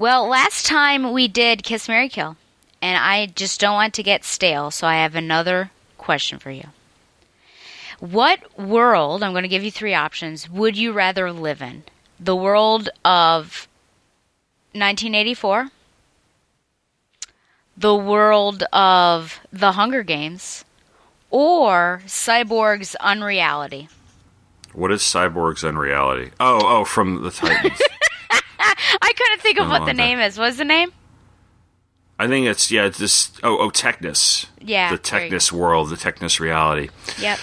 [0.00, 2.38] Well, last time we did Kiss Mary Kill,
[2.80, 6.68] and I just don't want to get stale, so I have another question for you.
[7.98, 11.82] What world, I'm going to give you three options, would you rather live in?
[12.18, 13.68] The world of
[14.72, 15.68] 1984,
[17.76, 20.64] the world of The Hunger Games,
[21.28, 23.90] or Cyborg's Unreality?
[24.72, 26.30] What is Cyborg's Unreality?
[26.40, 27.82] Oh, oh, from the Titans.
[29.02, 30.38] I couldn't think of what the name is.
[30.38, 30.92] What's the name?
[32.18, 33.32] I think it's yeah, it's this.
[33.42, 34.46] Oh, oh, Technus.
[34.60, 36.90] Yeah, the Technus world, the Technus reality.
[37.18, 37.38] Yep.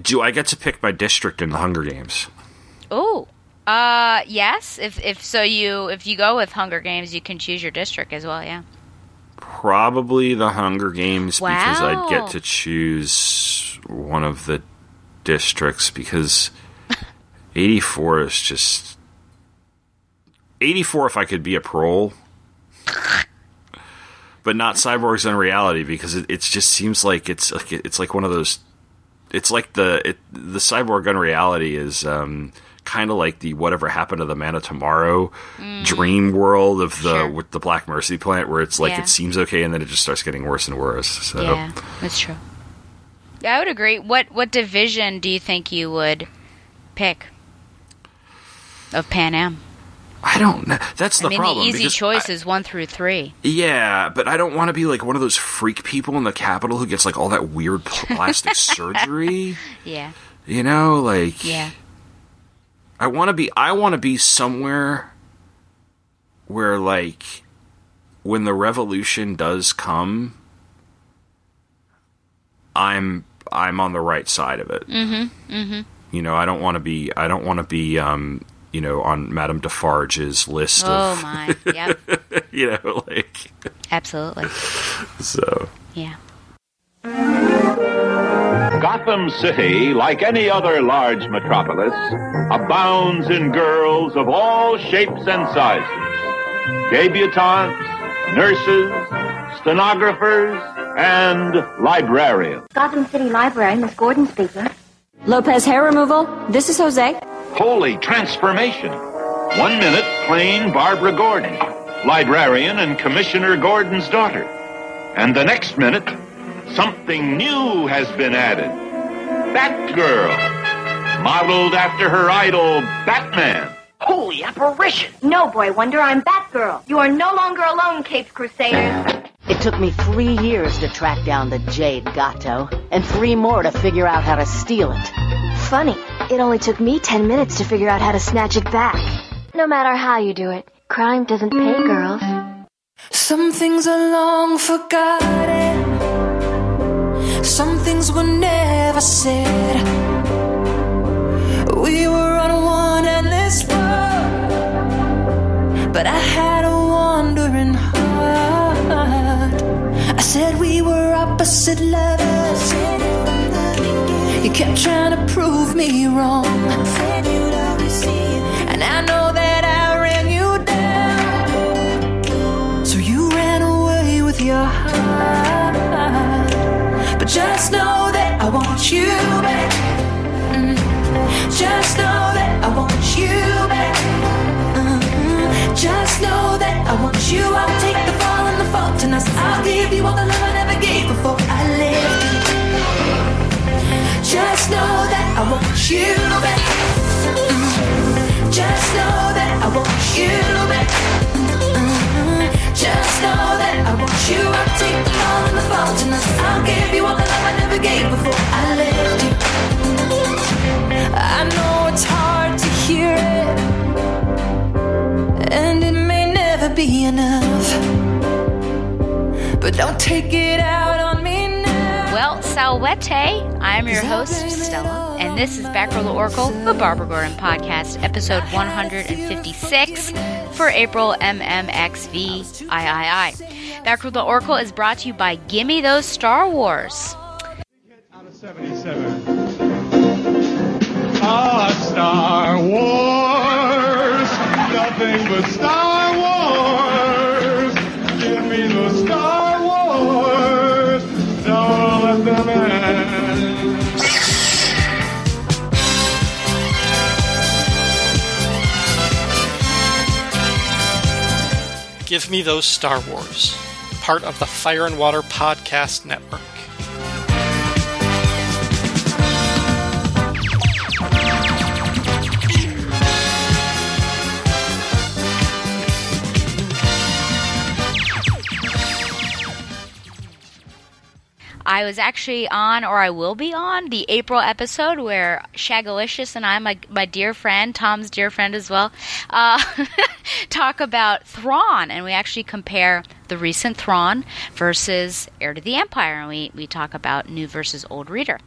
[0.00, 2.28] Do I get to pick my district in the Hunger Games?
[2.90, 3.26] Oh,
[3.66, 4.78] uh, yes.
[4.78, 8.12] If if so, you if you go with Hunger Games, you can choose your district
[8.12, 8.44] as well.
[8.44, 8.62] Yeah.
[9.36, 14.62] Probably the Hunger Games because I'd get to choose one of the
[15.24, 16.52] districts because
[17.56, 18.96] 84 is just
[20.62, 22.12] 84 if I could be a prole.
[24.44, 28.12] But not cyborgs in reality because it, it just seems like it's like it's like
[28.12, 28.58] one of those.
[29.30, 32.52] It's like the it, the cyborg unreality is um,
[32.84, 35.30] kind of like the whatever happened to the man of tomorrow
[35.84, 37.30] dream world of the Sure.
[37.30, 39.02] with the Black Mercy plant where it's like Yeah.
[39.02, 41.06] it seems okay and then it just starts getting worse and worse.
[41.06, 42.34] So Yeah, that's true.
[43.42, 44.00] Yeah, I would agree.
[44.00, 46.26] What what division do you think you would
[46.96, 47.26] pick
[48.92, 49.58] of Panem?
[50.24, 50.78] I don't know.
[50.96, 51.64] That's the I mean, problem.
[51.64, 53.34] the easy choice I- is one through three.
[53.42, 56.32] yeah, but I don't want to be like one of those freak people in the
[56.32, 59.56] Capitol who gets like all that weird plastic surgery.
[59.84, 60.12] Yeah,
[60.46, 61.70] You know, like yeah.
[63.00, 65.12] I want to be I want to be somewhere
[66.46, 67.24] where like
[68.22, 70.38] when the revolution does come
[72.74, 74.86] I'm I'm on the right side of it.
[74.88, 75.30] Mhm.
[75.50, 75.84] Mhm.
[76.10, 79.02] You know, I don't want to be I don't want to be um you know
[79.02, 82.00] on Madame Defarge's list of Oh of my, yep,
[82.50, 83.50] you know like
[83.90, 84.48] absolutely.
[85.20, 86.16] so Yeah.
[88.80, 91.92] Gotham City, like any other large metropolis,
[92.50, 95.88] abounds in girls of all shapes and sizes.
[96.90, 97.78] Debutantes,
[98.36, 100.60] nurses, stenographers,
[100.98, 102.66] and librarians.
[102.74, 104.68] Gotham City Library, Miss Gordon speaking.
[105.26, 106.24] Lopez hair removal.
[106.50, 107.18] This is Jose.
[107.54, 108.90] Holy transformation.
[108.90, 111.58] One minute, plain Barbara Gordon,
[112.06, 114.44] librarian and Commissioner Gordon's daughter.
[115.16, 116.08] And the next minute,
[116.74, 118.70] something new has been added.
[119.54, 123.68] Batgirl, modeled after her idol, Batman.
[124.04, 125.12] Holy apparition!
[125.22, 126.82] No, Boy Wonder, I'm Batgirl.
[126.88, 129.30] You are no longer alone, Capes Crusaders.
[129.48, 133.70] It took me three years to track down the Jade Gato, and three more to
[133.70, 135.12] figure out how to steal it.
[135.68, 135.96] Funny,
[136.32, 138.96] it only took me ten minutes to figure out how to snatch it back.
[139.54, 142.22] No matter how you do it, crime doesn't pay girls.
[143.10, 145.84] Some things are long forgotten.
[147.44, 150.01] Some things were never said.
[155.92, 159.52] But I had a wandering heart.
[160.18, 162.72] I said we were opposite lovers.
[164.44, 166.46] You kept trying to prove me wrong.
[168.72, 172.26] And I know that I ran you down.
[172.86, 175.74] So you ran away with your heart.
[177.18, 179.06] But just know that I want you
[179.46, 179.72] back.
[180.56, 180.76] Mm.
[181.58, 183.51] Just know that I want you.
[185.82, 187.42] Just know that I want you.
[187.42, 190.52] I'll take the fall and the fault, and I'll give you all the love I
[190.54, 192.22] never gave before I left.
[194.22, 196.62] Just know that I want you back.
[198.54, 200.30] Just know that I want you
[200.70, 200.86] back.
[202.78, 204.38] Just know that I want you.
[204.38, 207.58] I'll take the fall and the fault, and I'll give you all the love I
[207.58, 209.34] never gave before I left you.
[211.10, 212.31] I know it's hard
[215.52, 217.68] and it may never be enough.
[219.60, 222.12] But don't take it out on me now.
[222.12, 223.42] Well, salvete.
[223.60, 228.42] I'm your host, Stella, and this is Batgirl the Oracle, the Barbara Gordon podcast, episode
[228.52, 230.10] 156
[230.56, 233.48] for April MMXV III.
[233.84, 237.14] Batgirl the Oracle is brought to you by Gimme Those Star Wars.
[238.12, 239.22] out of 77.
[241.24, 243.41] Ah, Star Wars,
[245.02, 247.74] nothing but Star Wars.
[248.22, 251.02] Give me the Star Wars,
[251.44, 252.72] don't let them end.
[262.06, 263.56] Give Me Those Star Wars,
[264.02, 266.51] part of the Fire and Water Podcast Network.
[281.72, 286.44] I was actually on, or I will be on, the April episode where Shagalicious and
[286.44, 288.92] I, my, my dear friend, Tom's dear friend as well,
[289.30, 289.58] uh,
[290.50, 291.90] talk about Thrawn.
[291.90, 296.20] And we actually compare the recent Thrawn versus Heir to the Empire.
[296.20, 298.38] And we, we talk about new versus old reader.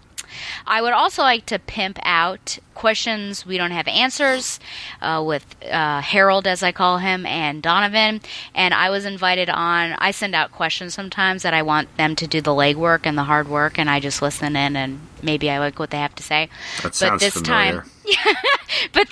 [0.65, 4.59] I would also like to pimp out questions we don't have answers
[5.01, 8.21] uh, with uh, Harold, as I call him, and Donovan.
[8.53, 9.93] And I was invited on.
[9.93, 13.23] I send out questions sometimes that I want them to do the legwork and the
[13.23, 16.23] hard work, and I just listen in and maybe I like what they have to
[16.23, 16.49] say.
[16.83, 17.81] That sounds but this familiar.
[17.81, 18.35] time,
[18.93, 19.07] but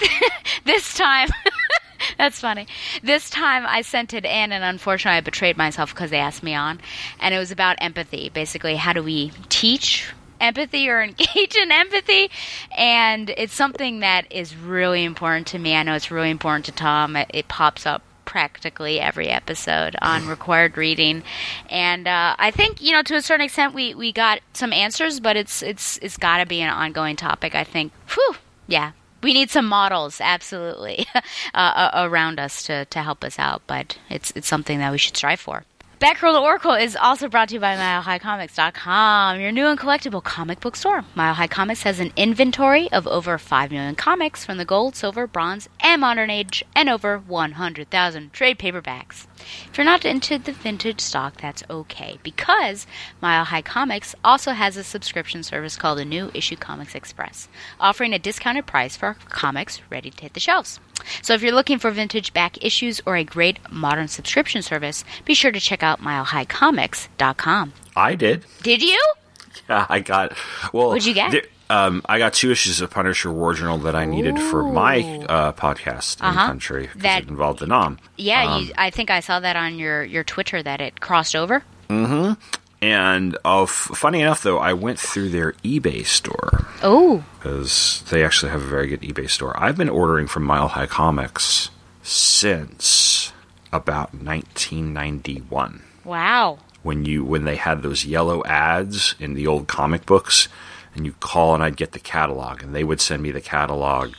[0.65, 1.29] this time.
[2.17, 2.67] That's funny.
[3.01, 6.53] This time I sent it in, and unfortunately I betrayed myself because they asked me
[6.53, 6.79] on.
[7.19, 8.29] And it was about empathy.
[8.29, 10.11] Basically, how do we teach
[10.43, 12.29] empathy or engage in empathy?
[12.77, 15.75] And it's something that is really important to me.
[15.75, 17.15] I know it's really important to Tom.
[17.15, 21.21] It, it pops up practically every episode on required reading
[21.69, 25.19] and uh, i think you know to a certain extent we, we got some answers
[25.19, 28.35] but it's it's it's got to be an ongoing topic i think whew
[28.65, 28.91] yeah
[29.21, 31.05] we need some models absolutely
[31.53, 35.17] uh, around us to, to help us out but it's it's something that we should
[35.17, 35.65] strive for
[36.03, 40.75] Batgirl Oracle is also brought to you by MileHighComics.com, your new and collectible comic book
[40.75, 41.05] store.
[41.15, 45.27] Mile High Comics has an inventory of over 5 million comics from the gold, silver,
[45.27, 49.27] bronze, and modern age, and over 100,000 trade paperbacks.
[49.69, 52.85] If you're not into the vintage stock, that's okay, because
[53.21, 57.47] Mile High Comics also has a subscription service called the New Issue Comics Express,
[57.79, 60.79] offering a discounted price for comics ready to hit the shelves.
[61.21, 65.33] So if you're looking for vintage back issues or a great modern subscription service, be
[65.33, 67.73] sure to check out milehighcomics.com.
[67.95, 68.45] I did.
[68.61, 68.99] Did you?
[69.69, 70.35] Yeah, I got.
[70.73, 71.31] Well, What'd you get?
[71.31, 74.99] there- um, I got two issues of Punisher War Journal that I needed for my
[75.29, 76.47] uh, podcast in Uh-huh.
[76.47, 77.97] country because That- it involved the 'Nam.
[78.17, 81.35] Yeah, Um, you, I think I saw that on your, your Twitter that it crossed
[81.35, 81.63] over.
[82.81, 88.25] And uh, f- funny enough, though, I went through their eBay store Oh, because they
[88.25, 89.57] actually have a very good eBay store.
[89.61, 91.69] I've been ordering from Mile High Comics
[92.01, 93.31] since
[93.71, 95.81] about 1991.
[96.03, 96.57] wow.
[96.83, 100.49] when you when they had those yellow ads in the old comic books
[100.95, 104.13] and you call and I'd get the catalog and they would send me the catalog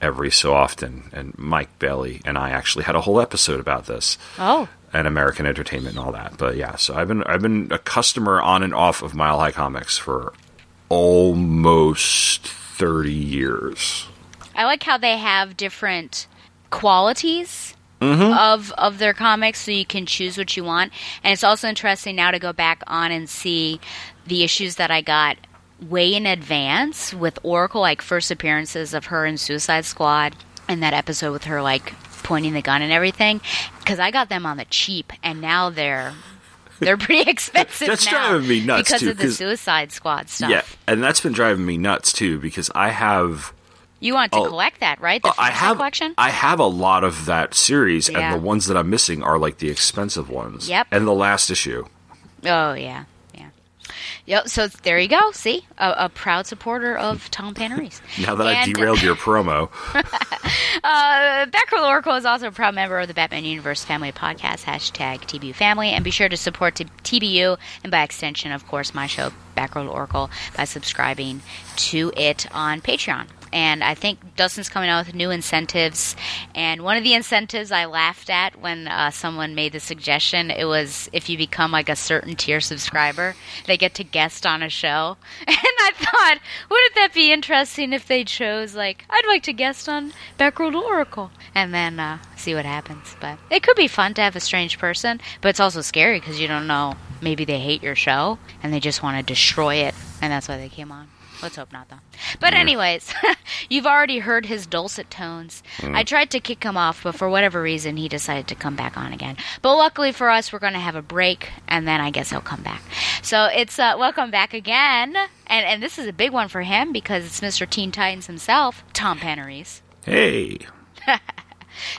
[0.00, 4.18] every so often and Mike Bailey and I actually had a whole episode about this
[4.38, 6.36] Oh, and American entertainment and all that.
[6.38, 9.52] But yeah so I've been I've been a customer on and off of Mile High
[9.52, 10.32] Comics for
[10.88, 14.06] almost 30 years.
[14.54, 16.26] I like how they have different
[16.70, 18.38] qualities mm-hmm.
[18.38, 20.92] of of their comics, so you can choose what you want.
[21.22, 23.80] And it's also interesting now to go back on and see
[24.26, 25.36] the issues that I got
[25.88, 30.34] way in advance with Oracle, like first appearances of her in Suicide Squad,
[30.68, 31.92] and that episode with her like
[32.22, 33.40] pointing the gun and everything.
[33.78, 36.12] Because I got them on the cheap, and now they're.
[36.80, 40.50] They're pretty expensive That's driving me nuts, because too, of the Suicide Squad stuff.
[40.50, 43.52] yeah and that's been driving me nuts too because I have
[44.00, 45.22] You want to Oh, collect that, right?
[45.22, 46.14] The Uh, I have collection.
[46.18, 48.18] I have a lot of that series, Yeah.
[48.18, 50.68] and the ones that I'm missing are like the expensive ones.
[50.68, 50.88] Yep.
[50.90, 51.86] And the last issue.
[52.44, 53.04] Oh yeah.
[54.26, 54.48] Yep.
[54.48, 55.30] So there you go.
[55.32, 58.00] See, a, a proud supporter of Tom Panarese.
[58.26, 59.70] Now that I And- derailed your promo,
[60.82, 65.20] Uh, Batgirl Oracle is also a proud member of the Batman Universe Family Podcast, hashtag
[65.20, 69.06] TBU Family, and be sure to support t- TBU and by extension, of course, my
[69.06, 71.40] show, Batgirl Oracle, by subscribing
[71.76, 73.26] to it on Patreon.
[73.54, 76.16] And I think Dustin's coming out with new incentives.
[76.56, 80.64] And one of the incentives I laughed at when uh, someone made the suggestion, it
[80.64, 84.68] was if you become like a certain tier subscriber, they get to guest on a
[84.68, 85.16] show.
[85.64, 86.38] And I thought,
[86.70, 91.30] wouldn't that be interesting if they chose like I'd like to guest on Batgirl Oracle,
[91.54, 93.16] and then uh, see what happens.
[93.20, 96.40] But it could be fun to have a strange person, but it's also scary because
[96.40, 96.94] you don't know.
[97.20, 100.56] Maybe they hate your show and they just want to destroy it, and that's why
[100.58, 101.08] they came on.
[101.42, 101.98] Let's hope not, though.
[102.40, 103.12] But anyways,
[103.68, 105.62] you've already heard his dulcet tones.
[105.82, 108.96] I tried to kick him off, but for whatever reason, he decided to come back
[108.96, 109.36] on again.
[109.60, 112.40] But luckily for us, we're going to have a break, and then I guess he'll
[112.40, 112.82] come back.
[113.22, 116.92] So it's uh, welcome back again, and and this is a big one for him
[116.92, 117.68] because it's Mr.
[117.68, 119.80] Teen Titans himself, Tom Panarese.
[120.04, 120.58] hey,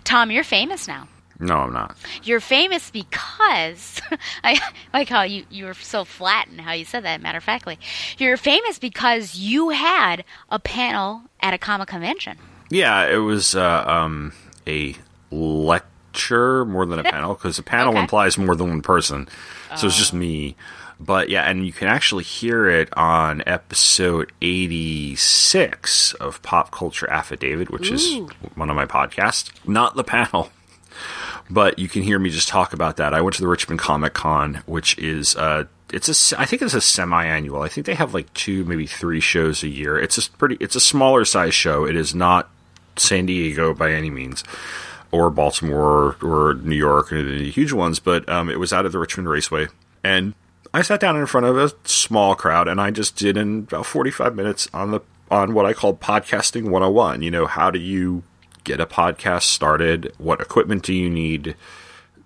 [0.04, 1.08] Tom, you're famous now.
[1.40, 1.96] No, I'm not.
[2.24, 4.02] You're famous because
[4.44, 4.60] I
[4.94, 7.78] like how you, you were so flat in how you said that, matter of factly.
[8.18, 12.38] You're famous because you had a panel at a comic convention.
[12.70, 14.34] Yeah, it was uh, um,
[14.66, 14.96] a
[15.32, 18.02] lecture more than a panel because a panel Okay.
[18.02, 19.28] implies more than one person.
[19.76, 20.18] So it's just Oh.
[20.18, 20.56] me.
[20.98, 27.70] But yeah, and you can actually hear it on episode 86 of Pop Culture Affidavit,
[27.70, 28.16] which is
[28.56, 29.52] one of my podcasts.
[29.68, 30.52] Not the panel,
[31.50, 33.14] but you can hear me just talk about that.
[33.14, 36.74] I went to the Richmond Comic Con, which is uh, it's a I think it's
[36.74, 37.62] a semi-annual.
[37.62, 39.98] I think they have like two, maybe three shows a year.
[39.98, 41.86] It's a pretty, it's a smaller size show.
[41.86, 42.50] It is not
[42.98, 44.44] San Diego by any means,
[45.12, 48.92] or Baltimore or, New York or the huge ones, but um, it was out at
[48.92, 49.68] the Richmond Raceway,
[50.04, 50.34] and
[50.74, 53.86] I sat down in front of a small crowd, and I just did in about
[53.86, 57.22] forty-five minutes on the on what I called podcasting 101.
[57.22, 58.24] You know, how do you
[58.66, 60.12] get a podcast started?
[60.18, 61.56] What equipment do you need?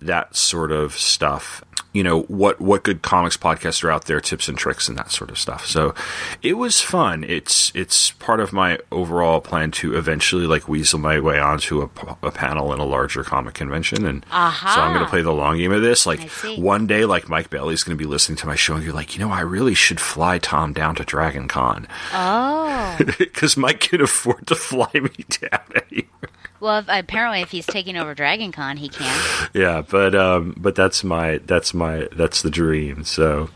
[0.02, 1.64] That sort of stuff.
[1.92, 5.12] You know, what what good comics podcasts are out there, tips and tricks and that
[5.12, 5.66] sort of stuff.
[5.66, 5.96] So
[6.44, 7.24] it was fun.
[7.24, 12.32] It's it's part of my overall plan to eventually like weasel my way onto a
[12.32, 14.74] panel in a larger comic convention and Aha.
[14.76, 16.06] so I'm going to play the long game of this.
[16.06, 16.30] Like
[16.60, 19.16] one day, like Mike Bailey's going to be listening to my show, and you're like,
[19.18, 22.96] you know, I really should fly Tom down to Dragon Con Oh.
[23.18, 25.10] because Mike can afford to fly me
[25.42, 26.29] down anywhere.
[26.60, 29.48] Well, if, apparently, if he's taking over Dragon Con, he can.
[29.54, 33.04] Yeah, but um, but that's my that's my that's the dream.
[33.04, 33.50] So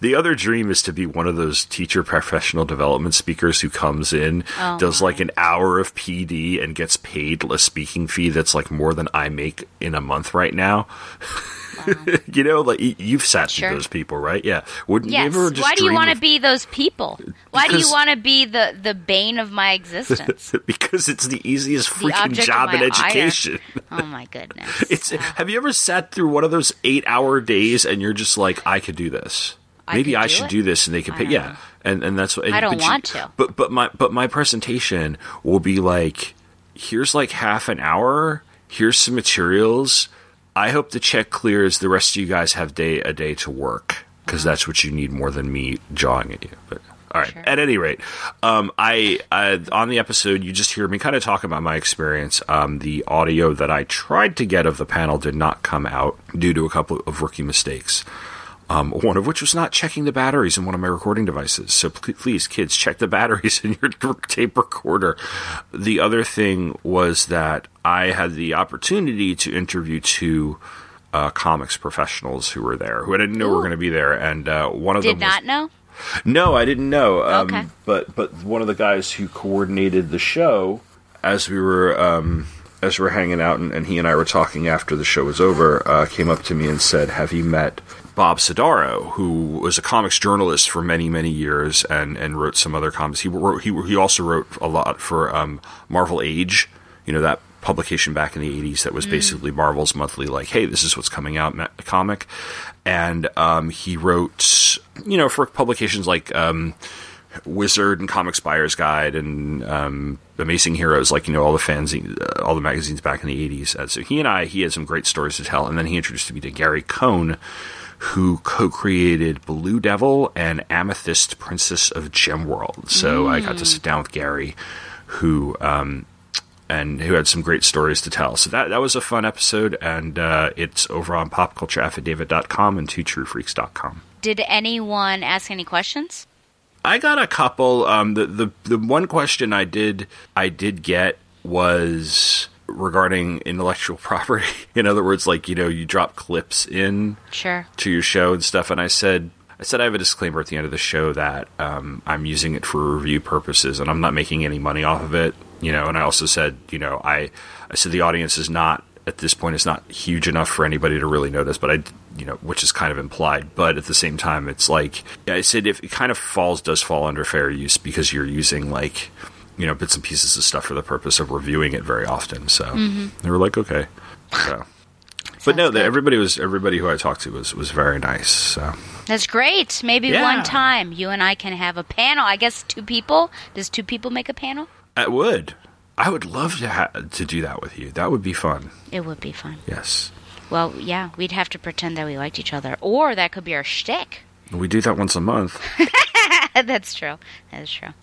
[0.00, 4.12] the other dream is to be one of those teacher professional development speakers who comes
[4.12, 5.06] in, Oh, does my.
[5.06, 9.08] like an hour of PD, and gets paid a speaking fee that's like more than
[9.12, 10.86] I make in a month right now.
[12.32, 13.68] you know, like you've sat Sure.
[13.68, 14.44] through those people, right?
[14.44, 14.64] Yeah.
[14.86, 15.20] Wouldn't Yes.
[15.20, 17.18] you ever just Why do you want to of- be those people?
[17.50, 20.52] Why do you want to be the the bane of my existence?
[20.66, 22.90] because it's the easiest freaking of job in my ire.
[22.92, 23.58] education.
[23.92, 24.82] Oh my goodness.
[24.90, 28.38] It's have you ever sat through one of those eight hour days and you're just
[28.38, 29.56] like, I could do this.
[29.88, 30.50] I Maybe I do should it?
[30.50, 31.24] do this, and they could pay.
[31.24, 31.56] Yeah, know.
[31.84, 33.30] and and that's what and- I don't but you- want to.
[33.36, 36.34] But but my but my presentation will be like,
[36.74, 38.44] here's like half an hour.
[38.68, 40.08] Here's some materials.
[40.54, 41.78] I hope the check clears.
[41.78, 44.90] The rest of you guys have day a day to work because that's what you
[44.90, 46.50] need more than me jawing at you.
[46.68, 47.36] But all right.
[47.38, 48.00] At any rate,
[48.42, 51.74] um, I, I on the episode you just hear me kind of talk about my
[51.74, 52.40] experience.
[52.48, 56.18] Um, the audio that I tried to get of the panel did not come out
[56.38, 58.04] due to a couple of rookie mistakes.
[58.70, 61.72] Um, one of which was not checking the batteries in one of my recording devices.
[61.72, 63.90] So pl- please, kids, check the batteries in your
[64.28, 65.16] tape recorder.
[65.74, 70.58] The other thing was that I had the opportunity to interview two
[71.12, 74.12] uh, comics professionals who were there, who I didn't know were going to be there,
[74.12, 75.70] and uh, one of Did them was, not know.
[76.24, 77.24] no, I didn't know.
[77.24, 77.66] Um, Okay.
[77.84, 80.80] But but one of the guys who coordinated the show,
[81.24, 82.46] as we were um,
[82.80, 85.24] as we were hanging out, and, and he and I were talking after the show
[85.24, 87.80] was over, uh, came up to me and said, "Have you met
[88.20, 92.74] Bob Sodaro, who was a comics journalist for many many years and and wrote some
[92.74, 93.20] other comics?
[93.20, 95.58] He wrote he he also wrote a lot for um,
[95.88, 96.68] Marvel Age.
[97.06, 100.64] You know that." publication back in the 80s that was basically Marvel's monthly like hey
[100.64, 102.26] this is what's coming out comic
[102.86, 106.72] and um, he wrote you know for publications like um,
[107.44, 112.18] Wizard and Comics Buyer's Guide and um, Amazing Heroes, like you know all the fanzine,
[112.20, 113.76] uh, all the magazines back in the '80s.
[113.76, 115.96] Uh, so he and I, he had some great stories to tell, and then he
[115.96, 117.36] introduced me to Gary Cohn,
[118.00, 122.88] who co-created Blue Devil and Amethyst Princess of Gemworld.
[122.88, 124.56] So I got to sit down with Gary,
[125.06, 126.06] who um,
[126.68, 128.36] and who had some great stories to tell.
[128.36, 134.02] So that that was a fun episode, and uh, it's over on popcultureaffidavit.com and twotruefreaks.com.
[134.22, 136.26] Did anyone ask any questions?
[136.82, 137.84] I got a couple.
[137.84, 144.46] Um, the, the the one question I did I did get was regarding intellectual property.
[144.74, 147.66] In other words, like you know, you drop clips in Sure.
[147.78, 149.30] to your show and stuff, and I said.
[149.58, 152.24] I said I have a disclaimer at the end of the show that um, I'm
[152.24, 155.70] using it for review purposes and I'm not making any money off of it, you
[155.70, 155.84] know.
[155.84, 157.30] And I also said, you know, I
[157.70, 160.98] I said the audience is not at this point is not huge enough for anybody
[160.98, 161.82] to really notice, but I,
[162.16, 163.54] you know, which is kind of implied.
[163.54, 166.80] But at the same time, it's like I said, if it kind of falls does
[166.80, 169.10] fall under fair use because you're using like
[169.60, 172.48] you know bits and pieces of stuff for the purpose of reviewing it very often.
[172.48, 173.10] So Mhm.
[173.22, 173.86] they were like, okay,
[174.46, 174.64] so.
[175.44, 178.28] But no, the, everybody was everybody who I talked to was was very nice.
[178.30, 178.72] So
[179.06, 179.82] That's great.
[179.82, 180.22] Maybe Yeah.
[180.22, 182.24] one time you and I can have a panel.
[182.26, 183.30] I guess two people.
[183.54, 184.68] Does two people make a panel?
[184.96, 185.54] I would,
[185.96, 187.90] I would love to ha- to do that with you.
[187.92, 188.70] That would be fun.
[188.92, 189.58] It would be fun.
[189.66, 190.12] Yes,
[190.50, 193.54] Well, yeah, we'd have to pretend that we liked each other, or that could be
[193.54, 194.22] our shtick.
[194.52, 195.60] we do that once a month.
[196.54, 197.16] That's true.
[197.52, 197.94] That's true.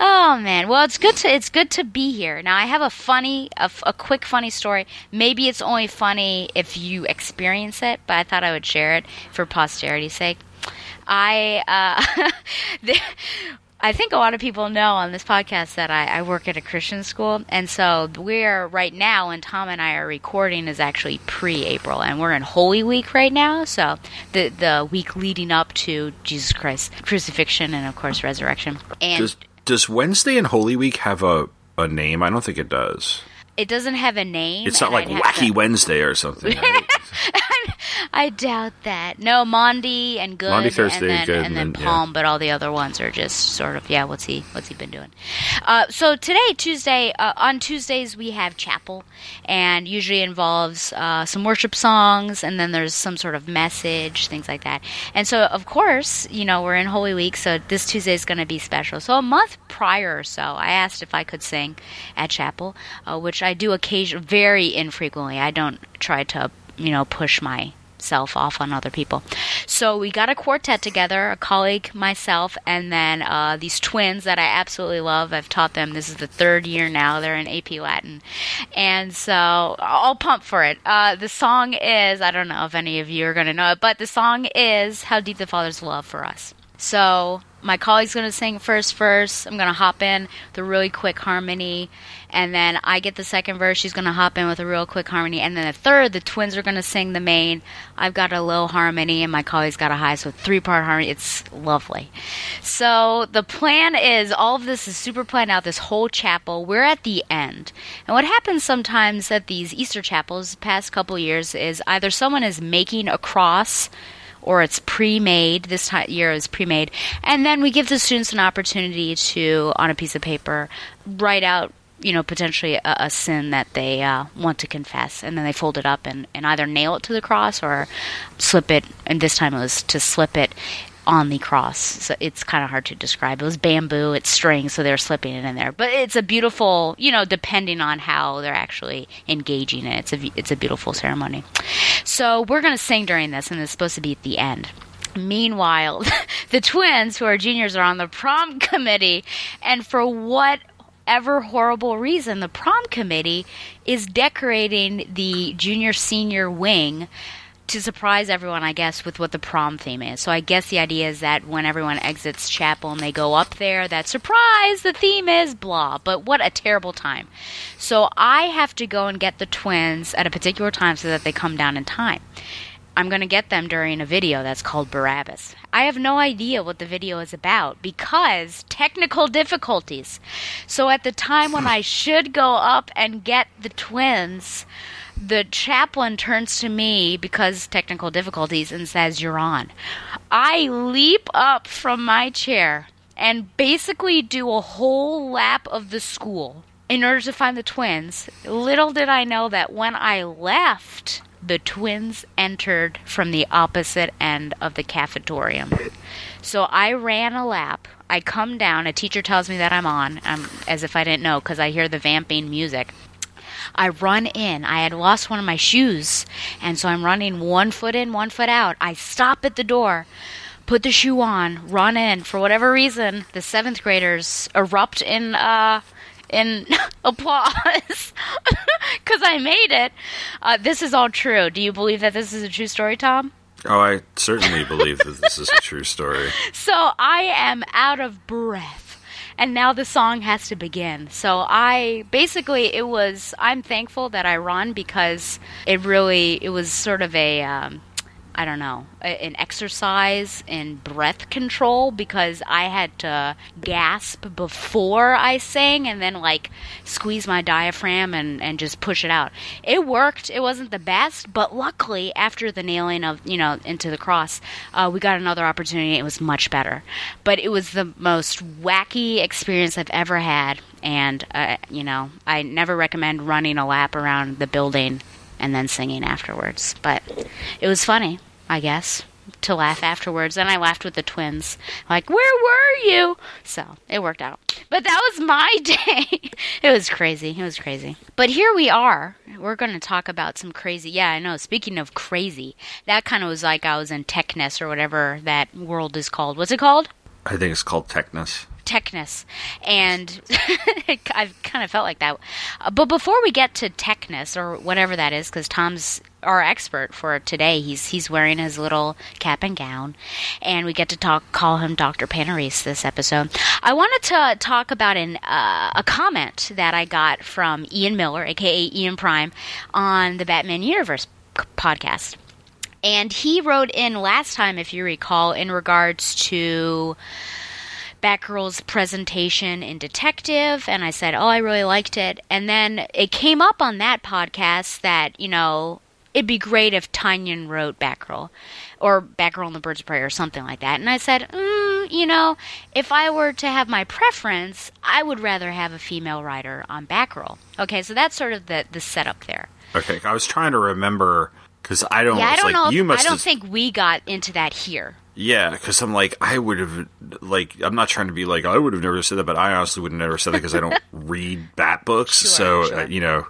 [0.00, 2.40] Oh man, well it's good to it's good to be here.
[2.42, 4.86] Now I have a funny, a quick funny story.
[5.10, 9.06] Maybe it's only funny if you experience it, but I thought I would share it
[9.32, 10.38] for posterity's sake.
[11.06, 12.94] I uh,
[13.80, 16.56] I think a lot of people know on this podcast that I, I work at
[16.56, 20.80] a Christian school, and so we're right now, and Tom and I are recording is
[20.80, 23.64] actually pre-April, and we're in Holy Week right now.
[23.64, 23.96] So
[24.32, 28.78] the the week leading up to Jesus Christ's crucifixion and of course resurrection.
[29.00, 29.36] And Does
[29.68, 32.22] does Wednesday and Holy Week have a a name?
[32.22, 33.20] I don't think it does.
[33.56, 34.66] it doesn't have a name.
[34.66, 36.56] It's not like Wacky a- Wednesday or something.
[36.56, 36.84] right?
[38.12, 39.18] I doubt that.
[39.18, 41.88] No, Mondi and Good, Thursday, and then, Good, and and then then- yeah.
[41.88, 44.04] Palm, but all the other ones are just sort of yeah.
[44.04, 45.10] What's he What's he been doing?
[45.62, 49.04] Uh, so today, Tuesday, uh, on Tuesdays we have chapel,
[49.44, 54.48] and usually involves uh, some worship songs, and then there's some sort of message, things
[54.48, 54.82] like that.
[55.14, 58.38] And so, of course, you know we're in Holy Week, so this Tuesday is going
[58.38, 59.00] to be special.
[59.00, 61.76] So a month prior or so, I asked if I could sing
[62.16, 62.74] at chapel,
[63.06, 65.38] uh, which I do occasionally, very infrequently.
[65.38, 69.22] I don't try to you know push my self off on other people.
[69.66, 74.38] So we got a quartet together, a colleague, myself, and then uh, these twins that
[74.38, 75.32] I absolutely love.
[75.32, 75.92] I've taught them.
[75.92, 77.20] This is the third year now.
[77.20, 78.22] They're in AP Latin,
[78.74, 79.32] and so
[79.78, 80.78] I'll pump for it.
[80.84, 83.72] Uh, the song is I don't know if any of you are going to know
[83.72, 88.14] it, but the song is "How Deep the Father's Love for Us." So my colleague's
[88.14, 89.46] going to sing first verse.
[89.46, 91.90] I'm going to hop in the really quick harmony.
[92.30, 93.78] And then I get the second verse.
[93.78, 95.40] She's to hop in with a real quick harmony.
[95.40, 97.62] And then the third, the twins are to sing the main.
[97.96, 100.14] I've got a low harmony and my colleague's got a high.
[100.14, 101.10] So three part harmony.
[101.10, 102.10] It's lovely.
[102.62, 106.64] So the plan is all of this is super planned out, this whole chapel.
[106.64, 107.72] We're at the end.
[108.06, 112.60] And what happens sometimes at these Easter chapels, past couple years, is either someone is
[112.60, 113.88] making a cross
[114.42, 115.64] or it's pre-made.
[115.64, 116.90] This ti year is pre-made,
[117.22, 120.68] and then we give the students an opportunity to, on a piece of paper,
[121.06, 125.36] write out, you know, potentially a, a sin that they uh, want to confess, and
[125.36, 127.86] then they fold it up and, and either nail it to the cross or
[128.38, 128.84] slip it.
[129.06, 130.54] And this time it was to slip it
[131.08, 131.78] on the cross.
[131.78, 133.40] So it's kind of hard to describe.
[133.40, 135.72] It was bamboo, it's string, so they're slipping it in there.
[135.72, 139.98] But it's a beautiful, you know, depending on how they're actually engaging it.
[139.98, 141.42] It's a it's a beautiful ceremony.
[142.04, 144.68] So we're going to sing during this, and it's supposed to be at the end.
[145.16, 146.04] Meanwhile,
[146.50, 149.24] the twins, who are juniors, are on the prom committee,
[149.62, 150.06] and for
[151.08, 153.46] whatever horrible reason, the prom committee
[153.86, 157.08] is decorating the junior senior wing
[157.66, 160.20] to surprise everyone, I guess, with what the prom theme is.
[160.20, 163.54] So I guess the idea is that when everyone exits chapel and they go up
[163.54, 165.96] there, that surprise, the theme is blah.
[165.96, 167.28] But what a terrible time.
[167.78, 171.24] So I have to go and get the twins at a particular time so that
[171.24, 172.20] they come down in time.
[172.98, 175.54] I'm going to get them during a video that's called Barabbas.
[175.72, 180.18] I have no idea what the video is about because technical difficulties.
[180.66, 184.66] So at the time when I should go up and get the twins,
[185.16, 189.70] the chaplain turns to me because technical difficulties and says, You're on.
[190.28, 196.64] I leap up from my chair and basically do a whole lap of the school
[196.88, 198.28] in order to find the twins.
[198.44, 204.54] Little did I know that when I left, the twins entered from the opposite end
[204.60, 205.92] of the cafetorium.
[206.42, 207.88] So I ran a lap.
[208.10, 208.86] I come down.
[208.86, 211.70] A teacher tells me that I'm on, um, as if I didn't know because I
[211.70, 212.92] hear the vamping music.
[213.74, 214.64] I run in.
[214.64, 216.26] I had lost one of my shoes,
[216.60, 218.76] and so I'm running one foot in, one foot out.
[218.80, 220.06] I stop at the door,
[220.66, 222.22] put the shoe on, run in.
[222.22, 225.82] For whatever reason, the seventh graders erupt in uh,
[226.30, 226.66] in
[227.04, 228.12] applause
[229.04, 229.92] because I made it.
[230.42, 231.50] Uh, this is all true.
[231.50, 233.32] Do you believe that this is a true story, Tom?
[233.64, 236.28] Oh, I certainly believe that this is a true story.
[236.52, 239.00] So I am out of breath.
[239.38, 241.08] And now the song has to begin.
[241.10, 246.72] So I basically it was I'm thankful that I run because it really it was
[246.72, 247.80] sort of a um,
[248.38, 255.38] I don't know an exercise in breath control because I had to gasp before I
[255.38, 256.48] sang and then like
[256.84, 259.32] squeeze my diaphragm and, and just push it out.
[259.64, 260.30] It worked.
[260.30, 264.40] It wasn't the best, but luckily after the nailing of you know into the cross,
[264.72, 265.98] uh, we got another opportunity.
[265.98, 266.84] It was much better,
[267.24, 272.42] but it was the most wacky experience I've ever had, and uh, you know I
[272.42, 275.00] never recommend running a lap around the building
[275.40, 276.76] and then singing afterwards.
[276.82, 277.02] But
[277.60, 278.18] it was funny,
[278.48, 279.02] I guess,
[279.42, 280.36] to laugh afterwards.
[280.38, 281.58] And I laughed with the twins,
[281.90, 284.40] like, "Where were you?" So it worked out.
[284.70, 286.30] But that was my day.
[286.62, 287.36] it was crazy.
[287.38, 287.96] It was crazy.
[288.16, 289.16] But here we are.
[289.38, 290.90] We're going to talk about some crazy.
[290.90, 291.36] Yeah, I know.
[291.36, 292.56] Speaking of crazy,
[292.86, 296.36] that kind of was like I was in Techness or whatever that world is called.
[296.36, 296.88] What's it called?
[297.26, 298.46] I think it's called Techness.
[298.64, 299.24] techness,
[299.62, 300.20] and
[301.14, 302.18] I've kind of felt like that.
[302.60, 306.94] Uh, But before we get to techness or whatever that is, because Tom's our expert
[306.94, 309.96] for today, he's he's wearing his little cap and gown,
[310.42, 313.30] and we get to talk call him Doctor Panarese this episode.
[313.62, 318.24] I wanted to talk about an uh, a comment that I got from Ian Miller,
[318.24, 319.32] aka Ian Prime,
[319.72, 321.06] on the Batman Universe
[321.56, 322.16] podcast.
[322.82, 326.96] And he wrote in last time, if you recall, in regards to
[328.02, 332.20] Batgirl's presentation in Detective, and I said, Oh, I really liked it.
[332.30, 335.80] And then it came up on that podcast that, you know,
[336.14, 338.30] it'd be great if Tynion wrote Batgirl
[338.80, 340.80] or Batgirl and the Birds of Prey or something like that.
[340.80, 342.36] And I said, mm, you know,
[342.74, 346.86] if I were to have my preference, I would rather have a female writer on
[346.86, 347.38] Batgirl.
[347.58, 349.48] Okay, so that's sort of the, the setup there.
[349.74, 351.30] Okay, I was trying to remember
[351.62, 352.16] because I don't.
[352.18, 352.70] Yeah, I don't like, know.
[352.70, 354.96] You must I don't have- think we got into that here.
[355.20, 356.88] Yeah, because I'm like, I would have,
[357.20, 359.52] like, I'm not trying to be like, I would have never said that, but I
[359.52, 362.14] honestly would have never said that because I don't read Bat books.
[362.14, 362.80] so, sure.
[362.82, 363.26] Uh, you know,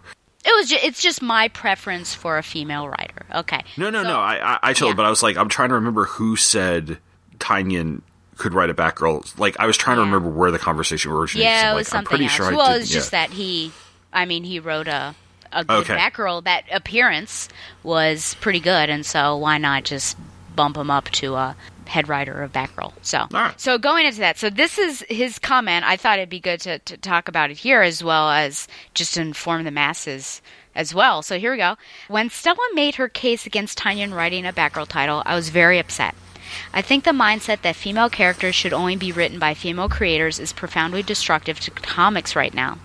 [0.48, 0.68] It was.
[0.70, 3.26] Ju- it's just my preference for a female writer.
[3.34, 3.60] Okay.
[3.76, 4.18] no, no, So- no.
[4.18, 4.94] I, I, I totally, yeah.
[4.96, 6.98] but I was like, I'm trying to remember who said
[7.38, 8.00] Tynion
[8.36, 9.38] could write a Batgirl.
[9.38, 11.50] Like, I was trying to remember where the conversation originated.
[11.50, 12.32] Yeah, so it was like, I'm something pretty else.
[12.32, 12.76] sure well, did.
[12.76, 13.26] it was just yeah.
[13.26, 13.72] that he.
[14.12, 15.14] I mean, he wrote a
[15.52, 15.96] a good Okay.
[15.96, 16.44] Batgirl.
[16.44, 17.48] That appearance
[17.82, 20.16] was pretty good, and so why not just
[20.56, 21.56] bump him up to a
[21.88, 22.92] head writer of Batgirl?
[23.02, 23.58] So, right.
[23.60, 25.84] so going into that, so this is his comment.
[25.84, 29.16] I thought it'd be good to, to talk about it here as well as just
[29.16, 30.40] inform the masses
[30.74, 31.22] as well.
[31.22, 31.76] So here we go.
[32.06, 36.14] When Stella made her case against Tynion writing a Batgirl title, I was very upset.
[36.72, 40.52] I think the mindset that female characters should only be written by female creators is
[40.52, 42.78] profoundly destructive to comics right now.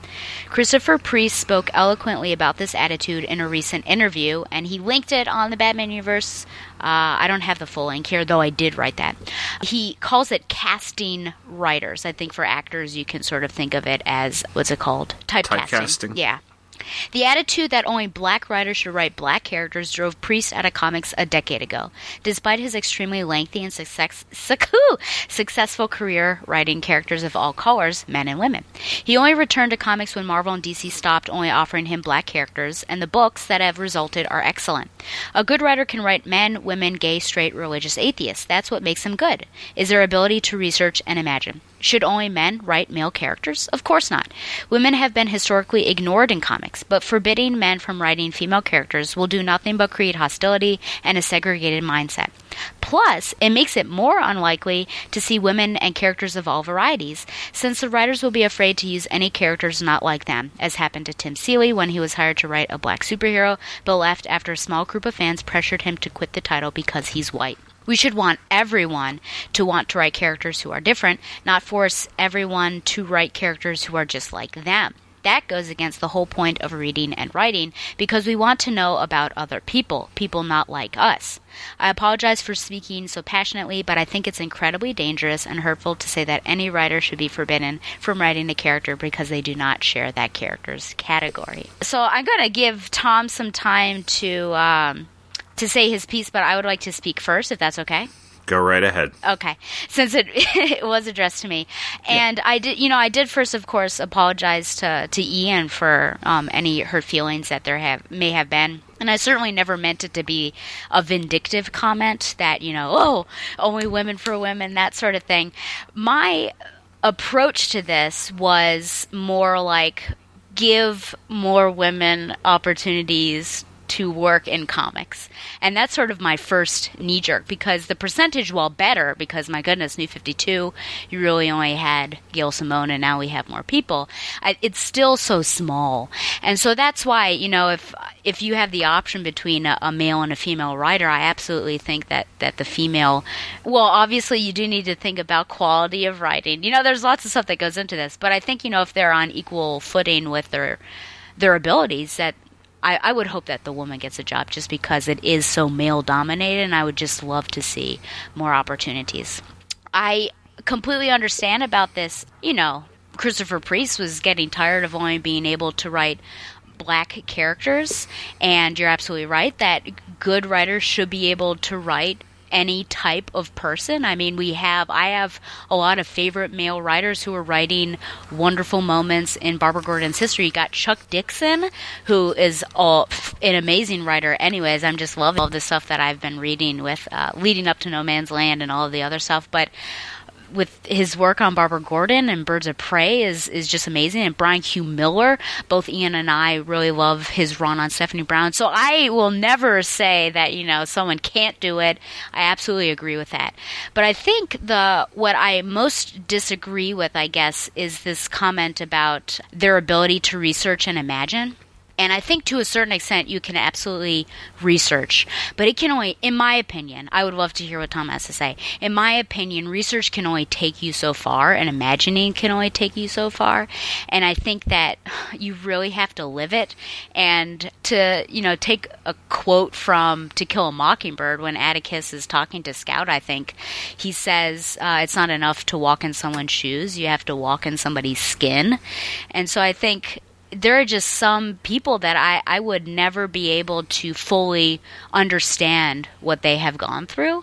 [0.49, 5.27] Christopher Priest spoke eloquently about this attitude in a recent interview, and he linked it
[5.27, 6.45] on the Batman universe.
[6.83, 9.15] Uh, I don't have the full link here, though I did write that.
[9.61, 12.05] He calls it casting writers.
[12.05, 15.15] I think for actors, you can sort of think of it as what's it called?
[15.27, 15.69] Typecasting.
[15.69, 16.17] Typecasting.
[16.17, 16.39] Yeah.
[17.11, 21.13] The attitude that only black writers should write black characters drove Priest out of comics
[21.17, 21.91] a decade ago.
[22.23, 24.25] Despite his extremely lengthy and success,
[25.27, 28.63] successful career writing characters of all colors, men and women,
[29.03, 32.83] he only returned to comics when Marvel and DC stopped only offering him black characters,
[32.89, 34.89] and the books that have resulted are excellent.
[35.33, 38.45] A good writer can write men, women, gay, straight, religious, atheists.
[38.45, 41.61] That's what makes them good, is their ability to research and imagine.
[41.83, 43.67] Should only men write male characters?
[43.67, 44.33] Of course not.
[44.69, 49.27] Women have been historically ignored in comics, but forbidding men from writing female characters will
[49.27, 52.29] do nothing but create hostility and a segregated mindset.
[52.79, 57.81] Plus, it makes it more unlikely to see women and characters of all varieties, since
[57.81, 61.13] the writers will be afraid to use any characters not like them, as happened to
[61.13, 64.57] Tim Seeley when he was hired to write a black superhero, but left after a
[64.57, 67.59] small group of fans pressured him to quit the title because he's white.
[67.85, 69.19] We should want everyone
[69.53, 73.95] to want to write characters who are different, not force everyone to write characters who
[73.95, 74.93] are just like them.
[75.23, 78.97] That goes against the whole point of reading and writing because we want to know
[78.97, 81.39] about other people, people not like us.
[81.79, 86.09] I apologize for speaking so passionately, but I think it's incredibly dangerous and hurtful to
[86.09, 89.83] say that any writer should be forbidden from writing a character because they do not
[89.83, 91.67] share that character's category.
[91.81, 95.07] So I'm going to give Tom some time to um,
[95.57, 98.07] to say his piece, but I would like to speak first, if that's okay.
[98.45, 99.13] Go right ahead.
[99.25, 101.65] Okay, since it it was addressed to me,
[102.07, 106.17] and I did, you know, I did first, of course, apologize to to Ian for
[106.23, 108.81] um, any hurt feelings that there have may have been.
[108.99, 110.53] And I certainly never meant it to be
[110.89, 113.25] a vindictive comment that, you know, oh,
[113.59, 115.51] only women for women, that sort of thing.
[115.93, 116.53] My
[117.01, 120.03] approach to this was more like
[120.55, 125.29] give more women opportunities to work in comics.
[125.61, 129.61] And that's sort of my first knee jerk because the percentage, while better, because my
[129.61, 130.73] goodness, New 52,
[131.09, 134.09] you really only had Gail Simone and now we have more people,
[134.41, 136.09] I, it's still so small.
[136.41, 137.93] And so that's why, you know, if
[138.23, 141.77] if you have the option between a, a male and a female writer, I absolutely
[141.77, 143.25] think that, that the female,
[143.65, 146.63] well, obviously you do need to think about quality of writing.
[146.63, 148.81] You know, there's lots of stuff that goes into this, but I think, you know,
[148.81, 150.79] if they're on equal footing with their
[151.37, 152.35] their abilities, that
[152.83, 155.69] I, I would hope that the woman gets a job just because it is so
[155.69, 157.99] male dominated, and I would just love to see
[158.35, 159.41] more opportunities.
[159.93, 160.29] I
[160.65, 162.25] completely understand about this.
[162.41, 162.83] You know,
[163.17, 166.19] Christopher Priest was getting tired of only being able to write
[166.77, 168.07] black characters,
[168.41, 173.53] and you're absolutely right that good writers should be able to write any type of
[173.55, 174.05] person.
[174.05, 177.97] I mean, we have I have a lot of favorite male writers who are writing
[178.31, 180.45] wonderful moments in Barbara Gordon's history.
[180.45, 181.69] You got Chuck Dixon,
[182.05, 183.09] who is all,
[183.41, 184.37] an amazing writer.
[184.39, 187.79] Anyways, I'm just loving all the stuff that I've been reading with uh, leading up
[187.79, 189.49] to No Man's Land and all of the other stuff.
[189.51, 189.69] But
[190.53, 194.21] with his work on Barbara Gordon and Birds of Prey is is just amazing.
[194.21, 194.83] And Brian Q.
[194.83, 195.39] Miller,
[195.69, 198.53] both Ian and I really love his run on Stephanie Brown.
[198.53, 201.97] So I will never say that you know someone can't do it.
[202.33, 203.53] I absolutely agree with that.
[203.93, 209.39] But I think the what I most disagree with, I guess, is this comment about
[209.51, 211.55] their ability to research and imagine.
[211.97, 214.25] And I think to a certain extent you can absolutely
[214.61, 218.09] research, but it can only, in my opinion, I would love to hear what Tom
[218.09, 218.55] has to say.
[218.81, 222.97] In my opinion, research can only take you so far, and imagining can only take
[222.97, 223.67] you so far.
[224.09, 224.97] And I think that
[225.37, 226.75] you really have to live it.
[227.13, 232.25] And to, you know, take a quote from To Kill a Mockingbird when Atticus is
[232.25, 233.53] talking to Scout, I think
[233.95, 237.67] he says, uh, It's not enough to walk in someone's shoes, you have to walk
[237.67, 238.79] in somebody's skin.
[239.29, 240.21] And so I think
[240.55, 246.07] there are just some people that I, I would never be able to fully understand
[246.21, 247.39] what they have gone through.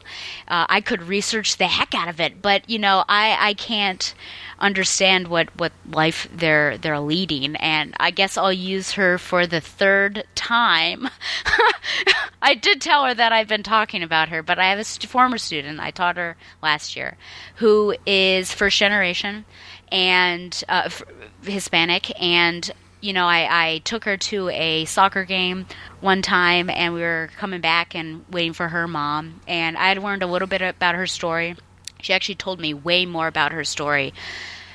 [0.49, 4.15] Uh, I could research the heck out of it, but you know, I, I can't
[4.59, 7.57] understand what, what life they're they're leading.
[7.57, 11.09] And I guess I'll use her for the third time.
[12.43, 15.39] I did tell her that I've been talking about her, but I have a former
[15.39, 17.17] student I taught her last year
[17.57, 19.45] who is first generation
[19.91, 20.91] and uh,
[21.43, 22.71] Hispanic and
[23.01, 25.67] you know, I, I took her to a soccer game
[26.01, 29.41] one time and we were coming back and waiting for her mom.
[29.47, 31.57] And I had learned a little bit about her story.
[32.03, 34.13] She actually told me way more about her story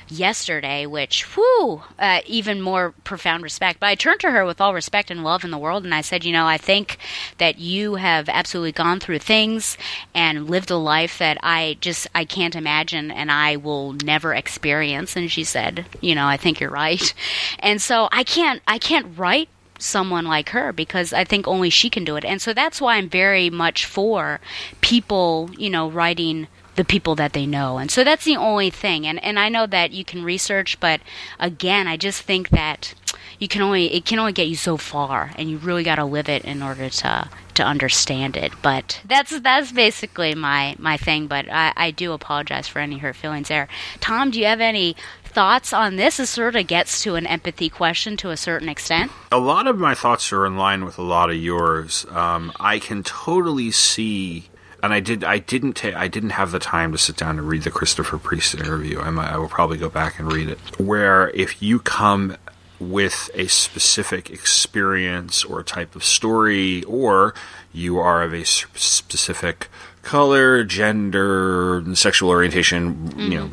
[0.08, 3.80] yesterday, which, whew, uh, even more profound respect.
[3.80, 6.00] But I turned to her with all respect and love in the world, and I
[6.00, 6.98] said, you know, I think
[7.38, 9.76] that you have absolutely gone through things
[10.14, 15.16] and lived a life that I just I can't imagine, and I will never experience.
[15.16, 17.12] And she said, you know, I think you're right.
[17.58, 21.90] And so I can't I can't write someone like her because I think only she
[21.90, 22.24] can do it.
[22.24, 24.40] And so that's why I'm very much for
[24.80, 27.78] people, you know, writing the people that they know.
[27.78, 29.06] And so that's the only thing.
[29.06, 31.00] And and I know that you can research, but
[31.38, 32.94] again, I just think that
[33.38, 36.04] you can only it can only get you so far and you really got to
[36.04, 38.52] live it in order to to understand it.
[38.62, 43.16] But that's that's basically my my thing, but I, I do apologize for any hurt
[43.16, 43.68] feelings there.
[44.00, 46.18] Tom, do you have any thoughts on this?
[46.18, 49.12] This sort of gets to an empathy question to a certain extent.
[49.32, 52.06] A lot of my thoughts are in line with a lot of yours.
[52.10, 54.44] Um, I can totally see
[54.86, 55.22] and I did.
[55.22, 55.74] I didn't.
[55.74, 59.00] Ta- I didn't have the time to sit down and read the Christopher Priest interview.
[59.00, 60.58] I, might, I will probably go back and read it.
[60.80, 62.36] Where if you come
[62.78, 67.34] with a specific experience or a type of story, or
[67.72, 69.68] you are of a specific
[70.02, 73.20] color, gender, sexual orientation, mm-hmm.
[73.20, 73.46] you know,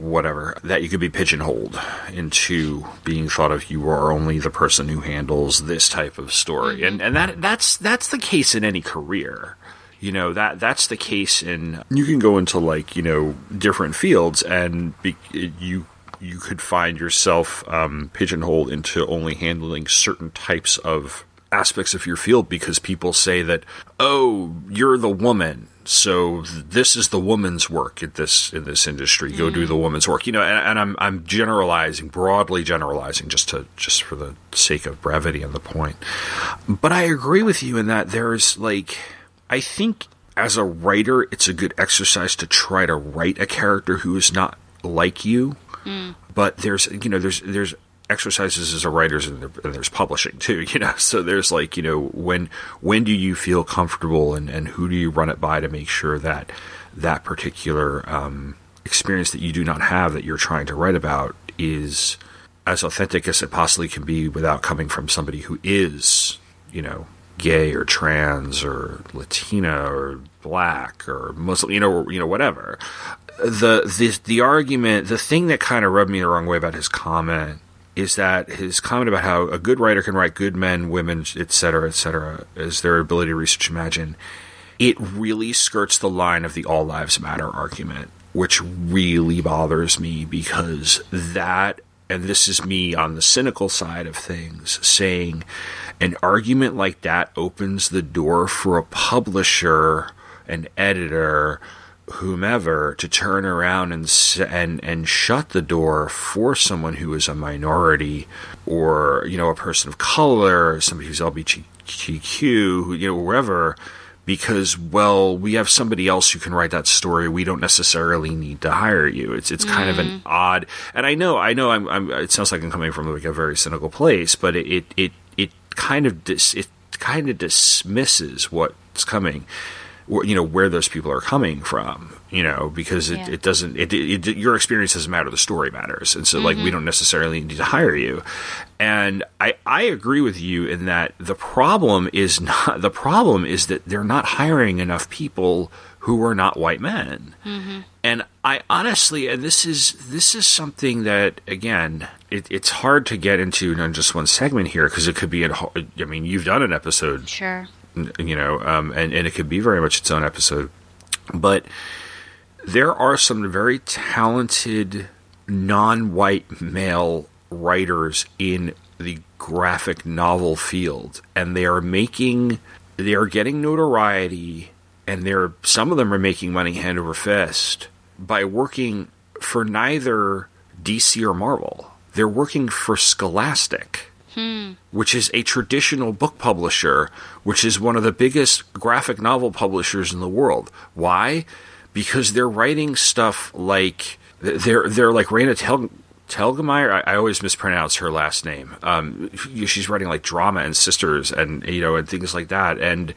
[0.00, 1.78] whatever, that you could be pigeonholed
[2.12, 6.76] into being thought of you are only the person who handles this type of story.
[6.76, 6.84] Mm-hmm.
[6.84, 9.56] And and that that's that's the case in any career
[10.00, 13.94] you know that that's the case in you can go into like you know different
[13.94, 15.86] fields and be, you
[16.20, 22.16] you could find yourself um, pigeonholed into only handling certain types of aspects of your
[22.16, 23.64] field because people say that
[23.98, 29.32] oh you're the woman so this is the woman's work in this in this industry.
[29.32, 29.54] Go mm.
[29.54, 30.26] do the woman's work.
[30.26, 34.86] You know and, and, I'm I'm generalizing broadly generalizing just to just for the sake
[34.86, 35.96] of brevity and the point.
[36.68, 38.98] But I agree with you in that there's like
[39.50, 43.98] I think as a writer, it's a good exercise to try to write a character
[43.98, 45.56] who is not like you.
[45.84, 46.14] Mm.
[46.34, 47.74] But there's, you know, there's there's
[48.08, 50.60] exercises as a writer and, and there's publishing too.
[50.72, 52.48] You know, so there's like, you know, when
[52.80, 55.88] when do you feel comfortable and and who do you run it by to make
[55.88, 56.50] sure that
[56.96, 61.34] that particular um, experience that you do not have that you're trying to write about
[61.58, 62.16] is
[62.66, 66.38] as authentic as it possibly can be without coming from somebody who is,
[66.72, 67.06] you know,
[67.40, 72.78] gay or trans or Latina or black or Muslim, you know, you know, whatever.
[73.38, 76.74] The the the argument, the thing that kind of rubbed me the wrong way about
[76.74, 77.60] his comment
[77.96, 81.88] is that his comment about how a good writer can write good men, women, etc.,
[81.88, 84.16] etc., is their ability to research imagine.
[84.78, 90.24] It really skirts the line of the all lives matter argument, which really bothers me
[90.24, 95.44] because that, and this is me on the cynical side of things, saying
[96.00, 100.10] an argument like that opens the door for a publisher,
[100.48, 101.60] an editor,
[102.14, 104.10] whomever to turn around and
[104.48, 108.26] and and shut the door for someone who is a minority
[108.66, 113.76] or you know a person of color, somebody who's LGBTQ, you know wherever
[114.26, 118.60] because well we have somebody else who can write that story we don't necessarily need
[118.60, 119.90] to hire you it's it's kind mm.
[119.90, 120.22] of an mm.
[120.24, 123.24] odd and i know i know I'm, I'm, it sounds like i'm coming from like
[123.24, 125.12] a very cynical place but it it it
[125.80, 129.46] kind of dis, it kind of dismisses what's coming.
[130.08, 133.30] you know where those people are coming from you know because it, Yeah.
[133.30, 136.64] it doesn't it, it, your experience doesn't matter the story matters and so like we
[136.64, 136.72] mm-hmm.
[136.72, 138.22] don't necessarily need to hire you
[138.80, 143.68] and i i agree with you in that the problem is not the problem is
[143.68, 147.80] that they're not hiring enough people who are not white men mm-hmm.
[148.02, 153.16] and I honestly, and this is this is something that again, it, it's hard to
[153.18, 155.46] get into in just one segment here because it could be.
[155.46, 157.68] Whole- I mean, you've done an episode, Sure.
[158.18, 160.70] you know, um, and and it could be very much its own episode,
[161.34, 161.66] but
[162.66, 165.08] there are some very talented
[165.46, 172.58] non-white male writers in the graphic novel field, and they are making,
[172.96, 174.70] they are getting notoriety,
[175.06, 177.88] and they're some of them are making money hand over fist
[178.20, 179.08] by working
[179.40, 180.48] for neither
[180.82, 181.92] DC or Marvel.
[182.14, 184.10] They're working for Scholastic
[184.92, 187.10] which is a traditional book publisher,
[187.42, 190.70] which is one of the biggest graphic novel publishers in the world.
[190.94, 191.44] Why?
[191.92, 195.90] Because they're writing stuff like they're they're like Raina Tel-
[196.28, 197.02] Telgemeier.
[197.04, 198.76] I, I always mispronounce her last name.
[198.82, 199.30] Um,
[199.66, 202.78] she's writing like drama and sisters and you know and things like that.
[202.78, 203.14] And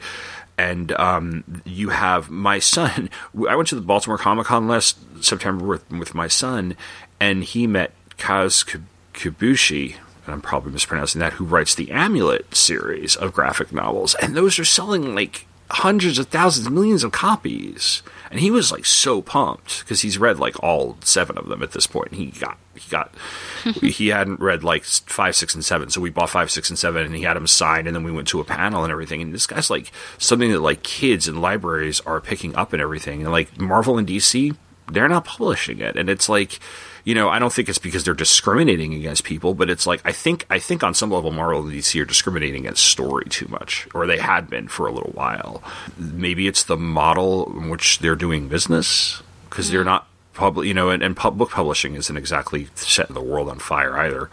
[0.56, 3.10] and um, you have my son.
[3.48, 6.76] I went to the Baltimore Comic Con last September with with my son,
[7.20, 12.54] and he met Kaz Kib- Kibushi, and I'm probably mispronouncing that, who writes the Amulet
[12.54, 18.02] series of graphic novels, and those are selling like hundreds of thousands, millions of copies.
[18.34, 21.70] And he was like so pumped because he's read like all seven of them at
[21.70, 22.14] this point.
[22.14, 23.14] He got he got
[23.80, 27.06] he hadn't read like five, six, and seven, so we bought five, six, and seven,
[27.06, 29.22] and he had them signed, and then we went to a panel and everything.
[29.22, 33.22] And this guy's like something that like kids and libraries are picking up and everything.
[33.22, 34.56] And like Marvel and DC,
[34.90, 36.58] they're not publishing it, and it's like
[37.04, 40.12] you know, I don't think it's because they're discriminating against people, but it's like I
[40.12, 43.86] think I think on some level Marvel and DC are discriminating against story too much,
[43.94, 45.62] or they had been for a little while.
[45.98, 49.86] Maybe it's the model in which they're doing business because they're mm.
[49.86, 53.58] not public, you know, and, and pub- book publishing isn't exactly setting the world on
[53.58, 54.30] fire either.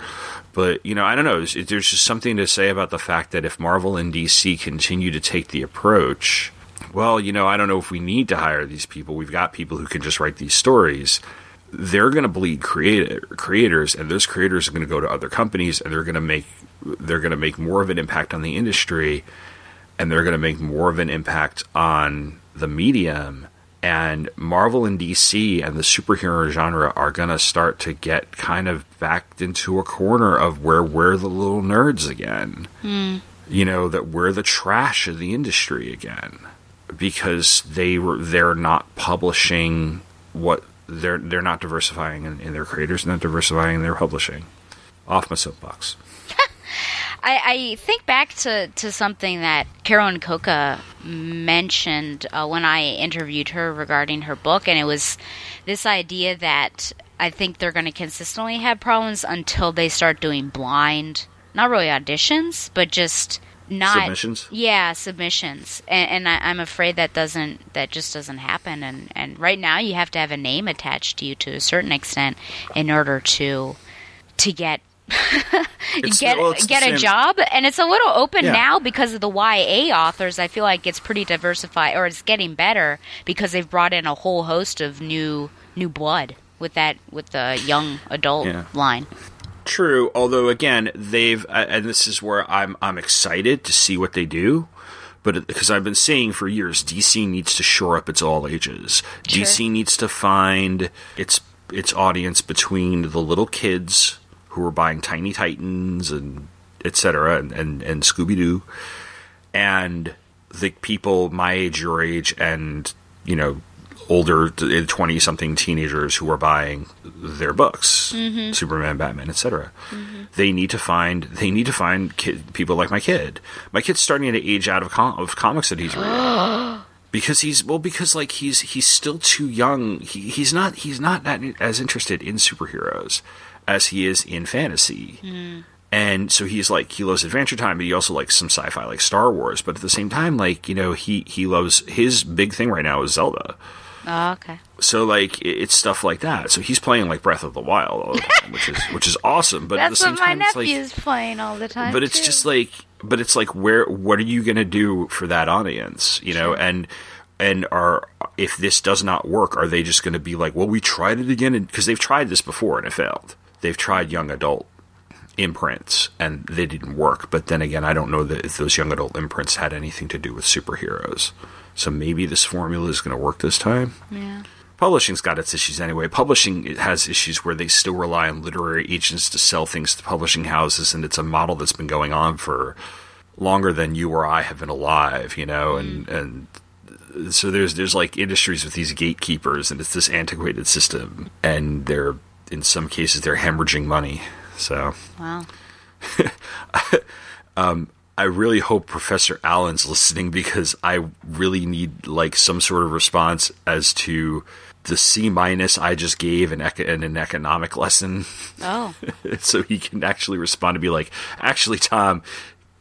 [0.54, 1.40] But you know, I don't know.
[1.44, 5.12] There's there's just something to say about the fact that if Marvel and DC continue
[5.12, 6.54] to take the approach,
[6.94, 9.16] well, you know, I don't know if we need to hire these people.
[9.16, 11.20] We've got people who can just write these stories
[11.72, 15.30] they're going to bleed creator, creators and those creators are going to go to other
[15.30, 16.46] companies and they're going to make
[17.00, 19.24] they're going to make more of an impact on the industry
[19.98, 23.48] and they're going to make more of an impact on the medium
[23.84, 28.68] and Marvel and DC and the superhero genre are going to start to get kind
[28.68, 32.68] of backed into a corner of where we're the little nerds again.
[32.82, 33.18] Hmm.
[33.48, 36.40] You know that we're the trash of the industry again
[36.96, 43.06] because they were they're not publishing what they're they're not diversifying in, in their creators,
[43.06, 44.46] not diversifying in their publishing.
[45.08, 45.96] Off my soapbox.
[47.24, 53.50] I, I think back to, to something that Carolyn Cocca mentioned uh, when I interviewed
[53.50, 55.18] her regarding her book, and it was
[55.66, 60.50] this idea that I think they're going to consistently have problems until they start doing
[60.50, 63.42] blind, not really auditions, but just
[63.72, 64.48] not Submissions?
[64.52, 68.84] Yeah, submissions, and, and I, I'm afraid that doesn't that just doesn't happen.
[68.84, 71.60] And and right now you have to have a name attached to you to a
[71.60, 72.38] certain extent
[72.76, 73.76] in order to
[74.38, 74.82] to get
[76.20, 78.54] get well, get a job and it's a little open Yeah.
[78.54, 82.56] now because of the YA authors I feel like it's pretty diversified or it's getting
[82.56, 87.32] better because they've brought in a whole host of new new blood with that with
[87.32, 88.66] the young adult Yeah.
[88.74, 89.06] line
[89.66, 94.14] True, although again, they've uh, and this is where I'm I'm excited to see what
[94.14, 94.68] they do.
[95.24, 99.04] But because I've been saying for years, DC needs to shore up its all ages.
[99.24, 104.20] DC needs to find its its audience between the little kids
[104.50, 106.48] who are buying Tiny Titans and
[106.84, 107.38] etc.
[107.38, 108.64] and and, and Scooby Doo,
[109.54, 110.16] and
[110.54, 112.92] the people my age, your age, and
[113.24, 113.62] you know
[114.10, 118.52] older twenty something teenagers who are buying their books, mm-hmm.
[118.54, 119.72] Superman, Batman, etc.
[119.90, 120.24] Mm-hmm.
[120.36, 123.40] They need to find they need to find kid, people like my kid.
[123.72, 126.12] My kid's starting to age out of, com- of comics that he's reading.
[127.12, 130.00] Because he's well, because like he's he's still too young.
[130.00, 133.22] He, he's not he's not that as interested in superheroes
[133.68, 135.20] as he is in fantasy.
[135.22, 135.66] Mm.
[135.92, 139.02] And so he's like he loves Adventure Time, but he also likes some sci-fi like
[139.02, 139.62] Star Wars.
[139.62, 142.84] But at the same time, like you know, he he loves his big thing right
[142.84, 143.56] now is Zelda.
[144.08, 146.52] Oh okay So like it's stuff like that.
[146.52, 149.18] So he's playing like Breath of the Wild all the time, which is which is
[149.24, 149.68] awesome.
[149.68, 152.04] But at the that's same what my time, it's like, playing all the time but
[152.04, 152.26] it's too.
[152.26, 152.72] just like
[153.04, 156.54] but it's like where what are you going to do for that audience you know
[156.54, 156.88] and
[157.40, 158.08] and are
[158.38, 161.20] if this does not work are they just going to be like well we tried
[161.20, 164.68] it again because they've tried this before and it failed they've tried young adult
[165.38, 167.32] imprints, and they didn't work.
[167.32, 170.18] But then again, I don't know that if those young adult imprints had anything to
[170.18, 171.32] do with superheroes.
[171.76, 173.94] So maybe this formula is going to work this time.
[174.10, 174.44] Yeah.
[174.78, 176.08] Publishing's got its issues anyway.
[176.08, 180.46] Publishing has issues where they still rely on literary agents to sell things to publishing
[180.46, 182.76] houses, and it's a model that's been going on for
[183.38, 186.48] longer than you or I have been alive, you know, and mm.
[187.16, 191.86] and so there's there's like industries with these gatekeepers, and it's this antiquated system, and
[191.86, 192.16] they're
[192.52, 194.22] in some cases they're hemorrhaging money.
[194.58, 195.46] So Wow.
[197.58, 202.92] Um, I really hope Professor Allen's listening because I really need like some sort of
[202.92, 204.44] response as to
[204.84, 208.26] the C minus I just gave eco- in an economic lesson,
[208.62, 208.94] Oh.
[209.40, 212.22] so he can actually respond to be like, actually, Tom,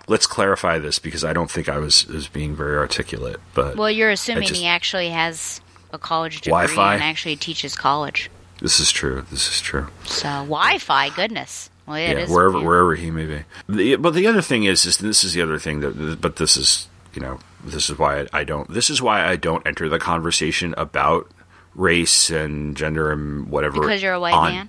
[0.09, 3.39] let's clarify this because I don't think I was was being very articulate.
[3.55, 5.61] But Well, you're assuming just- he actually has
[5.93, 6.95] a college degree Wi-Fi?
[6.95, 8.31] and actually teaches college.
[8.61, 9.25] this is true.
[9.31, 9.89] This is true.
[10.05, 11.70] So Wi-Fi, goodness.
[11.91, 12.65] Well, yeah, yeah, wherever yeah.
[12.65, 13.43] wherever he may be.
[13.69, 16.57] The, but the other thing is, is this is the other thing that, but this
[16.57, 18.73] is you know this is why I, I don't.
[18.73, 21.29] This is why I don't enter the conversation about
[21.75, 24.69] race and gender and whatever Because you're a white on- man?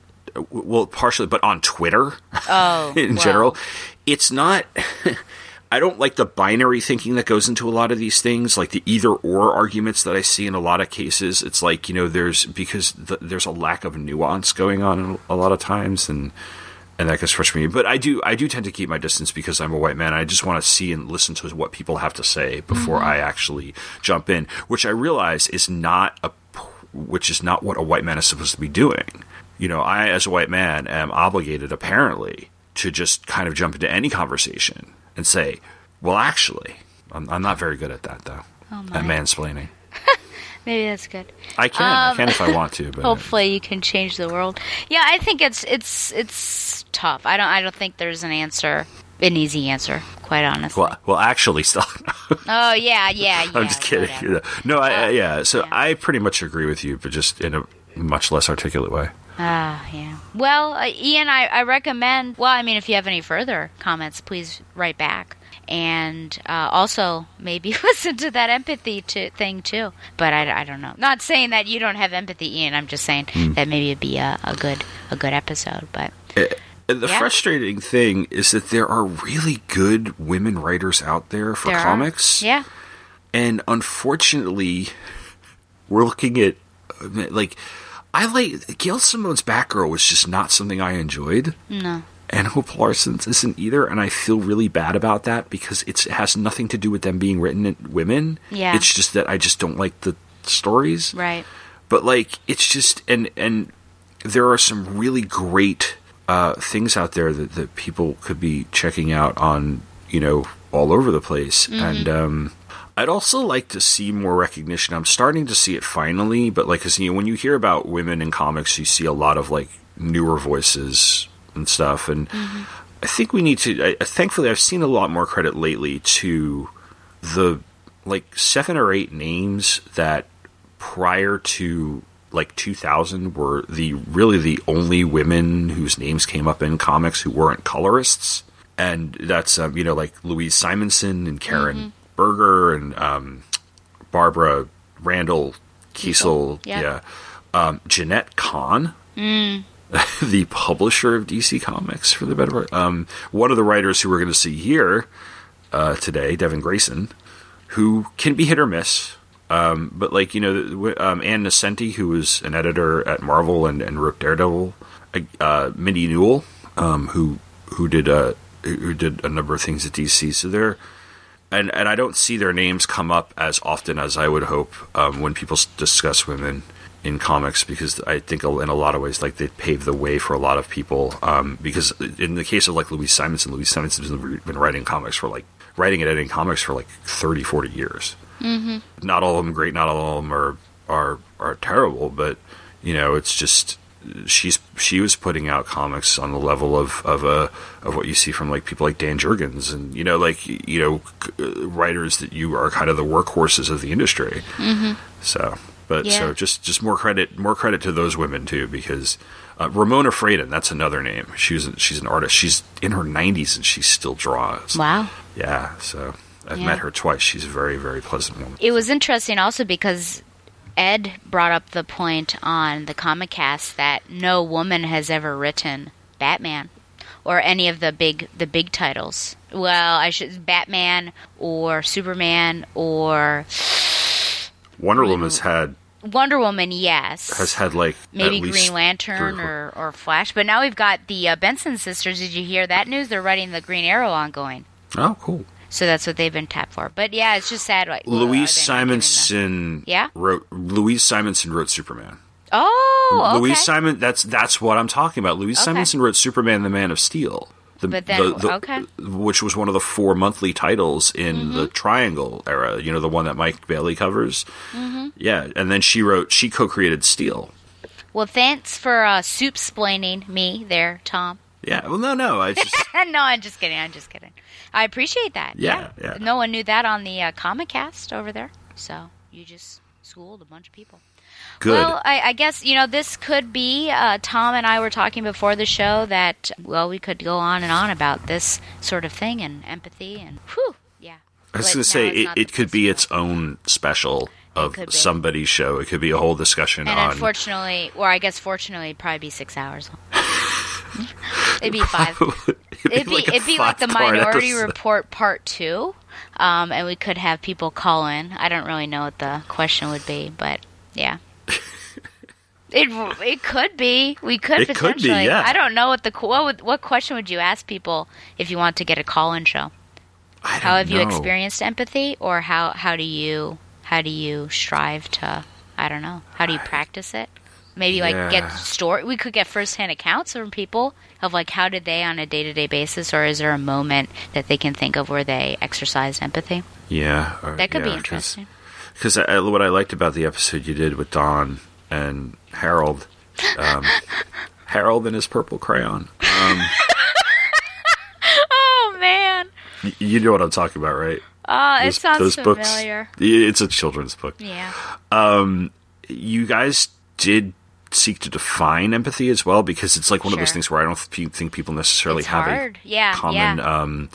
[0.50, 2.14] Well, partially, but on Twitter
[2.50, 3.24] Oh, in well.
[3.24, 3.58] general,
[4.06, 4.66] it's not.
[5.74, 8.72] I don't like the binary thinking that goes into a lot of these things, like
[8.72, 11.42] the either or arguments that I see in a lot of cases.
[11.42, 15.36] It's like you know, there's because the, there's a lack of nuance going on a
[15.36, 16.32] lot of times, and
[17.02, 17.74] and that gets frustrating me.
[17.74, 20.14] But I do I do tend to keep my distance because I'm a white man.
[20.14, 23.06] I just want to see and listen to what people have to say before Mm-hmm.
[23.06, 26.32] I actually jump in, which I realize is not a
[26.94, 29.24] which is not what a white man is supposed to be doing.
[29.58, 33.76] You know, I as a white man am obligated apparently to just kind of jump
[33.76, 35.60] into any conversation and say,
[36.02, 36.76] "Well, actually,
[37.12, 38.42] I'm, I'm not very good at that though."
[38.72, 39.70] Oh, at mansplaining.
[40.66, 41.32] Maybe that's good.
[41.58, 44.30] I can, I Um, can if I want to, but Hopefully, you can change the
[44.30, 44.60] world.
[44.90, 47.26] Yeah, I think it's it's it's tough.
[47.26, 48.86] I don't I don't think there's an answer,
[49.20, 50.02] an easy answer.
[50.22, 50.82] Quite honestly.
[50.82, 51.84] well, well, actually, still.
[52.48, 53.52] Oh yeah, yeah, yeah.
[53.56, 54.10] I'm just kidding.
[54.10, 54.42] whatever.
[54.64, 55.44] No, I, I, yeah.
[55.44, 55.70] So yeah.
[55.72, 57.64] I pretty much agree with you, but just in a
[57.96, 59.10] much less articulate way.
[59.40, 60.18] Ah, yeah.
[60.36, 62.38] Well, uh, Ian, I, I recommend.
[62.38, 65.36] Well, I mean, if you have any further comments, please write back,
[65.72, 69.94] and uh, also maybe listen to that empathy to, thing too.
[70.18, 70.94] But I, I don't know.
[70.98, 72.74] Not saying that you don't have empathy, Ian.
[72.74, 73.54] I'm just saying Hmm.
[73.54, 75.88] that maybe it'd be a, a good a good episode.
[75.94, 76.12] But
[76.90, 77.18] And the Yeah.
[77.20, 81.84] frustrating thing is that there are really good women writers out there for there are-
[81.84, 82.44] comics.
[82.44, 82.64] yeah,
[83.34, 84.90] And unfortunately,
[85.88, 86.56] we're looking at
[87.32, 87.56] like
[88.14, 91.56] I like Gail Simone's Batgirl was just not something I enjoyed.
[91.70, 92.04] no.
[92.34, 96.14] And Hope Larson's isn't either, and I feel really bad about that because it's, it
[96.14, 98.40] has nothing to do with them being written in women.
[98.50, 98.74] Yeah.
[98.76, 101.14] It's just that I just don't like the stories.
[101.14, 101.46] Right.
[101.90, 103.72] But like it's just and and
[104.24, 105.98] there are some really great
[106.30, 110.94] uh, things out there that, that people could be checking out on you know all
[110.94, 112.54] over the place and um
[112.96, 114.94] I'd also like to see more recognition.
[114.96, 117.88] I'm starting to see it finally, but like, 'cause, you know, when you hear about
[117.88, 122.10] women in comics, you see a lot of like newer voices and stuff.
[122.10, 122.28] And
[123.04, 123.96] I think we need to.
[124.00, 126.70] I, thankfully, I've seen a lot more credit lately to
[127.22, 127.60] the
[128.06, 130.26] like seven or eight names that
[130.80, 136.78] prior to like 2000 were the really the only women whose names came up in
[136.78, 138.44] comics who weren't colorists
[138.78, 143.44] and that's um, you know like louise simonson and karen berger and um,
[144.12, 144.68] barbara
[145.02, 145.54] randall
[145.94, 146.82] kesel, yeah.
[146.82, 147.00] yeah
[147.54, 148.94] um, jenette kahn
[150.22, 152.74] the publisher of dc comics for the better part.
[152.74, 155.08] Um, one of the writers who we're going to see here
[155.74, 157.10] uh, today devin grayson
[157.72, 159.16] who can be hit or miss.
[159.50, 163.82] Um, but like you know, um, Ann Nocenti, who was an editor at Marvel and,
[163.82, 164.74] and wrote Daredevil,
[165.40, 166.46] uh, Mindy Newell,
[166.78, 168.34] um, who who did uh,
[168.64, 170.34] who did a number of things at DC.
[170.34, 170.78] So they're
[171.52, 174.74] and and I don't see their names come up as often as I would hope
[174.96, 176.64] um, when people discuss women
[177.04, 180.20] in comics because I think in a lot of ways like they paved the way
[180.20, 183.70] for a lot of people um, because in the case of like Louise Simonson, Louise
[183.70, 185.46] Simonson has been writing comics for like
[185.78, 188.16] writing and editing comics for like 30, 40 years
[189.04, 190.58] not all of them great, not all of them are
[190.90, 192.38] are are terrible, but
[192.82, 193.78] you know, it's just
[194.26, 197.52] she's she was putting out comics on the level of of a
[197.84, 200.80] of what you see from like people like Dan Jurgens and you know like you
[200.80, 201.02] know
[201.68, 204.42] writers that you are kind of the workhorses of the industry.
[204.58, 204.94] Mm-hmm.
[205.22, 205.58] So,
[205.92, 206.20] but Yeah.
[206.20, 209.18] so just just more credit more credit to those women too because.
[209.60, 211.28] Uh, Ramona Fradon, that's another name.
[211.36, 212.34] She's she's an artist.
[212.34, 214.76] She's in her 90s and she still draws.
[214.76, 215.08] Wow.
[215.36, 216.16] Yeah, so
[216.48, 216.66] I've Yeah.
[216.66, 217.22] met her twice.
[217.22, 218.58] She's a very very pleasant woman.
[218.60, 220.24] It was interesting also because
[220.76, 225.92] Ed brought up the point on the Comic Cast that no woman has ever written
[226.18, 226.70] Batman
[227.24, 229.36] or any of the big the big titles.
[229.54, 233.46] Well, I should Batman or Superman or
[234.80, 236.72] Wonder Woman's had Wonder Woman.
[236.72, 240.32] Yes, has had like maybe Green Lantern three or, or Flash.
[240.34, 242.20] But now we've got the uh, Benson sisters.
[242.20, 243.08] Did you hear that news?
[243.10, 244.66] They're writing the Green Arrow ongoing.
[244.98, 245.46] Oh, cool.
[245.70, 246.92] So that's what they've been tapped for.
[246.94, 247.88] But yeah, it's just sad.
[247.88, 250.10] Like, Louise are they not giving Simonson Yeah?
[250.16, 252.18] wrote Louise Simonson wrote Superman.
[252.52, 253.40] Oh, okay.
[253.40, 255.38] Louise Simon that's that's what I'm talking about.
[255.38, 255.66] Louise Okay.
[255.66, 257.48] Simonson wrote Superman the Man of Steel.
[257.82, 258.82] The, But then- okay.
[259.00, 261.56] which was one of the four monthly titles in Mm-hmm.
[261.58, 264.46] the Triangle era, you know, the one that Mike Bailey covers.
[264.72, 265.10] Mm-hmm.
[265.18, 267.50] Yeah, and then she wrote she co-created Steel.
[268.14, 271.40] Well, thanks for uh, soup splaining me there, Tom.
[271.64, 273.78] Yeah, well no no, I just no, I'm just kidding.
[273.78, 274.32] I'm just kidding.
[274.74, 275.54] I appreciate that.
[275.58, 276.18] Yeah, yeah.
[276.20, 278.52] No one knew that on the uh, Comic Cast over there.
[278.76, 281.00] So you just schooled a bunch of people.
[281.62, 281.74] Good.
[281.74, 283.90] Well, I, I guess you know this could be.
[283.90, 287.64] Uh, Tom and I were talking before the show that well, we could go on
[287.64, 291.18] and on about this sort of thing and empathy and whew, yeah.
[291.54, 295.80] I was going to say it, it could be its own special of somebody's show.
[295.80, 299.20] It could be a whole discussion And on unfortunately, or I guess fortunately, it'd probably
[299.20, 299.90] be six hours.
[301.62, 302.18] it'd be five.
[302.92, 304.66] It'd be like it'd be like the Minority episode.
[304.66, 305.96] Report Part Two,
[306.38, 308.32] um, and we could have people call in.
[308.34, 311.20] I don't really know what the question would be, but yeah.
[312.74, 312.88] It,
[313.22, 314.18] it could be.
[314.22, 315.26] We could It could be, potentially.
[315.26, 315.44] yeah.
[315.46, 318.58] I don't know what the what would, what question would you ask people if you
[318.58, 319.72] want to get a call in show?
[320.42, 324.48] I How have don't you experienced empathy, or how how do you how do you
[324.50, 325.44] strive to
[325.78, 327.30] I don't know how do you practice it?
[327.76, 329.04] Maybe like get story.
[329.04, 332.44] We could get firsthand accounts from people of like how did they on a day
[332.44, 335.58] to day basis, or is there a moment that they can think of where they
[335.62, 336.64] exercised empathy?
[336.88, 338.48] Yeah, That could be interesting.
[339.02, 343.08] Because what I liked about the episode you did with Don and Harold,
[343.58, 343.84] um,
[344.68, 346.08] Harold and his purple crayon.
[346.22, 346.62] Um,
[348.52, 349.48] Oh man,
[349.84, 351.20] y- you know what I'm talking about, right?
[351.46, 352.70] uh, it Those- sounds those books.
[352.70, 353.10] familiar.
[353.18, 354.36] Yeah, It's a children's book.
[354.38, 354.72] Yeah.
[355.12, 355.72] Um,
[356.08, 357.54] You guys did
[357.92, 360.86] seek to define empathy as well, because it's like one of those things where I
[360.86, 362.78] don't th- think people necessarily It's have hard.
[362.86, 363.58] a Yeah, common.
[363.58, 363.82] yeah.
[363.82, 364.10] Um,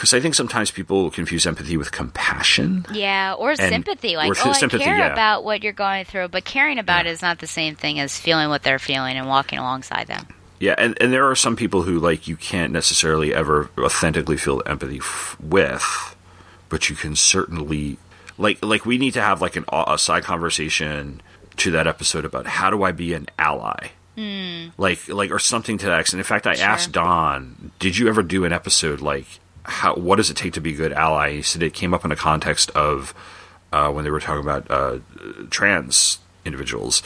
[0.00, 2.86] because I think sometimes people confuse empathy with compassion.
[2.90, 4.16] Yeah, or sympathy.
[4.16, 5.12] Like, or oh, sympathy, I care yeah.
[5.12, 8.16] about what you're going through, but caring about it is not the same thing as
[8.16, 10.26] feeling what they're feeling and walking alongside them.
[10.58, 14.62] Yeah, and, and there are some people who like you can't necessarily ever authentically feel
[14.64, 16.16] empathy f- with,
[16.70, 17.98] but you can certainly
[18.38, 21.20] like like we need to have like an a side conversation
[21.58, 24.68] to that episode about how do I be an ally, hmm.
[24.78, 26.20] like like or something to that extent.
[26.20, 29.26] In fact, I asked Don, did you ever do an episode like
[29.70, 31.34] how what does it take to be a good ally?
[31.34, 33.14] He said it came up in the context of
[33.72, 34.98] uh, when they were talking about uh,
[35.50, 37.02] trans individuals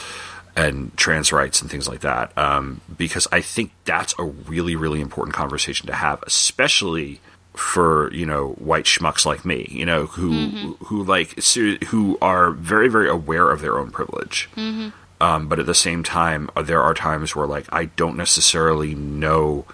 [0.56, 2.36] and trans rights and things like that.
[2.38, 7.20] Um, because I think that's a really, really important conversation to have, especially
[7.54, 10.30] for you know white schmucks like me, you know, who
[10.86, 11.38] who like
[11.86, 14.48] who are very, very aware of their own privilege.
[15.20, 18.94] Um, but at the same time, uh, there are times where like I don't necessarily
[18.94, 19.64] know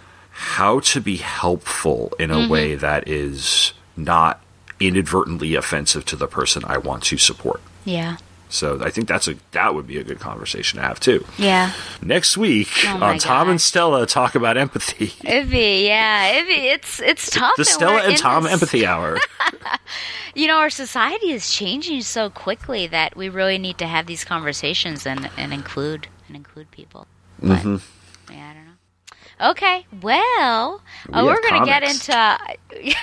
[0.41, 4.41] how to be helpful in a way that is not
[4.81, 7.61] inadvertently offensive to the person I want to support.
[7.85, 8.17] Yeah.
[8.49, 11.25] So I think that's a that would be a good conversation to have too.
[11.39, 11.73] Yeah.
[12.03, 13.61] Next week Oh on Tom and.
[13.61, 15.13] Stella talk about empathy.
[15.23, 17.55] Be, yeah, be, it's it's tough.
[17.57, 19.19] the Stella and Tom this- Empathy Hour.
[20.33, 24.25] You know, our society is changing so quickly that we really need to have these
[24.25, 27.09] conversations and, and include and include people.
[27.43, 28.33] But, Mm-hmm.
[28.33, 28.73] Yeah, I don't know.
[29.41, 30.83] Okay, well,
[31.13, 32.39] uh, We we're have have going to get into.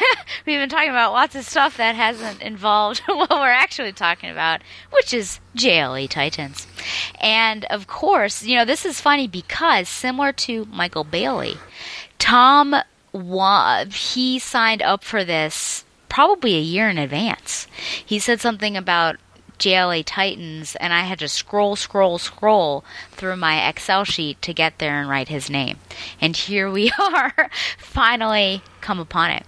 [0.45, 4.61] we've been talking about lots of stuff that hasn't involved what we're actually talking about,
[4.91, 6.67] which is JLA Titans.
[7.19, 11.55] And of course, you know, this is funny because similar to Michael Bailey,
[12.19, 12.75] Tom
[13.93, 17.67] he signed up for this probably a year in advance.
[18.05, 19.17] He said something about
[19.59, 24.79] JLA Titans, and I had to scroll, scroll, scroll through my Excel sheet to get
[24.79, 25.77] there and write his name.
[26.21, 29.43] And here we are, finally come upon it.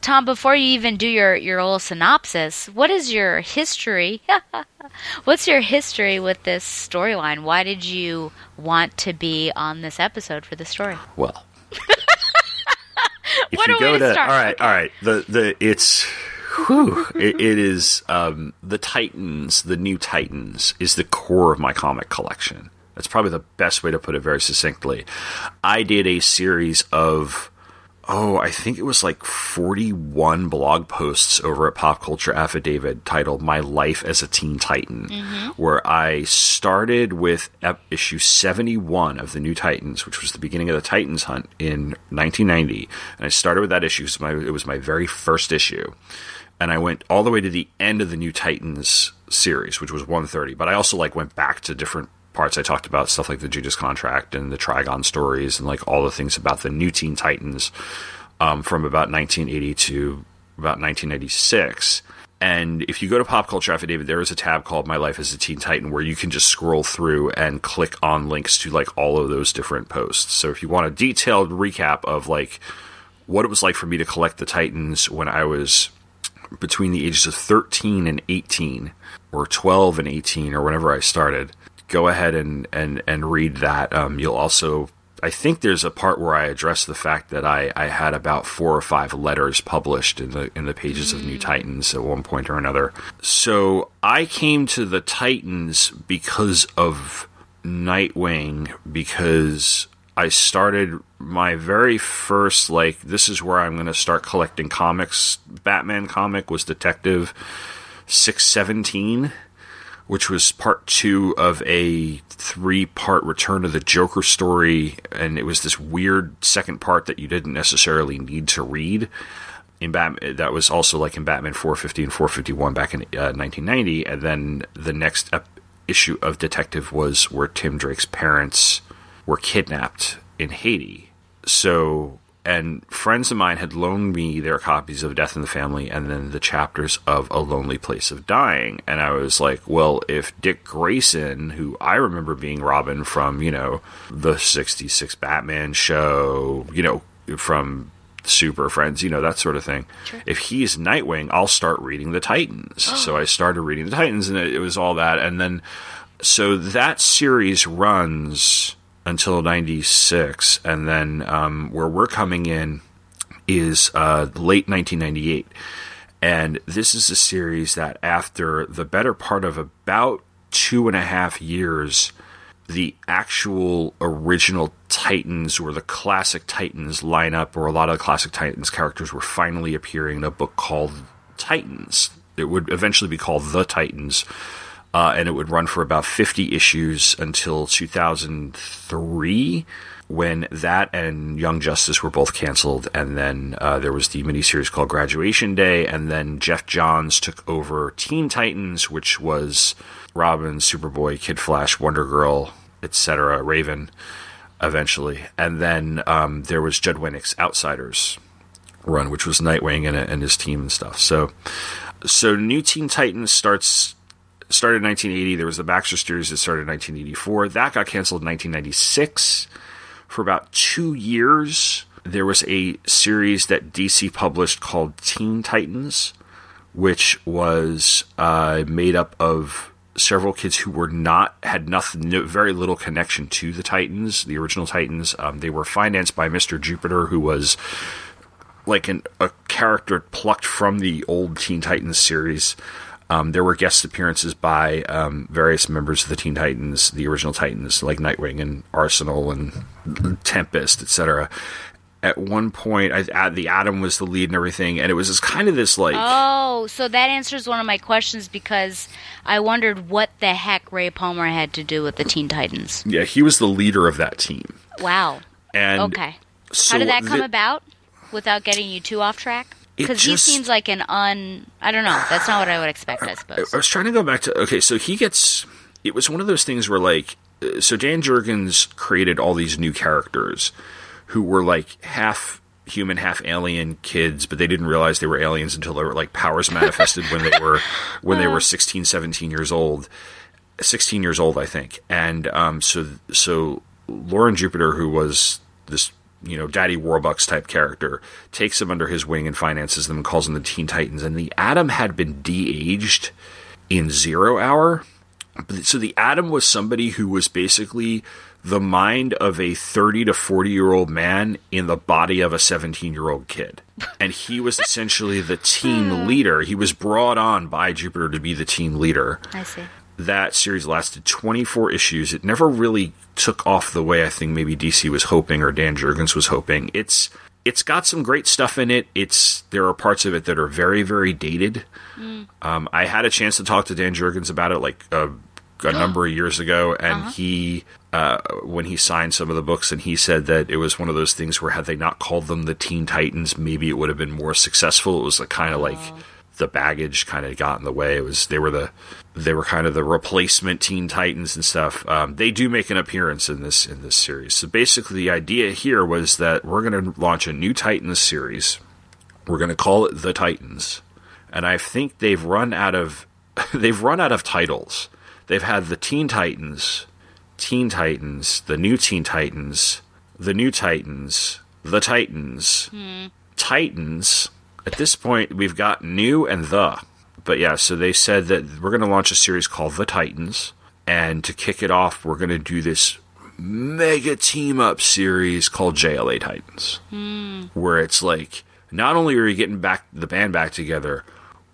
[0.00, 4.22] Tom, before you even do your, your little synopsis, what is your history?
[5.24, 7.40] What's your history with this storyline?
[7.42, 10.96] Why did you want to be on this episode for the story?
[11.16, 11.44] well,
[13.50, 14.30] if What you go to to start.
[14.30, 14.92] all right, all right.
[15.02, 16.06] The the it's
[16.66, 19.62] whew, it, it is um, the Titans.
[19.62, 22.70] The new Titans is the core of my comic collection.
[22.94, 25.04] That's probably the best way to put it very succinctly.
[25.62, 27.50] I did a series of
[28.08, 33.42] oh, I think it was like 41 blog posts over at Pop Culture Affidavit titled
[33.42, 35.08] My Life as a Teen Titan,
[35.56, 40.70] where I started with ep- issue 71 of the New Titans, which was the beginning
[40.70, 42.88] of the Titans hunt in 1990.
[43.18, 44.06] And I started with that issue.
[44.06, 45.92] So my, it was my very first issue.
[46.60, 49.92] And I went all the way to the end of the New Titans series, which
[49.92, 50.54] was 130.
[50.54, 53.48] But I also like went back to different parts I talked about stuff like the
[53.48, 57.16] Judas contract and the Trigon stories and like all the things about the new Teen
[57.16, 57.72] Titans
[58.40, 60.24] um, from about 1980 to
[60.56, 62.02] about 1996.
[62.40, 65.18] And if you go to Pop Culture Affidavit, there is a tab called My Life
[65.18, 68.70] as a Teen Titan where you can just scroll through and click on links to
[68.70, 70.32] like all of those different posts.
[70.32, 72.60] So if you want a detailed recap of like
[73.26, 75.90] what it was like for me to collect the Titans when I was
[76.60, 78.92] between the ages of 13 and 18
[79.32, 81.52] or 12 and 18 or whenever I started,
[81.88, 83.92] go ahead and, and, and read that.
[83.92, 84.88] Um, you'll also,
[85.22, 88.46] I think there's a part where I address the fact that I, I had about
[88.46, 92.22] four or five letters published in the in the pages of New Titans at one
[92.22, 92.92] point or another.
[93.20, 97.28] So I came to the Titans because of
[97.64, 99.88] Nightwing because
[100.18, 105.36] I started my very first like this is where I'm going to start collecting comics.
[105.46, 107.32] Batman comic was Detective
[108.08, 109.30] 617
[110.08, 114.96] which was part two of a three part Return of the Joker story.
[115.12, 119.08] And it was this weird second part that you didn't necessarily need to read.
[119.80, 124.04] In Batman, that was also like in Batman 450 and 451 back in uh, 1990.
[124.06, 128.80] And then the next ep- issue of Detective was where Tim Drake's parents
[129.28, 131.10] were kidnapped in Haiti.
[131.44, 135.90] So and friends of mine had loaned me their copies of Death in the Family
[135.90, 138.80] and then the chapters of A Lonely Place of Dying.
[138.86, 143.50] And I was like, well, if Dick Grayson, who I remember being Robin from, you
[143.50, 147.02] know, the 66 Batman show, you know,
[147.36, 147.90] from
[148.24, 149.84] Super Friends, you know, that sort of thing.
[150.24, 152.88] If he's Nightwing, I'll start reading the Titans.
[152.90, 152.96] Oh.
[152.96, 155.18] So I started reading the Titans and it, it was all that.
[155.18, 155.60] And then,
[156.22, 158.74] so that series runs
[159.08, 162.80] until 96 and then um, where we're coming in
[163.46, 165.46] is uh, late 1998
[166.20, 171.02] and this is a series that after the better part of about two and a
[171.02, 172.12] half years
[172.68, 178.30] the actual original titans or the classic titans lineup or a lot of the classic
[178.30, 180.92] titans characters were finally appearing in a book called
[181.38, 182.10] titans.
[182.36, 184.26] It would eventually be called the titans
[184.94, 189.66] uh, and it would run for about 50 issues until 2003
[190.08, 194.72] when that and Young Justice were both canceled, and then uh, there was the miniseries
[194.72, 199.74] called Graduation Day, and then Geoff Johns took over Teen Titans, which was
[200.14, 203.90] Robin, Superboy, Kid Flash, Wonder Girl, etc., Raven,
[204.62, 208.18] eventually, and then um, there was Judd Winick's Outsiders
[208.84, 210.98] run, which was Nightwing and, and his team and stuff.
[210.98, 211.32] So,
[212.06, 213.94] so New Teen Titans starts
[214.50, 215.36] started in 1980.
[215.36, 217.48] There was the Baxter series that started in 1984.
[217.50, 219.48] That got canceled in 1996.
[220.06, 226.14] For about two years, there was a series that DC published called Teen Titans,
[226.72, 232.52] which was uh, made up of several kids who were not had nothing, no, very
[232.52, 235.14] little connection to the Titans, the original Titans.
[235.18, 237.56] Um, they were financed by Mister Jupiter, who was
[238.64, 242.56] like an, a character plucked from the old Teen Titans series.
[243.10, 247.32] Um, there were guest appearances by um, various members of the Teen Titans, the original
[247.32, 249.52] Titans, like Nightwing and Arsenal and
[250.24, 251.30] Tempest, etc.
[252.02, 255.22] At one point, I, the Atom was the lead and everything, and it was just
[255.22, 255.96] kind of this like.
[255.98, 258.88] Oh, so that answers one of my questions because
[259.24, 262.84] I wondered what the heck Ray Palmer had to do with the Teen Titans.
[262.86, 264.44] Yeah, he was the leader of that team.
[264.80, 265.20] Wow.
[265.54, 266.16] And okay.
[266.52, 267.62] so How did that come the- about
[268.12, 269.56] without getting you too off track?
[269.78, 271.46] Because he seems like an un.
[271.60, 272.02] I don't know.
[272.10, 273.54] That's not what I would expect, I suppose.
[273.54, 275.46] I was trying to go back to okay, so he gets
[275.84, 279.58] it was one of those things where like uh, so Dan Jurgens created all these
[279.58, 280.52] new characters
[281.06, 285.54] who were like half human, half alien kids, but they didn't realize they were aliens
[285.54, 287.60] until their like powers manifested when they were
[288.02, 289.88] when they were 16, 17 years old.
[290.60, 291.80] 16 years old, I think.
[291.88, 295.92] And um, so so Loren Jupiter, who was this
[296.22, 298.02] you know Daddy Warbucks type character,
[298.32, 301.02] takes them under his wing and finances them and calls them the Teen Titans.
[301.02, 303.10] And the Atom had been de-aged
[303.70, 304.84] in Zero Hour.
[305.62, 308.02] So the Atom was somebody who was basically
[308.44, 312.38] the mind of a 30 to 40 year old man in the body of a
[312.38, 313.62] 17 year old kid.
[314.00, 316.06] And he was essentially the team hmm.
[316.06, 316.42] leader.
[316.42, 319.62] He was brought on by Jupiter to be the team leader I see.
[319.98, 322.14] That series lasted 24 issues.
[322.14, 325.76] It never really took off the way I think maybe DC was hoping or Dan
[325.76, 326.70] Jurgens was hoping.
[326.72, 327.10] It's
[327.44, 328.86] it's got some great stuff in it.
[328.94, 331.64] It's there are parts of it that are very very dated.
[332.42, 335.10] Um, I had a chance to talk to Dan Jurgens about it like a,
[335.64, 339.72] a number of years ago, and he uh, when he signed some of the books,
[339.72, 342.26] and he said that it was one of those things where had they not called
[342.28, 345.00] them the Teen Titans, maybe it would have been more successful.
[345.00, 345.78] It was like, kind of like
[346.38, 347.96] the baggage kind of got in the way.
[347.96, 348.70] It was they were the
[349.14, 351.86] they were kind of the replacement Teen Titans and stuff.
[351.88, 354.34] Um, they do make an appearance in this in this series.
[354.34, 358.58] So basically, the idea here was that we're going to launch a new Titans series.
[359.26, 360.80] We're going to call it the Titans,
[361.32, 363.06] and I think they've run out of
[363.54, 364.88] they've run out of titles.
[365.26, 366.86] They've had the Teen Titans,
[367.36, 369.82] Teen Titans, the New Teen Titans,
[370.18, 372.70] the New Titans, the Titans,
[373.36, 374.30] Titans.
[374.68, 376.78] At this point, we've got new and the.
[377.24, 380.52] But yeah, so they said that we're going to launch a series called The Titans.
[380.86, 382.98] And to kick it off, we're going to do this
[383.38, 386.80] mega team up series called JLA Titans.
[386.90, 387.44] Hmm.
[387.54, 391.02] Where it's like, not only are you getting back the band back together,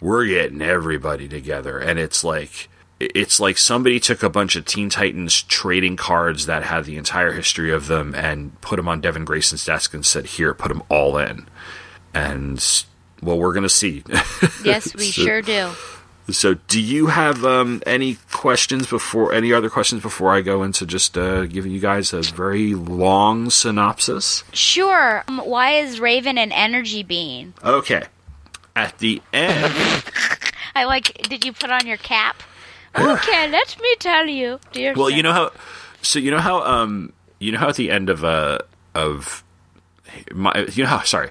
[0.01, 1.79] we're getting everybody together.
[1.79, 6.65] And it's like, it's like somebody took a bunch of Teen Titans trading cards that
[6.65, 10.27] had the entire history of them and put them on Devin Grayson's desk and said,
[10.27, 11.47] "Here, put them all in."
[12.13, 12.85] And
[13.25, 14.03] well, we're gonna see.
[14.65, 15.71] Yes, we So- sure do.
[16.31, 20.87] So, do you have um, any questions before any other questions before I go into
[20.87, 24.43] just uh, giving you guys a very long synopsis?
[24.55, 25.23] Sure.
[25.29, 27.53] Um, why is Raven an energy being?
[27.63, 28.05] Okay.
[28.75, 29.75] At the end,
[30.75, 31.29] I like.
[31.29, 32.43] Did you put on your cap?
[32.97, 34.95] Okay, let me tell you, dear.
[34.95, 35.17] well, sir.
[35.17, 35.53] you know how.
[36.01, 38.59] So you know how um you know how at the end of uh
[38.95, 39.45] of
[40.33, 41.31] my you know how sorry.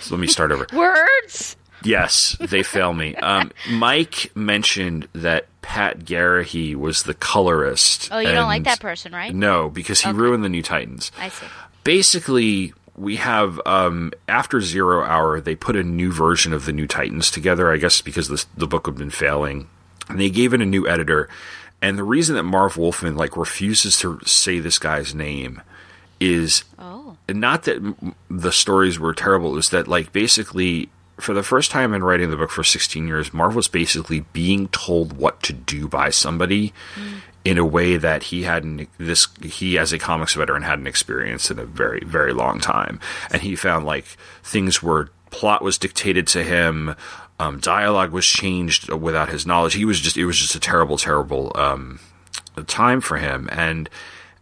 [0.00, 0.66] So let me start over.
[0.72, 1.56] words.
[1.84, 3.14] Yes, they fail me.
[3.16, 8.08] Um, Mike mentioned that Pat Garrahy was the colorist.
[8.12, 9.34] Oh, you don't like that person, right?
[9.34, 11.10] No, because he ruined the New Titans.
[11.18, 11.46] I see.
[11.82, 16.86] Basically, we have um, after Zero Hour, they put a new version of the New
[16.86, 17.72] Titans together.
[17.72, 19.68] I guess because the the book had been failing,
[20.08, 21.28] and they gave it a new editor.
[21.80, 25.60] And the reason that Marv Wolfman like refuses to say this guy's name
[26.20, 27.01] is Oh.
[27.34, 29.52] Not that the stories were terrible.
[29.52, 33.06] It was that like basically for the first time in writing the book for 16
[33.06, 36.72] years, Marv was basically being told what to do by somebody
[37.44, 41.58] in a way that he hadn't this he as a comics veteran hadn't experienced in
[41.58, 44.04] a very very long time, and he found like
[44.42, 46.94] things were plot was dictated to him.
[47.40, 49.74] Um, dialogue was changed without his knowledge.
[49.74, 51.98] He was just it was just a terrible, terrible um,
[52.68, 53.48] time for him.
[53.50, 53.90] And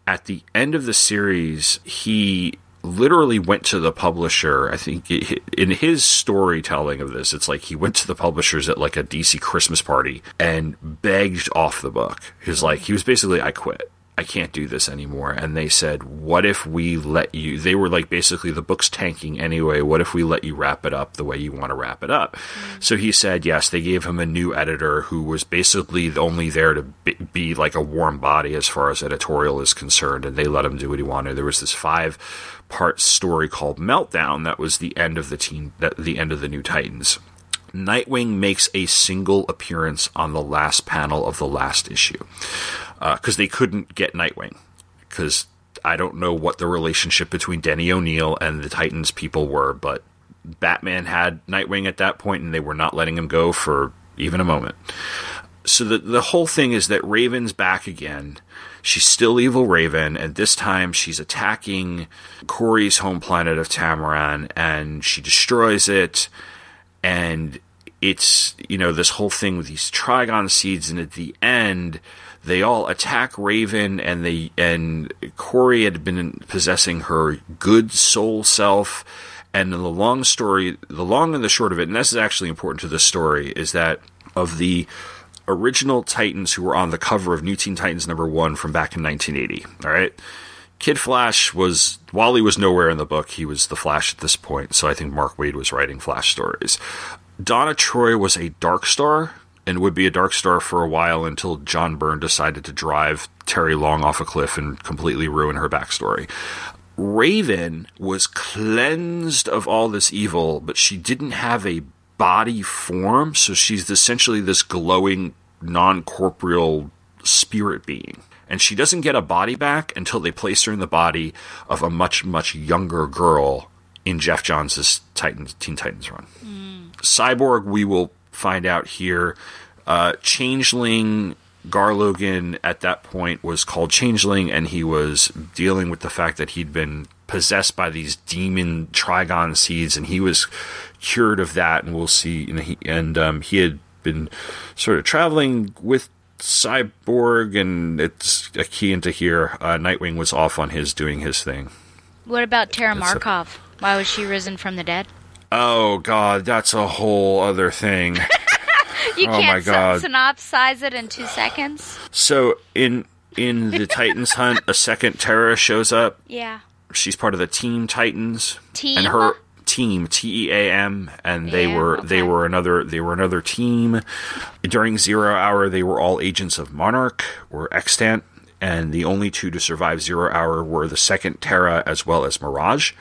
[0.07, 4.71] at the end of the series, he literally went to the publisher.
[4.71, 5.11] I think
[5.57, 9.05] in his storytelling of this, it's like he went to the publishers at like a
[9.05, 12.21] DC Christmas party and begged off the book.
[12.45, 13.91] He was like, he was basically, I quit.
[14.21, 15.31] I can't do this anymore.
[15.31, 17.59] And they said, What if we let you?
[17.59, 19.81] They were like, basically, the book's tanking anyway.
[19.81, 22.11] What if we let you wrap it up the way you want to wrap it
[22.11, 22.37] up?
[22.37, 22.83] Mm.
[22.85, 26.75] So he said, Yes, they gave him a new editor who was basically only there
[26.75, 26.83] to
[27.33, 30.27] be, like a warm body as far as editorial is concerned.
[30.27, 31.35] And they let him do what he wanted.
[31.35, 32.19] There was this five
[32.69, 36.49] part story called Meltdown that was the end of the that, the end of the
[36.49, 37.19] New Titans.
[37.73, 42.23] Nightwing makes a single appearance on the last panel of the last issue
[43.01, 44.59] Uh, because they couldn't get Nightwing
[45.09, 45.47] because
[45.85, 50.03] I don't know what the relationship between Denny O'Neil and the Titans people were, but
[50.45, 54.41] Batman had Nightwing at that point, and they were not letting him go for even
[54.41, 54.77] a moment.
[55.65, 58.39] So the the whole thing is that Raven's back again.
[58.83, 62.07] She's still evil Raven, and this time she's attacking
[62.47, 66.29] Corey's home planet of Tamaran, and she destroys it.
[67.03, 67.59] And
[68.01, 72.01] it's you know this whole thing with these Trigon seeds, and at the end
[72.45, 79.05] they all attack Raven, and they and Corey had been possessing her good soul self.
[79.53, 82.51] And the long story, the long and the short of it, and this is actually
[82.51, 83.99] important to the story, is that
[84.37, 84.87] of the
[85.49, 88.97] original Titans who were on the cover of New Teen Titans number one from back
[88.97, 89.67] in 1980.
[89.85, 90.13] All right.
[90.79, 94.21] Kid Flash was, while he was nowhere in the book, he was the Flash at
[94.21, 94.75] this point.
[94.75, 96.79] So I think Mark Waid was writing Flash stories.
[97.43, 99.35] Donna Troy was a Dark Star
[99.67, 103.29] and would be a Dark Star for a while until John Byrne decided to drive
[103.47, 106.29] Terry Long off a cliff and completely ruin her backstory.
[106.97, 111.83] Raven was cleansed of all this evil, but she didn't have a
[112.19, 116.91] body form, so she's essentially this glowing, non corporeal
[117.23, 118.23] spirit being.
[118.49, 121.33] And she doesn't get a body back until they place her in the body
[121.69, 123.71] of a much, much younger girl
[124.05, 126.27] in Geoff Johns' Titans, Teen Titans run.
[126.41, 126.89] Hmm.
[127.03, 129.37] Cyborg, we will find out here.
[129.87, 131.37] Uh, Changeling
[131.69, 136.37] Gar Logan at that point was called Changeling, and he was dealing with the fact
[136.39, 140.47] that he'd been possessed by these demon Trigon seeds, and he was
[141.01, 141.85] cured of that.
[141.85, 142.49] And we'll see.
[142.49, 144.29] And he, and, um, he had been
[144.75, 146.09] sort of traveling with
[146.39, 149.57] Cyborg, and it's a key into here.
[149.61, 151.71] Uh, Nightwing was off on his doing his thing.
[152.25, 153.61] What about Terra That's a- Markov?
[153.81, 155.07] Why was she risen from the dead?
[155.53, 158.19] Oh God, that's a whole other thing.
[159.17, 160.01] You Oh, my can't God.
[160.03, 161.99] syn- synopsize it in two seconds.
[162.11, 166.21] so in in the Titans hunt, a second Terra shows up.
[166.27, 166.61] Yeah.
[166.93, 168.59] She's part of the Team Titans.
[168.73, 168.99] Team?
[168.99, 169.35] and her
[169.65, 173.41] team T E A M, and they Yeah, were they were another they were another
[173.41, 174.01] team.
[174.63, 178.23] During Zero Hour, they were all agents of Monarch or Extant,
[178.61, 182.41] and the only two to survive Zero Hour were the second Terra as well as
[182.41, 182.93] Mirage.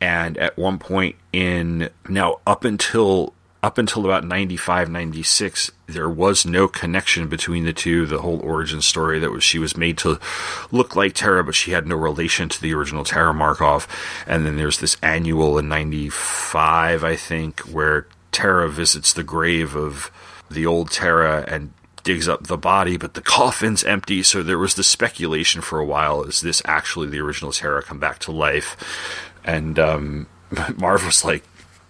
[0.00, 3.32] And at one point in now up until
[3.62, 8.82] up until about 95 96 there was no connection between the two the whole origin
[8.82, 10.20] story that was she was made to
[10.70, 13.88] look like Terra but she had no relation to the original Terra Markov
[14.26, 20.10] and then there's this annual in 95 I think where Terra visits the grave of
[20.50, 21.72] the old Terra and
[22.02, 24.22] digs up the body but the coffin's empty.
[24.22, 27.98] So there was the speculation for a while is this actually the original Terra come
[27.98, 28.76] back to life
[29.44, 30.26] and um
[30.76, 31.44] Marv was like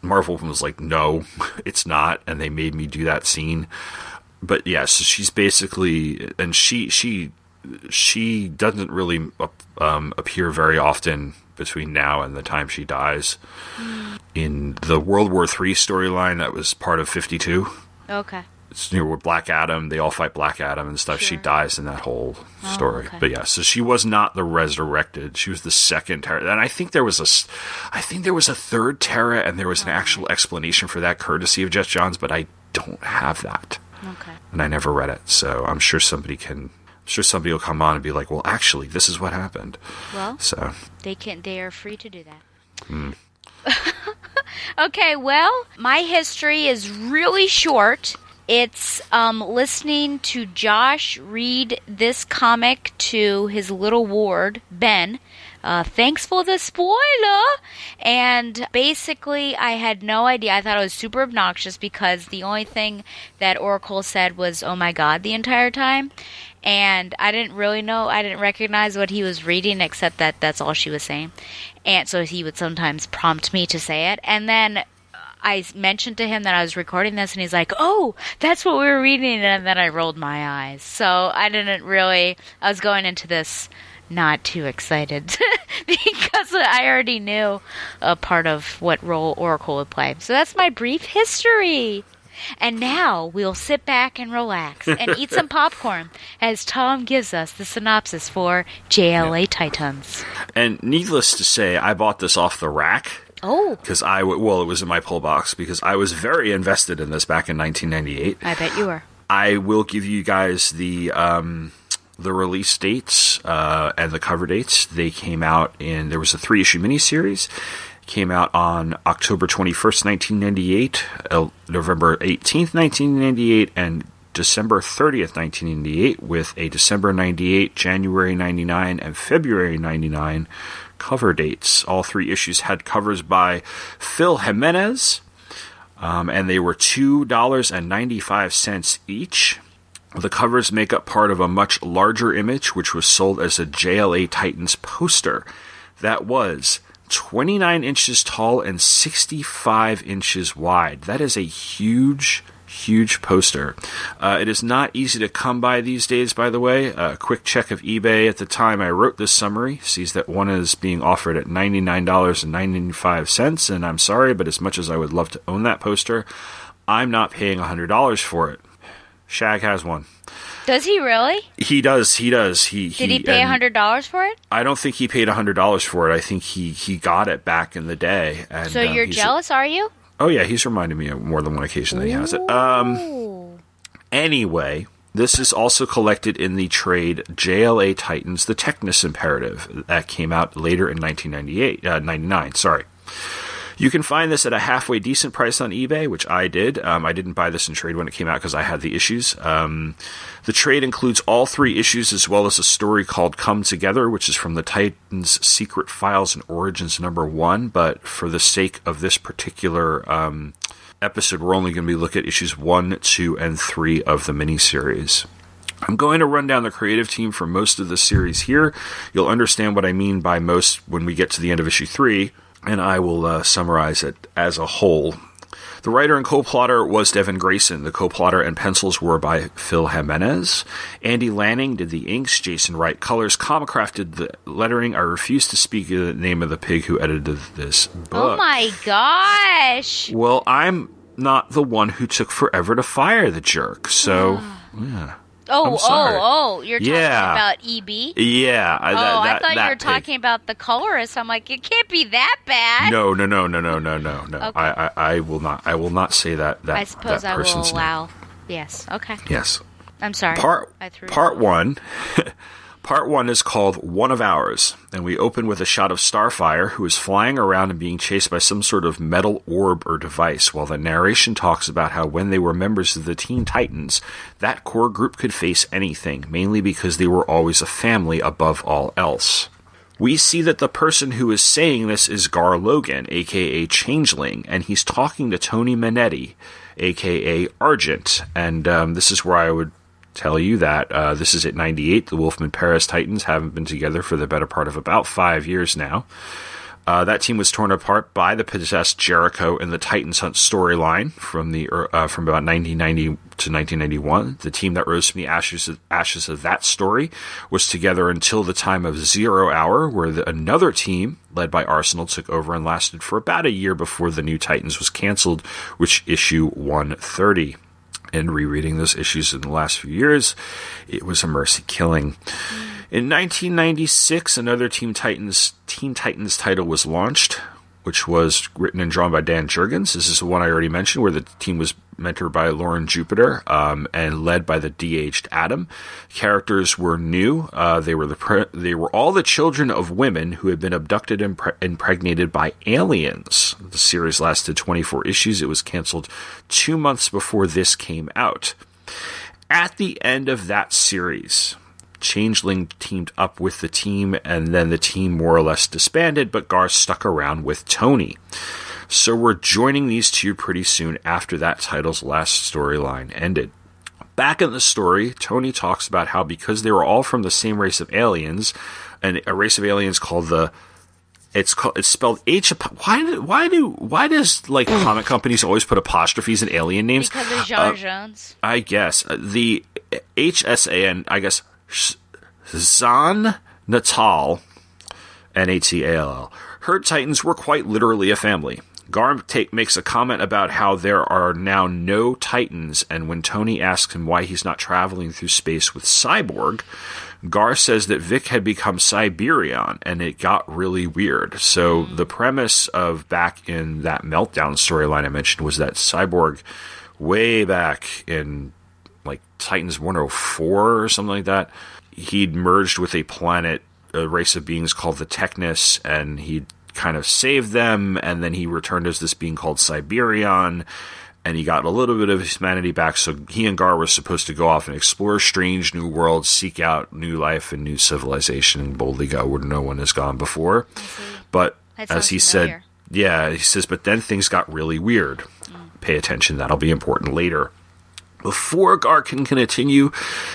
[0.05, 1.25] Marvel was like, no,
[1.65, 3.67] it's not, and they made me do that scene.
[4.43, 7.33] But yeah, so she's basically, and she she
[7.89, 9.31] she doesn't really
[9.79, 13.39] um, appear very often between now and the time she dies.
[14.35, 17.69] In the World War III storyline, that was part of Fifty Two.
[18.09, 18.43] Okay.
[18.75, 21.21] It's you know, with Black Adam, they all fight Black Adam and stuff.
[21.21, 22.37] She dies in that whole
[22.73, 23.07] story.
[23.07, 23.19] okay.
[23.21, 25.37] But yeah, so she was not the resurrected.
[25.37, 26.41] She was the second Terra.
[26.51, 29.69] And I think there was a, I think there was a third Terra, and there
[29.69, 32.17] was an actual explanation for that, courtesy of Geoff Johns.
[32.19, 34.33] But I don't have that, Okay.
[34.51, 35.21] and I never read it.
[35.29, 36.59] So I'm sure somebody can.
[36.59, 39.79] I'm sure somebody will come on and be like, "Well, actually, this is what happened."
[40.13, 40.73] Well, So
[41.05, 41.43] they can.
[41.43, 42.43] They are free to do that.
[42.89, 43.11] Hmm.
[44.79, 45.15] okay.
[45.17, 48.17] Well, my history is really short.
[48.47, 55.19] It's um, listening to Josh read this comic to his little ward, Ben.
[55.63, 56.99] Uh, thanks for the spoiler.
[57.99, 60.53] And basically, I had no idea.
[60.53, 63.03] I thought it was super obnoxious because the only thing
[63.39, 66.13] that Oracle said was, oh my god, the entire time.
[66.63, 70.61] And I didn't really know, I didn't recognize what he was reading except that that's
[70.61, 71.33] all she was saying.
[71.87, 74.21] And so he would sometimes prompt me to say it.
[74.23, 74.85] And then
[75.45, 78.79] I mentioned to him that I was recording this, and he's like, "Oh, that's what
[78.79, 80.83] we were reading," and then I rolled my eyes.
[80.83, 82.37] So I didn't really.
[82.61, 83.69] I was going into this
[84.11, 85.37] not too excited
[85.87, 87.61] because I already knew
[88.03, 90.15] a part of what role Oracle would play.
[90.19, 92.05] So that's my brief history.
[92.59, 97.53] And now we'll sit back and relax and eat some popcorn as Tom gives us
[97.53, 100.25] the synopsis for JLA Titans.
[100.55, 103.24] and needless to say, I bought this off the rack.
[103.47, 106.51] Oh, Because I, w- well, it was in my pull box because I was very
[106.51, 108.39] invested in this back in 1998.
[108.43, 109.03] I bet you were.
[109.29, 111.73] I will give you guys the um,
[112.19, 114.87] the release dates uh, and the cover dates.
[114.87, 117.49] They came out in there was a three issue miniseries.
[118.07, 123.71] Came out on October twenty first, nineteen ninety eight, uh, November eighteenth, nineteen ninety eight,
[123.75, 129.17] and December thirtieth, nineteen ninety eight, with a December ninety eight, January ninety nine, and
[129.17, 130.47] February ninety nine
[131.05, 131.85] cover dates.
[131.85, 133.63] All three issues had covers by
[133.99, 135.21] Phil Jimenez
[135.99, 139.59] um, and they were two dollars and ninety five cents each.
[140.15, 143.67] The covers make up part of a much larger image, which was sold as a
[143.67, 145.45] JLA Titans poster
[146.01, 151.03] that was 29 inches tall and 65 inches wide.
[151.03, 152.45] That is a huge,
[152.75, 153.75] huge poster.
[154.21, 156.87] Uh, it is not easy to come by these days, by the way.
[156.89, 160.49] A quick check of eBay at the time I wrote this summary sees that one
[160.49, 165.31] is being offered at $99.95, and I'm sorry, but as much as I would love
[165.31, 166.25] to own that poster,
[166.87, 168.61] I'm not paying $100 for it.
[169.27, 170.05] Shag has one.
[170.67, 171.41] Does he really?
[171.59, 172.15] He does.
[172.17, 172.67] He does.
[172.67, 174.39] He Did he pay a hundred dollars for it?
[174.51, 176.15] I don't think he paid hundred dollars for it.
[176.15, 178.47] I think he he got it back in the day.
[178.49, 179.91] And So um, you're he's- jealous, are you?
[180.21, 182.41] Oh yeah, he's reminded me of more than one occasion that he has it.
[182.51, 183.59] Um.
[184.13, 190.33] Anyway, this is also collected in the trade JLA Titans: The Technis Imperative that came
[190.33, 192.55] out later in 1998, uh, 99.
[192.55, 192.85] Sorry.
[193.77, 196.79] You can find this at a halfway decent price on eBay, which I did.
[196.85, 198.95] Um, I didn't buy this in trade when it came out because I had the
[198.95, 199.37] issues.
[199.41, 199.97] Um,
[200.45, 204.29] the trade includes all three issues as well as a story called Come Together, which
[204.29, 207.69] is from the Titans Secret Files and Origins number one.
[207.69, 210.55] But for the sake of this particular um,
[211.03, 214.33] episode, we're only going to be looking at issues one, two, and three of the
[214.33, 215.27] miniseries.
[215.87, 218.73] I'm going to run down the creative team for most of the series here.
[219.13, 221.85] You'll understand what I mean by most when we get to the end of issue
[221.85, 222.31] three,
[222.67, 225.15] and I will uh, summarize it as a whole.
[225.83, 227.85] The writer and co-plotter was Devin Grayson.
[227.85, 230.65] The co-plotter and pencils were by Phil Jimenez.
[231.03, 232.41] Andy Lanning did the inks.
[232.41, 233.37] Jason Wright colors.
[233.37, 234.95] Comicraft did the lettering.
[234.95, 238.09] I refuse to speak the name of the pig who edited this book.
[238.13, 240.11] Oh my gosh.
[240.11, 240.89] Well, I'm
[241.19, 244.41] not the one who took forever to fire the jerk, so
[244.81, 245.17] yeah.
[245.49, 246.19] Oh, oh,
[246.59, 246.61] oh!
[246.63, 247.33] You're talking Yeah.
[247.33, 248.15] about EB.
[248.17, 249.81] Yeah, I, oh, that, I that, thought you that were pig.
[249.81, 251.17] talking about the colorist.
[251.19, 252.91] I'm like, it can't be that bad.
[252.93, 254.39] No, no, no, no, no, no, no, no.
[254.39, 254.51] Okay.
[254.59, 255.63] I, I, I will not.
[255.67, 256.63] I will not say that.
[256.65, 257.75] That I suppose that I will person's name.
[257.75, 258.09] allow.
[258.49, 258.87] Yes.
[258.91, 259.17] Okay.
[259.29, 259.61] Yes.
[260.01, 260.37] I'm sorry.
[260.37, 261.77] Part I threw part one.
[262.85, 266.73] part one is called One of Ours, and we open with a shot of Starfire,
[266.73, 270.55] who is flying around and being chased by some sort of metal orb or device,
[270.55, 274.01] while the narration talks about how when they were members of the Teen Titans,
[274.39, 278.93] that core group could face anything, mainly because they were always a family above all
[278.97, 279.49] else.
[279.99, 284.63] We see that the person who is saying this is Gar Logan, aka Changeling, and
[284.63, 286.35] he's talking to Toni Monetti,
[286.77, 288.23] aka Argent.
[288.35, 289.73] And um, this is where I would
[290.15, 292.07] tell you that uh, this is at 98.
[292.07, 295.77] The Wolfman Perez Titans haven't been together for the better part of about five years
[295.77, 296.07] now.
[296.87, 301.13] Uh, that team was torn apart by the possessed Jericho in the Titans Hunt storyline
[301.13, 304.37] from the uh, from about 1990 to 1991.
[304.43, 307.11] The team that rose from the ashes of, ashes of that story
[307.49, 312.05] was together until the time of Zero Hour, where the, another team led by Arsenal
[312.05, 315.41] took over and lasted for about a year before the new Titans was canceled,
[315.79, 317.57] which issue 130
[318.15, 320.35] and rereading those issues in the last few years,
[320.89, 322.13] it was a mercy killing.
[322.13, 322.75] Mm.
[322.91, 327.41] In 1996, another Teen Titans Teen Titans title was launched,
[327.85, 329.95] which was written and drawn by Dan Jurgens.
[329.95, 333.43] This is the one I already mentioned, where the team was mentored by Loren Jupiter
[333.47, 335.69] um, and led by the de-aged Atom.
[336.09, 337.49] Characters were new.
[337.53, 340.73] Uh, they were the pre- they were all the children of women who had been
[340.73, 343.55] abducted and pre- impregnated by aliens.
[343.61, 345.43] The series lasted 24 issues.
[345.43, 346.09] It was canceled
[346.49, 348.55] two months before this came out.
[349.51, 351.57] At the end of that series,
[352.05, 356.47] Changeling teamed up with the team, and then the team more or less disbanded, but
[356.49, 358.17] Gar stuck around with Toni.
[358.89, 363.51] So we're joining these two pretty soon after that title's last storyline ended.
[364.17, 367.59] Back in the story, Toni talks about how because they were all from the same
[367.61, 368.53] race of aliens,
[369.03, 370.53] and a race of aliens called the
[371.33, 372.51] it's called it's spelled H.
[372.85, 377.09] Why do why do why does like comic companies always put apostrophes in alien names?
[377.09, 378.37] because of John Uh, Jones.
[378.43, 379.65] I guess Uh, the
[380.17, 381.43] HSAN, I guess
[382.49, 383.37] Zan
[383.67, 384.41] Natall,
[385.35, 386.33] N A T A L L.
[386.61, 388.61] Her Titans were quite literally a family.
[388.91, 393.61] Garm take, makes a comment about how there are now no Titans, and when Toni
[393.61, 396.61] asks him why he's not traveling through space with Cyborg,
[397.29, 401.41] Gar says that Vic had become Cyberion, and it got really weird.
[401.41, 401.97] So mm.
[401.97, 406.43] the premise of back in that meltdown storyline I mentioned was that Cyborg,
[406.99, 408.53] way back in
[409.45, 411.51] Titans 104 or something like that,
[411.91, 416.97] he'd merged with a planet, a race of beings called the Technis, and he'd kind
[416.97, 420.65] of saved them, and then he returned as this being called Cyberion,
[421.25, 422.97] and he got a little bit of his humanity back.
[422.97, 426.59] So he and Gar were supposed to go off and explore strange new worlds, seek
[426.59, 430.67] out new life and new civilization, and boldly go where no one has gone before.
[431.31, 432.63] But as he familiar.
[432.63, 435.25] said, yeah, he says, but then things got really weird.
[435.81, 437.51] Pay attention, that'll be important later.
[438.25, 439.91] Before Gar can continue,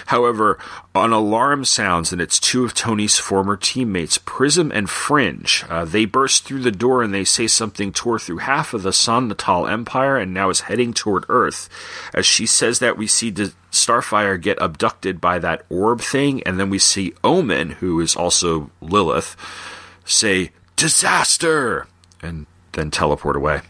[0.06, 0.60] however,
[0.94, 5.66] an alarm sounds and it's two of Toni's former teammates, Prism and Fringe.
[5.68, 8.94] Uh, they burst through the door and they say something tore through half of the
[8.94, 11.68] San Natall Empire and now is heading toward Earth.
[12.14, 16.60] As she says that, we see D- Starfire get abducted by that orb thing, and
[16.60, 19.36] then we see Omen, who is also Lilith,
[20.06, 21.88] say, Disaster!
[22.22, 23.62] And then teleport away.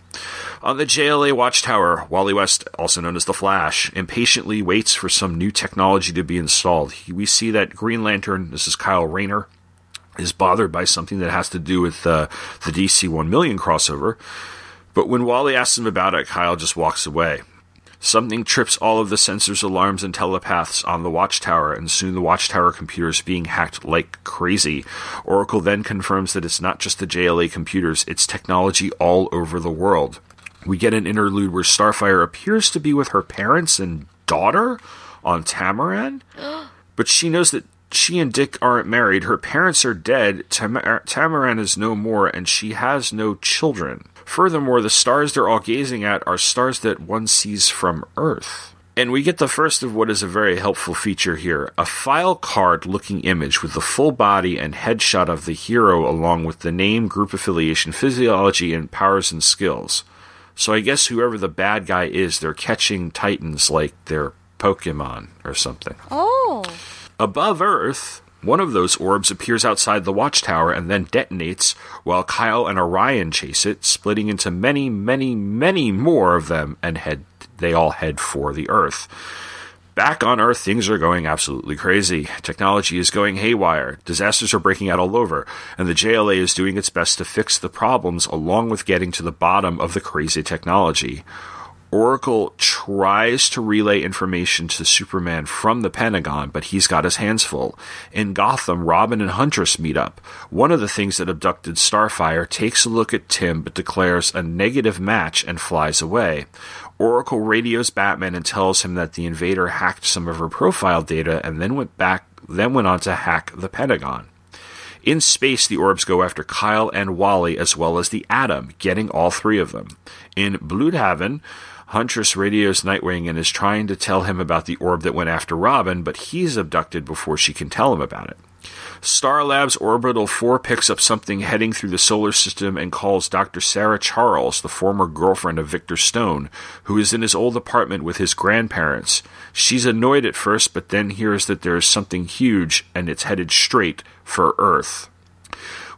[0.61, 5.37] On the JLA Watchtower, Wally West, also known as the Flash, impatiently waits for some
[5.37, 6.93] new technology to be installed.
[7.09, 9.47] We see that Green Lantern, this is Kyle Rayner,
[10.17, 12.27] is bothered by something that has to do with uh,
[12.65, 14.17] the DC 1 million crossover.
[14.93, 17.39] But when Wally asks him about it, Kyle just walks away.
[18.01, 22.21] Something trips all of the sensors, alarms, and telepaths on the Watchtower, and soon the
[22.21, 24.83] Watchtower computer is being hacked like crazy.
[25.23, 29.69] Oracle then confirms that it's not just the JLA computers, it's technology all over the
[29.69, 30.19] world.
[30.65, 34.79] We get an interlude where Starfire appears to be with her parents and daughter
[35.23, 36.21] on Tamaran,
[36.95, 39.23] but she knows that she and Dick aren't married.
[39.23, 40.49] Her parents are dead.
[40.49, 44.07] Tamar- Tamaran is no more, and she has no children.
[44.25, 48.75] Furthermore, the stars they're all gazing at are stars that one sees from Earth.
[48.95, 52.35] And we get the first of what is a very helpful feature here a file
[52.35, 56.71] card looking image with the full body and headshot of the hero, along with the
[56.71, 60.03] name, group affiliation, physiology, and powers and skills.
[60.59, 65.55] So I guess whoever the bad guy is, they're catching titans like they're Pokemon or
[65.55, 65.95] something.
[66.11, 66.65] Oh.
[67.17, 72.67] Above Earth, one of those orbs appears outside the watchtower and then detonates while Kyle
[72.67, 77.23] and Orion chase it, splitting into many, many, many more of them and head
[77.59, 79.07] they all head for the Earth.
[79.99, 82.29] Back on Earth, things are going absolutely crazy.
[82.41, 83.99] Technology is going haywire.
[84.05, 85.45] Disasters are breaking out all over,
[85.77, 89.23] and the JLA is doing its best to fix the problems along with getting to
[89.23, 91.25] the bottom of the crazy technology.
[91.91, 97.43] Oracle tries to relay information to Superman from the Pentagon, but he's got his hands
[97.43, 97.77] full.
[98.13, 100.21] In Gotham, Robin and Huntress meet up.
[100.49, 104.43] One of the things that abducted Starfire takes a look at Tim but declares a
[104.43, 106.45] negative match and flies away.
[106.99, 111.43] Oracle radios Batman and tells him that the invader hacked some of her profile data
[111.45, 114.27] and then went back then went on to hack the Pentagon.
[115.03, 119.09] In space, the orbs go after Kyle and Wally as well as the Atom, getting
[119.09, 119.97] all three of them.
[120.35, 121.41] In Blüdhaven,
[121.87, 125.55] Huntress radios Nightwing and is trying to tell him about the orb that went after
[125.55, 128.37] Robin, but he's abducted before she can tell him about it.
[129.01, 133.61] Star Labs Orbital 4 picks up something heading through the solar system and calls Dr.
[133.61, 136.49] Sarah Charles, the former girlfriend of Victor Stone,
[136.83, 139.23] who is in his old apartment with his grandparents.
[139.53, 143.51] She's annoyed at first, but then hears that there is something huge and it's headed
[143.51, 145.09] straight for Earth.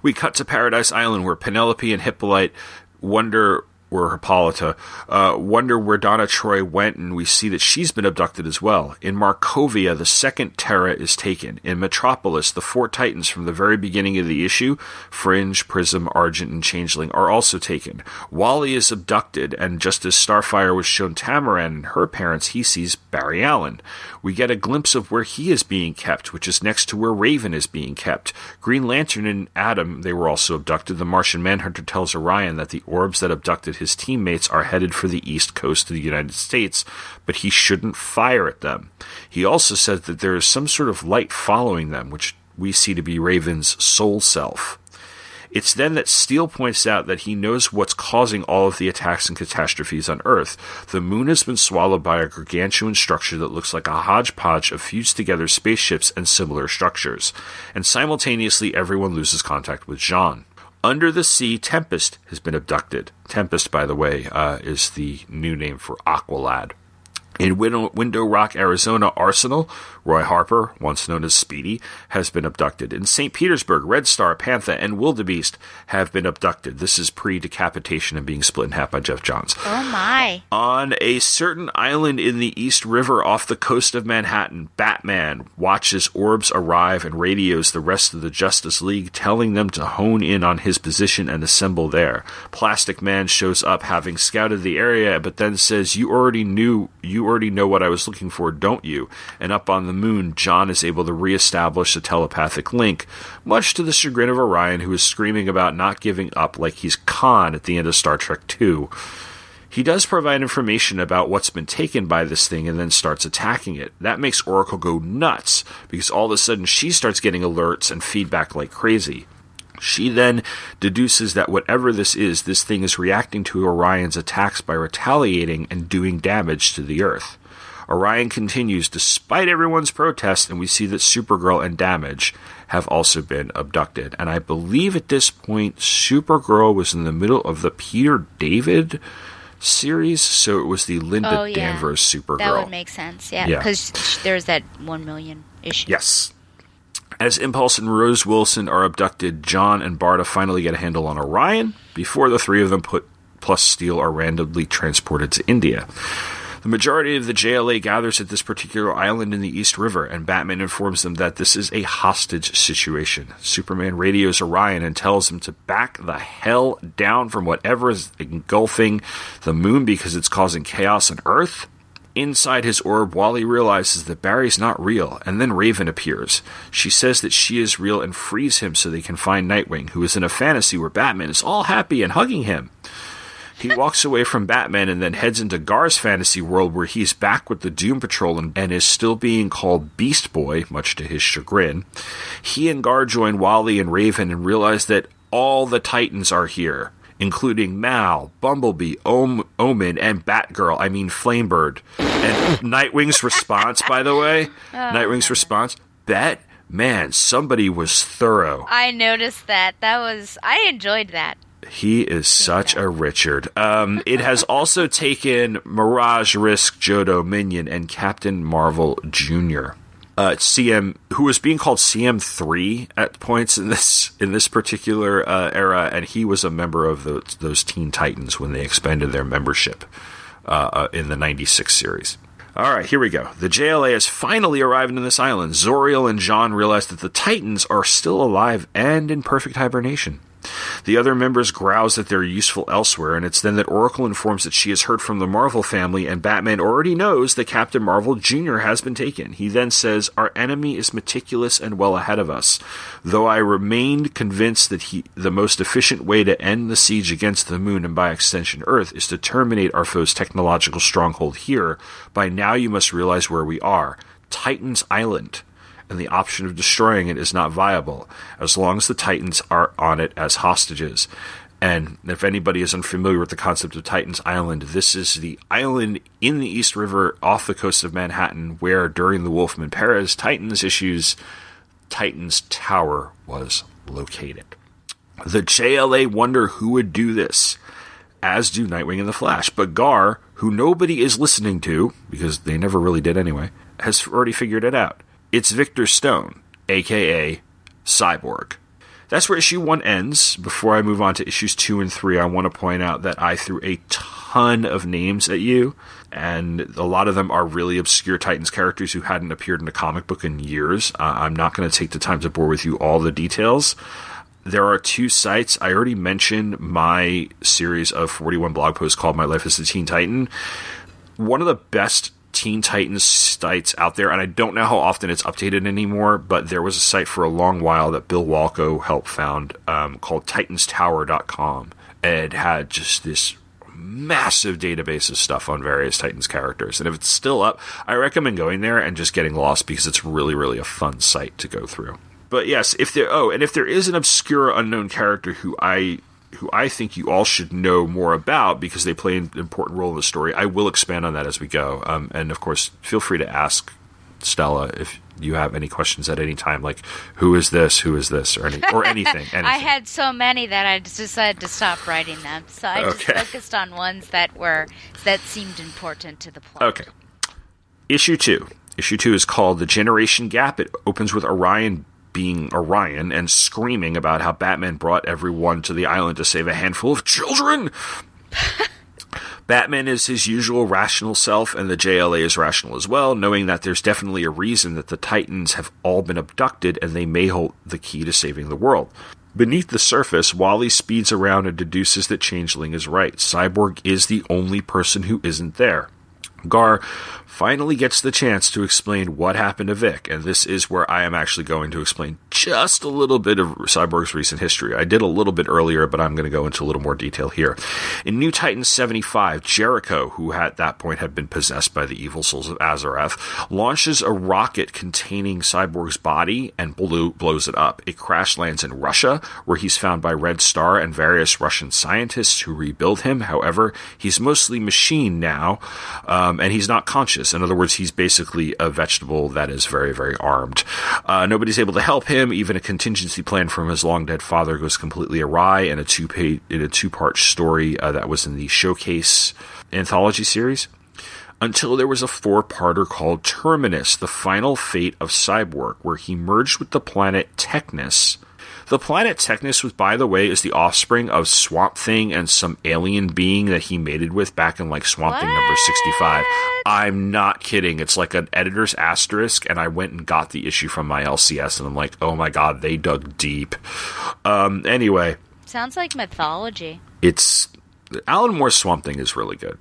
[0.01, 2.53] We cut to Paradise Island where Penelope and Hippolyte
[3.01, 4.75] wonder or Hippolyta,
[5.09, 8.95] uh, wonder where Donna Troy went, and we see that she's been abducted as well.
[9.01, 11.59] In Markovia, the second Terra is taken.
[11.63, 14.77] In Metropolis, the four Titans from the very beginning of the issue,
[15.09, 18.01] Fringe, Prism, Argent, and Changeling, are also taken.
[18.31, 22.95] Wally is abducted, and just as Starfire was shown Tamaran and her parents, he sees
[22.95, 23.81] Barry Allen.
[24.21, 27.13] We get a glimpse of where he is being kept, which is next to where
[27.13, 28.33] Raven is being kept.
[28.61, 30.97] Green Lantern and Atom, they were also abducted.
[30.97, 35.07] The Martian Manhunter tells Orion that the orbs that abducted his teammates are headed for
[35.07, 36.85] the east coast of the United States,
[37.25, 38.91] but he shouldn't fire at them.
[39.29, 42.93] He also says that there is some sort of light following them, which we see
[42.93, 44.77] to be Raven's soul self.
[45.51, 49.27] It's then that Steel points out that he knows what's causing all of the attacks
[49.27, 50.55] and catastrophes on Earth.
[50.91, 54.81] The moon has been swallowed by a gargantuan structure that looks like a hodgepodge of
[54.81, 57.33] fused together spaceships and similar structures.
[57.75, 60.45] And simultaneously, everyone loses contact with Jean.
[60.83, 63.11] Under the Sea, Tempest has been abducted.
[63.27, 66.71] Tempest, by the way, uh, is the new name for Aqualad.
[67.39, 69.69] In Window, Window Rock, Arizona, Arsenal,
[70.03, 71.79] Roy Harper, once known as Speedy,
[72.09, 72.91] has been abducted.
[72.91, 73.33] In St.
[73.33, 76.79] Petersburg, Red Star, Panther, and Wildebeest have been abducted.
[76.79, 79.55] This is pre decapitation and being split in half by Geoff Johns.
[79.65, 80.41] Oh my.
[80.51, 86.09] On a certain island in the East River off the coast of Manhattan, Batman watches
[86.13, 90.43] orbs arrive and radios the rest of the Justice League, telling them to hone in
[90.43, 92.23] on his position and assemble there.
[92.51, 97.25] Plastic Man shows up having scouted the area, but then says, You already knew, you
[97.25, 99.09] already know what I was looking for, don't you?
[99.39, 103.05] And up on the moon, John is able to reestablish a telepathic link,
[103.43, 106.95] much to the chagrin of Orion, who is screaming about not giving up like he's
[106.95, 108.87] Khan at the end of Star Trek II.
[109.69, 113.75] He does provide information about what's been taken by this thing and then starts attacking
[113.75, 113.91] it.
[113.99, 118.01] That makes Oracle go nuts because all of a sudden she starts getting alerts and
[118.01, 119.27] feedback like crazy.
[119.81, 120.41] She then
[120.79, 125.89] deduces that whatever this is, this thing is reacting to Orion's attacks by retaliating and
[125.89, 127.37] doing damage to the Earth.
[127.91, 132.33] Orion continues despite everyone's protest, and we see that Supergirl and Damage
[132.67, 134.15] have also been abducted.
[134.17, 138.99] And I believe at this point, Supergirl was in the middle of the Peter David
[139.59, 141.55] series, so it was the Linda Oh, yeah.
[141.55, 142.37] Danvers Supergirl.
[142.39, 143.31] That would make sense.
[143.31, 143.57] Yeah, Yeah.
[143.57, 143.91] because
[144.23, 145.87] there's that one million issue.
[145.89, 146.33] Yes.
[147.19, 151.19] As Impulse and Rose Wilson are abducted, John and Barda finally get a handle on
[151.19, 153.07] Orion before the three of them put
[153.41, 155.87] plus Steel are randomly transported to India.
[156.61, 160.27] The majority of the JLA gathers at this particular island in the East River, and
[160.27, 163.33] Batman informs them that this is a hostage situation.
[163.39, 169.01] Superman radios Orion and tells him to back the hell down from whatever is engulfing
[169.41, 171.67] the moon because it's causing chaos on Earth.
[172.13, 176.43] Inside his orb, Wally realizes that Barry's not real, and then Raven appears.
[176.69, 180.03] She says that she is real and frees him so they can find Nightwing, who
[180.03, 182.69] is in a fantasy where Batman is all happy and hugging him.
[183.61, 187.49] He walks away from Batman and then heads into Gar's fantasy world where he's back
[187.49, 191.21] with the Doom Patrol and, and is still being called Beast Boy, much to his
[191.21, 191.85] chagrin.
[192.41, 196.91] He and Gar join Wally and Raven and realize that all the Titans are here.
[197.19, 200.77] including Mal, Bumblebee, Om- Omen, and Batgirl.
[200.79, 201.77] I mean, Flamebird.
[201.99, 205.75] And Nightwing's response, by the way, oh, Nightwing's response,
[206.07, 208.65] Bet, man, somebody was thorough.
[208.69, 209.75] I noticed that.
[209.81, 211.37] That was I enjoyed that.
[211.69, 213.47] He is such a Richard.
[213.57, 219.73] Um, it has also taken Mirage, Risk, Joto, Minion, and Captain Marvel Jr.
[220.17, 225.49] Uh, CM, who was being called CM3 at points in this in this particular uh,
[225.51, 229.23] era, and he was a member of those, those Teen Titans when they expanded their
[229.23, 229.85] membership
[230.45, 232.17] uh, uh, in the '96 series.
[232.53, 233.29] All right, here we go.
[233.39, 235.53] The JLA has finally arrived in this island.
[235.53, 240.19] Zauriel and John realize that the Titans are still alive and in perfect hibernation.
[240.85, 244.53] The other members grouse that they're useful elsewhere, and it's then that Oracle informs that
[244.53, 248.57] she has heard from the Marvel family, and Batman already knows that Captain Marvel Jr.
[248.57, 249.33] has been taken.
[249.33, 252.59] He then says, Our enemy is meticulous and well ahead of us.
[253.03, 257.47] Though I remained convinced that he, the most efficient way to end the siege against
[257.47, 261.77] the moon and by extension Earth is to terminate our foe's technological stronghold here,
[262.13, 263.97] by now you must realize where we are
[264.29, 265.41] Titan's Island
[265.91, 268.07] and the option of destroying it is not viable
[268.39, 271.09] as long as the Titans are on it as hostages.
[271.59, 275.99] And if anybody is unfamiliar with the concept of Titans Island, this is the island
[276.21, 280.63] in the East River off the coast of Manhattan where, during the Wolfman Perez Titans
[280.63, 281.17] issues,
[281.89, 284.45] Titan's Tower was located.
[285.25, 287.57] The JLA wonder who would do this,
[288.23, 289.49] as do Nightwing and the Flash.
[289.49, 293.49] But Gar, who nobody is listening to, because they never really did anyway,
[293.81, 295.01] has already figured it out.
[295.31, 297.39] It's Victor Stone, aka
[297.85, 298.57] Cyborg.
[299.07, 300.35] That's where issue one ends.
[300.35, 303.21] Before I move on to issues two and three, I want to point out that
[303.21, 305.73] I threw a ton of names at you,
[306.11, 309.71] and a lot of them are really obscure Titans characters who hadn't appeared in a
[309.71, 310.91] comic book in years.
[310.99, 313.77] Uh, I'm not going to take the time to bore with you all the details.
[314.43, 315.57] There are two sites.
[315.61, 319.85] I already mentioned my series of 41 blog posts called My Life as a Teen
[319.85, 320.27] Titan.
[321.15, 325.09] One of the best Teen Titans sites out there, and I don't know how often
[325.09, 328.83] it's updated anymore, but there was a site for a long while that Bill Walko
[328.83, 331.71] helped found um, called TitansTower.com.
[332.03, 333.35] It had just this
[333.75, 336.79] massive database of stuff on various Titans characters.
[336.79, 340.05] And if it's still up, I recommend going there and just getting lost because it's
[340.05, 341.97] really, really a fun site to go through.
[342.29, 345.99] But yes, if there oh, and if there is an obscure unknown character who I
[346.35, 349.91] who I think you all should know more about because they play an important role
[349.91, 350.33] in the story.
[350.33, 351.83] I will expand on that as we go.
[351.85, 353.71] Um, and of course, feel free to ask
[354.19, 356.79] Stella if you have any questions at any time, like
[357.15, 359.15] who is this, who is this, or any, or anything.
[359.33, 359.45] anything.
[359.45, 362.43] I had so many that I decided to stop writing them.
[362.47, 364.67] So I just focused on ones that were
[365.03, 366.63] that seemed important to the plot.
[366.63, 366.89] Okay.
[367.89, 368.47] Issue two.
[368.77, 370.59] Issue two is called The Generation Gap.
[370.59, 375.85] It opens with Orion being Orion and screaming about how Batman brought everyone to the
[375.85, 377.71] island to save a handful of children.
[379.47, 383.63] Batman is his usual rational self, and the JLA is rational as well, knowing that
[383.63, 387.53] there's definitely a reason that the Titans have all been abducted and they may hold
[387.65, 388.89] the key to saving the world.
[389.35, 393.15] Beneath the surface, Wally speeds around and deduces that Changeling is right.
[393.15, 395.89] Cyborg is the only person who isn't there.
[396.47, 396.81] Gar
[397.31, 401.03] finally gets the chance to explain what happened to Vic, and this is where I
[401.03, 404.75] am actually going to explain just a little bit of Cyborg's recent history.
[404.75, 406.93] I did a little bit earlier, but I'm going to go into a little more
[406.93, 407.57] detail here.
[408.05, 412.21] In New Titans 75, Jericho, who at that point had been possessed by the evil
[412.21, 413.17] souls of Azarath,
[413.49, 417.81] launches a rocket containing Cyborg's body and blew, blows it up.
[417.85, 422.41] It crash lands in Russia, where he's found by Red Star and various Russian scientists
[422.41, 423.21] who rebuild him.
[423.21, 425.59] However, he's mostly machine now,
[426.05, 427.20] um, and he's not conscious.
[427.33, 430.63] In other words, he's basically a vegetable that is very, very armed.
[431.05, 432.33] Uh, nobody's able to help him.
[432.33, 436.07] Even a contingency plan from his long dead father goes completely awry in a two
[436.49, 439.33] in a two part story uh, that was in the Showcase
[439.71, 440.67] anthology series.
[441.41, 446.15] Until there was a four parter called Terminus, the final fate of Cyborg, where he
[446.15, 448.17] merged with the planet Technis.
[448.71, 452.57] The planet Technis was, by the way, is the offspring of Swamp Thing and some
[452.63, 456.23] alien being that he mated with back in like Swamp Thing number 65.
[456.65, 457.81] I'm not kidding.
[457.81, 461.59] It's like an editor's asterisk, and I went and got the issue from my LCS,
[461.59, 463.55] and I'm like, oh my god, they dug deep.
[464.23, 466.79] Um, anyway, Sounds like mythology.
[467.01, 467.49] it's
[468.07, 469.57] Alan Moore's Swamp Thing is really good.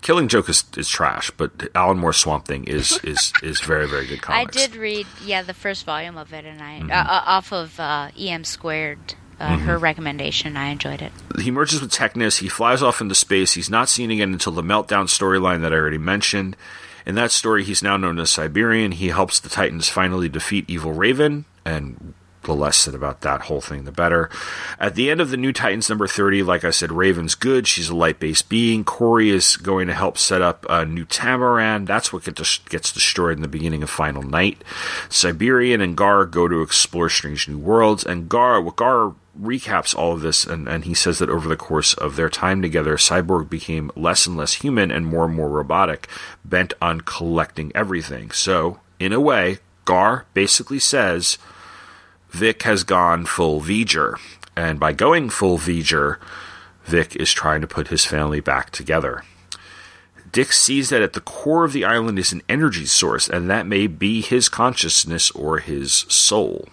[0.00, 4.06] Killing Joke is, is trash, but Alan Moore's Swamp Thing is is is very very
[4.06, 4.56] good comics.
[4.56, 6.90] I did read, yeah, the first volume of it, and I Mm-hmm.
[6.90, 9.14] uh, uh, off of uh, EM squared.
[9.40, 11.10] Uh, Her recommendation, I enjoyed it.
[11.40, 12.38] he merges with Technis.
[12.38, 13.54] He flies off into space.
[13.54, 16.56] He's not seen again until the meltdown storyline that I already mentioned.
[17.04, 18.94] In that story, he's now known as Cyberion.
[18.94, 23.60] He helps the Titans finally defeat Evil Raven and the less said about that whole
[23.60, 24.30] thing, the better.
[24.78, 27.66] At the end of the New Titans number 30, like I said, Raven's good.
[27.66, 28.84] She's a light based being.
[28.84, 31.86] Kory is going to help set up a new Tamaran.
[31.86, 34.62] That's what gets destroyed in the beginning of Final Night.
[35.08, 40.12] Cyberion and Gar go to explore strange new worlds, and Gar, what Gar recaps all
[40.12, 43.48] of this, and, and he says that over the course of their time together, Cyborg
[43.48, 46.08] became less and less human and more and more robotic,
[46.44, 48.30] bent on collecting everything.
[48.30, 51.38] So, in a way, Gar basically says
[52.34, 54.18] Vic has gone full V'ger.
[54.56, 56.18] And by going full V'ger,
[56.84, 59.22] Vic is trying to put his family back together.
[60.32, 63.68] Dick sees that at the core of the island is an energy source, and that
[63.68, 66.66] may be his consciousness or his soul.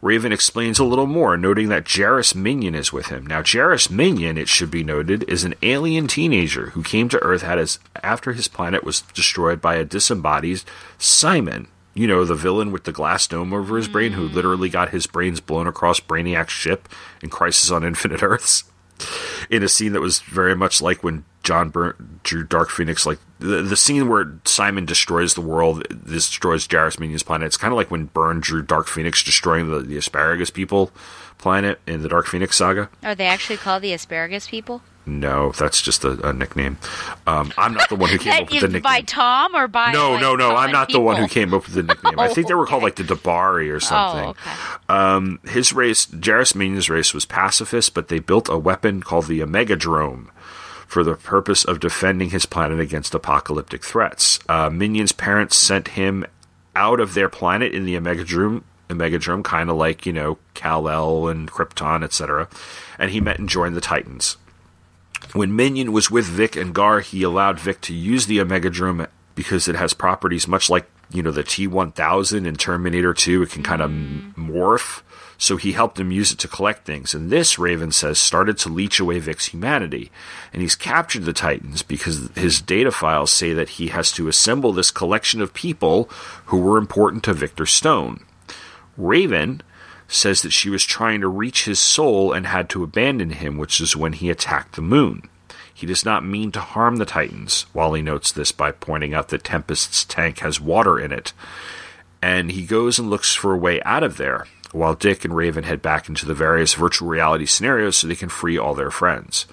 [0.00, 3.26] Raven explains a little more, noting that Jarras Minion is with him.
[3.26, 7.44] Now, Jarras Minion, it should be noted, is an alien teenager who came to Earth
[8.02, 10.62] after his planet was destroyed by a disembodied
[10.98, 11.66] Psimon.
[11.98, 14.32] You know, the villain with the glass dome over his brain who mm.
[14.32, 16.88] literally got his brains blown across Brainiac's ship
[17.22, 18.64] in Crisis on Infinite Earths.
[19.50, 23.18] In a scene that was very much like when John Byrne drew Dark Phoenix, like
[23.38, 27.46] the, the scene where Psimon destroys the world, destroys Jarras Minion's planet.
[27.46, 30.90] It's kind of like when Byrne drew Dark Phoenix destroying the, the asparagus people
[31.38, 32.90] planet in the Dark Phoenix saga.
[33.02, 34.82] Are they actually called the asparagus people?
[35.08, 36.76] No, that's just a, a nickname.
[37.26, 38.82] Um, I'm not the one who came up with the nickname.
[38.82, 40.54] by Tom or by no, like, no, no.
[40.54, 42.18] I'm not the one who came up with the nickname.
[42.18, 44.24] I think they were called like the Dabari or something.
[44.24, 44.50] Oh, okay.
[44.88, 49.40] Um, his race, Jarras Minion's race, was pacifist, but they built a weapon called the
[49.40, 50.28] Omegadrome
[50.86, 54.38] for the purpose of defending his planet against apocalyptic threats.
[54.48, 56.24] Uh, Minion's parents sent him
[56.74, 61.50] out of their planet in the Omegadrome, Omegadrome, kind of like you know Kal-El and
[61.50, 62.48] Krypton, etc.
[62.98, 64.36] And he met and joined the Titans.
[65.32, 69.68] When Minion was with Vic and Gar, he allowed Vic to use the Omegadrome because
[69.68, 73.42] it has properties much like you know the T1000 in Terminator 2.
[73.42, 75.02] It can kind of morph.
[75.40, 77.14] So he helped him use it to collect things.
[77.14, 80.10] And this, Raven says, started to leech away Vic's humanity.
[80.52, 84.72] And he's captured the Titans because his data files say that he has to assemble
[84.72, 86.10] this collection of people
[86.46, 88.24] who were important to Victor Stone.
[88.96, 89.62] Raven
[90.08, 93.80] says that she was trying to reach his soul and had to abandon him, which
[93.80, 95.28] is when he attacked the moon.
[95.72, 97.66] He does not mean to harm the Titans.
[97.72, 101.32] Wally notes this by pointing out that Tempest's tank has water in it.
[102.20, 105.64] And he goes and looks for a way out of there, while Dick and Raven
[105.64, 109.46] head back into the various virtual reality scenarios so they can free all their friends.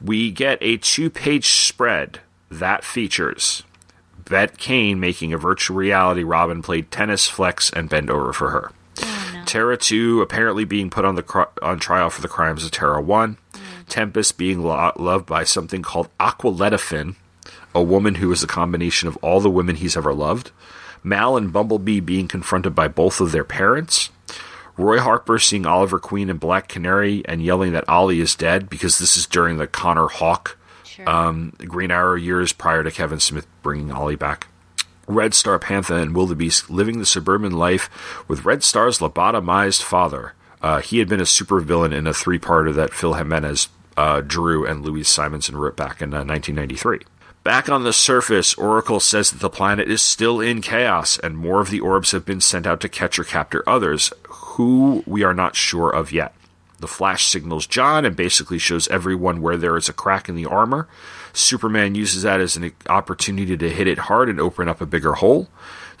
[0.00, 3.62] We get a two page spread that features
[4.24, 8.72] Bette Kane making a virtual reality Robin played tennis, flex, and bend over for her.
[9.52, 13.36] Terra 2 apparently being put on the on trial for the crimes of Terra 1.
[13.86, 17.16] Tempest being lo- loved by something called Aqualetafin,
[17.74, 20.52] a woman who is a combination of all the women he's ever loved.
[21.04, 24.08] Mal and Bumblebee being confronted by both of their parents.
[24.78, 28.98] Roy Harper seeing Oliver Queen and Black Canary and yelling that Ollie is dead because
[28.98, 30.58] this is during the Connor Hawke
[31.06, 34.46] um, Green Arrow years prior to Kevin Smith bringing Ollie back.
[35.06, 37.90] Red Star Panther and Wildebeest living the suburban life
[38.28, 40.34] with Red Star's lobotomized father.
[40.60, 44.82] Uh, he had been a supervillain in a three-parter that Phil Jimenez uh, drew and
[44.82, 47.00] Louise Simonson wrote back in uh, 1993.
[47.44, 51.60] Back on the surface, Oracle says that the planet is still in chaos, and more
[51.60, 55.34] of the orbs have been sent out to catch or capture others, who we are
[55.34, 56.34] not sure of yet.
[56.78, 60.46] The Flash signals John and basically shows everyone where there is a crack in the
[60.46, 60.86] armor.
[61.32, 65.14] Superman uses that as an opportunity to hit it hard and open up a bigger
[65.14, 65.48] hole.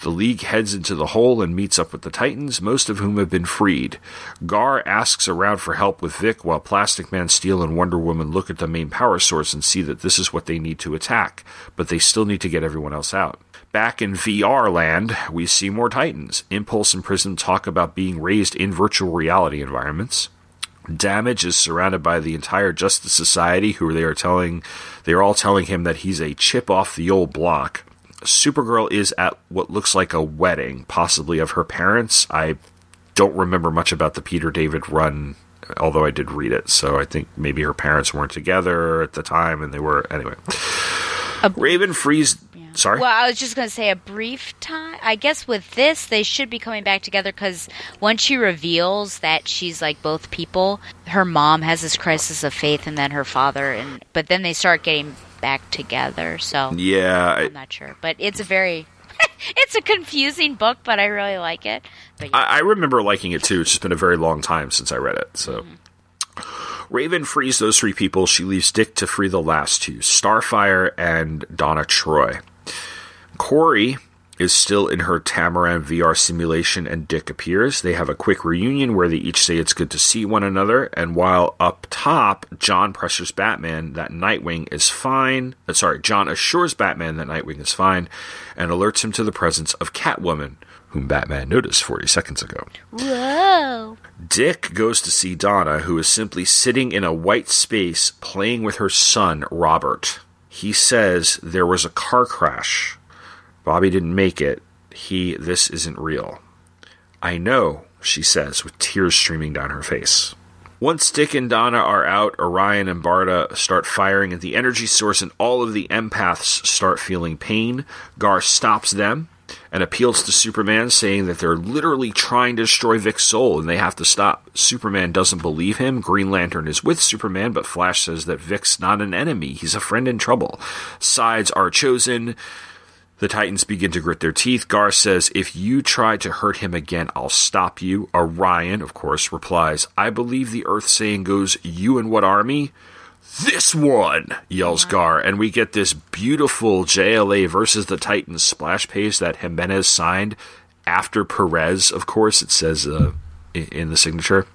[0.02, 3.18] The League heads into the hole and meets up with the Titans, most of whom
[3.18, 4.00] have been freed.
[4.44, 8.50] Gar asks around for help with Vic while Plastic Man, Steel, and Wonder Woman look
[8.50, 11.44] at the main power source and see that this is what they need to attack,
[11.76, 13.40] but they still need to get everyone else out.
[13.70, 16.42] Back in VR land, we see more Titans.
[16.50, 20.28] Impulse and Prism talk about being raised in virtual reality environments.
[20.94, 24.62] Damage is surrounded by the entire Justice Society, who they are telling,
[25.04, 27.84] they are all telling him that he's a chip off the old block.
[28.22, 32.26] Supergirl is at what looks like a wedding, possibly of her parents.
[32.30, 32.56] I
[33.14, 35.36] don't remember much about the Peter David run,
[35.78, 36.68] although I did read it.
[36.68, 40.34] So I think maybe her parents weren't together at the time, and they were anyway.
[41.56, 42.36] Raven frees.
[42.74, 43.00] Sorry.
[43.00, 44.98] Well, I was just going to say a brief time.
[45.02, 47.68] I guess with this, they should be coming back together because
[48.00, 52.86] once she reveals that she's like both people, her mom has this crisis of faith,
[52.86, 56.38] and then her father, and but then they start getting back together.
[56.38, 58.86] So yeah, I, I'm not sure, but it's a very,
[59.56, 61.84] it's a confusing book, but I really like it.
[62.18, 63.60] But yeah, I, I remember liking it too.
[63.60, 65.36] It's just been a very long time since I read it.
[65.36, 65.60] So.
[65.60, 65.74] Mm-hmm.
[66.88, 68.26] Raven frees those three people.
[68.26, 72.40] She leaves Dick to free the last two Starfire and Donna Troy.
[73.42, 73.98] Kory
[74.38, 77.82] is still in her Tamaran VR simulation and Dick appears.
[77.82, 80.84] They have a quick reunion where they each say it's good to see one another.
[80.92, 85.56] And while up top, John pressures Batman that Nightwing is fine.
[85.66, 88.08] Uh, sorry, John assures Batman that Nightwing is fine
[88.56, 90.54] and alerts him to the presence of Catwoman,
[90.90, 92.68] whom Batman noticed 40 seconds ago.
[92.92, 93.98] Whoa.
[94.24, 98.76] Dick goes to see Donna, who is simply sitting in a white space playing with
[98.76, 100.20] her son, Robert.
[100.48, 102.98] He says there was a car crash.
[103.64, 104.62] Bobby didn't make it.
[104.92, 106.40] He, this isn't real.
[107.22, 110.34] I know, she says, with tears streaming down her face.
[110.80, 115.22] Once Dick and Donna are out, Orion and Barda start firing at the energy source,
[115.22, 117.84] and all of the empaths start feeling pain.
[118.18, 119.28] Gar stops them
[119.70, 123.76] and appeals to Superman, saying that they're literally trying to destroy Vic's soul and they
[123.76, 124.50] have to stop.
[124.54, 126.00] Superman doesn't believe him.
[126.00, 129.80] Green Lantern is with Superman, but Flash says that Vic's not an enemy, he's a
[129.80, 130.58] friend in trouble.
[130.98, 132.34] Sides are chosen.
[133.22, 134.66] The Titans begin to grit their teeth.
[134.66, 138.08] Gar says, If you try to hurt him again, I'll stop you.
[138.12, 142.72] Orion, of course, replies, I believe the Earth saying goes, You and what army?
[143.44, 149.20] This one, yells Gar, and we get this beautiful JLA versus the Titans splash page
[149.20, 150.34] that Jimenez signed
[150.84, 153.12] after Perez, of course, it says uh,
[153.54, 154.48] in the signature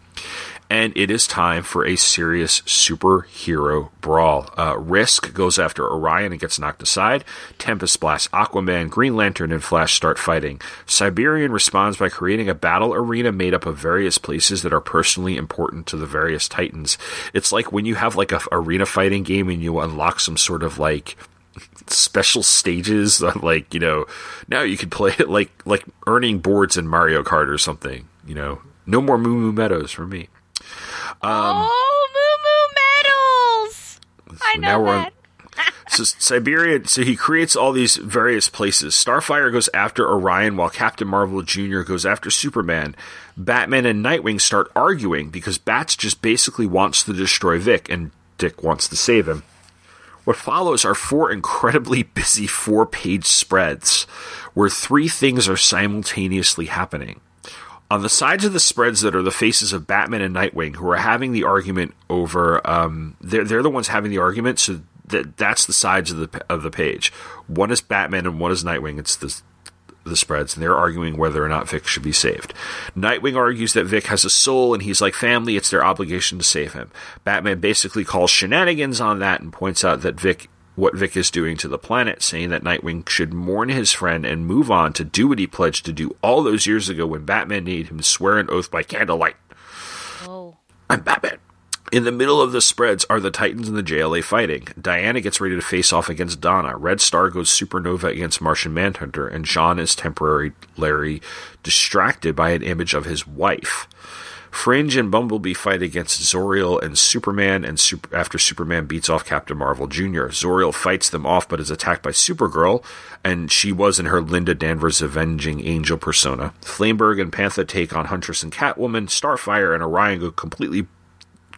[0.70, 4.50] and it is time for a serious superhero brawl.
[4.58, 7.24] Uh, Risk goes after Orion and gets knocked aside.
[7.58, 10.60] Tempest blasts Aquaman, Green Lantern, and Flash start fighting.
[10.86, 15.38] Cyberion responds by creating a battle arena made up of various places that are personally
[15.38, 16.98] important to the various Titans.
[17.34, 20.64] It's like when you have like a arena fighting game and you unlock some sort
[20.64, 21.16] of like
[21.88, 24.06] special stages like you know
[24.48, 28.36] now you can play it like like earning boards in Mario Kart or something you
[28.36, 30.28] know no more Moo Moo Meadows for me
[31.22, 31.32] Um,
[31.70, 34.00] oh, Moo Moo Medals!
[34.42, 35.14] I know now we're on- that.
[35.90, 38.94] so Siberia, so he creates all these various places.
[38.94, 41.82] Starfire goes after Orion, while Captain Marvel Jr.
[41.82, 42.96] goes after Superman.
[43.36, 48.62] Batman and Nightwing start arguing because Bats just basically wants to destroy Vic, and Dick
[48.64, 49.44] wants to save him.
[50.24, 54.04] What follows are four incredibly busy four page spreads
[54.54, 57.22] where three things are simultaneously happening.
[57.90, 60.90] On the sides of the spreads that are the faces of Batman and Nightwing, who
[60.90, 65.38] are having the argument over, um, they're they're the ones having the argument, so that
[65.38, 67.14] that's the sides of the of the page.
[67.48, 69.00] One is Batman and one is Nightwing.
[69.00, 69.42] It's the
[70.04, 72.54] the spreads, and they're arguing whether or not Vic should be saved.
[72.96, 76.44] Nightwing argues that Vic has a soul, and he's like family; it's their obligation to
[76.44, 76.92] save him.
[77.24, 81.58] Batman basically calls shenanigans on that and points out that Vic what Vic is doing
[81.58, 85.28] to the planet, saying that Nightwing should mourn his friend and move on to do
[85.28, 88.48] what he pledged to do all those years ago when Batman made him swear an
[88.52, 89.36] oath by candlelight.
[90.24, 90.58] Whoa.
[90.88, 91.40] I'm Batman.
[91.92, 94.68] In the middle of the spreads are the Titans and the JLA fighting.
[94.80, 96.78] Diana gets ready to face off against Donna.
[96.78, 101.22] Red Star goes supernova against Martian Manhunter, and John is temporarily
[101.64, 103.88] distracted by an image of his wife.
[104.58, 109.56] Fringe and Bumblebee fight against Zauriel and Superman, and super- after Superman beats off Captain
[109.56, 112.84] Marvel Jr., Zauriel fights them off but is attacked by Supergirl,
[113.24, 116.54] and she was in her Linda Danvers avenging angel persona.
[116.62, 119.08] Flameberg and Panther take on Huntress and Catwoman.
[119.10, 120.88] Starfire and Orion go completely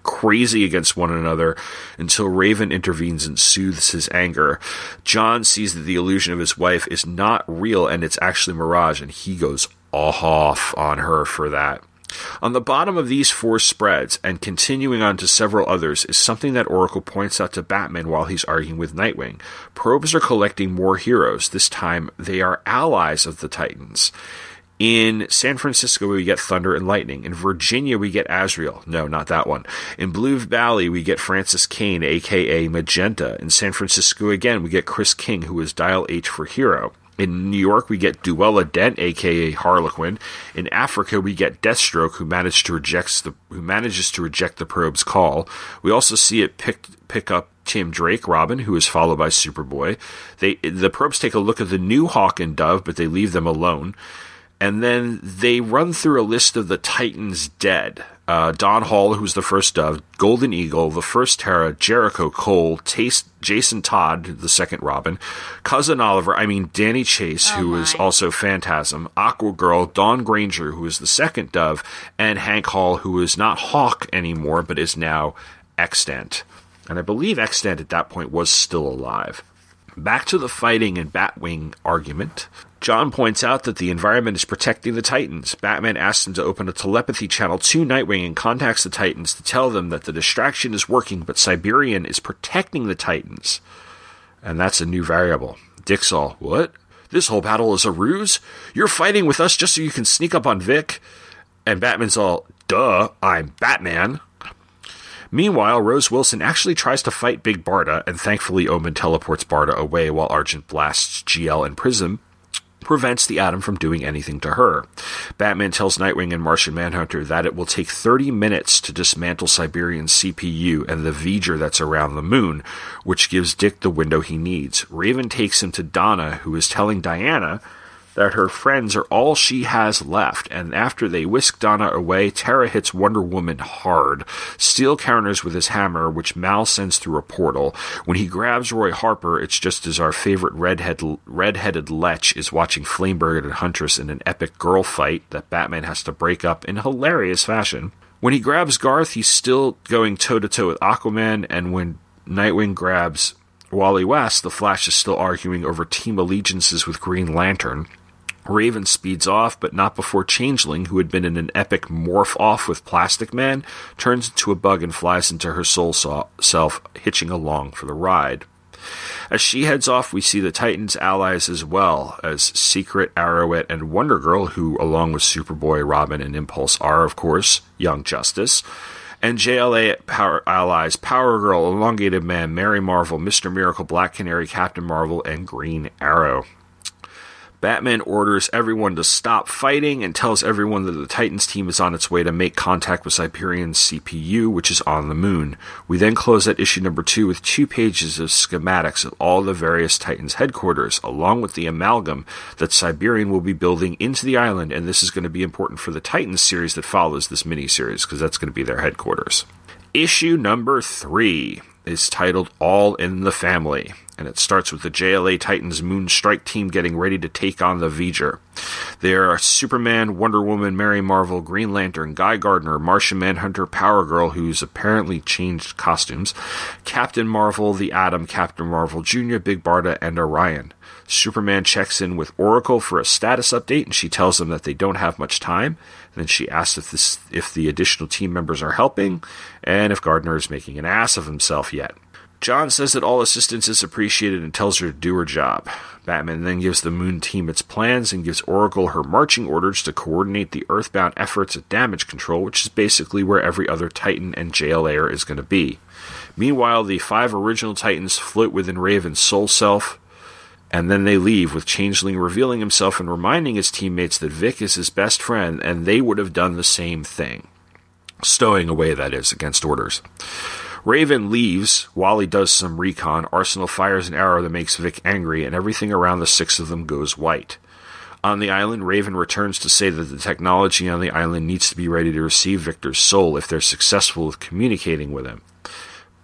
[0.03, 1.55] crazy against one another
[1.97, 4.59] until Raven intervenes and soothes his anger.
[5.05, 9.01] John sees that the illusion of his wife is not real and it's actually Mirage,
[9.01, 11.81] and he goes off on her for that.
[12.41, 16.53] On the bottom of these four spreads, and continuing on to several others, is something
[16.53, 19.39] that Oracle points out to Batman while he's arguing with Nightwing.
[19.75, 21.49] Probes are collecting more heroes.
[21.49, 24.11] This time, they are allies of the Titans.
[24.79, 27.25] In San Francisco, we get Thunder and Lightning.
[27.25, 28.81] In Virginia, we get Azrael.
[28.87, 29.65] No, not that one.
[29.97, 33.37] In Blue Valley, we get Frances Kane, aka Magenta.
[33.41, 36.93] In San Francisco, again, we get Chris King, who is Dial H for Hero.
[37.19, 40.17] In New York, we get Duella Dent, aka Harlequin.
[40.55, 44.65] In Africa, we get Deathstroke, who managed to reject the who manages to reject the
[44.65, 45.47] probe's call.
[45.81, 49.97] We also see it pick pick up Tim Drake, Robin, who is followed by Superboy.
[50.39, 53.33] They the probes take a look at the new Hawk and Dove, but they leave
[53.33, 53.95] them alone.
[54.61, 58.03] And then they run through a list of the Titans dead.
[58.29, 63.27] Uh, Don Hall, who's the first Dove, Golden Eagle, the first Terra, Jericho Kole, Taste,
[63.41, 65.17] Jason Todd, the second Robin,
[65.63, 70.85] Cousin Oliver, I mean Danny Chase, who is also Phantasm, Aqua Girl, Dawn Granger, who
[70.85, 71.83] is the second Dove,
[72.19, 75.33] and Hank Hall, who is not Hawk anymore, but is now
[75.75, 76.43] Extant.
[76.87, 79.41] And I believe Extant at that point was still alive.
[79.97, 82.47] Back to the fighting and Batwing argument.
[82.81, 85.53] John points out that the environment is protecting the Titans.
[85.55, 89.43] Batman asks him to open a telepathy channel to Nightwing and contacts the Titans to
[89.43, 93.59] tell them that the distraction is working, but Cyberion is protecting the Titans.
[94.41, 95.57] And that's a new variable.
[95.83, 96.71] Dick's all, what?
[97.09, 98.39] This whole battle is a ruse?
[98.73, 101.01] You're fighting with us just so you can sneak up on Vic?
[101.65, 104.21] And Batman's all, duh, I'm Batman.
[105.31, 110.09] Meanwhile, Rose Wilson actually tries to fight Big Barda, and thankfully Omen teleports Barda away
[110.09, 112.19] while Argent blasts GL and Prism,
[112.79, 114.85] prevents the Atom from doing anything to her.
[115.37, 120.13] Batman tells Nightwing and Martian Manhunter that it will take 30 minutes to dismantle Cyberion's
[120.13, 122.63] CPU and the V'ger that's around the moon,
[123.03, 124.89] which gives Dick the window he needs.
[124.91, 127.61] Raven takes him to Donna, who is telling Diana
[128.19, 132.67] that her friends are all she has left, and after they whisk Donna away, Terra
[132.67, 134.25] hits Wonder Woman hard.
[134.57, 137.73] Steel counters with his hammer, which Mal sends through a portal.
[138.03, 142.83] When he grabs Roy Harper, it's just as our favorite redhead, red-headed lech is watching
[142.83, 146.75] Flameberg and Huntress in an epic girl fight that Batman has to break up in
[146.75, 147.93] hilarious fashion.
[148.19, 152.75] When he grabs Garth, he's still going toe to toe with Aquaman, and when Nightwing
[152.75, 153.35] grabs
[153.71, 157.87] Wally West, the Flash is still arguing over team allegiances with Green Lantern.
[158.49, 162.67] Raven speeds off, but not before Changeling, who had been in an epic morph off
[162.67, 163.63] with Plastic Man,
[163.97, 168.45] turns into a bug and flies into her soul self, hitching along for the ride.
[169.29, 173.91] As she heads off, we see the Titans' allies as well as Secret, Arrowette, and
[173.91, 178.63] Wonder Girl, who, along with Superboy, Robin, and Impulse, are, of course, Young Justice.
[179.21, 183.51] And JLA power allies Power Girl, Elongated Man, Mary Marvel, Mr.
[183.51, 186.45] Miracle, Black Canary, Captain Marvel, and Green Arrow.
[187.61, 191.93] Batman orders everyone to stop fighting and tells everyone that the Titans team is on
[191.93, 195.57] its way to make contact with Cyberion's CPU, which is on the moon.
[195.85, 199.53] We then close at issue number two with two pages of schematics of all the
[199.53, 202.25] various Titans headquarters, along with the amalgam
[202.59, 205.81] that Cyberion will be building into the island, and this is going to be important
[205.81, 209.45] for the Titans series that follows this miniseries, because that's going to be their headquarters.
[209.93, 215.39] Issue number three is titled All in the Family and it starts with the JLA
[215.39, 218.39] Titans Moon Strike team getting ready to take on the V'ger.
[218.99, 224.31] There are Superman, Wonder Woman, Mary Marvel, Green Lantern, Guy Gardner, Martian Manhunter, Power Girl,
[224.31, 226.33] who's apparently changed costumes,
[226.83, 230.73] Captain Marvel, The Atom, Captain Marvel Jr., Big Barda, and Orion.
[231.07, 234.73] Superman checks in with Oracle for a status update, and she tells them that they
[234.73, 235.77] don't have much time.
[236.15, 239.23] Then she asks if this, if the additional team members are helping,
[239.63, 241.95] and if Gardner is making an ass of himself yet.
[242.41, 245.67] John says that all assistance is appreciated and tells her to do her job.
[246.05, 249.93] Batman then gives the Moon team its plans and gives Oracle her marching orders to
[249.93, 254.53] coordinate the Earthbound efforts at damage control, which is basically where every other Titan and
[254.53, 255.79] JLAer is going to be.
[256.37, 259.99] Meanwhile, the five original Titans float within Raven's soul self,
[260.71, 264.75] and then they leave, with Changeling revealing himself and reminding his teammates that Vic is
[264.75, 267.47] his best friend, and they would have done the same thing.
[268.23, 270.01] Stowing away, that is, against orders.
[270.85, 271.87] Raven leaves.
[271.93, 273.25] Wally does some recon.
[273.31, 276.85] Arsenal fires an arrow that makes Vic angry, and everything around the six of them
[276.85, 277.57] goes white.
[278.23, 281.77] On the island, Raven returns to say that the technology on the island needs to
[281.77, 285.41] be ready to receive Victor's soul if they're successful with communicating with him.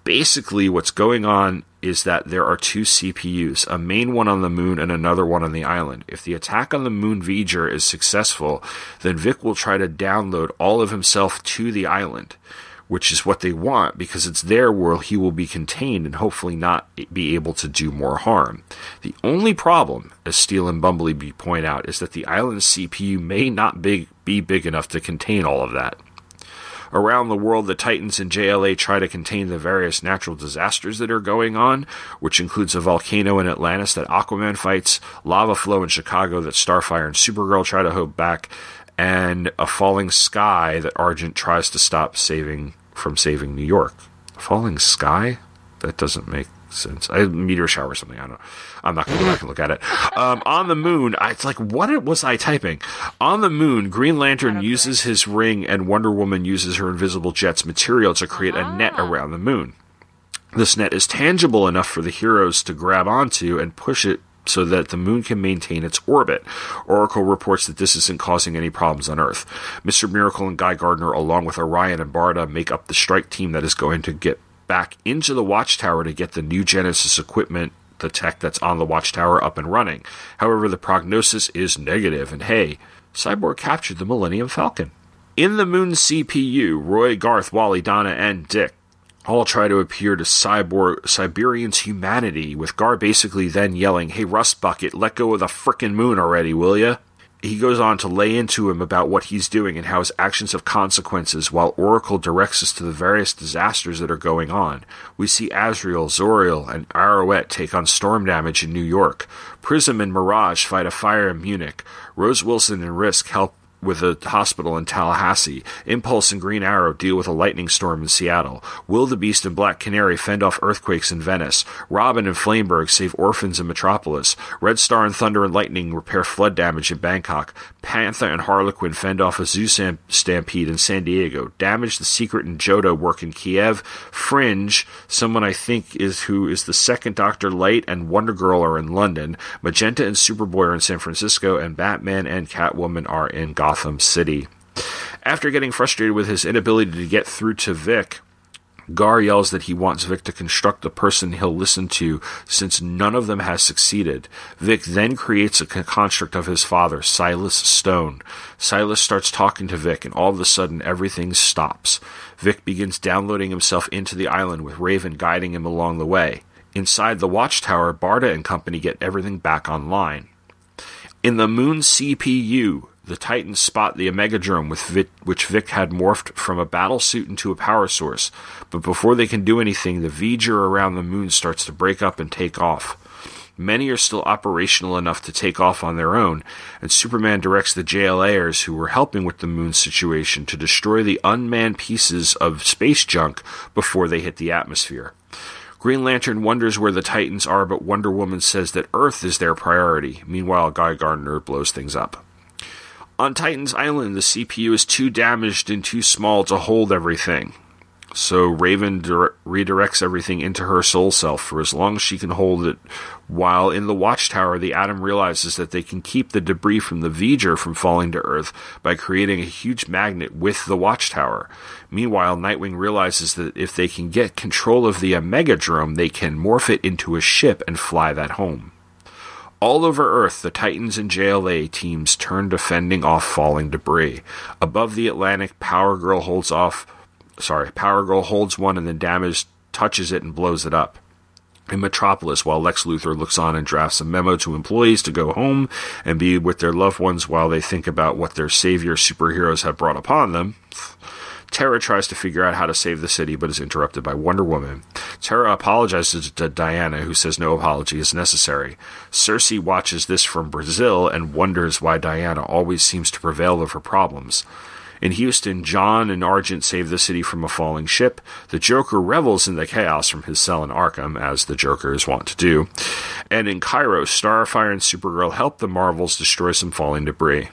[0.03, 4.49] Basically, what's going on is that there are two CPUs, a main one on the
[4.49, 6.03] moon and another one on the island.
[6.07, 8.61] If the attack on the moon V'ger is successful,
[9.02, 12.36] then Vic will try to download all of himself to the island
[12.87, 16.55] which is what they want because it's there where he will be contained and hopefully
[16.55, 18.63] not be able to do more harm.
[19.01, 23.49] The only problem, as Steel and Bumblebee point out, is that the island's CPU may
[23.49, 25.99] not be big enough to contain all of that.
[26.93, 31.11] Around the world, the Titans and JLA try to contain the various natural disasters that
[31.11, 31.85] are going on,
[32.19, 37.05] which includes a volcano in Atlantis that Aquaman fights, lava flow in Chicago that Starfire
[37.05, 38.49] and Supergirl try to hold back,
[38.97, 43.93] and a falling sky that Argent tries to stop saving from saving New York.
[44.38, 45.39] Falling sky?
[45.80, 47.09] That doesn't make sense.
[47.09, 48.17] A meteor shower or something.
[48.17, 48.39] I don't know.
[48.84, 50.17] I'm not going to go back and look at it.
[50.17, 52.81] Um, on the moon, I, it's like, what was I typing?
[53.19, 57.65] On the moon, Green Lantern uses his ring and Wonder Woman uses her invisible jet's
[57.65, 59.73] material to create a net around the moon.
[60.55, 64.65] This net is tangible enough for the heroes to grab onto and push it so
[64.65, 66.43] that the moon can maintain its orbit.
[66.85, 69.45] Oracle reports that this isn't causing any problems on Earth.
[69.84, 70.11] Mr.
[70.11, 73.63] Miracle and Guy Gardner, along with Orion and Barda, make up the strike team that
[73.63, 78.09] is going to get back into the watchtower to get the new Genesis equipment, the
[78.09, 80.03] tech that's on the watchtower, up and running.
[80.38, 82.77] However, the prognosis is negative, and hey,
[83.13, 84.91] Cyborg captured the Millennium Falcon.
[85.38, 88.73] In the Moon CPU, Roy, Garth, Wally, Donna, and Dick
[89.26, 94.61] all try to appear to cyborg Cyberion's humanity, with Gar basically then yelling, Hey Rust
[94.61, 96.97] Bucket, let go of the frickin' moon already, will ya?
[97.45, 100.52] he goes on to lay into him about what he's doing and how his actions
[100.52, 104.84] have consequences while Oracle directs us to the various disasters that are going on.
[105.18, 109.27] We see Azrael, Zauriel, and Arrowette take on storm damage in New York.
[109.61, 111.84] Prism and Mirage fight a fire in Munich.
[112.15, 115.63] Rose Wilson and Risk help with a hospital in Tallahassee.
[115.85, 118.63] Impulse and Green Arrow deal with a lightning storm in Seattle.
[118.87, 121.63] Wildebeest and Black Canary fend off earthquakes in Venice.
[121.89, 124.35] Robin and Flameberg save orphans in Metropolis.
[124.59, 127.53] Red Star and Thunder and Lightning repair flood damage in Bangkok.
[127.81, 131.51] Panther and Harlequin fend off a zoo stamp- stampede in San Diego.
[131.59, 133.81] Damage the Secret and Joto work in Kiev.
[134.11, 138.79] Fringe, someone I think is who is the second Doctor Light and Wonder Girl are
[138.79, 139.37] in London.
[139.61, 144.47] Magenta and Superboy are in San Francisco, and Batman and Catwoman are in Gotham City.
[145.23, 148.19] After getting frustrated with his inability to get through to Vic,
[148.93, 153.15] Gar yells that he wants Vic to construct the person he'll listen to since none
[153.15, 154.27] of them has succeeded.
[154.60, 158.22] Vic then creates a construct of his father, Silas Stone.
[158.60, 161.99] Silas starts talking to Vic, and all of a sudden everything stops.
[162.38, 166.43] Vic begins downloading himself into the island with Raven guiding him along the way.
[166.76, 170.30] Inside the watchtower, Barda and company get everything back online.
[171.23, 176.34] In the Moon CPU, the Titans spot the Omegadrome, with Vic, which Vic had morphed
[176.34, 178.32] from a battle suit into a power source.
[178.69, 182.19] But before they can do anything, the V'ger around the moon starts to break up
[182.19, 182.98] and take off.
[183.57, 186.44] Many are still operational enough to take off on their own,
[186.82, 191.22] and Superman directs the JLAers who were helping with the moon situation to destroy the
[191.23, 193.41] unmanned pieces of space junk
[193.73, 195.14] before they hit the atmosphere.
[195.80, 199.56] Green Lantern wonders where the Titans are, but Wonder Woman says that Earth is their
[199.56, 200.23] priority.
[200.26, 202.26] Meanwhile, Guy Gardner blows things up.
[203.17, 207.53] On Titan's Island, the CPU is too damaged and too small to hold everything.
[208.13, 212.31] So Raven dire- redirects everything into her soul self for as long as she can
[212.31, 212.77] hold it.
[213.27, 217.09] While in the watchtower, the Atom realizes that they can keep the debris from the
[217.09, 218.51] V'ger from falling to Earth
[218.83, 221.49] by creating a huge magnet with the watchtower.
[221.89, 226.69] Meanwhile, Nightwing realizes that if they can get control of the Omegadrome, they can morph
[226.69, 228.73] it into a ship and fly that home.
[229.61, 234.22] All over Earth, the Titans and JLA teams turn to fending off falling debris.
[234.61, 236.86] Above the Atlantic, Power Girl holds off.
[237.40, 240.99] Sorry, Power Girl holds one and then Damage touches it and blows it up.
[241.72, 245.32] In Metropolis, while Lex Luthor looks on and drafts a memo to employees to go
[245.32, 245.68] home
[246.03, 249.77] and be with their loved ones while they think about what their savior superheroes have
[249.77, 250.56] brought upon them,
[251.56, 254.44] Terra tries to figure out how to save the city, but is interrupted by Wonder
[254.44, 254.84] Woman.
[255.22, 258.76] Terra apologizes to Diana, who says no apology is necessary.
[259.10, 264.44] Circe watches this from Brazil and wonders why Diana always seems to prevail over problems.
[265.02, 268.19] In Houston, John and Argent save the city from a falling ship.
[268.49, 272.06] The Joker revels in the chaos from his cell in Arkham, as the Joker is
[272.06, 272.68] wont to do.
[273.32, 277.48] And in Cairo, Starfire and Supergirl help the Marvels destroy some falling debris.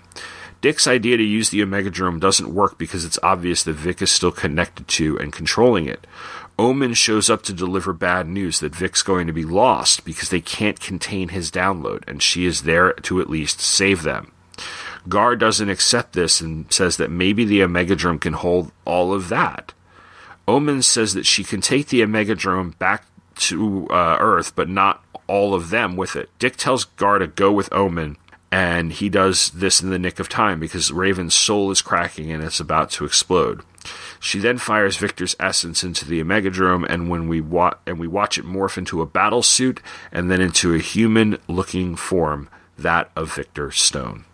[0.63, 4.31] Dick's idea to use the Omegadrome doesn't work because it's obvious that Vic is still
[4.31, 6.07] connected to and controlling it.
[6.57, 10.41] Omen shows up to deliver bad news that Vic's going to be lost because they
[10.41, 14.31] can't contain his download, and she is there to at least save them.
[15.09, 19.75] Gar doesn't accept this and says that maybe the Omegadrome can hold all of that.
[20.47, 25.55] Omen says that she can take the Omegadrome back to uh, Earth, but not all
[25.55, 26.31] of them with it.
[26.39, 28.17] Dick tells Gar to go with Omen,
[28.53, 32.45] and he does this in the nick of time because Raven's soul is cracking and
[32.45, 33.63] it's about to explode.
[34.21, 38.37] She then fires Victor's essence into the Omegadrome, and when we wa- and we watch
[38.37, 39.81] it morph into a battle suit
[40.13, 44.27] and then into a human-looking form, that of Victor Stone.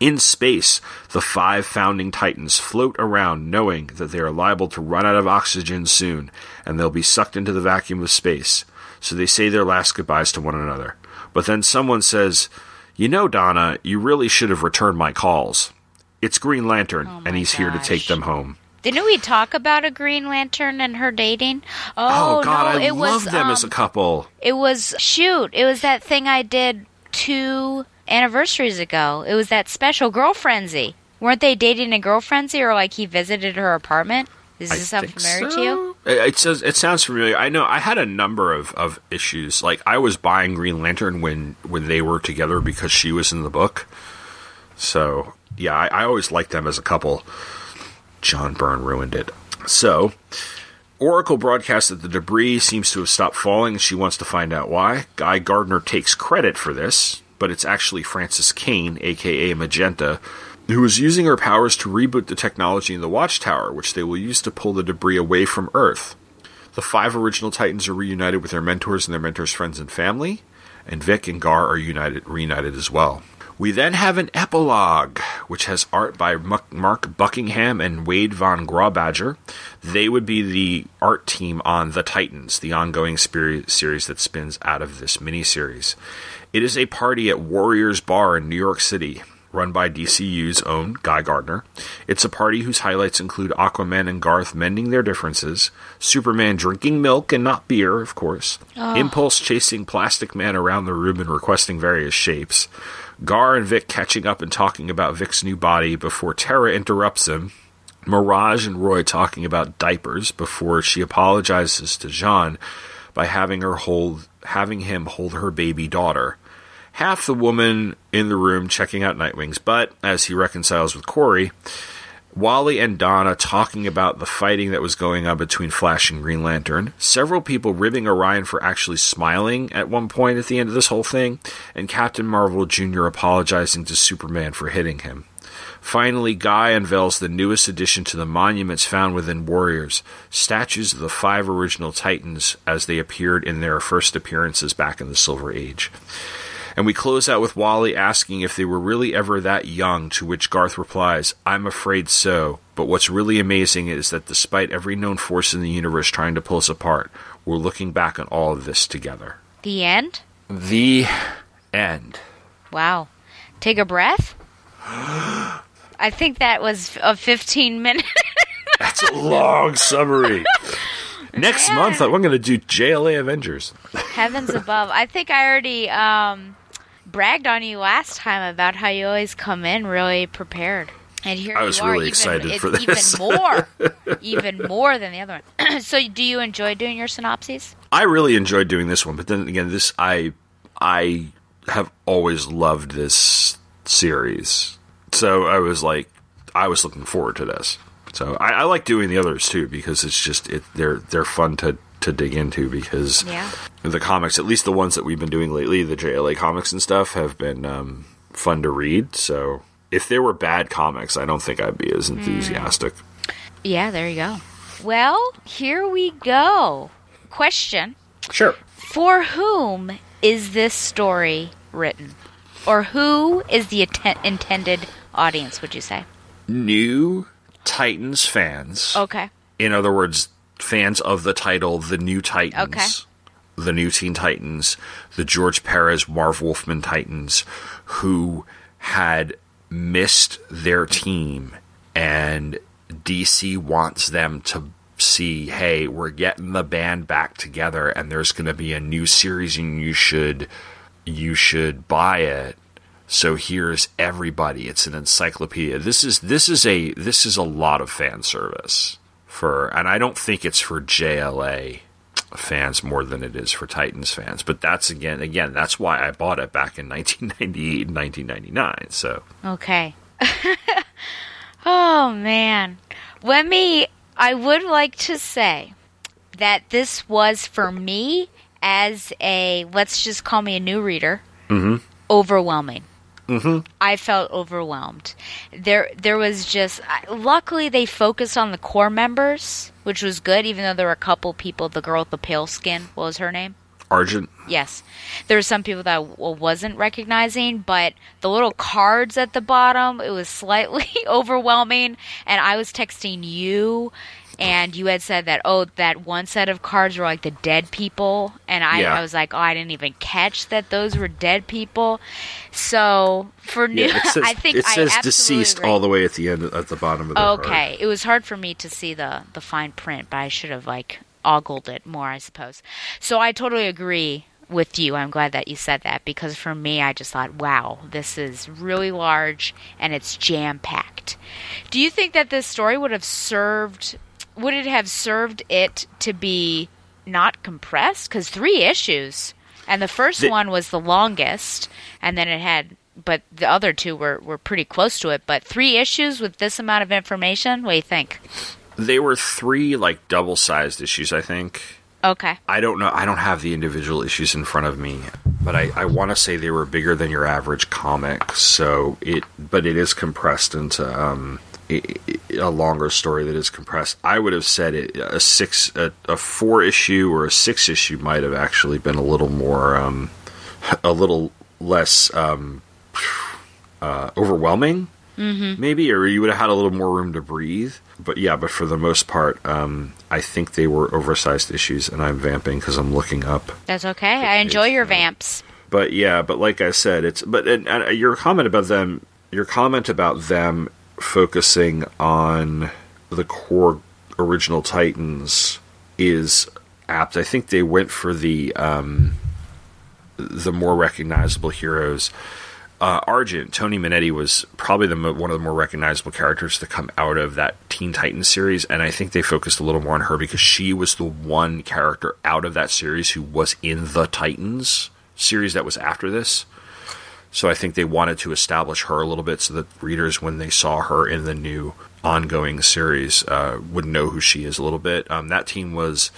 [0.00, 0.80] In space,
[1.10, 5.26] the five founding titans float around knowing that they are liable to run out of
[5.26, 6.30] oxygen soon
[6.64, 8.64] and they'll be sucked into the vacuum of space.
[9.00, 10.96] So they say their last goodbyes to one another.
[11.34, 12.48] But then someone says,
[12.98, 15.72] You know, Donna, you really should have returned my calls.
[16.20, 18.58] It's Green Lantern, Oh and he's here to take them home.
[18.82, 21.62] Didn't we talk about a Green Lantern and her dating?
[21.96, 24.26] Oh, Oh, God, no, I it love was them as a um, couple.
[24.42, 25.50] It was shoot.
[25.52, 29.24] It was that thing I did two anniversaries ago.
[29.24, 30.94] It was that special Girlfrenzy.
[31.20, 34.28] Weren't they dating a Girlfrenzy, or like he visited her apartment?
[34.58, 35.56] Does this sound familiar so.
[35.56, 35.96] to you?
[36.04, 37.36] It, it says it sounds familiar.
[37.36, 39.62] I know I had a number of, of issues.
[39.62, 43.42] Like I was buying Green Lantern when when they were together because she was in
[43.42, 43.86] the book.
[44.76, 47.22] So yeah, I, I always liked them as a couple.
[48.20, 49.30] John Byrne ruined it.
[49.66, 50.12] So
[50.98, 54.52] Oracle broadcasts that the debris seems to have stopped falling and she wants to find
[54.52, 55.06] out why.
[55.14, 60.18] Guy Gardner takes credit for this, but it's actually Frances Kane, aka Magenta,
[60.74, 64.16] who is using her powers to reboot the technology in the Watchtower, which they will
[64.16, 66.14] use to pull the debris away from Earth.
[66.74, 70.42] The five original Titans are reunited with their mentors and their mentors' friends and family,
[70.86, 73.22] and Vic and Gar are united reunited as well.
[73.58, 75.18] We then have an epilogue,
[75.48, 79.36] which has art by Mark Buckingham and Wade von Grawbadger.
[79.82, 84.80] They would be the art team on The Titans, the ongoing series that spins out
[84.80, 85.96] of this miniseries.
[86.52, 89.24] It is a party at Warriors Bar in New York City,
[89.58, 91.64] run by DCU's own Guy Gardner.
[92.06, 97.32] It's a party whose highlights include Aquaman and Garth mending their differences, Superman drinking milk
[97.32, 98.94] and not beer, of course, ah.
[98.94, 102.68] Impulse chasing Plastic Man around the room and requesting various shapes,
[103.24, 107.50] Gar and Vic catching up and talking about Vic's new body before Terra interrupts him,
[108.06, 112.58] Mirage and Roy talking about diapers before she apologizes to Jean
[113.12, 116.36] by having her hold having him hold her baby daughter.
[116.98, 121.52] Half the woman in the room checking out Nightwing's butt as he reconciles with Kory.
[122.34, 126.42] Wally and Donna talking about the fighting that was going on between Flash and Green
[126.42, 126.92] Lantern.
[126.98, 130.88] Several people ribbing Orion for actually smiling at one point at the end of this
[130.88, 131.38] whole thing,
[131.72, 133.06] and Captain Marvel Jr.
[133.06, 135.24] apologizing to Superman for hitting him.
[135.80, 141.08] Finally, Guy unveils the newest addition to the monuments found within Warriors statues of the
[141.08, 145.92] five original Titans as they appeared in their first appearances back in the Silver Age.
[146.78, 150.24] And we close out with Wally asking if they were really ever that young, to
[150.24, 152.60] which Garth replies, I'm afraid so.
[152.76, 156.40] But what's really amazing is that despite every known force in the universe trying to
[156.40, 157.10] pull us apart,
[157.44, 159.38] we're looking back on all of this together.
[159.62, 160.20] The end?
[160.48, 161.06] The
[161.74, 162.20] end.
[162.72, 163.08] Wow.
[163.58, 164.36] Take a breath?
[164.86, 168.04] I think that was a 15 minute.
[168.78, 170.44] That's a long summary.
[171.36, 173.74] Next month, I'm going to do JLA Avengers.
[174.12, 174.90] Heavens above.
[174.92, 176.54] I think I already um,
[177.10, 180.90] bragged on you last time about how you always come in really prepared.
[181.24, 183.14] And here I you was really even, excited for this.
[183.14, 183.68] Even more.
[184.20, 185.80] even more than the other one.
[185.80, 187.74] so, do you enjoy doing your synopses?
[187.90, 190.32] I really enjoyed doing this one, but then again, this I
[190.80, 191.26] I
[191.66, 194.78] have always loved this series,
[195.12, 196.08] so I was like,
[196.54, 197.78] I was looking forward to this.
[198.12, 201.56] So I, I like doing the others too because it's just it they're they're fun
[201.58, 203.50] to to dig into because Yeah.
[203.82, 206.80] the comics, at least the ones that we've been doing lately, the JLA comics and
[206.82, 209.14] stuff, have been um, fun to read.
[209.16, 212.94] So if there were bad comics, I don't think I'd be as enthusiastic.
[213.64, 214.36] Yeah, there you go.
[214.82, 216.90] Well, here we go.
[217.30, 217.96] Question
[218.30, 218.52] Sure.
[218.76, 222.14] For whom is this story written?
[222.66, 226.04] Or who is the atten- intended audience, would you say?
[226.46, 227.26] New
[227.64, 228.94] Titans fans.
[228.96, 229.30] Okay.
[229.58, 230.28] in other words,
[230.58, 232.86] fans of the title, the New Titans, Okay.
[233.64, 234.76] the New Teen Titans,
[235.16, 237.44] the George Perez, Marv Wolfman Titans,
[237.84, 238.44] who
[238.78, 239.34] had
[239.70, 241.54] missed their team,
[241.94, 242.58] and
[242.90, 248.46] DC wants them to see, hey, we're getting the band back together, and there's going
[248.46, 250.48] to be a new series, and you should
[251.04, 252.56] you should buy it.
[253.06, 254.68] So here's everybody.
[254.68, 255.78] It's an encyclopedia.
[255.78, 258.98] This is this is a this is a lot of fan service
[259.28, 261.80] for, and I don't think it's for JLA
[262.36, 264.42] fans more than it is for Titans fans.
[264.42, 268.90] But that's again again that's why I bought it back in 1998 and 1999.
[268.90, 269.94] So Okay.
[271.66, 272.78] oh man.
[273.22, 273.86] Let me
[274.16, 275.74] I would like to say
[276.36, 278.28] that this was for me
[278.60, 281.22] as a let's just call me a new reader.
[281.48, 281.76] Mm-hmm.
[282.10, 282.84] Overwhelming.
[283.28, 283.66] Mhm.
[283.80, 285.14] I felt overwhelmed.
[285.52, 286.80] There, there was just.
[287.10, 290.46] Luckily, they focused on the core members, which was good.
[290.46, 293.18] Even though there were a couple people, the girl with the pale skin, what was
[293.18, 293.54] her name?
[293.90, 294.82] Argent, Yes.
[295.28, 300.02] There were some people that I wasn't recognizing, but the little cards at the bottom,
[300.02, 301.96] it was slightly overwhelming.
[302.26, 303.90] And I was texting you,
[304.38, 307.70] and you had said that, oh, that one set of cards were like the dead
[307.70, 308.32] people.
[308.46, 308.94] And I, Yeah.
[308.94, 312.00] I was like, oh, I didn't even catch that those were dead people.
[312.52, 315.70] So for new, yeah, says, I think it says deceased agree.
[315.70, 317.40] all the way at the end at the bottom of the card.
[317.40, 320.50] Okay, it was hard for me to see the the fine print, but I should
[320.50, 322.62] have like ogled it more, I suppose.
[323.00, 324.94] So I totally agree with you.
[324.96, 328.48] I'm glad that you said that because for me, I just thought, wow, this is
[328.48, 331.16] really large and it's jam packed.
[331.70, 333.98] Do you think that this story would have served?
[334.38, 336.68] Would it have served it to be
[337.06, 338.08] not compressed?
[338.08, 339.34] Because three issues,
[339.66, 341.68] and the first The- one was the longest,
[342.00, 342.76] and then it had.
[343.04, 345.22] But the other two were, were pretty close to it.
[345.24, 347.62] But three issues with this amount of information?
[347.62, 348.20] What do you think?
[348.76, 351.62] They were three like double sized issues, I think.
[352.02, 352.38] Okay.
[352.48, 352.90] I don't know.
[352.92, 355.00] I don't have the individual issues in front of me,
[355.42, 358.32] but I, I want to say they were bigger than your average comic.
[358.32, 361.40] So it, but it is compressed into um,
[361.70, 363.98] a longer story that is compressed.
[364.02, 367.98] I would have said it a six, a, a four issue or a six issue
[367.98, 370.10] might have actually been a little more, um,
[370.82, 372.62] a little less um,
[373.82, 375.60] uh, overwhelming, mm-hmm.
[375.60, 377.74] maybe, or you would have had a little more room to breathe.
[377.98, 382.02] But yeah, but for the most part, um, I think they were oversized issues, and
[382.02, 383.52] I'm vamping because I'm looking up.
[383.66, 384.06] That's okay.
[384.06, 385.42] I enjoy your vamps.
[385.70, 389.44] But yeah, but like I said, it's but and, and your comment about them, your
[389.44, 392.70] comment about them focusing on
[393.10, 393.80] the core
[394.18, 395.58] original Titans
[395.96, 396.48] is
[396.88, 397.16] apt.
[397.16, 399.14] I think they went for the um,
[400.16, 402.10] the more recognizable heroes.
[402.80, 406.66] Uh, Argent Toni Monetti was probably the mo- one of the more recognizable characters to
[406.66, 409.94] come out of that Teen Titans series, and I think they focused a little more
[409.94, 413.92] on her because she was the one character out of that series who was in
[413.92, 416.46] the Titans series that was after this.
[417.30, 420.38] So I think they wanted to establish her a little bit so that readers, when
[420.38, 424.62] they saw her in the new ongoing series, uh, would know who she is a
[424.62, 425.10] little bit.
[425.10, 426.10] Um, that team was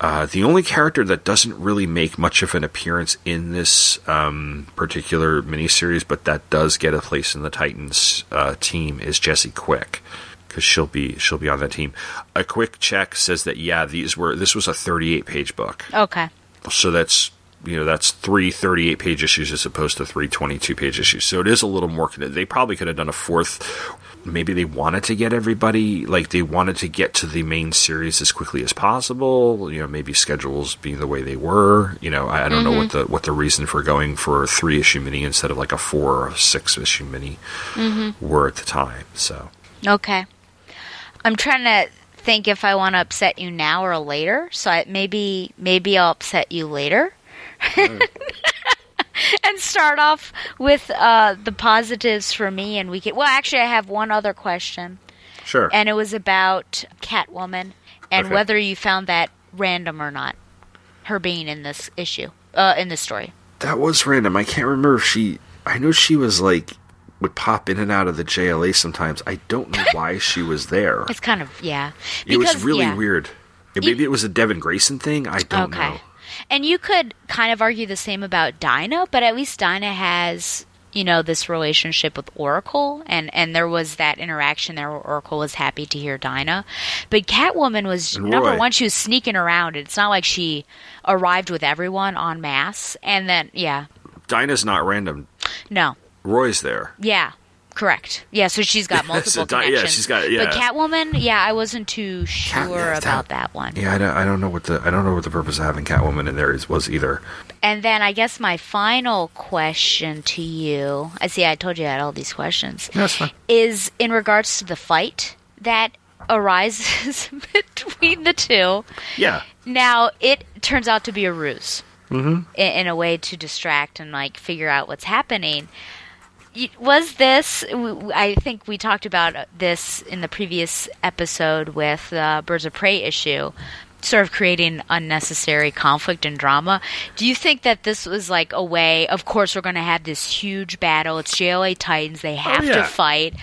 [0.00, 4.66] uh, the only character that doesn't really make much of an appearance in this um,
[4.76, 9.50] particular miniseries, but that does get a place in the Titans uh, team is Jesse
[9.52, 10.02] Quick
[10.48, 11.94] because she'll be she'll be on that team.
[12.36, 16.28] A quick check says that yeah, these were this was a 38 page book, Okay.
[16.70, 17.30] so that's
[17.64, 21.24] you know that's three 38 page issues as opposed to three 22 page issues.
[21.24, 22.10] So it is a little more.
[22.16, 23.96] They probably could have done a fourth.
[24.24, 28.20] Maybe they wanted to get everybody like they wanted to get to the main series
[28.20, 29.72] as quickly as possible.
[29.72, 31.96] You know, maybe schedules being the way they were.
[32.00, 32.98] You know, I, I don't know what mm-hmm.
[32.98, 35.78] the what the reason for going for a three issue mini instead of like a
[35.78, 37.38] four or six issue mini
[37.74, 38.24] mm-hmm.
[38.24, 39.06] were at the time.
[39.14, 39.50] So
[39.86, 40.26] Okay.
[41.24, 44.48] I'm trying to think if I want to upset you now or later.
[44.52, 47.14] So I, maybe maybe I'll upset you later.
[49.44, 53.14] and start off with uh, the positives for me, and we can.
[53.14, 54.98] Well, actually, I have one other question,
[55.44, 55.70] sure.
[55.72, 57.72] and it was about Catwoman
[58.10, 58.34] and Okay.
[58.34, 60.36] whether you found that random or not.
[61.04, 63.32] Her being in this issue, uh, in this story.
[63.58, 64.36] That was random.
[64.36, 65.40] I can't remember if she.
[65.66, 66.76] I know she was like
[67.22, 69.22] would pop in and out of the JLA sometimes.
[69.26, 71.04] I don't know why she was there.
[71.08, 71.92] It's kind of yeah.
[72.26, 72.94] It was really yeah.
[72.94, 73.30] weird.
[73.74, 75.26] Maybe it was a Devin Grayson thing.
[75.26, 75.94] I don't okay.
[75.94, 76.00] know.
[76.50, 80.66] And you could kind of argue the same about Dinah, but at least Dinah has,
[80.92, 85.38] you know, this relationship with Oracle, and and there was that interaction there where Oracle
[85.38, 86.64] was happy to hear Dinah,
[87.08, 88.72] but Catwoman was number one.
[88.72, 89.76] She was sneaking around.
[89.76, 90.66] It's not like she
[91.08, 93.86] arrived with everyone en masse, and then yeah,
[94.28, 95.28] Dinah's not random.
[95.70, 96.92] no, Roy's there.
[96.98, 97.32] yeah.
[97.74, 98.24] Correct.
[98.30, 99.92] Yeah, so she's got So multiple Di- yeah, connections.
[99.94, 100.44] she's got- yeah.
[100.44, 103.74] But Catwoman, yeah, I wasn't too sure yeah, about that- that one.
[103.76, 105.64] Yeah, I don't, I don't know what the I don't know what the purpose of
[105.64, 107.22] having Catwoman in there is was either.
[107.62, 111.90] And then I guess my final question to you, I see I told you I
[111.90, 113.30] had all these questions, That's fine.
[113.48, 115.92] is in regards to the fight that
[116.28, 118.84] arises between the two.
[119.16, 119.42] Yeah.
[119.64, 122.42] Now, it turns out to be a ruse mm-hmm.
[122.54, 125.68] in, in a way to distract and like figure out what's happening.
[126.78, 127.64] Was this?
[128.14, 132.72] i think we talked about uh, this in the previous episode with the Birds of
[132.72, 133.52] Prey issue,
[134.02, 136.80] sort of creating unnecessary conflict and drama.
[137.16, 139.06] Do you think that this was like a way?
[139.08, 141.18] Of course, we're going to have this huge battle.
[141.18, 142.20] It's JLA Titans.
[142.20, 142.76] They oh, have yeah.
[142.76, 143.34] to fight.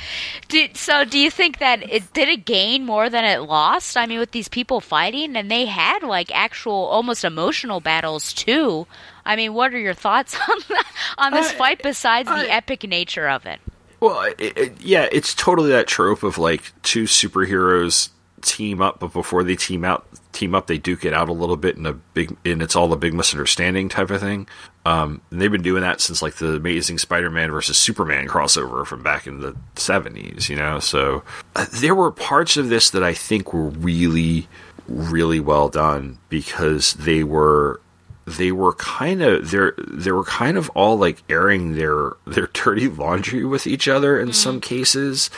[0.47, 3.97] Did, so, do you think that it did it gain more than it lost?
[3.97, 8.85] I mean, with these people fighting, and they had like actual, almost emotional battles too.
[9.25, 10.87] I mean, what are your thoughts on that,
[11.17, 13.59] on this fight besides the epic nature of it?
[13.99, 18.09] Well, it, it, yeah, it's totally that trope of like two superheroes
[18.41, 21.57] team up, but before they team out, team up, they duke it out a little
[21.57, 24.47] bit in a big, and it's all a big misunderstanding type of thing.
[24.85, 29.03] Um, and they've been doing that since like the Amazing Spider-Man versus Superman crossover from
[29.03, 30.79] back in the seventies, you know.
[30.79, 31.23] So
[31.55, 34.47] uh, there were parts of this that I think were really,
[34.87, 37.81] really well done because they were
[38.25, 42.87] they were kind of they're they were kind of all like airing their their dirty
[42.87, 45.29] laundry with each other in some cases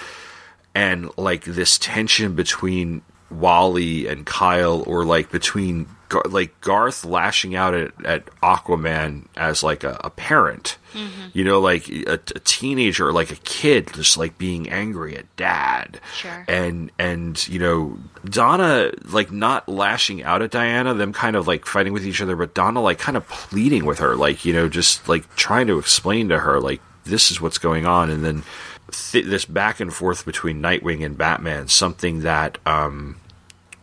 [0.73, 3.01] and like this tension between
[3.31, 9.63] Wally and Kyle or like between Gar- like Garth lashing out at, at Aquaman as
[9.63, 10.77] like a, a parent.
[11.31, 15.33] You know like a, a teenager or like a kid just like being angry at
[15.37, 16.01] dad.
[16.13, 16.43] Sure.
[16.49, 21.65] and and you know Donna like not lashing out at Diana, them kind of like
[21.65, 24.67] fighting with each other, but Donna like kind of pleading with her, like you know,
[24.67, 28.43] just like trying to explain to her like this is what's going on, and then
[28.91, 33.15] th- this back and forth between Nightwing and Batman, something that um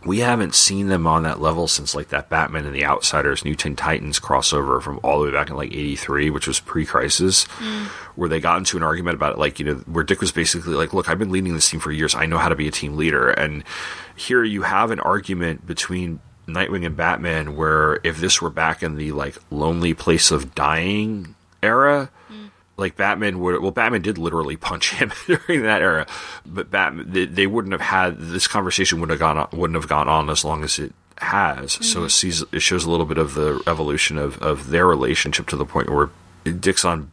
[0.04, 3.56] we haven't seen them on that level since like that Batman and the Outsiders New
[3.56, 7.46] Teen Titans crossover from all the way back in like 83, which was pre crisis,
[7.46, 7.86] mm.
[8.14, 10.74] where they got into an argument about it, like, you know, where Dick was basically
[10.74, 12.14] like, look, I've been leading this team for years.
[12.14, 13.28] I know how to be a team leader.
[13.28, 13.64] And
[14.14, 18.96] here you have an argument between Nightwing and Batman where if this were back in
[18.96, 22.10] the like lonely place of dying era,
[22.78, 26.06] like Batman would well Batman did literally punch him during that era,
[26.46, 29.88] but Batman they, they wouldn't have had this conversation would have gone on, wouldn't have
[29.88, 31.72] gone on as long as it has.
[31.72, 32.08] So it mm-hmm.
[32.08, 35.66] sees it shows a little bit of the evolution of of their relationship to the
[35.66, 36.10] point where
[36.44, 37.10] Dick's on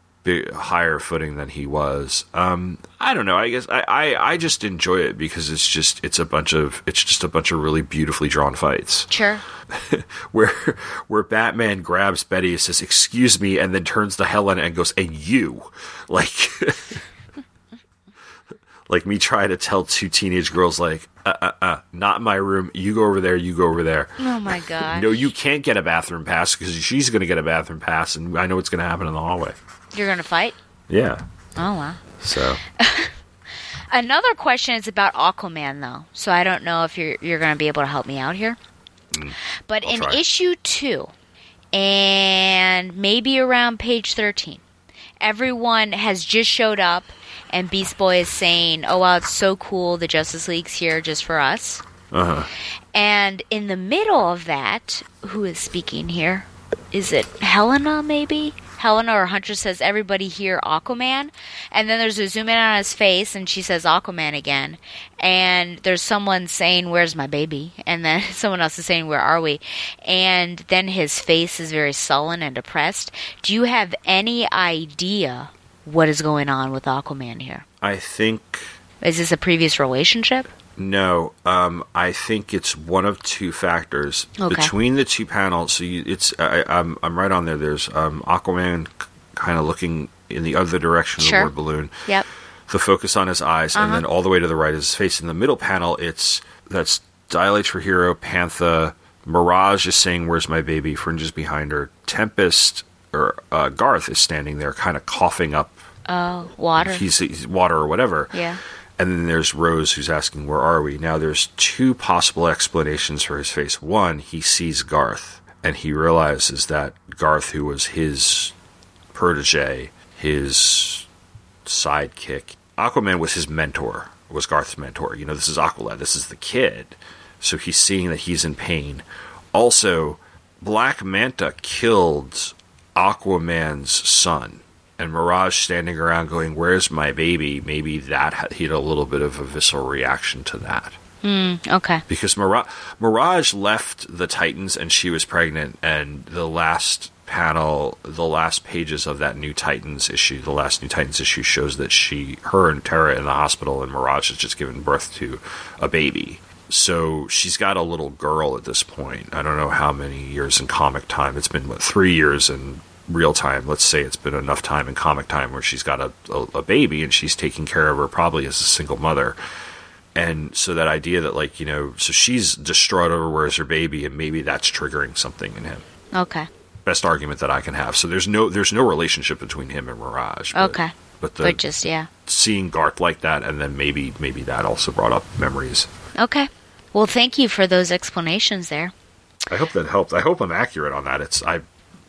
[0.53, 2.25] higher footing than he was.
[2.33, 3.37] Um, I don't know.
[3.37, 6.81] I guess I, I I just enjoy it because it's just it's a bunch of
[6.85, 9.35] it's just a bunch of really beautifully drawn fights Sure.
[10.31, 10.51] where
[11.07, 14.93] where Batman grabs Betty and says, "Excuse me," and then turns to Helen and goes,
[14.97, 15.71] "And you,"
[16.09, 16.33] like
[18.89, 22.35] like me trying to tell two teenage girls, like, uh, uh, uh, not in my
[22.35, 22.69] room.
[22.73, 23.35] You go over there.
[23.35, 24.07] You go over there.
[24.19, 25.01] Oh my god.
[25.03, 28.15] No, you can't get a bathroom pass because she's going to get a bathroom pass,
[28.15, 29.53] and I know what's going to happen in the hallway.
[29.95, 30.53] You're gonna fight?
[30.89, 31.19] Yeah.
[31.57, 31.95] Oh wow.
[32.19, 32.55] So
[33.91, 36.05] Another question is about Aquaman, though.
[36.11, 38.35] So I don't know if you're you're going to be able to help me out
[38.35, 38.57] here.
[39.67, 39.87] But Mm.
[39.87, 40.13] I'll in try.
[40.15, 41.07] issue two,
[41.71, 44.59] and maybe around page thirteen,
[45.21, 47.03] everyone has just showed up,
[47.55, 49.95] and Beast Boy is saying, "Oh wow, it's so cool!
[49.95, 52.47] The Justice League's here just for us." uh huh.
[52.93, 56.45] And in the middle of that, who is speaking here?
[56.91, 58.53] Is it Helena, maybe?
[58.77, 61.31] Helena or Hunter says, Everybody here, Aquaman.
[61.71, 64.77] And then there's a zoom in on his face, and she says, Aquaman again.
[65.19, 67.73] And there's someone saying, Where's my baby?
[67.85, 69.59] And then someone else is saying, Where are we?
[70.03, 73.11] And then his face is very sullen and depressed.
[73.41, 75.49] Do you have any idea
[75.85, 77.65] what is going on with Aquaman here?
[77.81, 78.59] I think
[79.01, 80.47] Is this a previous relationship?
[80.77, 84.55] No, um, I think it's one of two factors Okay.
[84.55, 85.71] between the two panels.
[85.73, 87.55] So you, it's I, I'm I'm right on there.
[87.57, 88.87] There's um, Aquaman
[89.35, 91.39] kind of looking in the other direction of Sure.
[91.39, 91.89] the word balloon.
[92.07, 92.25] Yep.
[92.71, 93.95] The focus on his eyes, and Uh-huh.
[93.95, 95.21] then all the way to the right is his face.
[95.21, 96.99] In the middle panel, it's that's
[97.29, 98.95] Dilate for Hero, Panther,
[99.25, 101.89] Mirage is saying, "Where's my baby?" Fringes behind her.
[102.05, 102.83] Tempest
[103.13, 105.69] or uh, Garth is standing there, kind of coughing up.
[106.07, 106.93] Oh, water.
[106.93, 108.29] He's, he's water or whatever.
[108.33, 108.57] yeah.
[108.97, 110.97] And then there's Rose who's asking, Where are we?
[110.97, 113.81] Now, there's two possible explanations for his face.
[113.81, 118.53] One, he sees Garth, and he realizes that Garth, who was his
[119.11, 121.05] protege, his
[121.65, 125.15] sidekick, Aquaman was his mentor, was Garth's mentor.
[125.15, 126.95] You know, this is Aqualad, this is the kid.
[127.41, 129.03] So he's seeing that he's in pain.
[129.53, 130.19] Also,
[130.61, 132.53] Black Manta killed
[132.95, 134.61] Aquaman's son.
[134.97, 137.59] And Mirage standing around going, Where's my baby?
[137.61, 140.93] Maybe that he had a little bit of a visceral reaction to that.
[141.21, 142.01] Hmm, okay.
[142.07, 142.67] Because Mirage,
[142.99, 149.07] Mirage left the Titans and she was pregnant, and the last panel, the last pages
[149.07, 152.85] of that new Titans issue, the last new Titans issue shows that she, her and
[152.85, 155.39] Terra in the hospital, and Mirage has just given birth to
[155.79, 156.39] a baby.
[156.69, 159.33] So she's got a little girl at this point.
[159.33, 161.37] I don't know how many years in comic time.
[161.37, 163.67] It's been what three years in real time.
[163.67, 166.61] Let's say it's been enough time in comic time where she's got a, a, a
[166.61, 169.35] baby and she's taking care of her probably as a single mother.
[170.15, 174.05] And so that idea that like you know, so she's distraught over where's her baby,
[174.05, 175.81] and maybe that's triggering something in him.
[176.13, 176.47] Okay.
[176.85, 177.97] Best argument that I can have.
[177.97, 180.53] So there's no there's no relationship between him and Mirage.
[180.53, 180.91] But, Okay.
[181.21, 182.07] But the But just, yeah.
[182.27, 185.87] seeing Garth like that, and then maybe maybe that also brought up memories.
[186.17, 186.47] Okay.
[186.93, 188.93] Well, thank you for those explanations there.
[189.51, 190.13] I hope that helped.
[190.13, 191.19] I hope I'm accurate on that.
[191.19, 191.61] It's I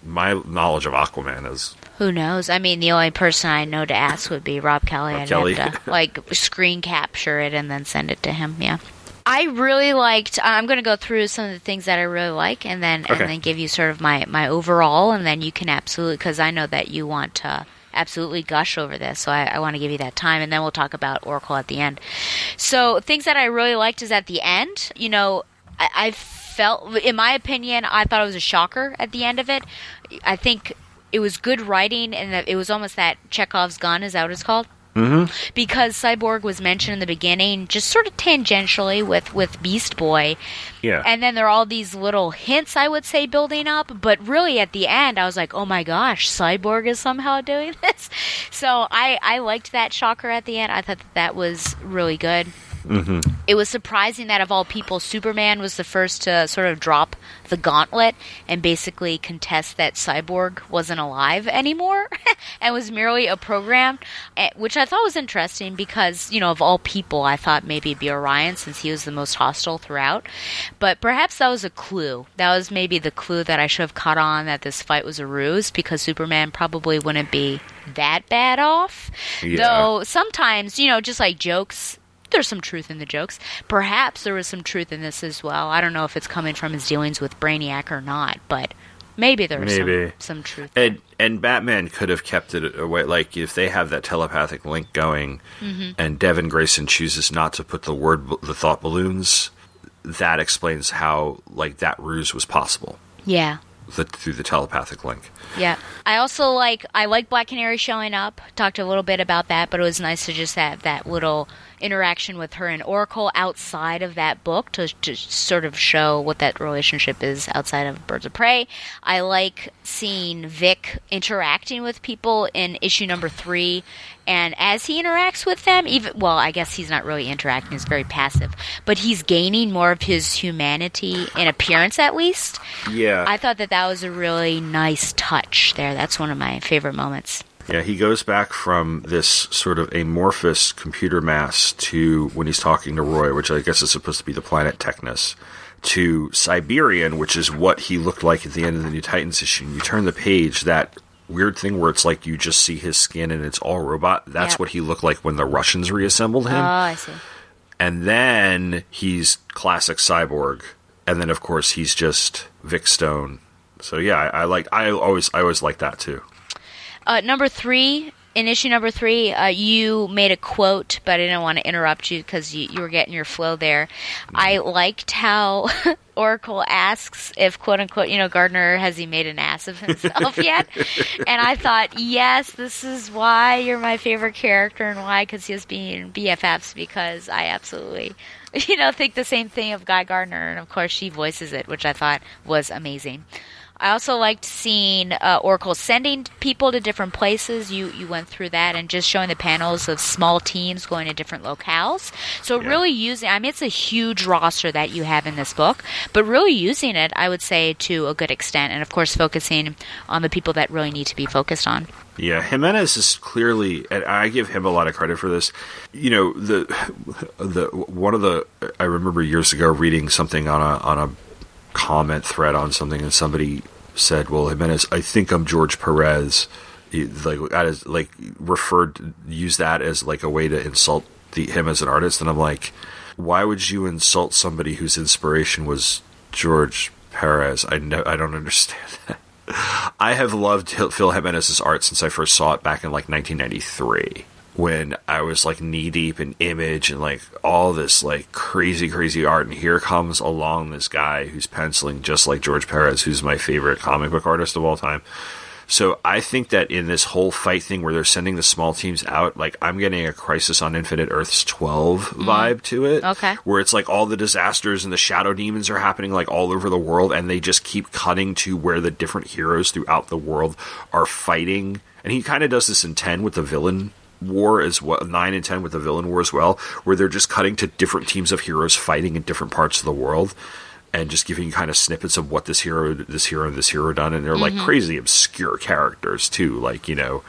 [0.07, 2.49] my knowledge of Aquaman is Who knows?
[2.49, 5.12] I mean, the only person I know to ask would be Rob Kelly.
[5.15, 5.55] Rob I'd Kelly.
[5.55, 8.57] have to like screen capture it and then send it to him.
[8.61, 8.78] Yeah.
[9.28, 10.39] I really liked.
[10.41, 13.05] I'm going to go through some of the things that I really like, and then
[13.11, 13.15] Okay.
[13.20, 16.39] and then give you sort of my my overall, and then you can absolutely because
[16.39, 19.81] I know that you want to absolutely gush over this, so I, I want to
[19.81, 22.01] give you that time, and then we'll talk about Oracle at the end.
[22.57, 24.93] So things that I really liked is at the end.
[24.95, 25.43] You know,
[25.77, 26.11] I, I
[26.57, 29.62] felt, in my opinion, I thought it was a shocker at the end of it.
[30.24, 30.73] I think
[31.12, 34.03] it was good writing, and it was almost that Chekhov's gun.
[34.03, 34.66] Is that what it's called?
[34.97, 35.31] Mm-hmm.
[35.55, 40.37] Because Cyborg was mentioned in the beginning, just sort of tangentially with with Beast Boy,
[40.81, 41.03] yeah.
[41.05, 44.01] and then there are all these little hints, I would say, building up.
[44.01, 47.74] But really, at the end, I was like, "Oh my gosh, Cyborg is somehow doing
[47.83, 48.09] this."
[48.51, 50.73] So I I liked that shocker at the end.
[50.73, 52.47] I thought that that was really good.
[52.86, 53.20] Mm-hmm.
[53.46, 57.16] It was surprising that of all people, Superman was the first to sort of drop
[57.48, 58.14] the gauntlet
[58.48, 62.08] and basically contest that Cyborg wasn't alive anymore
[62.60, 63.98] and was merely a program,
[64.36, 67.90] eh, which I thought was interesting because, you know, of all people, I thought maybe
[67.90, 70.26] it'd be Orion since he was the most hostile throughout.
[70.78, 72.26] But perhaps that was a clue.
[72.36, 75.18] That was maybe the clue that I should have caught on that this fight was
[75.18, 77.60] a ruse because Superman probably wouldn't be
[77.94, 79.10] that bad off.
[79.42, 79.56] Yeah.
[79.56, 81.98] Though sometimes, you know, just like jokes,
[82.31, 83.39] there's some truth in the jokes.
[83.69, 85.69] Perhaps there was some truth in this as well.
[85.69, 88.74] I don't know if it's coming from his dealings with Brainiac or not, but
[89.19, 90.11] Maybe there's Maybe.
[90.19, 90.70] some, some truth.
[90.77, 93.05] And and Batman could have kept it away.
[93.05, 95.93] Like if they have that telepathic link going, Mm-hmm.
[95.97, 99.51] and Devin Grayson chooses not to put the word the thought balloons,
[100.05, 103.57] that explains how like that ruse was possible Yeah.
[103.97, 105.31] the, through the telepathic link.
[105.57, 105.77] Yeah.
[106.05, 108.43] I also like I like Black Canary showing up.
[108.55, 111.48] Talked a little bit about that, but it was nice to just have that little
[111.81, 116.39] interaction with her and Oracle outside of that book to, to sort of show what
[116.39, 118.66] that relationship is outside of Birds of Prey.
[119.03, 123.85] I like seeing Vic interacting with people in issue number three,
[124.27, 127.85] and as he interacts with them, even well, I guess he's not really interacting; he's
[127.85, 128.55] very passive,
[128.85, 132.59] but he's gaining more of his humanity in appearance, at least.
[132.90, 135.94] Yeah, I thought that that was a really nice touch there.
[135.94, 137.44] That's one of my favorite moments.
[137.68, 142.94] Yeah, he goes back from this sort of amorphous computer mass to when he's talking
[142.97, 145.34] to Roy, which I guess is supposed to be the planet Technis,
[145.82, 149.43] to Cyberion, which is what he looked like at the end of the New Titans
[149.43, 149.64] issue.
[149.64, 150.97] And you turn the page, that
[151.28, 154.22] weird thing where it's like you just see his skin and it's all robot.
[154.26, 154.60] That's Yep.
[154.60, 156.56] what he looked like when the Russians reassembled him.
[156.56, 157.12] Oh, I see.
[157.80, 160.62] and then he's classic cyborg.
[161.06, 163.40] And then of course he's just Vic Stone.
[163.80, 166.22] So yeah, I, I like I always I always like that too.
[167.07, 171.41] Uh, number three, in issue number three, uh, you made a quote, but I didn't
[171.41, 173.89] want to interrupt you because you, you were getting your flow there.
[174.35, 175.69] I liked how
[176.16, 180.37] Oracle asks if, quote unquote, you know, Gardner, has he made an ass of himself
[180.43, 180.69] yet?
[181.27, 185.55] and I thought, yes, this is why you're my favorite character and why, because he
[185.55, 188.12] has been BFFs, because I absolutely,
[188.53, 190.51] you know, think the same thing of Guy Gardner.
[190.51, 193.24] And of course, she voices it, which I thought was amazing.
[193.78, 197.70] I also liked seeing uh, Oracle sending people to different places.
[197.70, 201.15] You you went through that and just showing the panels of small teams going to
[201.15, 202.12] different locales.
[202.43, 202.69] So Yeah.
[202.69, 206.24] really using, I mean, it's a huge roster that you have in this book, but
[206.24, 209.77] really using it, I would say, to a good extent, and of course focusing
[210.09, 211.86] on the people that really need to be focused on.
[212.19, 215.53] Yeah, Jimenez is clearly, and I give him a lot of credit for this.
[215.93, 216.65] You know, the
[217.36, 218.47] the one of the
[218.81, 221.11] I remember years ago reading something on a on a
[221.77, 223.62] comment thread on something, and somebody
[223.94, 226.48] said, "Well, Jimenez, I think I'm George Perez."
[226.93, 228.09] Like that is like
[228.39, 232.31] referred use that as like a way to insult the him as an artist, and
[232.31, 232.73] I'm like,
[233.16, 236.01] why would you insult somebody whose inspiration was
[236.32, 237.66] George Perez?
[237.69, 239.19] I know I don't understand that.
[240.01, 244.24] I have loved Phil Jimenez's art since I first saw it back in like 1993
[244.57, 249.24] when I was like knee deep in image and like all this like crazy, crazy
[249.24, 249.47] art.
[249.47, 253.78] And here comes along this guy who's penciling just like George Perez, who's my favorite
[253.78, 255.03] comic book artist of all time.
[255.69, 259.05] So I think that in this whole fight thing where they're sending the small teams
[259.07, 262.23] out, like I'm getting a Crisis on Infinite Earths 12 mm-hmm.
[262.23, 263.03] vibe to it.
[263.03, 263.35] Okay.
[263.43, 266.70] Where it's like all the disasters and the shadow demons are happening like all over
[266.70, 270.57] the world and they just keep cutting to where the different heroes throughout the world
[270.93, 271.81] are fighting.
[272.05, 275.34] And he kind of does this in 10 with the villain war as well 9
[275.34, 278.32] and 10 with the villain war as well where they're just cutting to different teams
[278.32, 280.34] of heroes fighting in different parts of the world
[280.97, 283.68] and just giving you kind of snippets of what this hero, this hero, and this
[283.68, 287.22] hero done, and they're like crazy obscure characters too, like you know,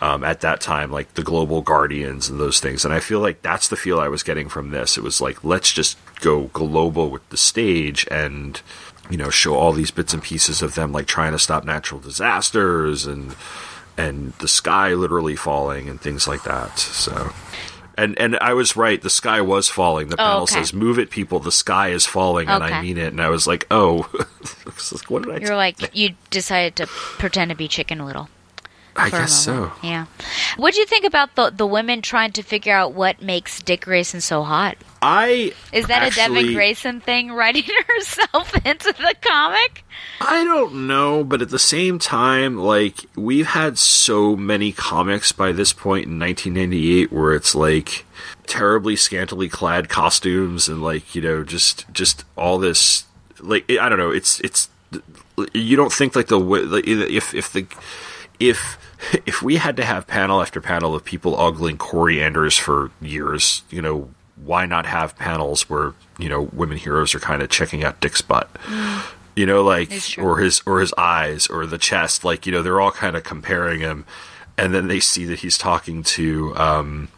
[0.00, 2.84] um, at that time, like the Global Guardians and those things.
[2.84, 4.98] And I feel like that's the feel I was getting from this.
[4.98, 8.60] It was like let's just go global with the stage and
[9.10, 12.00] you know show all these bits and pieces of them like trying to stop natural
[12.00, 13.36] disasters and
[13.96, 16.78] and the sky literally falling and things like that.
[16.78, 17.32] So.
[17.96, 19.00] And and I was right.
[19.00, 20.08] The sky was falling.
[20.08, 20.54] The Oh, panel okay.
[20.54, 21.38] says, "Move it, people.
[21.38, 23.12] The sky is falling," and I mean it.
[23.12, 23.98] And I was like, "Oh,
[25.08, 28.28] what did I?" You're like you decided to pretend to be Chicken Little.
[28.96, 29.72] I guess so.
[29.82, 30.06] Yeah.
[30.56, 33.82] What do you think about the the women trying to figure out what makes Dick
[33.82, 34.76] Grayson so hot?
[35.02, 39.84] I Is that a Devin actually- Grayson thing, writing herself into the comic?
[40.20, 45.52] I don't know, but at the same time, like we've had so many comics by
[45.52, 48.04] this point in 1998 where it's like
[48.46, 53.04] terribly scantily clad costumes and like you know just just all this
[53.40, 54.10] like I don't know.
[54.10, 54.68] It's it's
[55.52, 57.66] you don't think like the like, if if the
[58.40, 58.78] if
[59.26, 63.62] if we had to have panel after panel of people ogling Kory Anders for years,
[63.70, 67.84] you know, why not have panels where you know women heroes are kind of checking
[67.84, 68.48] out Dick's butt,
[69.36, 72.80] you know, like or his or his eyes or the chest, like you know, they're
[72.80, 74.04] all kind of comparing him,
[74.56, 76.56] and then they see that he's talking to.
[76.56, 77.08] um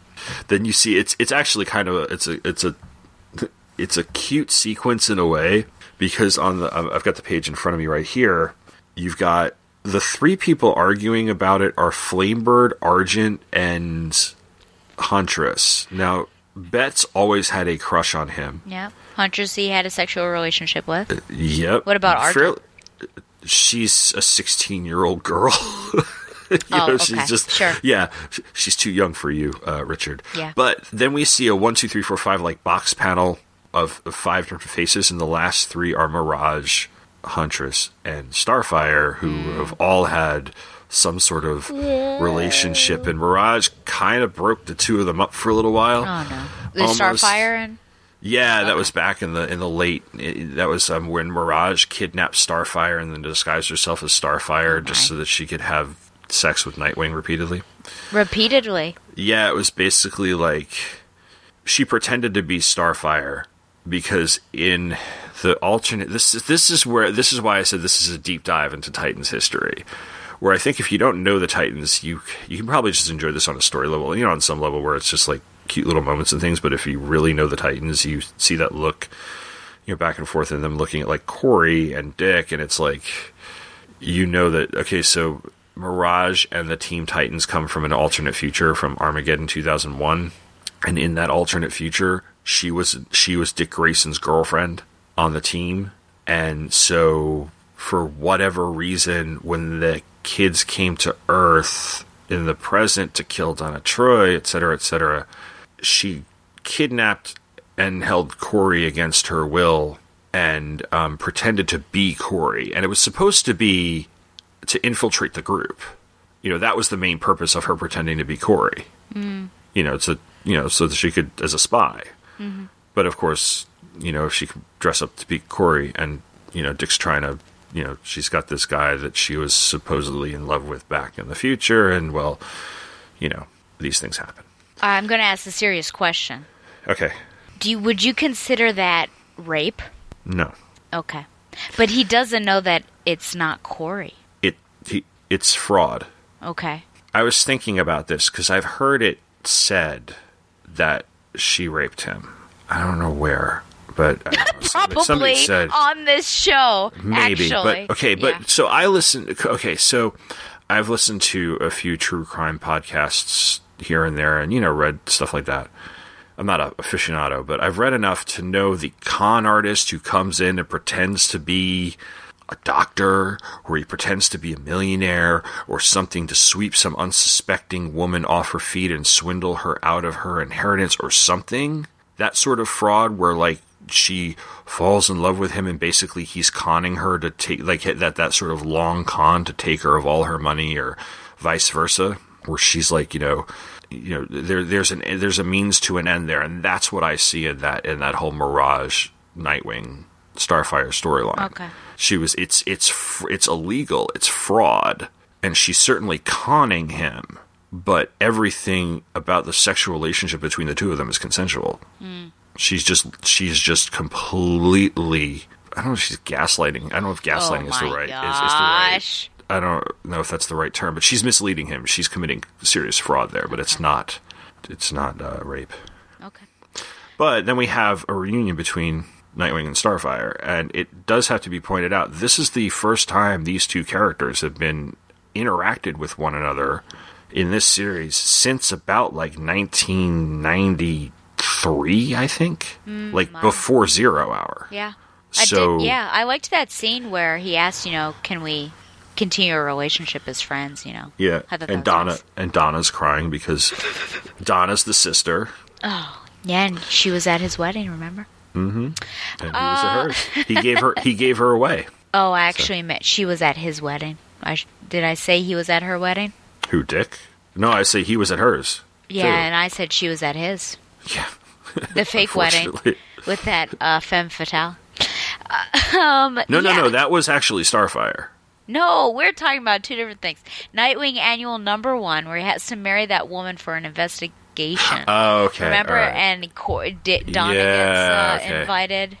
[0.47, 2.75] Then you see it's it's actually kind of a, it's a it's a
[3.77, 5.65] it's a cute sequence in a way
[5.97, 8.53] because on the I've got the page in front of me right here.
[8.95, 9.53] You've got
[9.91, 14.33] the three people arguing about it are Flamebird, Argent, and
[14.99, 15.87] Huntress.
[15.91, 18.61] Now, Bette's always had a crush on him.
[18.65, 18.89] Yeah.
[19.15, 21.21] Huntress he had a sexual relationship with.
[21.29, 21.85] Yep.
[21.85, 22.33] What about Argent?
[22.33, 22.61] Fairly-
[23.43, 25.53] she's a 16 year old girl.
[25.93, 27.03] you Oh, know, okay.
[27.03, 27.73] she's just Sure.
[27.83, 28.09] yeah,
[28.53, 30.23] she's too young for you, uh, Richard.
[30.35, 30.53] Yeah.
[30.55, 33.39] But then we see a one, two, three, four, five like box panel
[33.73, 36.87] of, of five different faces, and the last three are Mirage,
[37.23, 39.57] Huntress, and Starfire, who Hmm.
[39.59, 40.51] have all had
[40.89, 41.69] some sort of
[42.21, 43.05] relationship.
[43.07, 46.03] And Mirage kind of broke the two of them up for a little while.
[46.05, 46.43] Oh no.
[46.87, 47.77] The Starfire and
[48.21, 50.03] Yeah, that was back in the in the late.
[50.17, 55.07] i- That was um, when Mirage kidnapped Starfire and then disguised herself as Starfire just
[55.07, 55.95] so that she could have
[56.29, 57.63] sex with Nightwing repeatedly.
[58.11, 58.95] repeatedly.
[59.15, 60.69] Yeah, it was basically like
[61.65, 63.43] she pretended to be Starfire
[63.87, 64.97] because in
[65.41, 68.17] the alternate this is this is where this is why I said this is a
[68.17, 69.85] deep dive into Titans history.
[70.39, 73.31] Where I think if you don't know the Titans, you you can probably just enjoy
[73.31, 75.87] this on a story level, you know, on some level where it's just like cute
[75.87, 76.59] little moments and things.
[76.59, 79.09] But if you really know the Titans, you see that look,
[79.85, 82.79] you know, back and forth and them looking at like Kory and Dick, and it's
[82.79, 83.03] like
[83.99, 85.41] you know that okay, so
[85.75, 90.31] Mirage and the Team Titans come from an alternate future from Armageddon 2001,
[90.85, 94.83] and in that alternate future, she was she was Dick Grayson's girlfriend
[95.17, 95.91] on the team,
[96.25, 103.23] and so for whatever reason, when the kids came to Earth in the present to
[103.23, 105.25] kill Donna Troy, et cetera, et cetera,
[105.81, 106.23] she
[106.63, 107.39] kidnapped
[107.77, 109.99] and held Kory against her will
[110.33, 112.73] and um, pretended to be Kory.
[112.75, 114.07] And it was supposed to be
[114.65, 115.79] to infiltrate the group.
[116.41, 118.85] You know, that was the main purpose of her pretending to be Kory.
[119.13, 119.49] Mm.
[119.73, 122.03] You know, to you know, so that she could as a spy.
[122.39, 122.69] Mhm.
[122.93, 123.65] But of course,
[123.99, 126.21] you know, if she could dress up to be Kory, and
[126.53, 127.39] you know, Dick's trying to,
[127.73, 131.27] you know, she's got this guy that she was supposedly in love with back in
[131.27, 132.39] the future, and well,
[133.19, 133.47] you know,
[133.79, 134.43] these things happen.
[134.81, 136.45] I'm going to ask a serious question.
[136.87, 137.11] Okay,
[137.59, 139.07] Do you would you consider that
[139.37, 139.81] rape?
[140.25, 140.53] no,
[140.93, 141.25] Okay.
[141.75, 144.13] But he doesn't know that it's not Kory.
[144.43, 144.55] it
[144.85, 146.05] he, it's fraud.
[146.43, 146.83] Okay.
[147.13, 150.15] I was thinking about this because I've heard it said
[150.67, 151.05] that
[151.35, 152.29] she raped him.
[152.69, 153.63] I don't know where,
[153.97, 156.91] but uh, know, somebody- somebody Probably said on this show.
[157.03, 157.45] maybe.
[157.51, 157.85] actually.
[157.87, 158.41] But okay, but Yeah.
[158.47, 159.35] so I listen.
[159.45, 160.13] Okay, so
[160.69, 164.99] I've listened to a few true crime podcasts here and there, and you know, read
[165.07, 165.69] stuff like that.
[166.37, 170.39] I'm not a aficionado, but I've read enough to know the con artist who comes
[170.39, 171.97] in and pretends to be
[172.49, 177.93] a doctor, or he pretends to be a millionaire, or something to sweep some unsuspecting
[177.93, 181.87] woman off her feet and swindle her out of her inheritance, or something.
[182.17, 183.59] That sort of fraud where, like,
[183.91, 184.35] she
[184.65, 188.33] falls in love with him and basically he's conning her to take, like, that, that
[188.33, 190.97] sort of long con to take her of all her money, or
[191.37, 193.45] vice versa, where she's like, you know,
[193.89, 197.03] you know, there, there's an, there's a means to an end there, and that's what
[197.03, 200.03] I see in that, in that whole Mirage Nightwing
[200.35, 201.67] Starfire storyline Okay.
[201.95, 202.93] she was it's it's
[203.27, 205.09] it's illegal it's fraud
[205.41, 207.39] and she's certainly conning him
[207.71, 212.31] but everything about the sexual relationship between the two of them is consensual Mm.
[212.57, 215.43] She's just she's just completely
[215.73, 216.87] i don't know if she's gaslighting.
[216.87, 220.05] I don't know if gaslighting oh is the right is, is the right i don't
[220.05, 221.85] know if that's the right term but she's misleading him.
[221.85, 224.19] She's committing serious fraud there but it's not
[224.69, 225.71] it's not uh, rape.
[226.21, 226.45] Okay.
[227.17, 229.05] but then we have a reunion between
[229.37, 233.07] Nightwing and Starfire, and it does have to be pointed out this is the first
[233.07, 234.95] time these two characters have been
[235.35, 236.83] interacted with one another
[237.31, 239.37] in this series since about like
[241.65, 243.41] 1993, I think, Mm, like wow.
[243.41, 244.67] before Zero Hour.
[244.71, 244.93] Yeah.
[245.37, 248.71] I So did, yeah, I liked that scene where he asked, you know, can we
[249.15, 251.11] continue a relationship as friends, you know?
[251.17, 252.23] Yeah, I and Donna nice.
[252.37, 253.73] and Donna's crying because
[254.41, 255.49] Donna's the sister.
[255.83, 258.27] Oh, yeah, and she was at his wedding, remember?
[258.55, 258.85] Mm-hmm.
[258.85, 258.95] And
[259.41, 259.87] he was Uh.
[259.87, 260.45] at hers.
[260.47, 260.93] He gave her.
[261.03, 261.87] He gave her away.
[262.13, 264.17] Oh, I actually meant she was at his wedding.
[264.41, 266.31] I sh- did I say he was at her wedding?
[266.69, 267.19] Who, Dick?
[267.53, 268.81] No, I say he was at hers.
[269.09, 269.27] Yeah, too.
[269.27, 270.77] and I said she was at his.
[271.13, 271.25] Yeah.
[271.93, 272.73] The fake wedding
[273.25, 274.75] with that uh, femme fatale.
[275.49, 276.77] Uh, um, No, no, yeah.
[276.77, 276.89] no.
[276.89, 278.27] That was actually Starfire.
[278.67, 280.39] No, we're talking about two different things.
[280.75, 284.33] Nightwing Annual Number One, where he has to marry that woman for an investigation.
[285.07, 285.65] Oh, okay.
[285.65, 285.93] Remember?
[285.93, 286.09] right.
[286.15, 288.61] And Cor- D- Donna Yeah, gets uh, okay.
[288.61, 289.17] invited.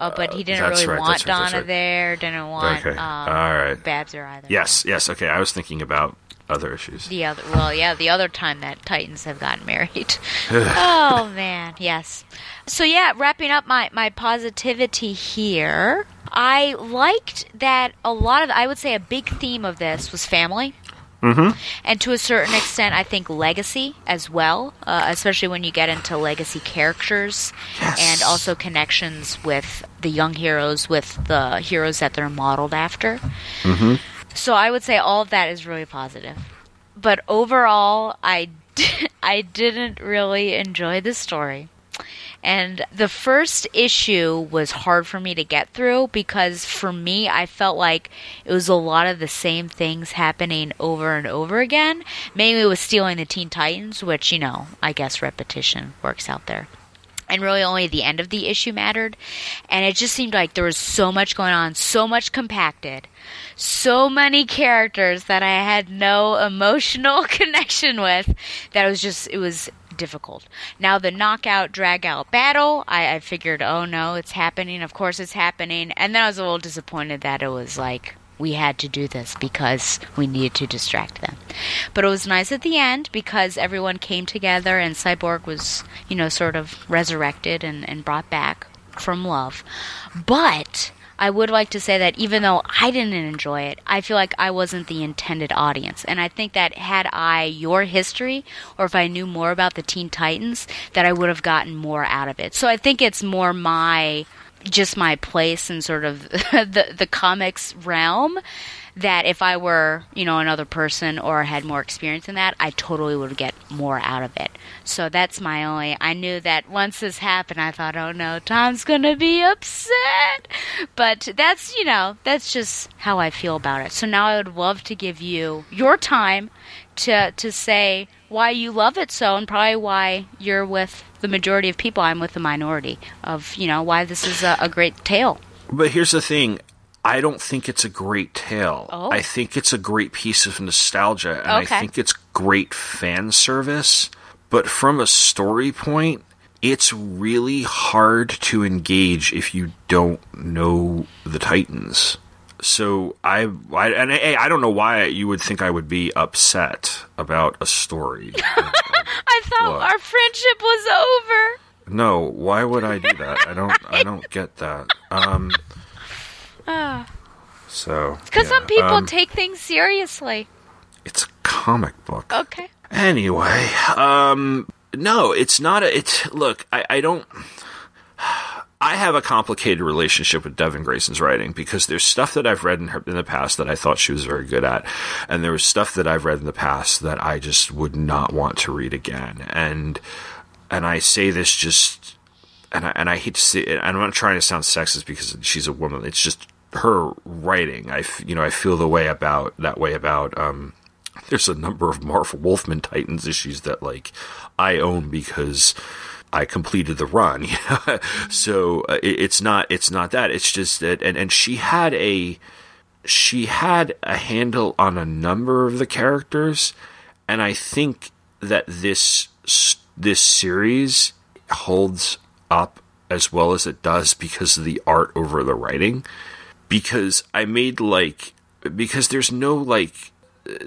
[0.00, 2.16] Oh, but he didn't really right, want right, Donna there.
[2.16, 3.74] Didn't want Okay, um, all right.
[3.82, 4.46] Babs or either.
[4.50, 5.08] Yes, yes.
[5.10, 6.16] Okay, I was thinking about
[6.48, 7.08] other issues.
[7.08, 10.16] The other, well, yeah, the other time that Titans have gotten married.
[10.50, 12.24] oh man, yes.
[12.66, 16.06] So yeah, wrapping up my my positivity here.
[16.30, 20.26] I liked that a lot of I would say a big theme of this was
[20.26, 20.74] family.
[21.22, 21.58] Mm-hmm.
[21.86, 25.88] And to a certain extent, I think legacy as well, uh, especially when you get
[25.88, 27.50] into legacy characters
[27.80, 33.20] and also connections with the young heroes, with the heroes that they're modeled after.
[33.62, 33.94] Mm-hmm.
[34.34, 36.36] So I would say all of that is really positive.
[36.96, 38.50] But overall, I,
[39.22, 41.68] I didn't really enjoy the story.
[42.44, 47.46] And the first issue was hard for me to get through because for me, I
[47.46, 48.10] felt like
[48.44, 52.04] it was a lot of the same things happening over and over again.
[52.34, 56.68] Mainly with stealing the Teen Titans, which, you know, I guess repetition works out there.
[57.30, 59.16] And really, only the end of the issue mattered.
[59.70, 63.08] And it just seemed like there was so much going on, so much compacted,
[63.56, 68.34] so many characters that I had no emotional connection with
[68.72, 70.46] that it was just, it was difficult.
[70.78, 74.82] Now the knockout drag out battle, I, I figured, oh no, it's happening.
[74.82, 75.92] Of course it's happening.
[75.92, 79.06] And then I was a little disappointed that it was like we had to do
[79.06, 81.36] this because we needed to distract them.
[81.92, 86.16] But it was nice at the end because everyone came together and Cyborg was, you
[86.16, 88.66] know, sort of resurrected and, and brought back
[88.98, 89.62] from love.
[90.26, 94.16] But I would like to say that even though I didn't enjoy it, I feel
[94.16, 96.04] like I wasn't the intended audience.
[96.04, 98.44] And I think that had I your history,
[98.78, 102.04] or if I knew more about the Teen Titans, that I would have gotten more
[102.04, 102.54] out of it.
[102.54, 104.26] So I think it's more my
[104.64, 108.38] just my place in sort of the the comics realm
[108.96, 112.70] that if I were, you know, another person or had more experience in that, I
[112.70, 114.50] totally would get more out of it.
[114.84, 115.96] So that's my only.
[116.00, 120.48] I knew that once this happened, I thought, oh no, Tom's gonna be upset.
[120.94, 123.92] But that's, you know, that's just how I feel about it.
[123.92, 126.50] So now I would love to give you your time
[126.96, 131.68] to to say why you love it so, and probably why you're with the majority
[131.68, 132.02] of people.
[132.02, 135.40] I'm with the minority of, you know, why this is a, a great tale.
[135.72, 136.60] But here's the thing.
[137.04, 138.88] I don't think it's a great tale.
[138.90, 139.10] Oh.
[139.10, 141.76] I think it's a great piece of nostalgia, and Okay.
[141.76, 144.10] I think it's great fan service.
[144.50, 146.24] But from a story point,
[146.62, 152.16] it's really hard to engage if you don't know the Titans.
[152.62, 156.10] So I, I and I, I don't know why you would think I would be
[156.14, 158.32] upset about a story.
[158.38, 161.94] I thought our friendship was over.
[161.96, 163.46] no, why would I do that?
[163.46, 163.72] I don't.
[163.92, 164.86] I don't get that.
[165.10, 165.50] Um.
[166.66, 167.06] Ah.
[167.68, 170.46] So Because yeah, some people um, take things seriously.
[171.04, 172.32] it's a comic book.
[172.32, 172.68] Okay.
[172.90, 175.96] Anyway, um, no, it's not a.
[175.96, 177.24] It's look, I, I don't.
[178.80, 182.80] I have a complicated relationship with Devin Grayson's writing because there's stuff that I've read
[182.80, 184.84] in her in the past that I thought she was very good at,
[185.28, 188.32] and there was stuff that I've read in the past that I just would not
[188.32, 189.46] want to read again.
[189.50, 190.00] And
[190.70, 192.16] and I say this just,
[192.72, 195.06] and I, and I hate to say it, and I'm not trying to sound sexist
[195.06, 196.04] because she's a woman.
[196.04, 197.90] It's just her writing.
[197.90, 200.74] I you know I feel the way about that way about um
[201.28, 204.12] there's a number of Marv Wolfman Titans issues that like
[204.58, 205.74] I own because
[206.32, 207.46] I completed the run.
[208.28, 210.30] So uh, it, it's not it's not that.
[210.30, 212.38] It's just that and and she had a
[213.04, 216.72] she had a handle on a number of the characters,
[217.28, 218.10] and I think
[218.40, 219.28] that this
[219.96, 221.12] this series
[221.50, 222.18] holds
[222.50, 222.80] up
[223.10, 226.04] as well as it does because of the art over the writing.
[226.68, 228.34] Because I made like
[228.74, 230.12] because there's no like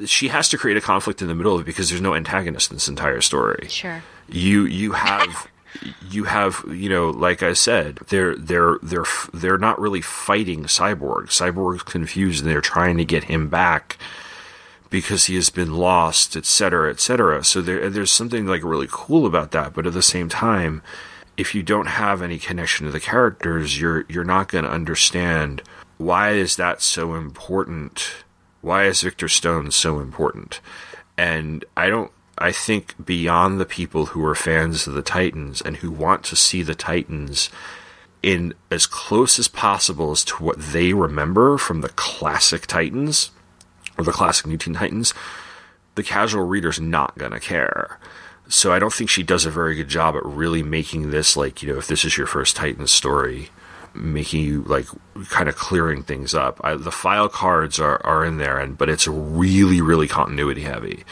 [0.06, 2.72] she has to create a conflict in the middle of it because there's no antagonist
[2.72, 3.68] in this entire story.
[3.70, 4.04] Sure.
[4.28, 5.48] You you have
[6.10, 11.28] you have you know like I said they're they're they're they're not really fighting Cyborg.
[11.28, 13.98] Cyborg's confused and they're trying to get him back
[14.90, 17.44] because he has been lost, etc., etc.
[17.44, 20.82] So there there's something like really cool about that, but at the same time
[21.38, 25.62] if you don't have any connection to the characters, you're you're not going to understand
[25.98, 28.12] why is that so important?
[28.62, 30.62] Why is Victor Stone so important?
[31.18, 35.78] And I don't I think beyond the people who are fans of the Titans and
[35.78, 37.50] who want to see the Titans
[38.22, 43.32] in as close as possible as to what they remember from the classic Titans
[43.98, 45.14] or the classic New Teen Titans,
[45.96, 48.00] the casual reader's not going to care.
[48.48, 51.64] So I don't think she does a very good job at really making this like,
[51.64, 53.50] you know, if this is your first Titans story,
[53.98, 54.88] making you like
[55.30, 56.60] kind of clearing things up.
[56.64, 61.04] I, the file cards are, are in there and but it's really really continuity heavy.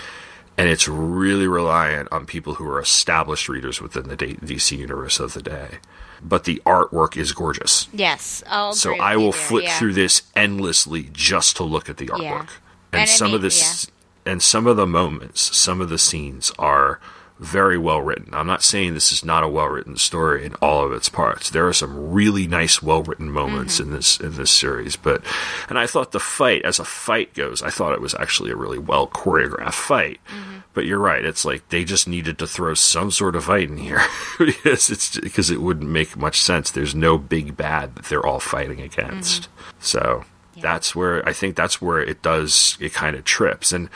[0.58, 5.34] And it's really reliant on people who are established readers within the DC universe of
[5.34, 5.80] the day.
[6.24, 7.90] But the artwork is gorgeous.
[7.92, 8.42] Yes.
[8.48, 9.78] I'll So I will there, flip yeah.
[9.78, 12.22] through this endlessly just to look at the artwork.
[12.22, 12.40] Yeah.
[12.40, 12.50] And,
[12.94, 13.92] And I some mean, of this
[14.26, 17.00] and some of the moments, some of the scenes are
[17.40, 18.34] very well written.
[18.34, 21.50] I'm not saying this is not a well written story in all of its parts.
[21.50, 23.96] There are some really nice, well written moments in mm-hmm.
[23.96, 25.22] this in this series, but
[25.68, 28.56] and I thought the fight, as a fight goes, I thought it was actually a
[28.56, 30.20] really well choreographed fight.
[30.30, 30.60] Mm-hmm.
[30.74, 33.78] But you're right; it's like they just needed to throw some sort of fight in
[33.78, 34.02] here
[34.40, 36.72] because it's because it wouldn't make much sense.
[36.72, 39.44] There's no big bad that they're all fighting against.
[39.44, 39.78] Mm-hmm.
[39.80, 40.24] So
[40.58, 43.74] that's where I think that's where it does it kind of trips.
[43.74, 43.90] And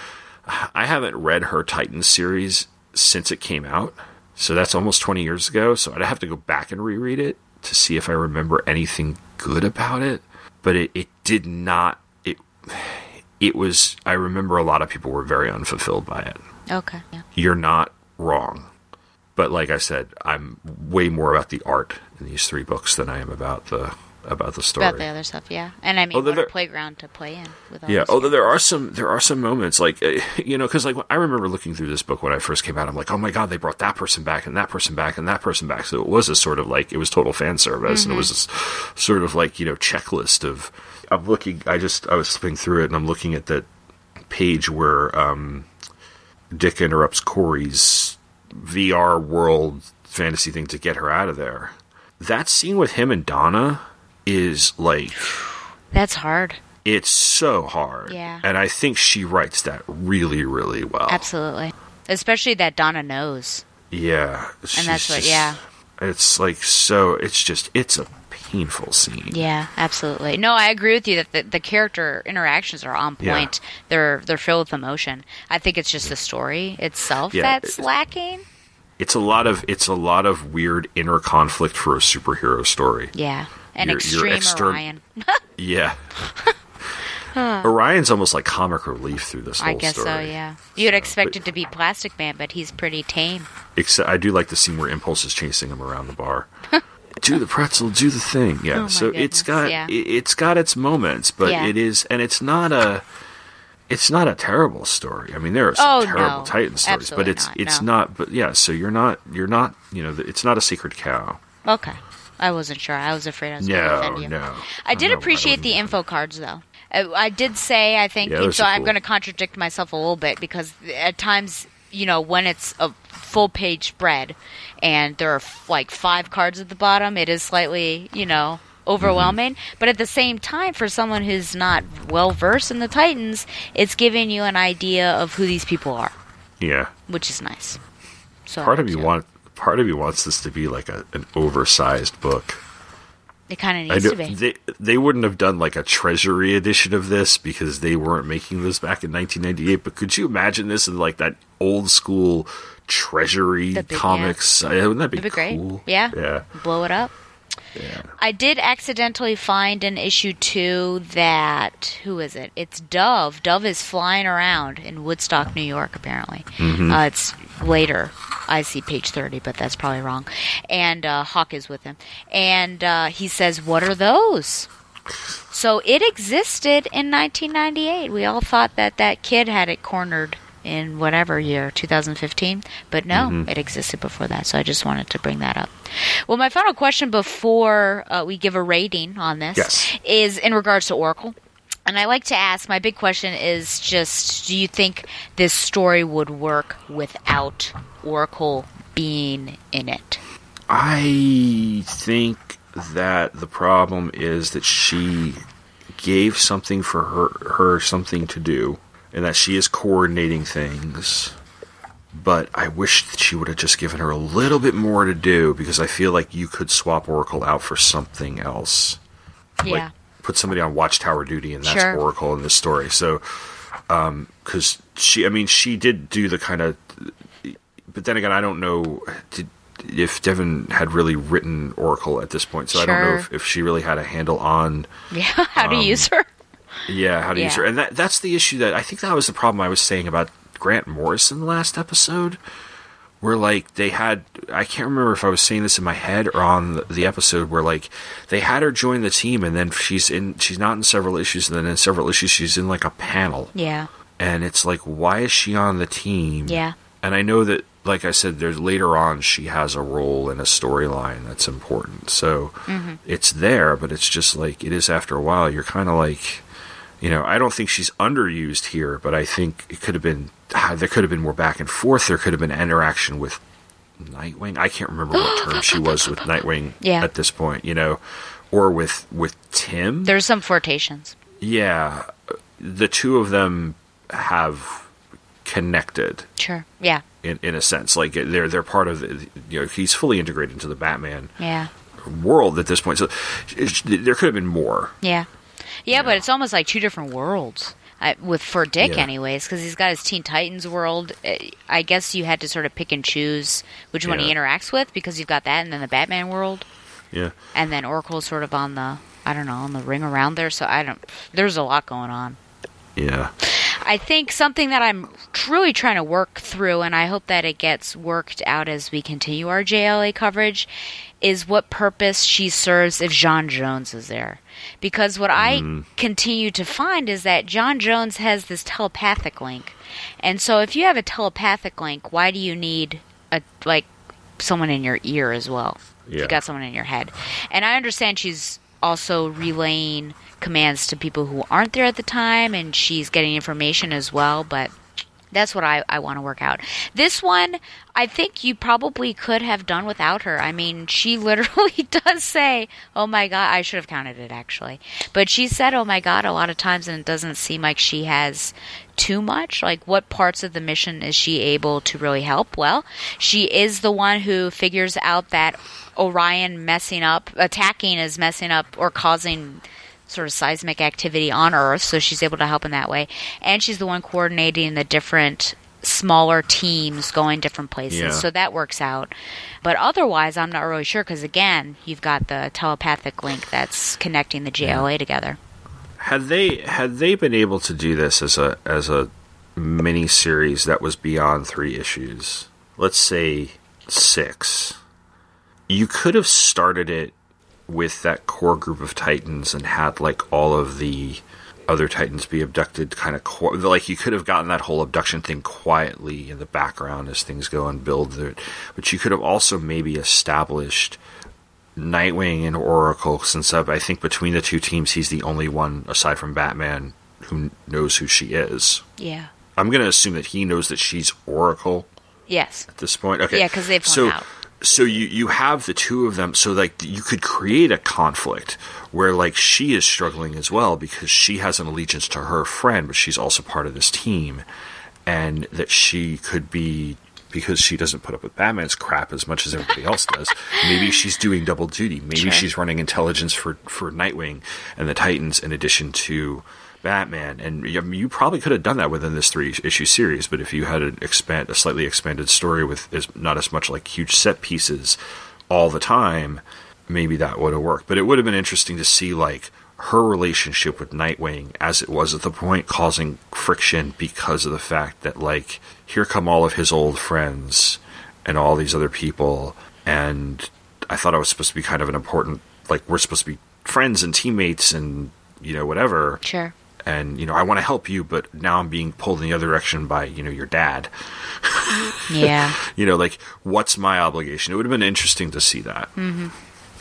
[0.76, 3.94] I haven't read her Titan series since it came out,
[4.36, 5.76] so that's almost 20 years ago.
[5.76, 9.18] So I'd have to go back and reread it to see if I remember anything
[9.38, 10.22] good about it.
[10.62, 12.00] But it, it did not.
[12.24, 12.38] It
[13.40, 13.96] it was.
[14.06, 16.38] I remember a lot of people were very unfulfilled by it.
[16.72, 17.02] Okay.
[17.12, 17.22] Yeah.
[17.36, 18.66] You're not wrong.
[19.36, 23.08] But like I said, I'm way more about the art in these three books than
[23.08, 23.96] I am about the
[24.30, 24.88] about the story.
[24.88, 25.72] About the other stuff, yeah.
[25.82, 28.30] And I mean, Although what a there- playground to play in with all Yeah, although
[28.30, 31.50] there are some there are some moments like uh, you know because like I remember
[31.50, 32.88] looking through this book when I first came out.
[32.88, 35.28] I'm like, oh my god, they brought that person back and that person back and
[35.28, 35.86] that person back.
[35.86, 38.30] So it was a sort of like it was total fan service and it was
[38.30, 38.48] this
[38.96, 40.72] sort of like you know checklist of.
[41.12, 41.64] I'm looking.
[41.66, 43.66] I just I was flipping through it and I'm looking at that
[44.30, 45.66] page where um,
[46.56, 48.18] Dick interrupts Kory's
[48.54, 51.72] VR world fantasy thing to get her out of there.
[52.20, 53.82] That scene with him and Donna
[54.30, 55.12] is like
[55.92, 56.56] That's hard.
[56.86, 58.14] it's so hard.
[58.14, 58.40] Yeah.
[58.44, 61.08] And I think she writes that really, really well.
[61.10, 61.74] Absolutely.
[62.08, 63.66] Especially that Donna knows.
[63.92, 64.50] Yeah.
[64.78, 65.56] And that's what- just- yeah.
[66.02, 69.32] It's like so it's just it's a painful scene.
[69.34, 70.38] Yeah, absolutely.
[70.38, 73.34] No, I agree with you that the, the character interactions are on Yeah.
[73.38, 73.60] point.
[73.90, 75.26] They're they're filled with emotion.
[75.50, 78.40] I think it's just the story itself Yeah, that's it- lacking.
[78.98, 83.10] It's a lot of it's a lot of weird inner conflict for a superhero story.
[83.14, 83.48] Yeah.
[83.76, 85.02] Your- your extreme extern- Orion.
[85.58, 85.96] Yeah.
[87.36, 90.08] Orion's almost like comic relief through this whole I guess story.
[90.08, 90.56] so, yeah.
[90.76, 93.46] You'd expect it to be Plastic Man, but he's pretty tame.
[93.78, 96.48] Except I do like the scene where Impulse is chasing him around the bar.
[97.22, 98.60] do the pretzel, do the thing.
[98.64, 98.84] Yeah.
[98.84, 99.86] Oh so it's got yeah.
[99.88, 101.66] it, it's got its moments, but Yeah.
[101.66, 103.04] it is and it's not a
[103.90, 105.34] it's not a terrible story.
[105.34, 106.46] I mean, there are some Oh, terrible no.
[106.46, 107.92] Titan stories, but it's not, it's no.
[107.92, 108.18] not.
[108.18, 111.40] But yeah, so you're not you're not you know it's not a secret cow.
[111.68, 111.94] Okay.
[112.40, 112.96] I wasn't sure.
[112.96, 114.28] I was afraid I was going to No, offend you.
[114.30, 114.56] no.
[114.86, 116.62] I did No, I appreciate the info cards, though.
[116.92, 120.16] I, I did say, I think, Yeah, so I'm going to contradict myself a little
[120.16, 124.36] bit because at times, you know, when it's a full page spread
[124.82, 128.60] and there are f- like five cards at the bottom, it is slightly, you know,
[128.88, 129.54] overwhelming.
[129.54, 129.76] Mm-hmm.
[129.80, 133.46] But at the same time, for someone who's not well versed in the Titans,
[133.76, 136.12] it's giving you an idea of who these people are,
[136.60, 136.88] Yeah.
[137.08, 137.78] which is nice.
[138.46, 139.26] So Part of you want
[139.60, 142.56] part of you wants this to be like a, an oversized book.
[143.50, 144.34] it kind of needs to be.
[144.34, 148.64] they they wouldn't have done like a treasury edition of this because they weren't making
[148.64, 149.84] this back in 1998.
[149.84, 152.48] But could you imagine this in like that old school
[152.88, 153.82] treasury yeah.
[153.84, 154.64] comics?
[154.64, 155.58] Uh, wouldn't that be, be great.
[155.58, 155.84] cool?
[155.86, 156.12] Yeah.
[156.16, 157.12] yeah, blow it up.
[157.76, 158.02] Yeah.
[158.20, 162.52] I did accidentally find an issue two that who is it?
[162.56, 163.42] It's Dove.
[163.44, 165.96] Dove is flying around in Woodstock, New York.
[165.96, 166.92] Apparently, Mm-hmm.
[166.92, 168.12] uh, it's later.
[168.48, 170.26] I see page thirty, but that's probably wrong.
[170.70, 171.98] And uh, Hawk is with him,
[172.32, 174.68] and uh, he says, "What are those?"
[175.52, 178.12] So it existed in 1998.
[178.12, 183.46] We all thought that that kid had it cornered in whatever year, 2015, but no,
[183.48, 184.46] it existed before that.
[184.46, 185.70] So I just wanted to bring that up.
[186.28, 189.98] Well, my final question before uh, we give a rating on this Yes.
[190.04, 191.34] is in regards to Oracle.
[191.86, 195.06] And I like to ask, my big question is just do you think
[195.38, 197.72] this story would work without
[198.04, 200.20] Oracle being in it?
[200.70, 202.60] I think
[202.94, 205.34] that the problem is that she
[205.98, 208.78] gave something for her her something to do,
[209.14, 211.34] and that she is coordinating things.
[212.14, 215.14] But I wish that she would have just given her a little bit more to
[215.14, 218.98] do because I feel like you could swap Oracle out for something else.
[219.64, 219.72] Yeah.
[219.72, 219.92] Like
[220.24, 221.98] put somebody on Watchtower duty, and that's Sure.
[222.00, 222.90] Oracle in this story.
[222.90, 223.22] So,
[223.90, 226.78] um, because she, I mean, she did do the kind of,
[227.92, 229.48] but then again, I don't know did,
[229.88, 232.70] if Devin had really written Oracle at this point.
[232.70, 235.78] So I don't know if, if she really had a handle on, yeah, how to
[235.78, 236.26] um, use her?
[236.92, 237.62] Yeah, how to use Yeah.
[237.64, 237.66] her.
[237.66, 240.08] And that that's the issue that I think that was the problem I was saying
[240.08, 240.30] about
[240.60, 242.38] Grant Morrison the last episode.
[243.22, 246.28] Where like they had, I can't remember if I was saying this in my head
[246.30, 247.90] or on the, the episode where like
[248.30, 251.50] they had her join the team and then she's in, she's not in several issues
[251.50, 253.88] and then in several issues she's in like a panel Yeah.
[254.20, 256.74] and it's like why is she on the team Yeah.
[257.04, 260.40] and i know that like i said there's later on she has a role in
[260.40, 262.94] a storyline that's important so Mm-hmm.
[263.06, 266.42] it's there but it's just like it is after a while you're kind of like
[267.02, 270.30] you know i don't think she's underused here but i think it could have been
[270.56, 272.08] ah, there could have been more back and forth.
[272.08, 273.40] There could have been interaction with
[274.02, 274.58] Nightwing.
[274.58, 277.04] I can't remember what term she was with Nightwing Yeah.
[277.04, 278.00] at this point, you know,
[278.52, 280.06] or with with Tim.
[280.06, 281.16] There's some flirtations.
[281.40, 282.06] yeah,
[282.60, 283.76] the two of them
[284.10, 284.88] have
[285.46, 286.66] connected Sure.
[286.80, 287.02] Yeah.
[287.24, 287.96] in in a sense.
[287.96, 291.68] Like they're they're part of the, you know he's fully integrated into the Batman Yeah.
[292.24, 292.98] world at this point.
[293.00, 293.08] So
[293.86, 294.92] there could have been more.
[295.02, 295.26] Yeah.
[295.86, 297.76] Yeah, but it's almost like two different worlds.
[298.02, 299.04] I, with for Dick, Yeah.
[299.04, 301.12] anyways, because he's got his Teen Titans world.
[301.26, 303.62] Eh, I guess you had to sort of pick and choose
[303.92, 306.64] which one he interacts with because you've got that, and then the Batman world,
[307.12, 307.32] Yeah.
[307.54, 310.50] and then Oracle's sort of on the I don't know on the ring around there.
[310.50, 311.04] So I don't.
[311.34, 312.38] There's a lot going on.
[312.96, 313.30] Yeah.
[313.86, 317.58] I think something that I'm truly trying to work through, and I hope that it
[317.58, 320.68] gets worked out as we continue our JLA coverage,
[321.22, 324.40] is what purpose she serves if J'onn J'onzz is there.
[324.82, 325.86] Because what I mm.
[325.98, 329.74] continue to find is that J'onn J'onzz has this telepathic link.
[330.20, 333.00] And so if you have a telepathic link, why do you need
[333.32, 333.86] a like
[334.40, 335.78] someone in your ear as well?
[336.08, 336.22] If Yeah.
[336.22, 337.12] you got someone in your head.
[337.52, 342.54] And I understand she's also relaying commands to people who aren't there at the time
[342.54, 344.72] and she's getting information as well, but
[345.32, 346.60] that's what I, I want to work out.
[346.94, 347.58] This one,
[347.96, 350.42] I think you probably could have done without her.
[350.42, 354.80] I mean, she literally does say, oh my god, I should have counted it actually.
[355.14, 357.78] But she said, oh my god, a lot of times, and it doesn't seem like
[357.78, 358.54] she has
[358.96, 359.64] too much.
[359.64, 362.58] Like, what parts of the mission is she able to really help?
[362.58, 362.84] Well,
[363.18, 365.60] she is the one who figures out that
[365.98, 369.62] Orion messing up, attacking is messing up or causing
[370.10, 373.08] sort of seismic activity on Earth, so she's able to help in that way.
[373.42, 378.10] And she's the one coordinating the different smaller teams going different places, Yeah.
[378.12, 379.14] so that works out.
[379.64, 384.44] But otherwise, I'm not really sure because again, you've got the telepathic link that's connecting
[384.44, 385.38] the JLA together.
[385.98, 389.10] Had they had they been able to do this as a as a
[389.56, 393.50] mini series that was beyond three issues, let's say
[393.88, 394.74] six,
[395.68, 397.14] you could have started it
[397.70, 401.18] with that core group of Titans and had like all of the
[401.68, 405.22] other Titans be abducted, kind of qu- like you could have gotten that whole abduction
[405.22, 408.40] thing quietly in the background as things go and build it.
[408.76, 410.98] But you could have also maybe established
[411.78, 416.18] Nightwing and Oracle, since I think between the two teams, he's the only one aside
[416.18, 416.94] from Batman
[417.26, 418.82] who knows who she is.
[418.98, 419.28] Yeah.
[419.58, 421.86] I'm going to assume that he knows that she's Oracle
[422.28, 422.66] Yes.
[422.68, 423.22] at this point.
[423.22, 424.24] Okay, Yeah, because they've so out.
[424.62, 426.34] So you you have the two of them.
[426.34, 428.54] So like you could create a conflict
[428.92, 432.88] where like she is struggling as well because she has an allegiance to her friend,
[432.88, 434.44] but she's also part of this team,
[435.06, 436.98] and that she could be.
[437.32, 440.28] Because she doesn't put up with Batman's crap as much as everybody else does.
[440.64, 442.00] Maybe she's doing double duty.
[442.00, 442.32] Maybe Sure.
[442.32, 444.42] she's running intelligence for, for Nightwing
[444.76, 446.42] and the Titans in addition to
[446.82, 450.28] Batman, and you probably could have done that within this three issue series.
[450.28, 453.88] But if you had an expand a slightly expanded story with not as much like
[453.88, 454.98] huge set pieces
[455.50, 456.42] all the time,
[456.88, 457.88] maybe that would have worked.
[457.88, 461.90] But it would have been interesting to see like her relationship with Nightwing as it
[461.90, 466.44] was at the point causing friction because of the fact that like here come all
[466.44, 467.80] of his old friends
[468.26, 470.50] and all these other people and
[470.90, 473.32] I thought I was supposed to be kind of an important like we're supposed to
[473.32, 475.12] be friends and teammates and
[475.42, 476.54] you know whatever Sure.
[476.90, 479.34] And you know I want to help you but now I'm being pulled in the
[479.34, 480.90] other direction by you know your dad
[482.12, 482.54] Yeah.
[482.76, 485.90] you know like what's my obligation it would have been interesting to see that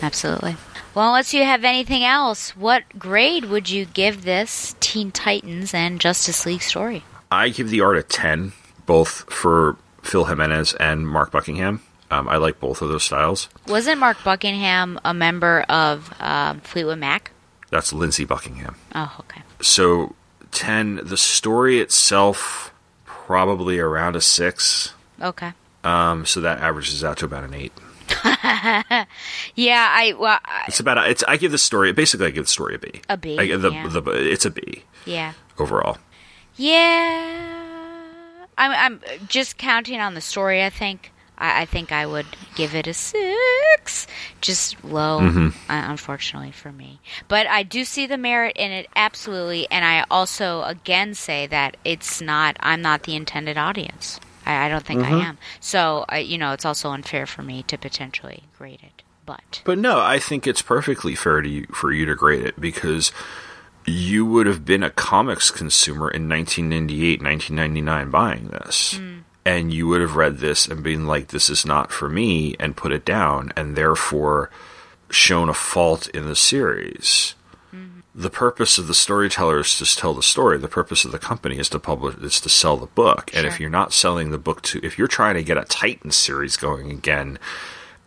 [0.01, 0.57] Absolutely.
[0.95, 6.01] Well, unless you have anything else, what grade would you give this Teen Titans and
[6.01, 7.03] Justice League story?
[7.33, 8.53] I give the art a 10
[8.87, 13.99] both for Phil Jimenez and Mark Buckingham um, I like both of those styles Wasn't
[13.99, 17.33] Mark Buckingham a member of um, Fleetwood Mac?
[17.71, 19.43] That's Lindsey Buckingham Oh, okay.
[19.61, 20.15] so
[20.53, 22.73] 10 the story itself
[23.05, 25.53] probably around a 6 Okay.
[25.85, 27.73] um, so that averages out to about an 8
[29.55, 31.23] Yeah, I well, I, It's about a, it's.
[31.29, 32.27] I give the story basically.
[32.27, 33.03] I give the story a B.
[33.09, 33.87] A B, I the, yeah.
[33.87, 35.99] the it's a B yeah, overall.
[36.57, 38.03] yeah.
[38.57, 40.65] I'm I'm just counting on the story.
[40.65, 44.07] I think I, I think I would give it a six,
[44.41, 45.71] just low, Mm-hmm.
[45.71, 47.01] uh, unfortunately for me.
[47.29, 51.77] But I do see the merit in it absolutely, and I also again say that
[51.85, 52.57] it's not.
[52.61, 54.21] I'm not the intended audience.
[54.45, 55.15] I, I don't think Mm-hmm.
[55.15, 55.39] I am.
[55.61, 59.03] So I, you know, it's also unfair for me to potentially grade it.
[59.27, 62.59] But But no, I think it's perfectly fair to you, for you to grade it
[62.59, 63.13] because
[63.85, 68.99] you would have been a comics consumer in 1998, 1999 buying this.
[69.49, 72.77] And you would have read this and been like, this is not for me, and
[72.77, 74.51] put it down, and therefore
[75.09, 77.35] shown a fault in the series.
[77.73, 78.01] Mm-hmm.
[78.15, 80.59] the purpose of the storyteller is to tell the story.
[80.59, 83.31] The purpose of the company is to publish is to sell the book.
[83.35, 86.11] And if you're not selling the book to if you're trying to get a Titan
[86.11, 87.39] series going again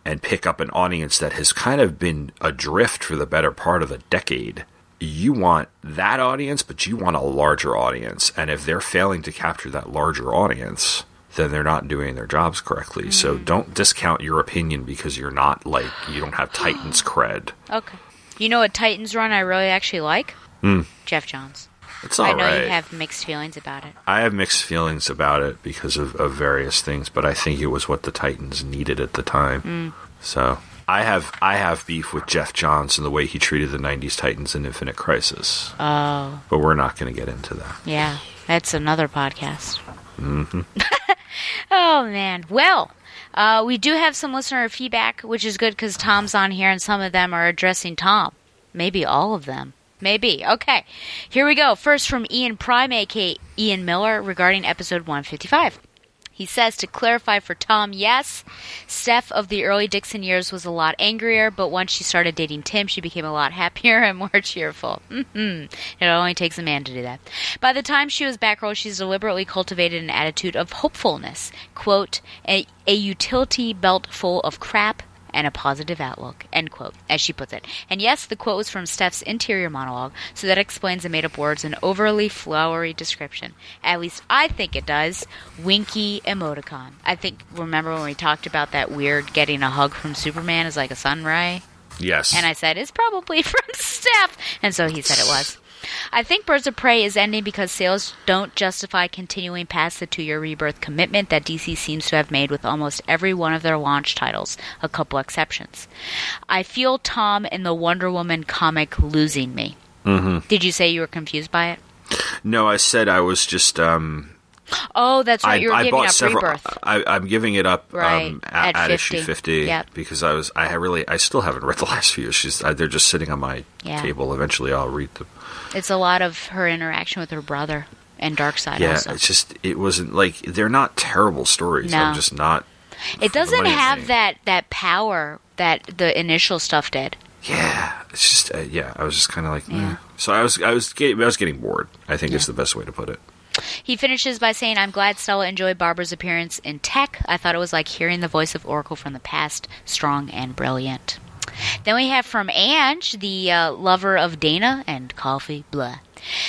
[0.04, 3.82] and pick up an audience that has kind of been adrift for the better part
[3.82, 4.64] of a decade,
[5.00, 8.32] you want that audience, but you want a larger audience.
[8.36, 11.04] And if they're failing to capture that larger audience,
[11.36, 13.10] then they're not doing their jobs correctly.
[13.10, 17.50] So don't discount your opinion because you're not like you don't have Titans cred.
[17.70, 17.98] Okay.
[18.38, 20.32] You know what Titans run I really actually like?
[20.60, 20.82] Hmm.
[21.06, 21.68] Geoff Johns.
[22.02, 22.62] It's all I know right.
[22.64, 23.92] you have mixed feelings about it.
[24.06, 27.66] I have mixed feelings about it because of, of various things, but I think it
[27.68, 29.62] was what the Titans needed at the time.
[29.62, 29.92] Mm.
[30.20, 33.78] So I have I have beef with Geoff Johns and the way he treated the
[33.78, 37.76] '90s Titans in Infinite Crisis, Oh, but we're not going to get into that.
[37.84, 38.18] yeah.
[38.48, 39.78] That's another podcast.
[40.16, 40.60] Hmm
[41.70, 42.44] Oh man.
[42.50, 42.90] Well,
[43.34, 46.82] uh, we do have some listener feedback, which is good because Tom's on here, and
[46.82, 48.34] some of them are addressing Tom.
[48.74, 49.72] Maybe all of them.
[50.00, 50.44] Maybe.
[50.44, 50.84] Okay.
[51.28, 51.74] Here we go.
[51.74, 55.78] First from Ian Prime, aka Ian Miller, regarding episode 155.
[56.34, 58.42] He says to clarify for Tom, yes,
[58.86, 62.62] Steph of the early Dixon years was a lot angrier, but once she started dating
[62.62, 65.02] Tim, she became a lot happier and more cheerful.
[65.08, 65.64] hmm
[66.00, 67.20] It only takes a man to do that.
[67.60, 71.52] By the time she was back row, she's deliberately cultivated an attitude of hopefulness.
[71.74, 75.02] Quote, a, a utility belt full of crap
[75.32, 77.66] and a positive outlook, end quote, as she puts it.
[77.88, 81.38] And yes, the quote was from Steph's interior monologue, so that explains the made up
[81.38, 83.54] words and overly flowery description.
[83.82, 85.26] At least I think it does.
[85.62, 86.92] Winky emoticon.
[87.04, 90.76] I think, remember when we talked about that weird getting a hug from Superman is
[90.76, 91.62] like a sun ray?
[91.98, 92.34] Yes.
[92.34, 94.36] And I said, it's probably from Steph.
[94.62, 95.58] And so he said it was.
[96.12, 100.22] I think Birds of Prey is ending because sales don't justify continuing past the two
[100.22, 103.78] year rebirth commitment that DC seems to have made with almost every one of their
[103.78, 105.88] launch titles, a couple exceptions.
[106.48, 109.76] I feel Tom in the Wonder Woman comic losing me.
[110.04, 111.78] hmm Did you say you were confused by it?
[112.44, 113.78] No, I said I was just.
[113.80, 114.28] Um,
[114.94, 115.52] Oh, that's right.
[115.52, 116.42] I, you were I giving bought up several.
[116.42, 116.78] rebirth.
[116.82, 119.26] I, I'm giving it up Right, um, at, at at issue 50.
[119.26, 119.86] 50 Yep.
[119.92, 120.50] because I was.
[120.56, 121.06] I really.
[121.06, 122.62] I still haven't read the last few issues.
[122.62, 124.00] I, they're just sitting on my Yeah.
[124.00, 124.32] table.
[124.32, 125.26] Eventually, I'll read them.
[125.74, 127.86] It's a lot of her interaction with her brother
[128.18, 129.14] and Darkseid yeah, also.
[129.14, 129.54] it's just.
[129.62, 131.92] It wasn't like they're not terrible stories.
[131.92, 131.98] No.
[131.98, 132.64] I'm just not.
[133.20, 134.08] It doesn't have thing.
[134.08, 137.16] that, that power that the initial stuff did.
[137.42, 138.54] Yeah, it's just.
[138.54, 139.68] Uh, yeah, I was just kind of like.
[139.70, 139.96] eh.
[140.16, 140.62] So I was.
[140.62, 140.92] I was.
[140.92, 141.88] Getting, I was getting bored.
[142.08, 143.18] I think is the best way to put it.
[143.82, 147.22] He finishes by saying, I'm glad Stella enjoyed Barbara's appearance in Tech.
[147.26, 150.56] I thought it was like hearing the voice of Oracle from the past, strong and
[150.56, 151.18] brilliant.
[151.84, 155.98] Then we have from Ange, the uh, lover of Dana and coffee, blah.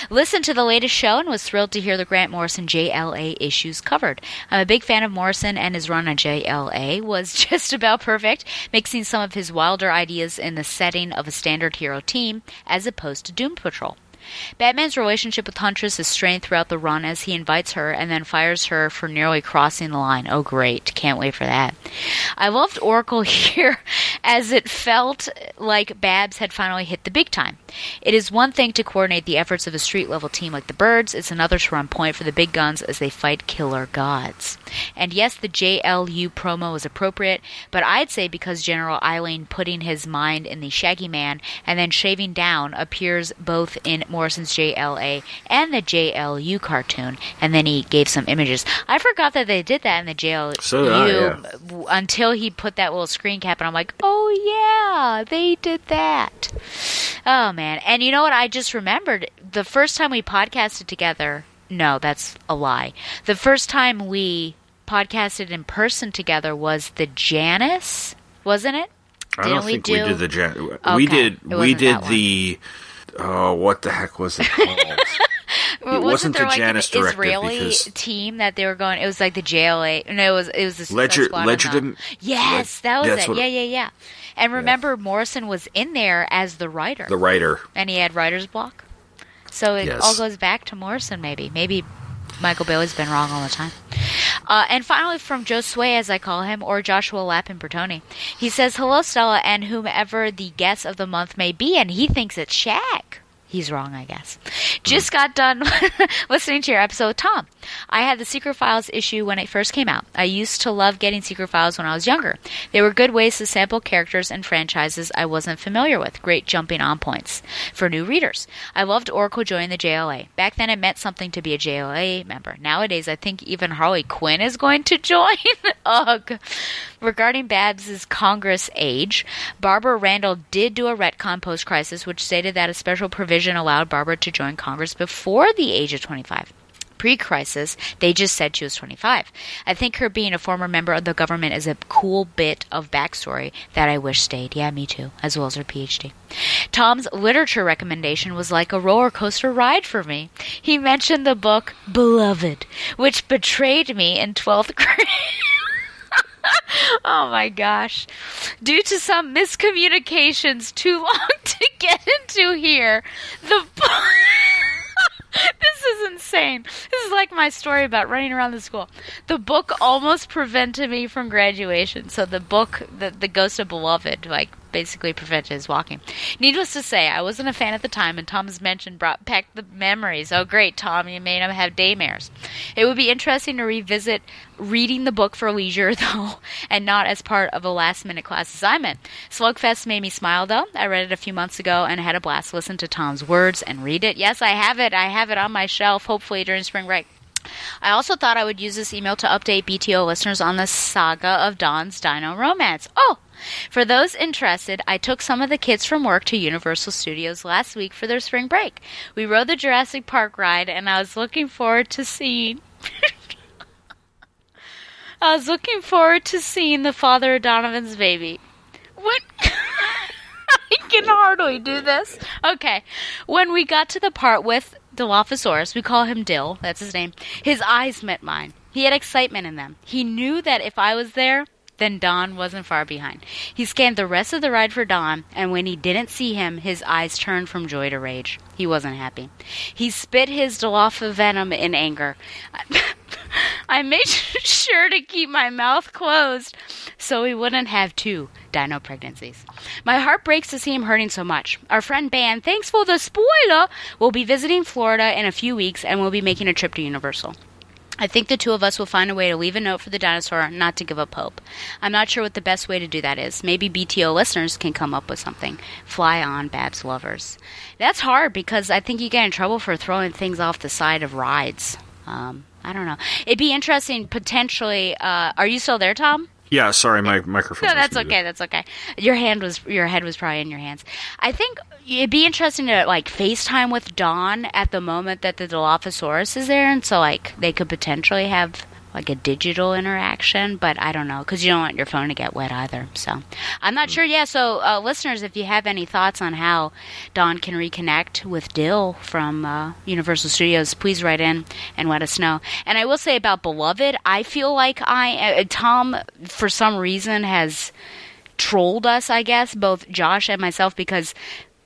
[0.09, 3.81] Listened to the latest show and was thrilled to hear the Grant Morrison JLA issues
[3.81, 4.21] covered.
[4.51, 8.45] I'm a big fan of Morrison, and his run on JLA was just about perfect,
[8.71, 12.85] mixing some of his wilder ideas in the setting of a standard hero team as
[12.85, 13.97] opposed to Doom Patrol.
[14.57, 18.23] Batman's relationship with Huntress is strained throughout the run as he invites her and then
[18.23, 20.27] fires her for nearly crossing the line.
[20.29, 20.93] Oh, great.
[20.95, 21.75] Can't wait for that.
[22.37, 23.79] I loved Oracle here
[24.23, 27.57] as it felt like Babs had finally hit the big time.
[28.01, 30.73] It is one thing to coordinate the efforts of a street level team like the
[30.73, 34.57] Birds, it's another to run point for the big guns as they fight killer gods.
[34.95, 37.41] And yes, the JLU promo is appropriate,
[37.71, 41.89] but I'd say because General Eiling putting his mind in the Shaggy Man and then
[41.89, 48.07] shaving down appears both in Morrison's JLA and the JLU cartoon, and then he gave
[48.07, 48.64] some images.
[48.88, 51.84] I forgot that they did that in the JLU So I, yeah.
[51.90, 56.49] until he put that little screen cap, and I'm like, oh yeah, they did that.
[57.26, 58.34] Oh man, and you know what?
[58.34, 61.43] I just remembered the first time we podcasted together.
[61.69, 62.93] No, that's a lie.
[63.25, 64.56] The first time we
[64.88, 68.92] podcasted in person together was the Janice, wasn't it?
[69.38, 69.93] I Didn't don't we think do?
[69.93, 70.27] we did the.
[70.27, 71.42] Jan- We did.
[71.43, 72.59] We did the.
[73.19, 74.80] Oh, what the heck was it called?
[75.85, 79.01] Wasn't wasn't there the like Janus an Israeli team that they were going?
[79.01, 80.09] It was like the JLA.
[80.14, 83.35] No, it was it was the Ledger- Squad and Yes, that was it.
[83.35, 83.90] Yeah, yeah, yeah.
[84.38, 87.59] And remember, Morrison was in there as the writer, the writer.
[87.75, 88.85] and he had writer's block.
[89.51, 90.01] So it Yes.
[90.01, 91.51] all goes back to Morrison, maybe.
[91.53, 91.83] Maybe
[92.42, 93.72] Michael Bailey's been wrong all the time.
[94.47, 98.01] Uh, and finally, from Sway, as I call him, or Joshua Lappin Bertoni,
[98.38, 102.07] he says, Hello, Stella, and whomever the guest of the month may be, and he
[102.07, 103.23] thinks it's Shaq.
[103.53, 104.40] He's wrong, I guess.
[104.43, 104.80] Mm-hmm.
[104.83, 105.61] Just got done
[106.30, 107.45] listening to your episode with Tom.
[107.88, 110.06] I had the Secret Files issue when it first came out.
[110.15, 112.40] I used to love getting Secret Files when I was younger.
[112.72, 116.19] They were good ways to sample characters and franchises I wasn't familiar with.
[116.23, 117.43] Great jumping on points
[117.75, 118.48] for new readers.
[118.73, 120.30] I loved Oracle joining the JLA.
[120.35, 122.57] Back then, it meant something to be a JLA member.
[122.59, 125.38] Nowadays, I think even Harley Quinn is going to join.
[125.85, 126.40] Ugh.
[127.03, 129.25] Regarding Babs' Congress age,
[129.59, 133.90] Barbara Randall did do a retcon post crisis, which stated that a special provision allowed
[133.90, 136.53] Barbara to join Congress before the age of 25
[137.03, 139.30] pre crisis, they just said she was 25.
[139.67, 142.90] I think her being a former member of the government is a cool bit of
[142.90, 144.56] backstory that I wish stayed.
[144.56, 146.14] Yeah, me too, as well as her PhD.
[146.72, 150.30] Tom's literature recommendation was like a roller coaster ride for me.
[150.61, 152.65] He mentioned the book Beloved,
[152.95, 155.07] which betrayed me in 12th grade.
[157.05, 158.07] oh my gosh.
[158.61, 163.03] Due to some miscommunications too long to get into here,
[163.41, 163.65] the
[165.33, 166.63] this is insane.
[166.63, 168.89] This is like my story about running around the school.
[169.27, 172.09] The book almost prevented me from graduation.
[172.09, 176.02] So the book, the the Ghost of Beloved, like basically prevented his walking.
[176.40, 179.45] Needless to say, I wasn't a fan at the time, and Tom's mention brought back
[179.53, 180.34] the memories.
[180.34, 182.30] Oh, great, Tom, you made him have daymares.
[182.76, 184.22] It would be interesting to revisit
[184.58, 188.53] reading the book for leisure, though, and not as part of a last minute class
[188.53, 189.00] assignment.
[189.30, 190.66] Slugfest made me smile, though.
[190.76, 193.61] I read it a few months ago and had a blast listen to Tom's words
[193.61, 194.18] and read it.
[194.18, 194.93] Yes, I have it.
[194.93, 197.08] I have it on my shelf, hopefully during spring break.
[197.81, 201.27] I also thought I would use this email to update BTO listeners on the saga
[201.27, 202.88] of Don's Dino Romance.
[202.95, 203.17] Oh,
[203.69, 207.75] for those interested, I took some of the kids from work to Universal Studios last
[207.75, 208.81] week for their spring break.
[209.15, 212.61] We rode the Jurassic Park ride, and I was looking forward to seeing.
[215.22, 218.39] I was looking forward to seeing the father of Donovan's baby.
[218.95, 219.22] What?
[219.39, 222.19] I can hardly do this.
[222.43, 222.83] Okay.
[223.25, 227.13] When we got to the part with Dilophosaurus, we call him Dill, that's his name,
[227.41, 228.53] his eyes met mine.
[228.72, 229.75] He had excitement in them.
[229.85, 231.45] He knew that if I was there,
[231.77, 233.25] then Don wasn't far behind.
[233.53, 236.59] He scanned the rest of the ride for Don, and when he didn't see him,
[236.59, 238.39] his eyes turned from joy to rage.
[238.55, 239.30] He wasn't happy.
[239.73, 242.15] He spit his Dilopha venom in anger.
[243.69, 246.55] I made sure to keep my mouth closed
[247.03, 249.45] so we wouldn't have two dino pregnancies.
[249.85, 251.59] My heart breaks to see him hurting so much.
[251.69, 253.67] Our friend Ben, thanks for the spoiler,
[253.99, 256.82] will be visiting Florida in a few weeks and will be making a trip to
[256.82, 257.35] Universal.
[257.99, 259.91] I think the two of us will find a way to leave a note for
[259.91, 261.40] the dinosaur not to give up hope.
[261.82, 263.43] I'm not sure what the best way to do that is.
[263.43, 265.59] Maybe BTO listeners can come up with something.
[265.85, 267.38] Fly on, Babs lovers.
[267.77, 271.03] That's hard because I think you get in trouble for throwing things off the side
[271.03, 271.77] of rides.
[272.07, 272.98] Um, I don't know.
[273.27, 274.98] It'd be interesting potentially.
[274.98, 276.30] Uh, are you still there, Tom?
[276.53, 277.69] Yeah, sorry, my microphone.
[277.69, 278.22] No, that's okay.
[278.22, 278.64] That's okay.
[278.95, 280.85] Your hand was your head was probably in your hands.
[281.17, 281.57] I think
[281.88, 286.45] it'd be interesting to like FaceTime with Don at the moment that the Dilophosaurus is
[286.45, 291.07] there, and so like they could potentially have like a digital interaction, but I don't
[291.07, 292.88] know because you don't want your phone to get wet either.
[292.93, 293.22] So
[293.61, 294.03] I'm not sure.
[294.03, 294.25] Yeah.
[294.25, 296.72] So uh, listeners, if you have any thoughts on how
[297.13, 302.19] Don can reconnect with Dill from uh, Universal Studios, please write in and let us
[302.19, 302.39] know.
[302.65, 307.23] And I will say about Beloved, I feel like I uh, Tom for some reason
[307.23, 307.72] has
[308.38, 309.09] trolled us.
[309.09, 311.13] I guess both Josh and myself because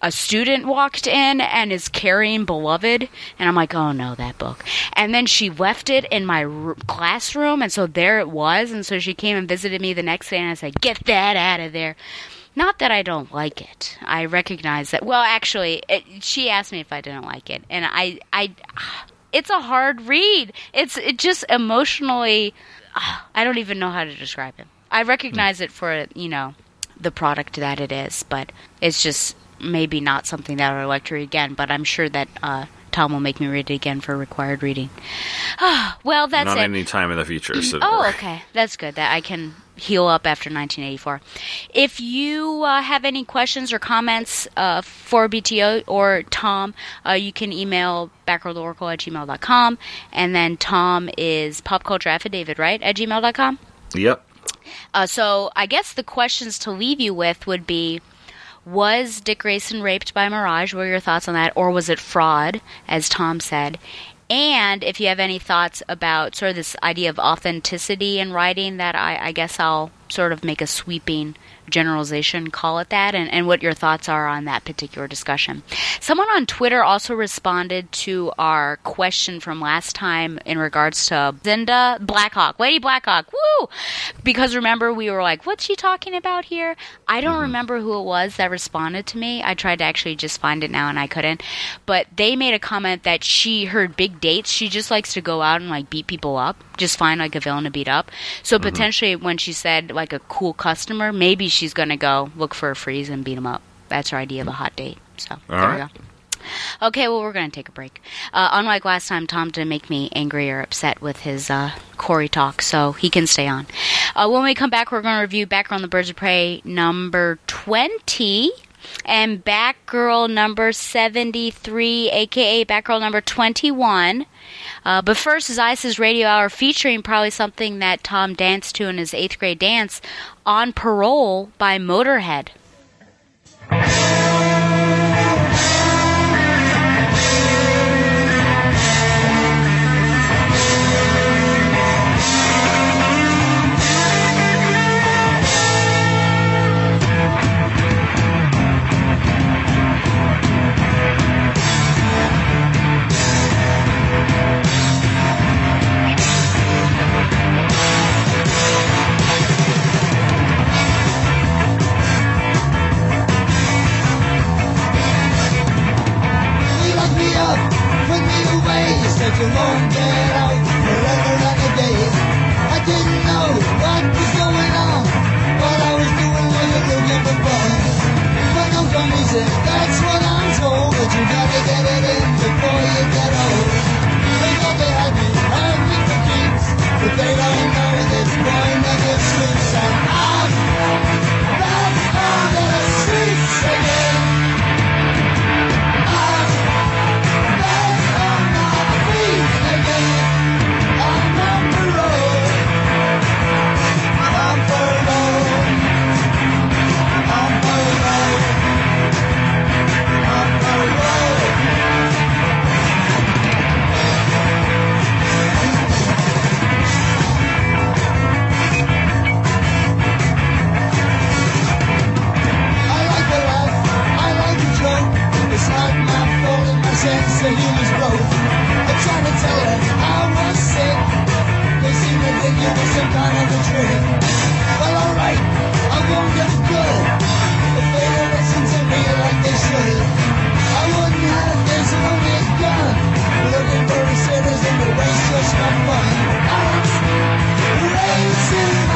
[0.01, 3.09] a student walked in and is carrying Beloved,
[3.40, 4.64] and I'm like, oh no, that book.
[4.93, 8.72] And then she left it in my r- classroom, and so there it was.
[8.72, 11.35] And so she came and visited me the next day, and I said, get that
[11.35, 11.95] out of there.
[12.56, 13.98] Not that I don't like it.
[14.01, 15.06] I recognize that.
[15.06, 18.56] Well, actually, it, she asked me if I didn't like it, and I, I,
[19.32, 20.53] it's a hard read.
[20.74, 22.53] It's it just emotionally.
[23.35, 24.66] I don't even know how to describe it.
[24.90, 26.56] I recognize it for you know
[27.00, 28.51] the product that it is, but
[28.82, 32.10] it's just maybe not something that I would like to read again, but I'm sure
[32.10, 34.90] that uh, Tom will make me read it again for required reading.
[36.03, 36.61] well, that's Not it.
[36.61, 37.61] any time in the future.
[37.61, 38.42] So Oh, okay.
[38.53, 38.95] That's good.
[38.95, 41.22] That I can heal up after 1984.
[41.74, 46.74] If you uh, have any questions or comments uh, for BTO or Tom,
[47.06, 49.77] uh, you can email batgirltooracle at gmail.com.
[50.11, 53.60] And then Tom is popcultureaffidavit, right, at gmail.com?
[53.94, 54.24] Yep.
[54.94, 58.02] Uh, so I guess the questions to leave you with would be
[58.67, 60.73] Was Dick Grayson raped by Mirage?
[60.73, 61.53] What are your thoughts on that?
[61.55, 63.79] Or was it fraud, as Tom said?
[64.29, 68.75] And if you have any thoughts about sort of this idea of authenticity in writing,
[68.75, 71.36] that I, I guess I'll sort of make a sweeping
[71.69, 75.64] generalization, call it that, and, and what your thoughts are on that particular discussion.
[76.00, 82.06] Someone on Twitter also responded to our question from last time in regards to Zinda
[82.06, 83.68] Blackhawk, Lady Blackhawk, woo!
[84.24, 86.76] Because remember, we were like, what's she talking about here?
[87.08, 87.42] I don't mm-hmm.
[87.42, 89.44] remember who it was that responded to me.
[89.44, 91.44] I tried to actually just find it now and I couldn't.
[91.86, 94.50] But they made a comment that she heard big dates.
[94.50, 97.39] She just likes to go out and like beat people up, just find like a
[97.39, 98.11] villain to beat up.
[98.43, 102.53] So potentially, when she said like a cool customer, maybe she's going to go look
[102.53, 103.61] for a freeze and beat him up.
[103.89, 104.97] That's her idea of a hot date.
[105.17, 105.88] So there we go.
[106.81, 108.01] Okay, well, we're going to take a break.
[108.31, 112.30] Uh, unlike last time, Tom didn't make me angry or upset with his uh, Kory
[112.30, 113.67] talk, so he can stay on.
[114.15, 116.61] Uh, when we come back, we're going to review Batgirl and the Birds of Prey
[116.64, 118.51] number 20
[119.06, 124.25] and Batgirl number 73, aka Batgirl number 21.
[124.85, 129.14] Uh, but first is Radio Hour featuring probably something that Tom danced to in his
[129.14, 130.01] eighth grade dance
[130.45, 132.49] on Parole by Motorhead.
[168.67, 168.85] Away.
[169.01, 171.99] You said you won't get out forever and a day.
[172.75, 173.47] I didn't know
[173.83, 175.03] what was going on.
[175.61, 177.69] What I was doing while you're looking for fun.
[178.55, 180.91] But don't come easy, that's what I'm told.
[180.95, 181.47] But you gotta
[226.98, 228.26] fault and humor's broke.
[228.90, 230.98] I try to tell her I was sick.
[231.84, 234.01] They seem to think it was some kind of a trick.
[234.82, 235.42] Well, alright,
[235.93, 237.01] I won't get good.
[237.77, 240.01] If they don't listen to me like they should.
[240.58, 242.93] I wouldn't have this only gun.
[243.53, 246.09] Looking for a citizen to waste just my fun.
[246.58, 248.86] I'm raising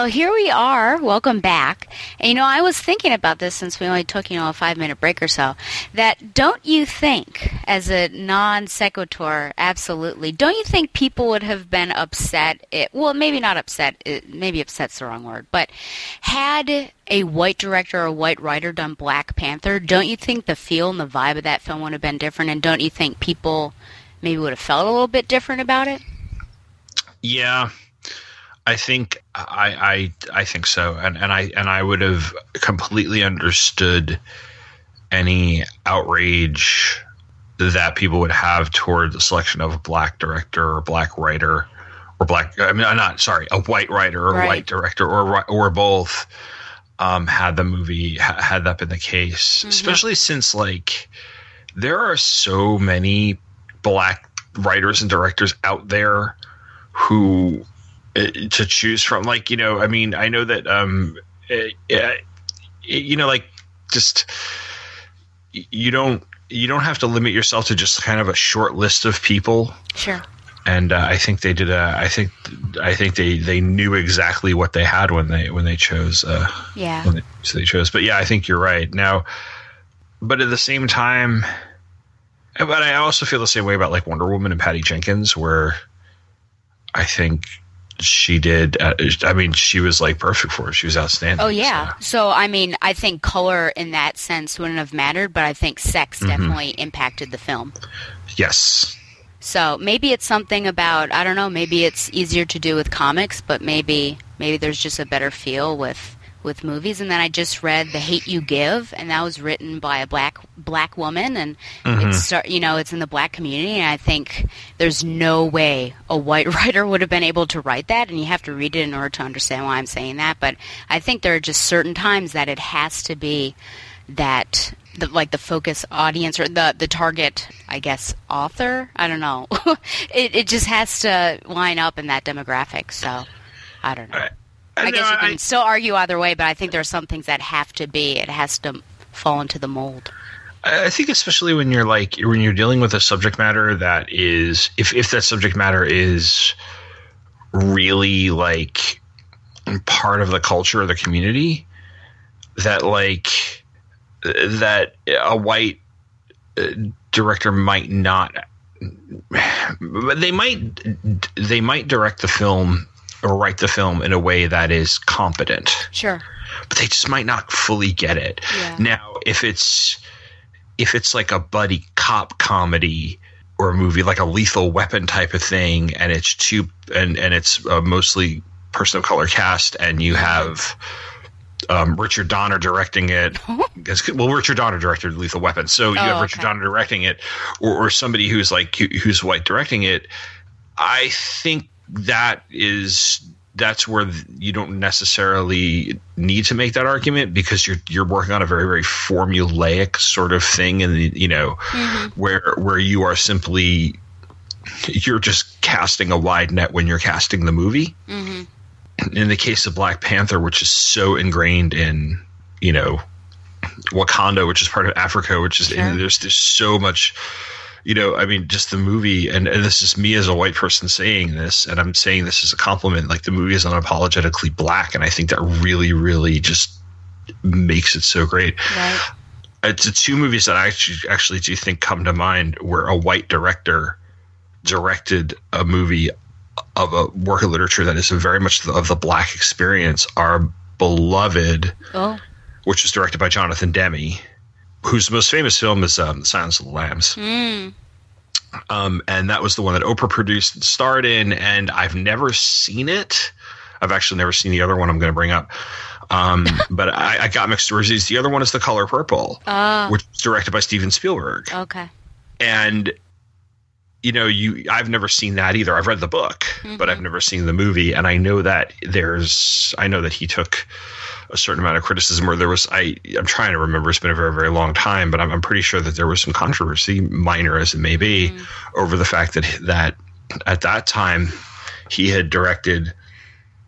[0.00, 0.96] Well, here we are.
[0.96, 1.92] Welcome back.
[2.18, 4.54] And you know, I was thinking about this since we only took, you know, a
[4.54, 5.56] five minute break or so.
[5.92, 11.68] That don't you think, as a non sequitur, absolutely, don't you think people would have
[11.68, 12.66] been upset?
[12.70, 13.96] It, well, maybe not upset.
[14.06, 15.48] It, maybe upset's the wrong word.
[15.50, 15.70] But
[16.22, 20.56] had a white director or a white writer done Black Panther, don't you think the
[20.56, 22.50] feel and the vibe of that film would have been different?
[22.50, 23.74] And don't you think people
[24.22, 26.00] maybe would have felt a little bit different about it?
[27.20, 27.68] Yeah,
[28.70, 33.24] I think I I I think so, and and I and I would have completely
[33.24, 34.18] understood
[35.10, 37.00] any outrage
[37.58, 41.66] that people would have toward the selection of a black director or black writer
[42.20, 44.46] or black I mean not sorry a white writer or Right.
[44.46, 46.26] white director or or both
[47.00, 51.08] um, had the movie had that been the case, especially since like
[51.74, 53.36] there are so many
[53.82, 56.36] black writers and directors out there
[56.92, 57.64] who
[58.14, 61.16] to choose from like you know i mean i know that um
[61.50, 62.12] uh, uh,
[62.82, 63.44] you know like
[63.92, 64.28] just
[65.52, 69.04] you don't you don't have to limit yourself to just kind of a short list
[69.04, 70.20] of people Sure.
[70.66, 71.94] and uh, I think they did a.
[71.96, 72.30] I think
[72.82, 76.22] I think they they knew exactly what they had when they when they chose.
[76.24, 77.04] Uh, Yeah.
[77.04, 77.90] when they, so they chose.
[77.90, 78.92] But yeah, I think you're right.
[78.94, 79.24] Now,
[80.22, 81.44] but at the same time,
[82.58, 85.74] but I also feel the same way about like Wonder Woman and Patty Jenkins, where
[86.94, 87.44] I think
[88.02, 88.80] she did.
[88.80, 90.74] Uh, I mean, she was like perfect for it.
[90.74, 91.44] She was outstanding.
[91.44, 91.92] Oh yeah.
[92.00, 95.78] So I mean, I think color in that sense wouldn't have mattered, but I think
[95.78, 96.28] sex Mhm.
[96.28, 97.72] definitely impacted the film.
[98.36, 98.96] Yes.
[99.40, 101.48] So maybe it's something about I don't know.
[101.50, 105.76] Maybe it's easier to do with comics, but maybe maybe there's just a better feel
[105.76, 107.00] with with movies.
[107.00, 110.06] And then I just read The Hate You Give, and that was written by a
[110.06, 112.08] black black woman, and Mhm.
[112.08, 113.74] it's start- you know it's in the black community.
[113.80, 114.46] And I think
[114.78, 118.26] there's no way a white writer would have been able to write that, and you
[118.26, 120.38] have to read it in order to understand why I'm saying that.
[120.40, 120.56] But
[120.88, 123.54] I think there are just certain times that it has to be
[124.08, 129.20] that the, like the focus audience or the the target I guess author I don't
[129.20, 129.46] know
[130.12, 133.22] it it just has to line up in that demographic so
[133.84, 134.26] I don't know
[134.86, 137.26] I, guess you can still argue either way but I think there are some things
[137.26, 138.18] that have to be.
[138.18, 140.10] It has to fall into the mold.
[140.64, 144.10] I I think especially when you're like when you're dealing with a subject matter that
[144.12, 146.54] is if if that subject matter is
[147.52, 149.00] really like
[149.86, 151.66] part of the culture of the community
[152.56, 153.62] that like
[154.24, 155.80] that a white
[156.58, 156.68] uh,
[157.12, 158.34] director might not
[159.80, 160.60] but they might
[161.36, 162.86] they might direct the film
[163.22, 166.20] or write the film in a way that is competent sure
[166.68, 168.40] but they just might not fully get it.
[168.58, 168.76] Yeah.
[168.80, 169.98] Now, if it's
[170.78, 173.20] if it's like a buddy cop comedy
[173.58, 177.34] or a movie like a Lethal Weapon type of thing, and it's two and and
[177.34, 178.42] it's a mostly
[178.72, 180.74] person of color cast, and you have
[181.68, 183.38] um, Richard Donner directing it.
[183.84, 186.48] 'Cause- well, Richard Donner directed Lethal Weapon, so you Oh, have Richard okay.
[186.48, 187.20] Donner directing it,
[187.60, 190.08] or, or somebody who's like who- who's white directing it.
[190.78, 193.20] I think that is
[193.56, 198.42] that's where you don't necessarily need to make that argument because you're you're working on
[198.42, 201.50] a very very formulaic sort of thing and you know
[202.14, 203.94] where where you are simply
[204.86, 209.16] you're just casting a wide net when you're casting the movie mm-hmm.
[209.16, 212.20] in the case of Black Panther, which is so ingrained in,
[212.60, 213.00] you know,
[213.92, 215.96] Wakanda, which is part of Africa, which is Sure.
[215.96, 217.14] there's there's so much,
[217.84, 220.54] you know, I mean, just the movie, and, and this is me as a white
[220.54, 223.08] person saying this, and I'm saying this as a compliment.
[223.08, 226.72] Like the movie is unapologetically black, and I think that really, really just
[227.42, 228.54] makes it so great.
[228.76, 229.00] right
[229.62, 232.96] It's the two movies that I actually actually do think come to mind where a
[232.96, 233.98] white director
[234.64, 236.10] directed a movie
[236.76, 240.40] of a work of literature that is very much of the black experience are
[240.78, 242.18] beloved oh
[242.64, 244.18] which was directed by jonathan demme
[244.82, 247.14] whose most famous film is um, silence of the lambs.
[247.16, 247.72] Mm.
[248.70, 252.32] um, and that was the one that oprah produced and starred in and i've never
[252.32, 253.32] seen it.
[253.82, 255.50] I've actually never seen the other one i'm going to bring up.
[256.10, 258.08] Um, but I, I got mixed reviews.
[258.08, 259.88] The other one is the color purple Ah.
[259.90, 261.52] which was directed by steven spielberg.
[261.52, 261.88] Okay.
[262.40, 262.92] And
[264.02, 265.76] you know you i've never seen that either.
[265.76, 266.44] I've read the book
[266.78, 270.26] but i've never seen the movie and i know that there's i know that he
[270.26, 270.66] took
[271.32, 274.10] a certain amount of criticism or there was i i'm trying to remember it's been
[274.10, 277.00] a very very long time but i'm, I'm pretty sure that there was some controversy
[277.00, 278.36] minor as it may be
[278.76, 279.96] over the fact that that
[280.46, 281.28] at that time
[281.90, 282.92] he had directed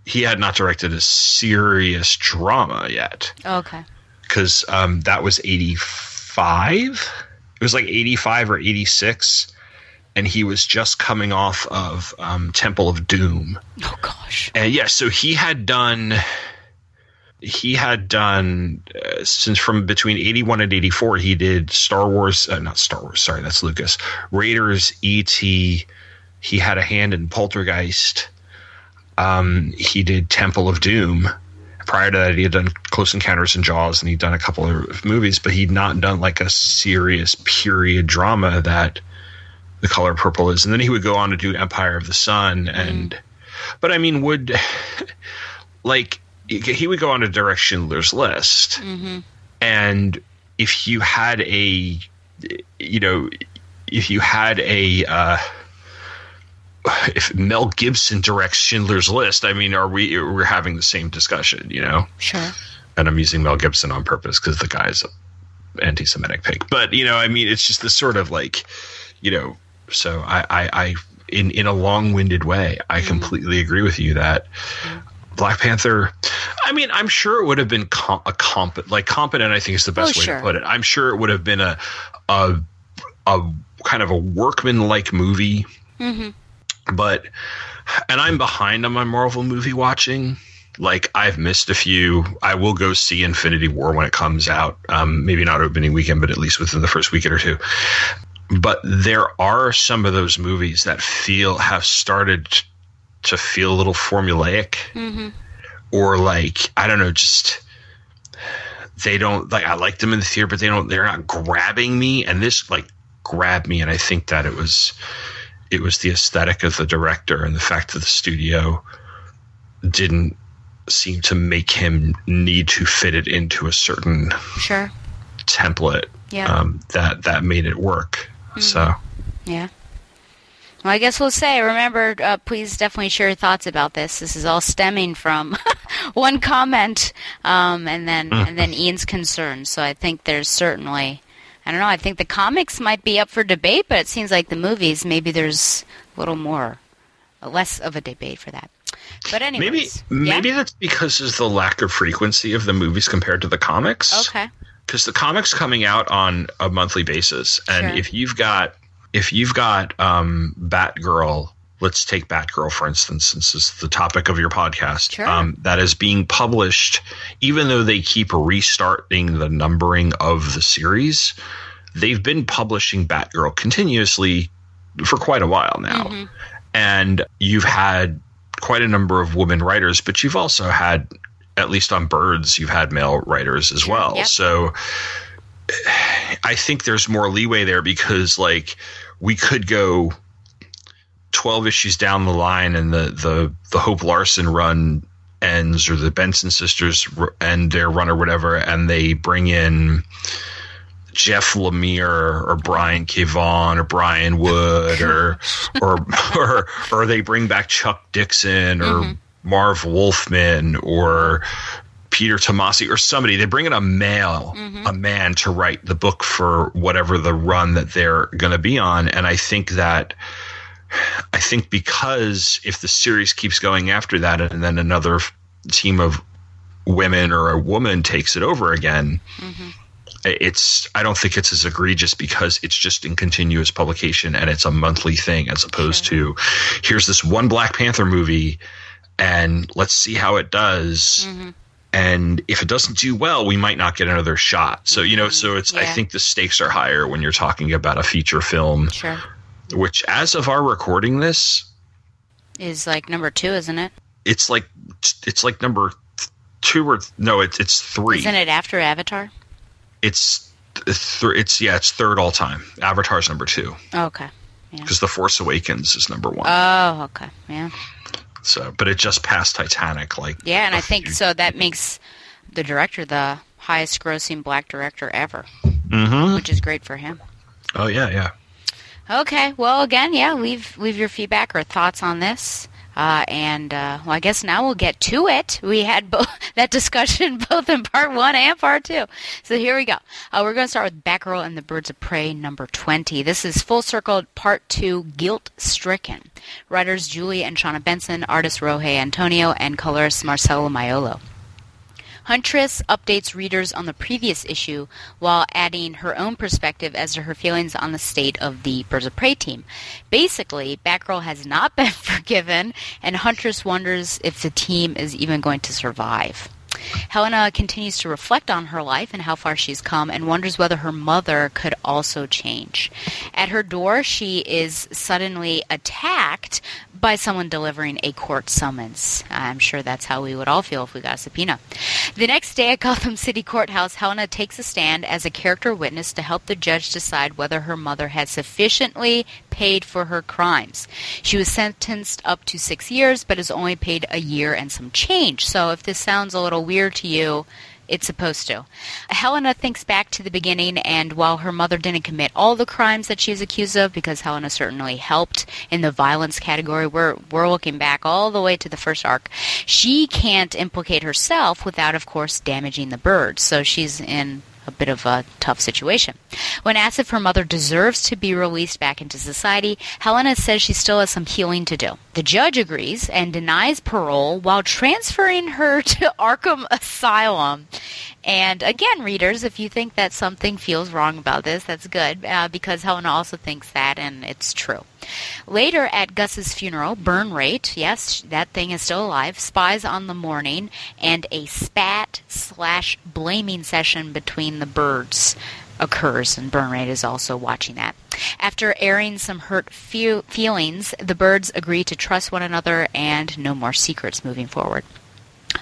[0.04, 3.84] he had not directed a serious drama yet okay
[4.22, 6.82] because um, that was 85
[7.60, 9.52] it was like 85 or 86
[10.14, 13.58] and he was just coming off of um, Temple of Doom.
[13.82, 14.50] Oh gosh.
[14.54, 16.14] And yeah, so he had done
[17.42, 22.60] he had done uh, since from between 81 and 84 he did Star Wars uh,
[22.60, 23.98] not Star Wars sorry that's Lucas.
[24.30, 25.86] Raiders ET he
[26.58, 28.28] had a hand in Poltergeist.
[29.18, 31.28] Um, he did Temple of Doom.
[31.86, 34.64] Prior to that he had done Close Encounters and Jaws and he'd done a couple
[34.64, 39.00] of movies but he'd not done like a serious period drama that
[39.80, 40.64] the color purple is.
[40.64, 43.18] And then he would go on to do Empire of the Sun and
[43.80, 44.54] but I mean would
[45.82, 46.20] like
[46.60, 49.20] he would go on to direct Schindler's List, Mm-hmm.
[49.60, 50.20] and
[50.58, 51.98] if you had a,
[52.78, 53.30] you know,
[53.88, 55.38] if you had a, uh,
[57.14, 61.68] if Mel Gibson directs Schindler's List, I mean, are we we're having the same discussion,
[61.70, 62.06] you know?
[62.18, 62.50] Sure.
[62.96, 65.08] And I'm using Mel Gibson on purpose because the guy's a
[65.82, 66.64] anti-Semitic pig.
[66.70, 68.64] But you know, I mean, it's just this sort of like,
[69.20, 69.56] you know,
[69.90, 70.94] so I, I, I
[71.28, 74.46] in in a long-winded way, I completely agree with you that
[75.36, 76.12] Black Panther.
[76.64, 79.52] I mean, I'm sure it would have been com- a comp like competent.
[79.52, 80.36] I think is the best Oh, way sure.
[80.36, 80.62] to put it.
[80.64, 81.78] I'm sure it would have been a
[82.28, 82.56] a
[83.26, 83.52] a
[83.84, 85.64] kind of a workman-like movie,
[86.00, 86.30] Mm-hmm.
[86.96, 87.26] but
[88.08, 90.36] and I'm behind on my Marvel movie watching.
[90.78, 92.24] Like I've missed a few.
[92.42, 94.78] I will go see Infinity War when it comes out.
[94.88, 97.58] Um, maybe not opening weekend, but at least within the first weekend or two.
[98.58, 102.48] But there are some of those movies that feel have started
[103.24, 105.28] to feel a little formulaic Mm-hmm.
[105.92, 107.62] or like I don't know, just
[109.04, 111.98] they don't like I like them in the theater, but they don't they're not grabbing
[111.98, 112.24] me.
[112.24, 112.86] And this like
[113.24, 114.92] grabbed me, and I think that it was
[115.70, 118.82] it was the aesthetic of the director and the fact that the studio
[119.88, 120.36] didn't
[120.88, 124.90] seem to make him need to fit it into a certain Sure.
[125.46, 126.46] template Yeah.
[126.52, 128.28] um, that that made it work.
[128.60, 128.94] So
[129.44, 129.68] Yeah.
[130.84, 134.18] Well, I guess we'll say, remember, uh, please definitely share your thoughts about this.
[134.18, 135.56] This is all stemming from
[136.14, 137.12] one comment,
[137.44, 138.48] um, and then Mm.
[138.48, 139.70] and then Ian's concerns.
[139.70, 141.22] So I think there's certainly,
[141.64, 141.86] I don't know.
[141.86, 145.04] I think the comics might be up for debate, but it seems like the movies,
[145.04, 145.84] maybe there's
[146.16, 146.78] a little more,
[147.42, 148.70] uh, less of a debate for that.
[149.30, 153.40] But maybe anyways, maybe that's because of the lack of frequency of the movies compared
[153.42, 154.28] to the comics.
[154.28, 154.48] okay,
[154.86, 157.96] because the comics coming out on a monthly basis and Sure.
[157.98, 158.74] if you've got
[159.12, 161.50] if you've got um batgirl
[161.80, 165.26] let's take batgirl for instance since is the topic of your podcast Sure.
[165.28, 167.00] um, that is being published
[167.40, 171.34] even though they keep restarting the numbering of the series
[171.96, 174.48] they've been publishing batgirl continuously
[175.04, 176.24] for quite a while now Mm-hmm.
[176.74, 178.20] and you've had
[178.60, 181.08] quite a number of women writers but you've also had
[181.56, 184.26] at least on birds you've had male writers as well yep.
[184.26, 184.72] so
[186.44, 188.76] i think there's more leeway there because like
[189.22, 190.12] we could go
[191.30, 195.06] 12 issues down the line and the the the hope larson run
[195.40, 197.08] ends or the benson sisters
[197.40, 200.02] end their run or whatever and they bring in
[201.12, 203.24] Jeff Lemire or Brian K.
[203.24, 205.38] Vaughan or Brian Wood or
[205.82, 209.12] or or or they bring back Chuck Dixon or mm-hmm.
[209.42, 211.42] Marv Wolfman or
[212.22, 213.34] Peter Tomasi or somebody.
[213.34, 214.86] They bring in a male, mm-hmm.
[214.86, 218.78] a man to write the book for whatever the run that they're going to be
[218.78, 219.08] on.
[219.08, 220.14] And I think that
[221.32, 225.18] I think because if the series keeps going after that and then another
[225.72, 226.22] team of
[226.86, 229.70] women or a woman takes it over again, mm-hmm.
[230.24, 234.64] it's I don't think it's as egregious because it's just in continuous publication and it's
[234.64, 236.36] a monthly thing as opposed to
[236.84, 238.60] here's this one Black Panther movie
[239.18, 241.26] and let's see how it does.
[241.28, 241.50] Mm-hmm.
[241.92, 244.88] And if it doesn't do well, we might not get another shot.
[244.88, 247.98] So you know, so it's I think the stakes are higher when you're talking about
[247.98, 249.18] a feature film, sure.
[249.74, 251.64] which as of our recording this,
[252.58, 253.92] Is like number two, isn't it?
[254.24, 254.64] it's like
[255.26, 255.92] it's like number
[256.62, 259.30] two or no, it's it's 3 Isn't it after Avatar?
[260.00, 260.96] It's th-
[261.36, 262.62] it's yeah, it's third all time.
[262.80, 264.28] Avatar's number 2 okay.
[264.70, 266.46] because The Force Awakens is number one.
[266.48, 267.28] Oh, okay.
[267.48, 267.70] Yeah.
[268.42, 270.18] So, but it just passed Titanic.
[270.18, 271.32] Like Yeah, and I think few- so.
[271.32, 271.98] That makes
[272.52, 275.46] the director the highest grossing black director ever,
[275.88, 276.34] Mhm.
[276.34, 277.20] which is great for him.
[277.74, 278.30] Oh yeah, yeah.
[279.10, 283.98] Okay, well, again, yeah, leave leave your feedback or thoughts on this, uh, and uh,
[284.04, 285.60] well, I guess now we'll get to it.
[285.62, 289.06] We had both that discussion both in part one and part two,
[289.42, 289.96] so here we go.
[290.32, 293.22] Uh, we're going to start with Batgirl and the Birds of Prey, number twenty.
[293.22, 296.30] This is full circle part two, Guilt Stricken.
[296.68, 301.20] Writers Julie and Shauna Benson, artist Roge Antonio, and colorist Marcelo Maiolo.
[302.24, 304.86] Huntress updates readers on the previous issue
[305.18, 309.06] while adding her own perspective as to her feelings on the state of the Birds
[309.06, 309.64] of Prey team.
[310.08, 315.60] Basically, Batgirl has not been forgiven, and Huntress wonders if the team is even going
[315.60, 316.48] to survive.
[317.08, 320.76] Helena continues to reflect on her life and how far she's come and wonders whether
[320.76, 322.90] her mother could also change.
[323.34, 326.60] At her door, she is suddenly attacked
[327.02, 329.24] by someone delivering a court summons.
[329.28, 331.58] I'm sure that's how we would all feel if we got a subpoena.
[332.14, 336.12] The next day at Gotham City Courthouse, Helena takes a stand as a character witness
[336.12, 340.88] to help the judge decide whether her mother had sufficiently paid for her crimes.
[341.22, 344.90] She was sentenced up to six years, but has only paid a year and some
[344.90, 345.46] change.
[345.46, 347.46] So if this sounds a little weird to you,
[347.88, 348.64] it's supposed to.
[349.10, 353.08] Helena thinks back to the beginning, and while her mother didn't commit all the crimes
[353.08, 357.76] that she's accused of, because Helena certainly helped in the violence category, we're, we're looking
[357.76, 359.28] back all the way to the first arc,
[359.66, 363.42] she can't implicate herself without, of course, damaging the birds.
[363.42, 366.16] So she's in a bit of a tough situation.
[366.62, 370.72] When asked if her mother deserves to be released back into society, Helena says she
[370.72, 371.98] still has some healing to do.
[372.14, 377.68] The judge agrees and denies parole while transferring her to Arkham Asylum.
[378.24, 382.48] And again, readers, if you think that something feels wrong about this, that's good, uh,
[382.48, 384.84] because Helena also thinks that, and it's true.
[385.46, 390.14] Later at Gus's funeral, Burn Rate, yes, that thing is still alive, spies on the
[390.14, 395.36] mourning, and a spat slash blaming session between the birds
[395.78, 397.96] occurs, and Burn Rate is also watching that.
[398.38, 403.54] After airing some hurt fe- feelings, the birds agree to trust one another and no
[403.54, 404.84] more secrets moving forward.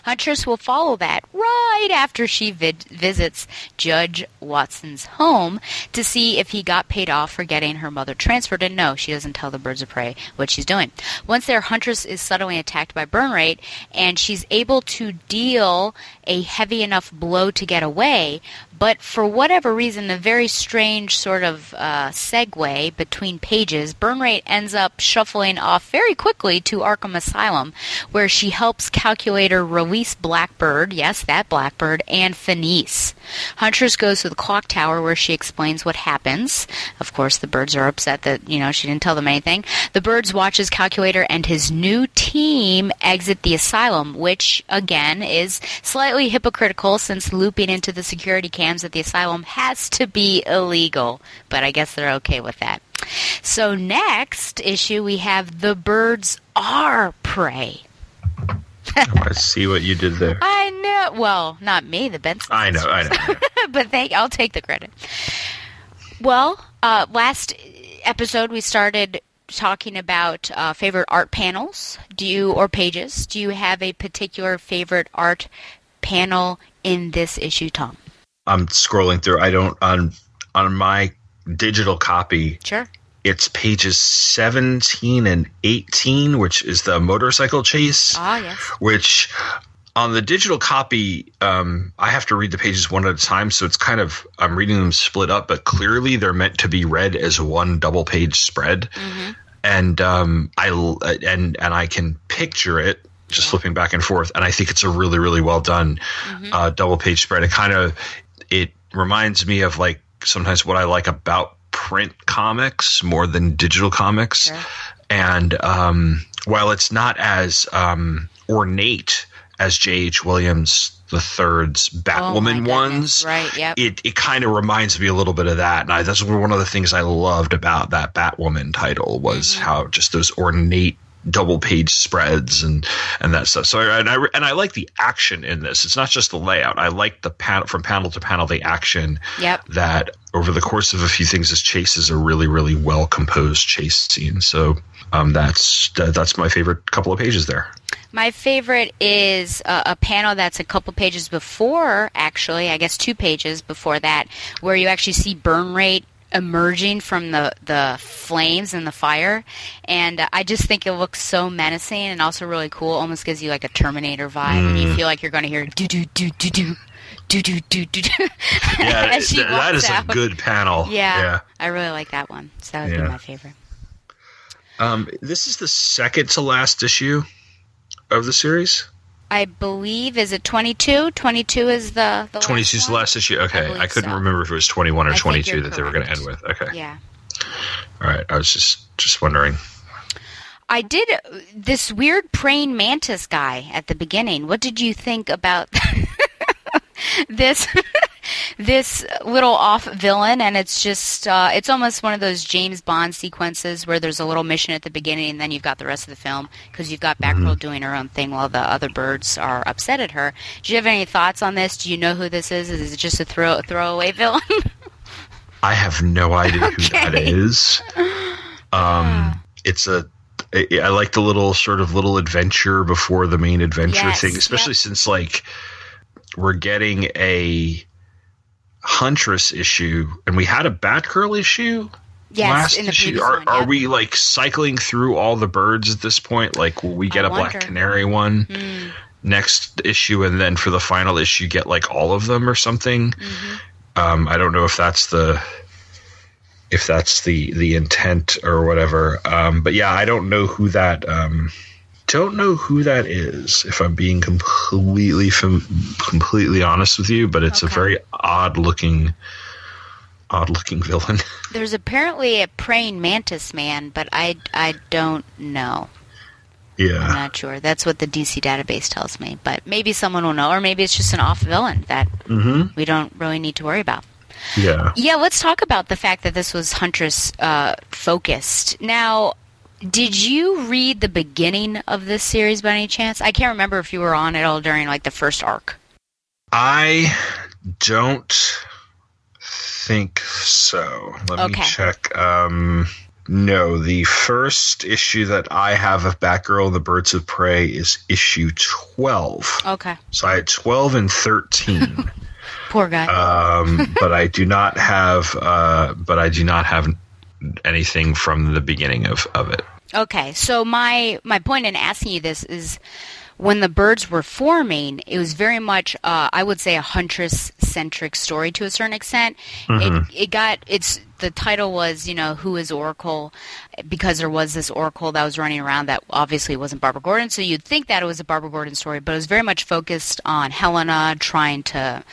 [0.04, 3.46] Huntress will follow that right after she vid- visits
[3.76, 5.60] Judge Watson's home
[5.92, 8.62] to see if he got paid off for getting her mother transferred.
[8.62, 10.92] And no, she doesn't tell the birds of prey what she's doing.
[11.26, 13.60] Once there, Huntress is suddenly attacked by Burn Rate,
[13.92, 18.40] and she's able to deal a heavy enough blow to get away.
[18.78, 24.42] But for whatever reason, a very strange sort of uh, segue between pages, Burn Rate
[24.46, 27.74] ends up shuffling off very quickly to Arkham Asylum,
[28.10, 33.14] where she helps calculator release Blackbird, yes, that Blackbird, and Fenice.
[33.56, 36.66] Huntress goes to the clock tower where she explains what happens.
[37.00, 39.64] Of course, the birds are upset that, you know, she didn't tell them anything.
[39.92, 46.19] The birds watches Calculator and his new team exit the asylum, which, again, is slightly
[46.28, 51.20] hypocritical since looping into the security cams at the asylum has to be illegal.
[51.48, 52.82] But I guess they're okay with that.
[53.42, 57.82] So, next issue, we have The Birds Are Prey.
[58.96, 60.38] I see what you did there.
[60.42, 61.20] I know.
[61.20, 62.52] Well, not me, the Benson.
[62.52, 63.10] I know, I know.
[63.12, 63.66] I know.
[63.70, 64.90] but thank I'll take the credit.
[66.20, 67.54] Well, uh, last
[68.04, 71.98] episode we started talking about uh, favorite art panels.
[72.14, 73.26] Do you or pages?
[73.26, 75.48] Do you have a particular favorite art
[76.00, 77.96] panel in this issue, Tom?
[78.46, 79.40] I'm scrolling through.
[79.40, 80.12] I don't on
[80.54, 81.12] on my
[81.56, 82.58] digital copy.
[82.64, 82.88] Sure.
[83.22, 88.14] It's pages 17 and 18, which is the motorcycle chase.
[88.16, 88.56] Ah, yes.
[88.78, 89.30] Which
[89.94, 93.50] on the digital copy, um, I have to read the pages one at a time,
[93.50, 96.84] so it's kind of I'm reading them split up, but clearly they're meant to be
[96.84, 98.88] read as one double page spread,
[99.62, 100.68] and um, I
[101.26, 104.82] and and I can picture it just flipping back and forth, and I think it's
[104.82, 106.00] a really really well done
[106.52, 107.42] uh, double page spread.
[107.42, 107.96] It kind of
[108.50, 113.90] it reminds me of like sometimes what I like about print comics more than digital
[113.90, 114.50] comics,
[115.08, 119.26] and um, while it's not as um, ornate
[119.58, 120.24] as J.H.
[120.24, 123.78] Williams the third's Batwoman ones, Right, yep.
[123.78, 126.52] it it kind of reminds me a little bit of that, and I, that's one
[126.52, 130.96] of the things I loved about that Batwoman title was how just those ornate
[131.28, 132.86] double page spreads and
[133.20, 133.66] and that stuff.
[133.66, 135.84] So I, and I and I like the action in this.
[135.84, 136.78] It's not just the layout.
[136.78, 139.20] I like the panel from panel to panel the action.
[139.40, 139.66] Yep.
[139.68, 143.06] That over the course of a few things, this chase is a really really well
[143.06, 144.40] composed chase scene.
[144.40, 144.76] So
[145.12, 147.70] um, that's that, that's my favorite couple of pages there.
[148.12, 153.14] My favorite is a, a panel that's a couple pages before, actually, I guess two
[153.14, 154.26] pages before that,
[154.60, 159.44] where you actually see burn rate emerging from the, the flames and the fire.
[159.84, 162.92] And I just think it looks so menacing and also really cool.
[162.92, 164.70] Almost gives you like a Terminator vibe, mm.
[164.70, 166.76] and you feel like you're going to hear do do do do do.
[167.28, 168.10] Do do do do do.
[168.80, 170.04] Yeah, th- that is out.
[170.04, 170.86] a good panel.
[170.88, 172.50] Yeah, yeah, I really like that one.
[172.60, 173.02] So that would yeah.
[173.02, 173.52] be my favorite.
[174.80, 177.22] Um, this is the second to last issue
[178.10, 178.88] of the series.
[179.30, 181.12] I believe is it 22?
[181.12, 183.38] 22 is the the 22 is the last issue.
[183.38, 184.16] Okay, I, believe couldn't so.
[184.16, 186.24] remember if it was 21 or I 22 you're that they were going to end
[186.26, 186.42] with.
[186.44, 186.98] Okay, Yeah.
[188.00, 188.24] all right.
[188.28, 189.54] I was just just wondering.
[190.68, 194.46] I did uh, this weird praying mantis guy at the beginning.
[194.46, 195.68] What did you think about?
[197.28, 197.66] this
[198.58, 203.14] this little off villain, and it's just uh, it's almost one of those James Bond
[203.14, 206.04] sequences where there's a little mission at the beginning, and then you've got the rest
[206.04, 209.38] of the film because you've got Batgirl doing her own thing while the other birds
[209.38, 210.32] are upset at her.
[210.62, 211.76] Do you have any thoughts on this?
[211.76, 212.70] Do you know who this is?
[212.70, 214.40] Is it just a throw throwaway villain?
[215.62, 217.82] I have no idea who that is.
[218.72, 220.08] Um, it's a
[220.52, 224.72] I like the little sort of little adventure before the main adventure Yes, thing, especially
[224.72, 224.78] yep.
[224.78, 225.44] since like
[226.36, 227.84] we're getting a
[228.82, 231.88] Huntress issue, and we had a Batgirl issue.
[232.32, 233.20] Yes, last in the issue.
[233.20, 236.56] Are, one, are we like cycling through all the birds at this point?
[236.56, 237.60] Like, will we get I a Black.
[237.60, 238.88] Canary one Hmm.
[239.22, 243.10] next issue, and then for the final issue, get like all of them or something?
[243.10, 243.56] Mm-hmm.
[243.96, 245.42] Um, I don't know if that's the
[246.70, 249.18] if that's the the intent or whatever.
[249.24, 251.06] Um, but yeah, I don't know who that.
[251.08, 251.50] Um,
[252.10, 253.64] don't know who that is.
[253.66, 255.66] If I'm being completely fam-
[256.08, 259.14] completely honest with you, but it's a very odd looking
[260.30, 261.18] odd looking villain.
[261.52, 265.88] There's apparently a praying mantis man, but I I don't know.
[266.76, 266.98] Yeah.
[267.00, 267.60] I'm not sure.
[267.60, 269.38] That's what the DC database tells me.
[269.44, 272.74] But maybe someone will know, or maybe it's just an off villain that Mm-hmm.
[272.76, 274.04] we don't really need to worry about.
[274.56, 274.92] Yeah.
[274.96, 278.80] Yeah, let's talk about the fact that this was Huntress uh, focused.
[278.80, 279.34] Now,
[279.80, 283.20] did you read the beginning of this series by any chance?
[283.20, 285.76] I can't remember if you were on it all during like the first arc.
[286.52, 287.14] I
[287.78, 288.32] don't
[289.40, 291.14] think so.
[291.28, 291.60] Let Okay.
[291.60, 292.16] me check.
[292.16, 292.86] Um,
[293.28, 297.98] no, the first issue that I have of Batgirl and the Birds of Prey is
[298.08, 299.60] issue 12.
[299.66, 299.96] Okay.
[300.10, 302.10] So I had 12 and 13.
[302.70, 303.06] Poor guy.
[303.06, 306.88] um, but I do not have uh, but I do not have
[307.64, 309.62] anything from the beginning of, of it.
[309.94, 312.78] Okay, so my my point in asking you this is
[313.36, 317.50] when the birds were forming, it was very much uh, I would say a huntress
[317.58, 319.36] centric story to a certain extent.
[319.66, 320.08] Mhm.
[320.10, 323.32] It it got it's the title was you know who is Oracle
[323.88, 327.42] because there was this Oracle that was running around that obviously wasn't Barbara Gordon, so
[327.42, 330.20] you'd think that it was a Barbara Gordon story, but it was very much focused
[330.24, 332.04] on Helena trying to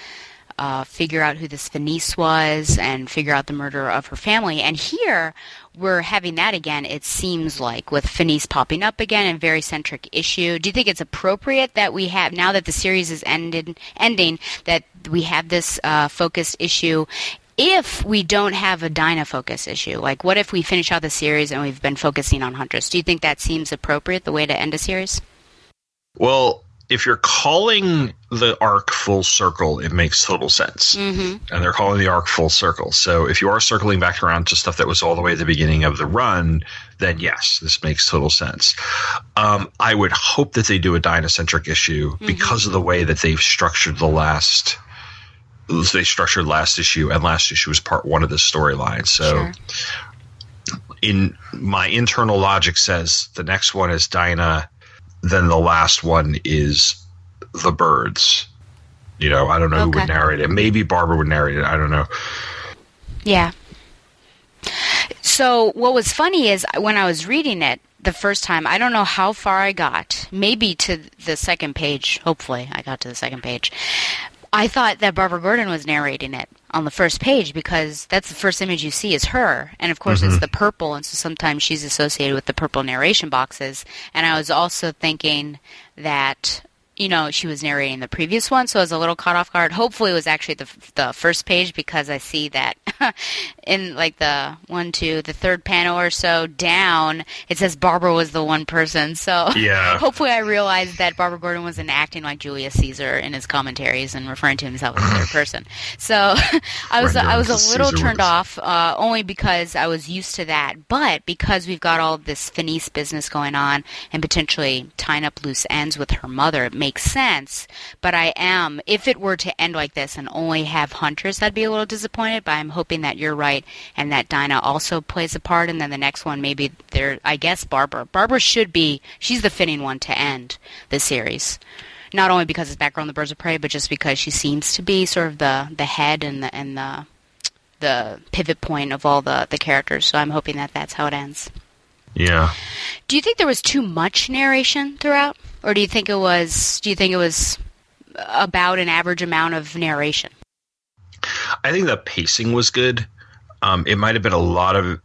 [0.60, 4.62] uh, figure out who this Fenice was and figure out the murder of her family.
[4.62, 5.34] And here
[5.78, 6.86] we're having that again.
[6.86, 10.60] It seems like with Fenice popping up again and very centric issue.
[10.60, 14.40] Do you think it's appropriate that we have now that the series is ended ending
[14.66, 17.06] that we have this uh, focused issue?
[17.58, 21.10] If we don't have a Dinah focus issue, like what if we finish out the
[21.10, 22.90] series and we've been focusing on Huntress?
[22.90, 25.22] Do you think that seems appropriate, the way to end a series?
[26.18, 30.96] Well, if you're calling the arc full circle, it makes total sense.
[30.96, 31.54] Mm-hmm.
[31.54, 32.92] And they're calling the arc full circle.
[32.92, 35.38] So if you are circling back around to stuff that was all the way at
[35.38, 36.64] the beginning of the run,
[37.00, 38.76] then yes, this makes total sense.
[39.36, 43.20] Um, I would hope that they do a Dinah-centric issue because of the way that
[43.20, 44.78] they've structured the last.
[45.68, 49.06] They structured last issue, and last issue was part one of the storyline.
[49.06, 49.52] So,
[51.02, 54.70] in my internal logic says the next one is Dinah,
[55.30, 56.96] then the last one is
[57.64, 58.48] the birds.
[59.20, 60.50] You know, I don't know who would narrate it.
[60.50, 61.64] Maybe Barbara would narrate it.
[61.64, 62.06] I don't know.
[63.24, 63.52] Yeah.
[65.22, 68.94] So what was funny is when I was reading it the first time, I don't
[68.94, 72.20] know how far I got, maybe to the second page.
[72.20, 73.72] Hopefully, I got to the second page.
[74.54, 78.36] I thought that Barbara Gordon was narrating it on the first page because that's the
[78.36, 80.42] first image you see is her, and of course it's Mhm.
[80.42, 83.86] the purple, and so sometimes she's associated with the purple narration boxes.
[84.14, 85.60] And I was also thinking
[85.98, 86.62] that
[86.98, 89.54] you know she was narrating the previous one, so I was a little caught off
[89.54, 89.72] guard.
[89.72, 92.76] Hopefully, it was actually the the first page because I see that
[93.66, 98.32] in like the one, two, the third panel or so down, it says Barbara was
[98.32, 99.16] the one person.
[99.16, 99.98] So Yeah.
[100.00, 104.28] hopefully, I realized that Barbara Gordon wasn't acting like Julius Caesar in his commentaries and
[104.30, 105.66] referring to himself as a third person.
[105.98, 106.16] So
[106.92, 110.10] I was I was a little Caesar turned was- off uh, only because I was
[110.10, 114.90] used to that, but because we've got all this Fenice business going on and potentially
[114.98, 117.68] tying up loose ends with her mother, it makes sense.
[118.00, 121.54] But I am, if it were to end like this and only have Huntress, I'd
[121.54, 122.46] be a little disappointed.
[122.46, 123.66] But I'm hoping that you're right
[123.98, 127.20] and that Dinah also plays a part, and then the next one maybe there.
[127.26, 128.06] I guess Barbara.
[128.06, 129.02] Barbara should be.
[129.20, 130.58] She's the fitting one to end
[130.88, 131.60] the series.
[132.14, 134.72] Not only because it's Batgirl and the Birds of Prey, but just because she seems
[134.74, 137.06] to be sort of the the head and the and the
[137.82, 140.06] the pivot point of all the the characters.
[140.06, 141.52] So I'm hoping that that's how it ends.
[142.14, 142.54] Yeah.
[143.10, 145.38] Do you think there was too much narration throughout,
[145.68, 146.80] or do you think it was?
[146.80, 147.60] Do you think it was
[148.16, 150.32] about an average amount of narration?
[151.64, 153.06] I think the pacing was good.
[153.62, 155.02] Um, it might have been a lot of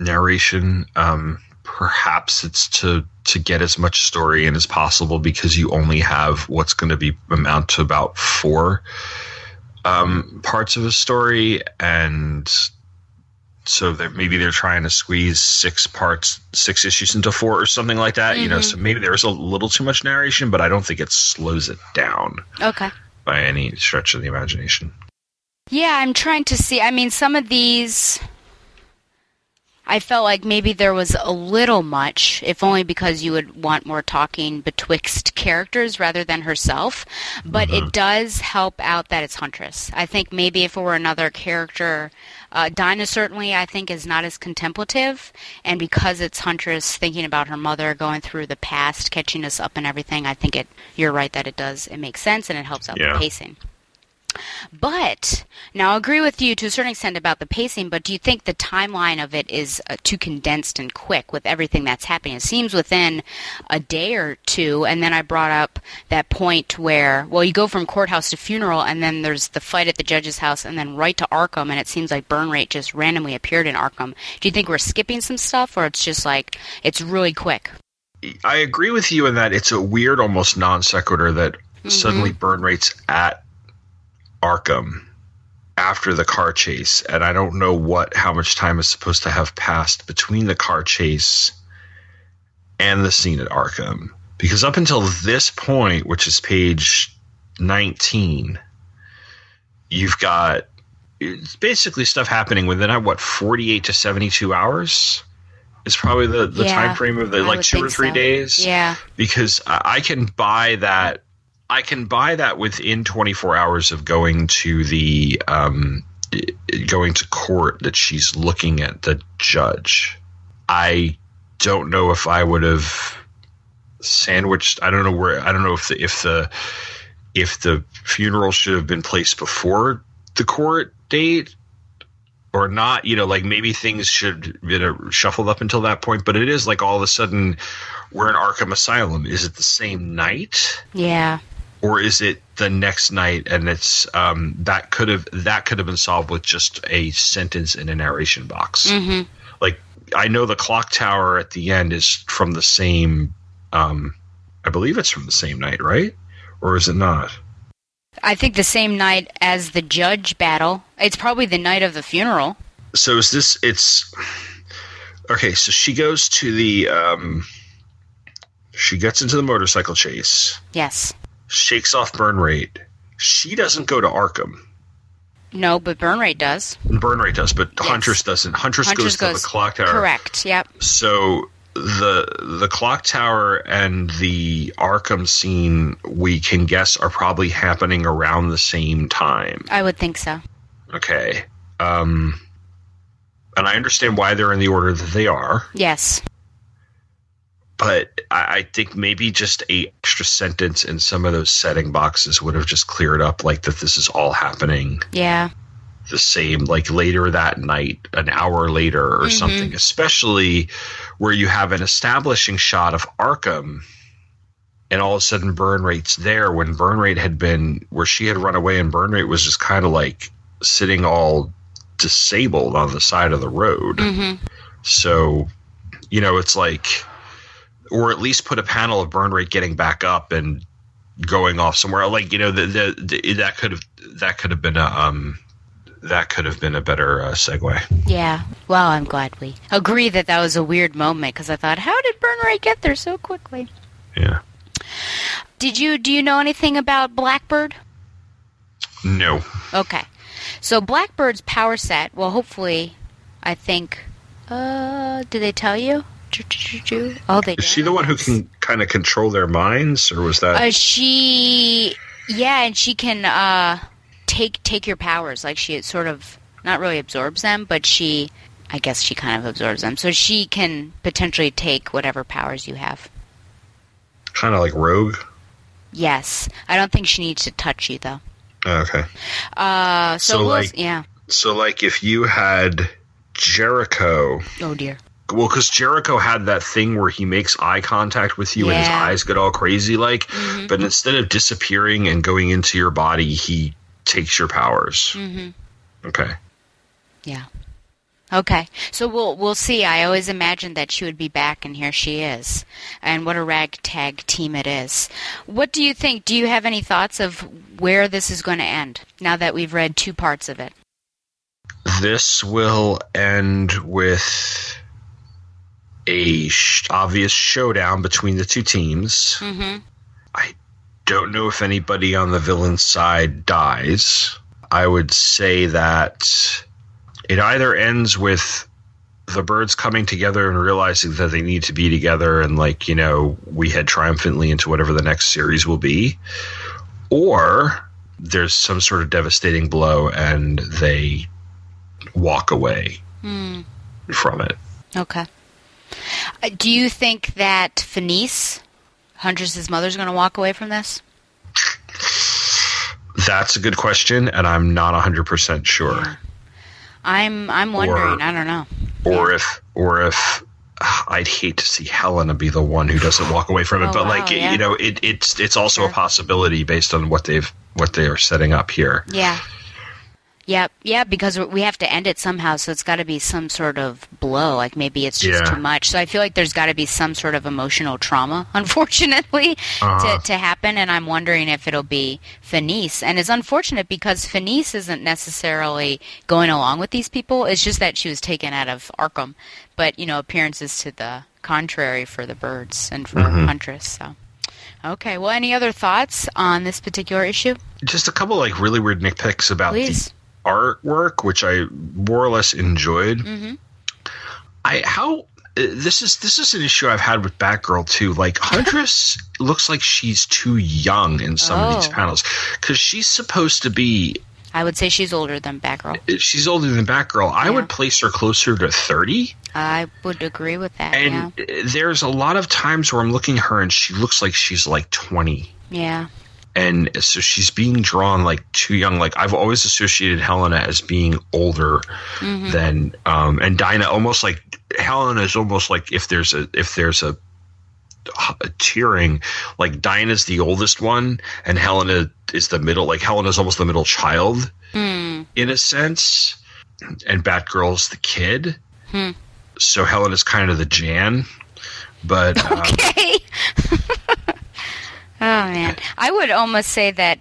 [0.00, 5.68] narration, um, perhaps it's to to get as much story in as possible because you
[5.72, 8.82] only have what's going to be amount to about four
[9.84, 12.50] um, parts of a story, and
[13.68, 17.96] so that maybe they're trying to squeeze six parts, six issues into four or something
[17.96, 18.38] like that.
[18.38, 18.82] You know, so mm-hmm.
[18.82, 22.38] maybe there's a little too much narration, but I don't think it slows it down
[22.60, 22.90] Okay.
[23.24, 24.92] by any stretch of the imagination.
[25.70, 26.80] Yeah, I'm trying to see.
[26.80, 28.20] I mean, some of these.
[29.88, 33.86] I felt like maybe there was a little much, if only because you would want
[33.86, 37.06] more talking betwixt characters rather than herself.
[37.44, 37.88] But it mm-hmm.
[37.90, 39.92] does help out that it's Huntress.
[39.94, 42.10] I think maybe if it were another character,
[42.56, 45.32] uh, Dinah certainly I think is not as contemplative,
[45.64, 49.72] and because it's Huntress thinking about her mother, going through the past, catching us up
[49.76, 50.66] and everything, I think it.
[50.96, 51.86] You're right that it does.
[51.86, 53.12] It makes sense and it helps out Yeah.
[53.12, 53.56] the pacing.
[54.72, 57.88] But now I agree with you to a certain extent about the pacing.
[57.88, 61.46] But do you think the timeline of it is uh, too condensed and quick with
[61.46, 62.36] everything that's happening?
[62.36, 63.22] It seems within
[63.70, 67.66] a day or two, and then I brought up that point where well, you go
[67.66, 70.96] from courthouse to funeral, and then there's the fight at the judge's house, and then
[70.96, 74.14] right to Arkham, and it seems like burn rate just randomly appeared in Arkham.
[74.40, 77.70] Do you think we're skipping some stuff, or it's just like it's really quick?
[78.44, 81.56] I agree with you in that it's a weird, almost non sequitur that
[81.88, 83.42] suddenly burn rates at
[84.42, 85.04] Arkham
[85.78, 89.30] after the car chase, and I don't know what how much time is supposed to
[89.30, 91.52] have passed between the car chase
[92.78, 94.08] and the scene at Arkham.
[94.38, 97.14] Because up until this point, which is page
[97.58, 98.58] nineteen,
[99.90, 100.64] you've got
[101.20, 105.22] it's basically stuff happening within uh, what forty eight to seventy two hours.
[105.86, 108.14] Is probably the, the Yeah, time frame of the I like two or three so.
[108.14, 108.96] days Yeah.
[109.16, 111.22] because I I can buy that.
[111.68, 116.04] I can buy that within 24 hours of going to the um,
[116.86, 120.18] going to court that she's looking at the judge.
[120.68, 121.16] I
[121.58, 123.16] don't know if I would have
[124.00, 124.82] sandwiched.
[124.82, 125.40] I don't know where.
[125.40, 126.50] I don't know if the if the
[127.34, 130.02] if the funeral should have been placed before
[130.36, 131.54] the court date
[132.52, 133.04] or not.
[133.04, 136.24] You know, like maybe things should have been shuffled up until that point.
[136.24, 137.56] But it is like all of a sudden
[138.12, 139.26] we're in Arkham Asylum.
[139.26, 140.84] Is it the same night?
[140.92, 141.40] Yeah.
[141.82, 145.86] Or is it the next night and it's um, that could have that could have
[145.86, 149.22] been solved with just a sentence in a narration box hmm
[149.60, 149.78] like
[150.14, 153.32] i know the clock tower at the end is from the same
[153.72, 154.14] um,
[154.64, 156.14] i believe it's from the same night right
[156.60, 157.30] or is it not
[158.22, 160.82] I think the same night as the judge battle.
[160.98, 162.56] It's probably the night of the funeral.
[162.94, 164.10] so is this it's
[165.30, 167.44] okay so she goes to the um,
[168.72, 171.12] she gets into the motorcycle chase Yes.
[171.46, 172.78] Shakes off burn rate
[173.18, 174.54] she doesn't go to arkham
[175.52, 176.76] No, but burn rate does.
[176.84, 178.54] Burn rate does, but Huntress doesn't.
[178.54, 179.86] Huntress, Huntress goes, to the clock tower.
[179.86, 180.44] Correct.
[180.44, 180.82] Yep.
[180.82, 182.26] So the
[182.60, 188.58] the clock tower and the Arkham scene we can guess are probably happening around the
[188.58, 189.64] same time.
[189.70, 190.40] I would think so.
[190.92, 191.44] Okay.
[191.80, 192.38] Um
[193.56, 196.20] and I understand why they're in the order that they are, Yes.
[197.78, 202.40] But I, I think maybe just a extra sentence in some of those setting boxes
[202.40, 205.50] would have just cleared up like that this is all happening Yeah.
[206.10, 209.32] the same like later that night an hour later or Mhm.
[209.32, 210.68] something especially
[211.18, 213.80] where you have an establishing shot of arkham
[214.90, 218.26] and all of a sudden burn rate's there when burn rate had been where she
[218.26, 220.30] had run away and burn rate was just kind of like
[220.62, 221.52] sitting all
[221.98, 224.34] disabled on the side of the road hmm
[224.82, 225.48] so
[226.10, 226.86] you know it's like
[227.90, 230.64] or at least put a panel of burn rate getting back up and
[231.26, 233.80] going off somewhere like you know the, the, the that could have
[234.20, 235.38] that could have been a um
[236.02, 238.42] that could have been a better uh, segue Yeah.
[238.68, 242.00] Well, I'm glad we agree that that was a weird moment because I thought, how
[242.02, 243.68] did burn rate get there so quickly?
[244.16, 244.40] yeah
[245.58, 247.74] Did you do you know anything about Blackbird?
[249.04, 249.40] no
[249.72, 250.02] Okay.
[250.60, 252.94] So Blackbird's power set, well hopefully
[253.42, 254.04] I think
[254.48, 256.04] uh did they tell you?
[257.28, 260.40] Oh they is she the one who can kind of control their minds or was
[260.40, 261.94] that Uh, she
[262.28, 263.78] yeah, and she can uh
[264.26, 268.30] take take your powers like she sort of not really absorbs them, but she
[268.70, 269.96] I guess she kind of absorbs them.
[269.96, 273.08] So she can potentially take whatever powers you have.
[274.34, 275.16] kind of like rogue
[275.92, 276.48] Yes.
[276.68, 278.20] I don't think she needs to touch you though.
[278.66, 279.04] Oh, okay
[279.56, 281.04] Uh so, So, like- yeah.
[281.28, 282.90] so like if you had
[283.34, 284.98] jericho Oh dear.
[285.32, 288.88] Well, because Jericho had that thing where he makes eye contact with you and his
[288.88, 290.28] eyes get all crazy, like.
[290.28, 290.68] Mhm.
[290.68, 293.74] But instead of disappearing and going into your body, he
[294.04, 295.12] takes your powers.
[295.16, 295.52] Mhm.
[296.04, 296.30] Okay.
[297.24, 297.44] Yeah.
[298.32, 299.84] Okay, so we'll we'll see.
[299.84, 302.64] I always imagined that she would be back, and here she is.
[303.00, 305.08] And what a ragtag team it is.
[305.46, 306.24] What do you think?
[306.24, 307.46] Do you have any thoughts of
[307.78, 310.72] where this is going to end now that we've read two parts of it?
[312.00, 314.76] This will end with
[316.06, 319.36] a sh- obvious showdown between the two teams.
[319.40, 319.78] Mm-hmm.
[320.34, 320.54] I
[321.04, 324.38] don't know if anybody on the villain side dies.
[324.70, 326.64] I would say that
[327.28, 328.66] it either ends with
[329.26, 332.94] the birds coming together and realizing that they need to be together and like you
[332.94, 336.16] know we head triumphantly into whatever the next series will be
[337.10, 337.84] or
[338.20, 341.26] there's some sort of devastating blow and they
[342.14, 343.62] walk away Hmm.
[344.12, 344.56] from it
[344.94, 345.26] Okay.
[346.42, 348.60] Uh, do you think that Fenice,
[349.16, 351.02] Huntress's mother, is going to walk away from this?
[353.26, 356.18] that's a good question and i'm not 100% sure
[357.08, 358.02] I'm I'm wondering.
[358.02, 358.66] Or- I don't know.
[359.04, 360.42] or if or if
[361.06, 363.92] I'd hate to see Helena be the one who doesn't walk away from it, Oh,
[363.92, 364.50] but wow, like yeah.
[364.50, 368.16] you know, it, it's it's also a possibility based on what they've what they are
[368.16, 369.04] setting up here.
[369.12, 369.38] Yeah.
[370.48, 373.48] Yep, yeah, because we have to end it somehow, so it's got to be some
[373.48, 374.54] sort of blow.
[374.54, 375.50] Like maybe it's just Yeah.
[375.56, 375.90] too much.
[375.90, 380.18] So I feel like there's got to be some sort of emotional trauma, unfortunately, Uh-huh.
[380.18, 380.78] to, to happen.
[380.78, 383.02] And I'm wondering if it'll be Fenice.
[383.02, 387.44] And it's unfortunate because Fenice isn't necessarily going along with these people.
[387.44, 389.34] It's just that she was taken out of Arkham.
[389.74, 393.46] But, you know, appearances to the contrary for the birds and for Mhm.
[393.46, 393.98] Huntress.
[393.98, 394.14] So.
[394.84, 397.56] Okay, well, any other thoughts on this particular issue?
[397.84, 400.06] Just a couple like really weird nitpicks about Please.
[400.06, 400.12] the
[400.46, 403.18] artwork, which I more or less enjoyed.
[403.18, 403.54] Mm-hmm.
[404.64, 408.14] I how uh, this is this is an issue I've had with Batgirl too.
[408.14, 411.92] Like Huntress looks like she's too young in some of these Oh.
[411.92, 412.24] panels
[412.60, 414.16] because she's supposed to be
[414.54, 416.18] I would say she's older than Batgirl.
[416.18, 417.30] she's older than Batgirl.
[417.32, 419.34] I would place her closer to thirty.
[419.54, 420.94] I would agree with that.
[420.94, 421.32] And
[421.72, 424.66] there's a lot of times where I'm looking at her and she looks like she's
[424.66, 425.50] like 20.
[425.70, 426.06] yeah.
[426.56, 428.98] And so she's being drawn like too young.
[428.98, 431.80] Like I've always associated Helena as being older
[432.20, 432.50] Mhm.
[432.50, 434.42] than, um, and Dinah almost like
[434.78, 437.14] Helena is almost like if there's a, if there's a,
[438.40, 439.22] a tiering,
[439.58, 443.84] like Dinah's the oldest one and Helena is the middle, like Helena's almost the middle
[443.84, 445.22] child Hmm.
[445.36, 446.36] in a sense.
[447.06, 448.56] And Batgirl's the kid.
[448.90, 449.10] Hmm.
[449.58, 451.26] So Helena's kind of the Jan.
[452.04, 453.18] But, um, Okay.
[455.20, 457.20] oh man, I would almost say that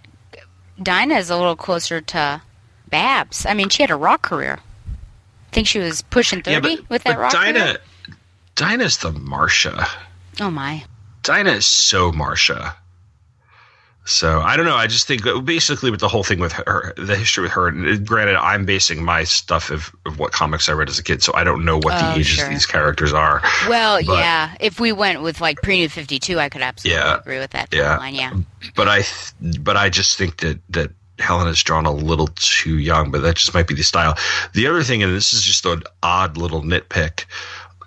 [0.81, 2.41] Dinah is a little closer to
[2.89, 3.45] Babs.
[3.45, 4.59] I mean, she had a rock career.
[4.87, 7.77] I think she was pushing thirty with that but rock Dinah, career.
[8.55, 9.87] Dinah's the Marsha.
[10.39, 10.83] Oh my.
[11.23, 12.75] Dinah is so Marsha.
[14.07, 14.75] So I don't know.
[14.75, 17.67] I just think basically with the whole thing with her, the history with her.
[17.67, 21.23] And granted, I'm basing my stuff of, of what comics I read as a kid,
[21.23, 22.45] so I don't know what the Oh, ages sure.
[22.45, 23.41] of these characters are.
[23.67, 24.55] Well, But- yeah.
[24.59, 27.17] If we went with like pre New Fifty Two, I could absolutely Yeah.
[27.17, 28.05] agree with that Yeah.
[28.07, 28.33] Yeah.
[28.75, 32.77] But I, th- but I just think that that Helen is drawn a little too
[32.77, 33.09] young.
[33.09, 34.15] But that just might be the style.
[34.53, 37.25] The other thing, and this is just an odd little nitpick,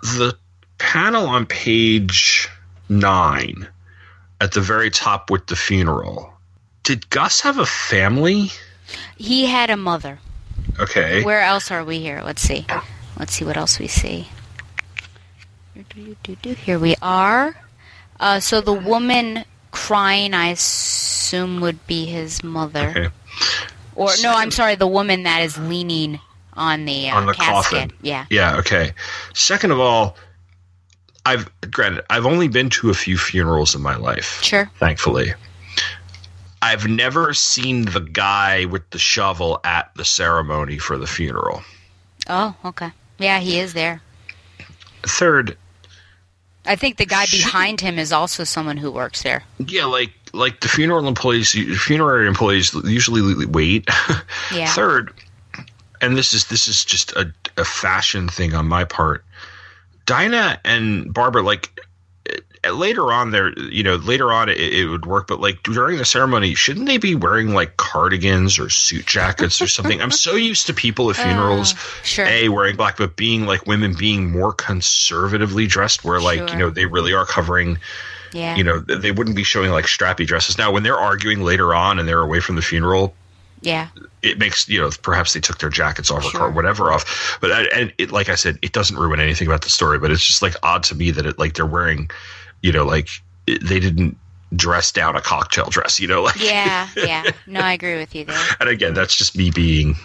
[0.01, 0.35] the
[0.79, 2.49] panel on page
[2.89, 3.67] nine
[4.41, 6.33] at the very top with the funeral.
[6.83, 8.51] Did Gus have a family?
[9.17, 10.19] He had a mother.
[10.79, 11.23] Okay.
[11.23, 12.21] Where else are we here?
[12.23, 12.65] Let's see.
[13.17, 14.27] Let's see what else we see.
[16.63, 17.55] Here we are.
[18.19, 22.89] Uh, so the woman crying, I assume, would be his mother.
[22.89, 23.07] Okay.
[23.95, 26.19] Or no, I'm sorry, the woman that is leaning
[26.53, 27.79] on the, uh, on the casket.
[27.79, 27.91] coffin.
[28.01, 28.25] Yeah.
[28.29, 28.57] Yeah.
[28.57, 28.93] Okay.
[29.33, 30.15] Second of all,
[31.29, 34.41] I've granted I've only been to a few funerals in my life.
[34.41, 34.69] Sure.
[34.79, 35.33] Thankfully.
[36.61, 41.61] I've never seen the guy with the shovel at the ceremony for the funeral.
[42.27, 42.91] Oh, okay.
[43.17, 44.01] Yeah, he is there.
[45.03, 45.57] Third,
[46.65, 49.43] I think the guy behind him is also someone who works there.
[49.59, 51.51] yeah, like like the funeral employees,
[51.81, 53.87] funerary employees usually wait.
[54.53, 54.73] Yeah.
[54.73, 55.13] Third,
[56.01, 59.23] and this is this is just a, a fashion thing on my part.
[60.09, 61.79] Dinah and Barbara, like
[62.65, 65.97] uh, later on, there, you know, later on it, it would work, but like during
[65.97, 70.01] the ceremony, shouldn't they be wearing like cardigans or suit jackets or something?
[70.01, 72.25] I'm so used to people at funerals, sure.
[72.25, 76.69] a wearing black, but being like women being more conservatively dressed, where like you know
[76.71, 77.77] they really are covering
[78.33, 78.55] Yeah.
[78.55, 80.57] you know, they wouldn't be showing like strappy dresses.
[80.57, 83.13] Now, when they're arguing later on and they're away from the funeral,
[83.61, 83.89] Yeah.
[84.21, 87.37] it makes you know perhaps they took their jackets off or whatever off.
[87.41, 89.99] But I, and it, like I said, it doesn't ruin anything about the story.
[89.99, 92.09] But it's just like odd to me that it like they're wearing,
[92.61, 93.09] you know, like
[93.47, 94.17] it, they didn't
[94.55, 95.99] dress down a cocktail dress.
[95.99, 97.23] You know, like Yeah, yeah.
[97.47, 98.41] No, I agree with you there.
[98.59, 99.95] and again, that's just me being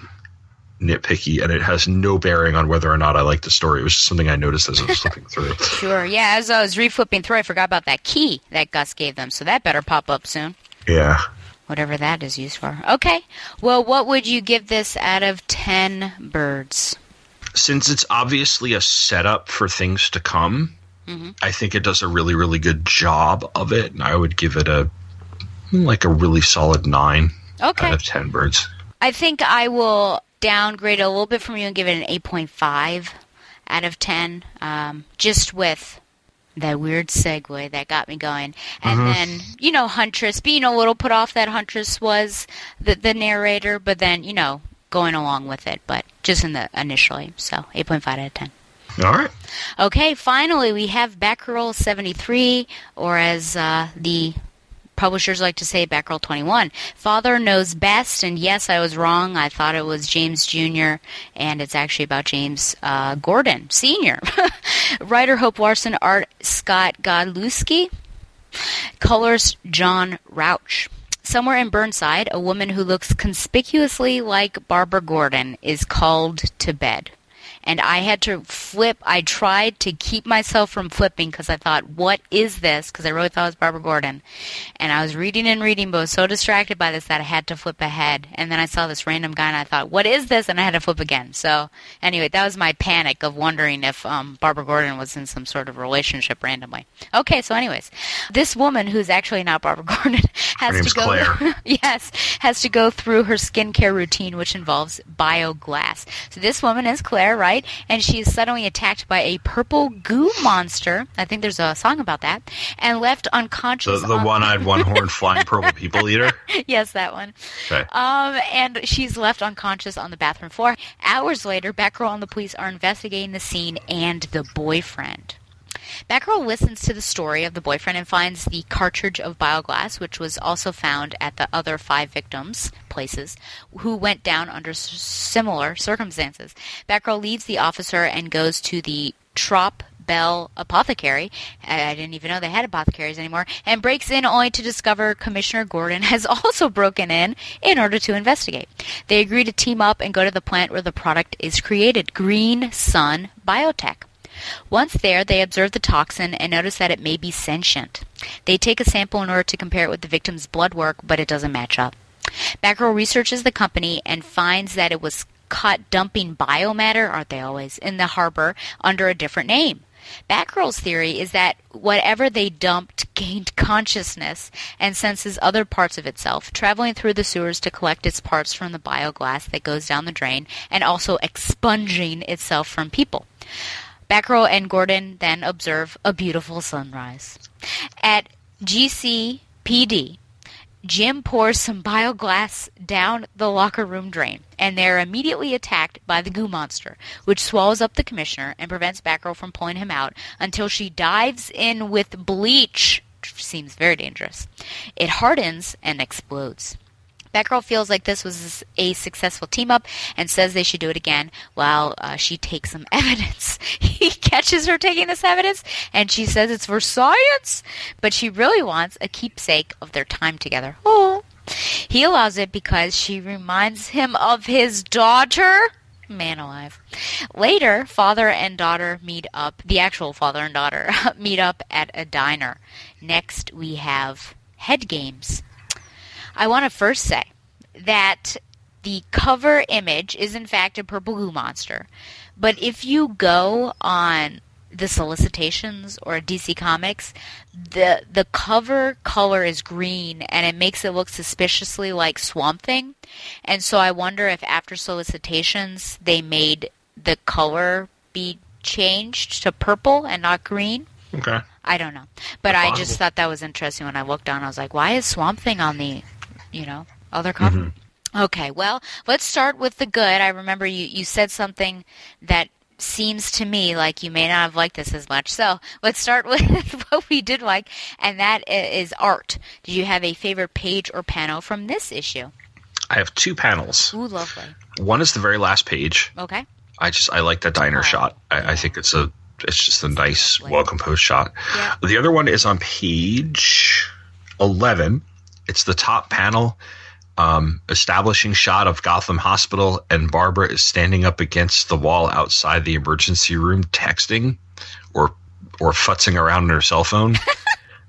[0.81, 3.81] nitpicky, and it has no bearing on whether or not I like the story.
[3.81, 5.55] It was just something I noticed as I was flipping through.
[5.65, 6.05] Sure.
[6.05, 9.31] Yeah, as I was reflipping through, I forgot about that key that Gus gave them,
[9.31, 10.55] so that better pop up soon.
[10.89, 11.21] Yeah.
[11.67, 12.79] Whatever that is used for.
[12.89, 13.21] Okay.
[13.61, 16.97] Well, what would you give this out of 10 birds?
[17.55, 20.75] Since it's obviously a setup for things to come,
[21.07, 21.35] Mhm.
[21.43, 24.57] I think it does a really, really good job of it, and I would give
[24.57, 24.91] it a
[25.73, 27.87] like a really solid nine Okay.
[27.89, 28.69] out of ten birds.
[29.01, 33.11] I think I will downgrade a little bit from you and give it an 8.5
[33.69, 36.01] out of 10, um, just with
[36.57, 38.55] that weird segue that got me going.
[38.83, 39.15] And Mhm.
[39.15, 42.47] then, you know, Huntress, being a little put off that Huntress was
[42.81, 44.61] the, the narrator, but then, you know,
[44.91, 47.33] going along with it, but just in the initially.
[47.37, 48.51] So 8.5 out of 10.
[49.05, 49.31] All right.
[49.79, 54.35] Okay, finally, we have Batgirl 73, or as uh, the
[54.97, 56.71] publishers like to say, Batgirl 21.
[56.95, 59.37] Father knows best, and yes, I was wrong.
[59.37, 60.97] I thought it was James Jr.,
[61.35, 64.19] and it's actually about James uh, Gordon Sr.
[65.01, 67.91] Writer Hope Larson, art Scott Godlewski,
[68.99, 70.89] colors John Rauch.
[71.23, 77.11] Somewhere in Burnside, a woman who looks conspicuously like Barbara Gordon is called to bed
[77.65, 78.99] and I had to flip.
[79.03, 83.11] I tried to keep myself from flipping because I thought, "What is this?" Because I
[83.11, 84.23] really thought it was Barbara Gordon,
[84.77, 87.47] and I was reading and reading, but was so distracted by this that I had
[87.49, 88.29] to flip ahead.
[88.35, 90.65] And then I saw this random guy, and I thought, "What is this?" And I
[90.65, 91.33] had to flip again.
[91.33, 91.71] So
[92.03, 95.69] anyway, that was my panic of wondering if um, Barbara Gordon was in some sort
[95.69, 96.87] of relationship randomly.
[97.15, 97.91] Okay, so anyways,
[98.33, 100.21] this woman who's actually not Barbara Gordon
[100.59, 101.05] has to go.
[101.05, 101.55] Claire.
[101.65, 102.11] yes,
[102.41, 106.07] has to go through her skincare routine, which involves bioglass.
[106.31, 107.54] So this woman is Claire, right?
[107.89, 111.07] And she is suddenly attacked by a purple goo monster.
[111.19, 112.43] I think there's a song about that,
[112.79, 114.03] and left The, unconscious.
[114.03, 116.31] the on- one-eyed, one-horned, flying purple people eater.
[116.67, 117.35] yes, that one.
[117.71, 117.85] Okay.
[117.93, 120.77] Um, and she's left unconscious on the bathroom floor.
[121.03, 125.37] Hours later, Batgirl and the police are investigating the scene and the boyfriend.
[126.09, 130.19] Batgirl listens to the story of the boyfriend and finds the cartridge of bioglass, which
[130.19, 133.37] was also found at the other five victims' places,
[133.79, 136.55] who went down under s- similar circumstances.
[136.89, 141.31] Batgirl leaves the officer and goes to the Trop Bell Apothecary.
[141.67, 143.47] I I didn't even know they had apothecaries anymore.
[143.65, 148.15] And breaks in only to discover Commissioner Gordon has also broken in in order to
[148.15, 148.69] investigate.
[149.09, 152.15] They agree to team up and go to the plant where the product is created
[152.15, 154.03] Green Sun Biotech.
[154.71, 158.01] Once there, they observe the toxin and notice that it may be sentient.
[158.45, 161.21] They take a sample in order to compare it with the victim's blood work, but
[161.21, 161.97] it doesn't match up.
[162.63, 167.79] Batgirl researches the company and finds that it was caught dumping biomatter, aren't they always,
[167.79, 169.85] in the harbor under a different name.
[170.29, 176.53] Batgirl's theory is that whatever they dumped gained consciousness and senses other parts of itself,
[176.53, 180.13] traveling through the sewers to collect its parts from the bioglass that goes down the
[180.13, 183.27] drain, and also expunging itself from people.
[184.15, 187.37] Batgirl and Gordon then observe a beautiful sunrise.
[188.01, 188.29] At
[188.63, 190.19] GCPD,
[190.87, 196.31] Jim pours some bioglass down the locker room drain, and they're immediately attacked by the
[196.31, 200.69] goo monster, which swallows up the commissioner and prevents Batgirl from pulling him out until
[200.69, 203.03] she dives in with bleach.
[203.21, 204.47] which Seems very dangerous.
[204.95, 206.77] It hardens and explodes.
[207.35, 210.97] Batgirl feels like this was a successful team up and says they should do it
[210.97, 213.59] again while uh, she takes some evidence.
[213.81, 217.63] he catches her taking this evidence and she says it's for science,
[218.01, 220.77] but she really wants a keepsake of their time together.
[220.87, 221.25] Oh.
[221.89, 225.69] He allows it because she reminds him of his daughter.
[226.09, 226.81] Man alive.
[227.35, 232.05] Later, father and daughter meet up, the actual father and daughter meet up at a
[232.05, 232.59] diner.
[233.01, 235.43] Next, we have head games.
[236.37, 237.25] I want to first say
[237.85, 238.37] that
[238.83, 241.87] the cover image is in fact a purple goo monster.
[242.37, 244.41] But if you go on
[244.71, 247.15] the solicitations or DC Comics,
[247.53, 252.95] the the cover color is green and it makes it look suspiciously like Swamp Thing.
[253.45, 256.71] And so I wonder if after solicitations they made
[257.03, 260.87] the color be changed to purple and not green.
[261.15, 261.39] Okay.
[261.65, 262.05] I don't know.
[262.43, 262.77] But That's I possible.
[262.85, 264.43] just thought that was interesting when I looked down.
[264.43, 266.03] I was like, why is Swamp Thing on the,
[266.55, 267.59] you know, other cover?
[267.59, 268.23] Mm-hmm.
[268.23, 270.21] Okay, well, let's start with the good.
[270.21, 271.85] I remember you, you said something
[272.23, 275.33] that seems to me like you may not have liked this as much.
[275.33, 277.69] So let's start with what we did like,
[277.99, 279.39] and that is art.
[279.63, 282.31] Did you have a favorite page or panel from this issue?
[282.91, 283.93] I have two panels.
[283.95, 284.45] Ooh, lovely.
[284.79, 286.13] One is the very last page.
[286.19, 286.47] Okay.
[286.79, 288.17] I just I like that diner shot.
[288.31, 289.11] I, I think it's a
[289.43, 291.33] it's just a nice, well composed shot.
[291.83, 293.89] The other one is on page
[294.41, 295.03] eleven.
[295.47, 296.59] It's the top panel,
[297.17, 302.65] Um, establishing shot of Gotham Hospital, and Barbara is standing up against the wall outside
[302.65, 304.37] the emergency room, texting
[304.95, 305.15] or
[305.61, 307.17] or futzing around on her cell phone.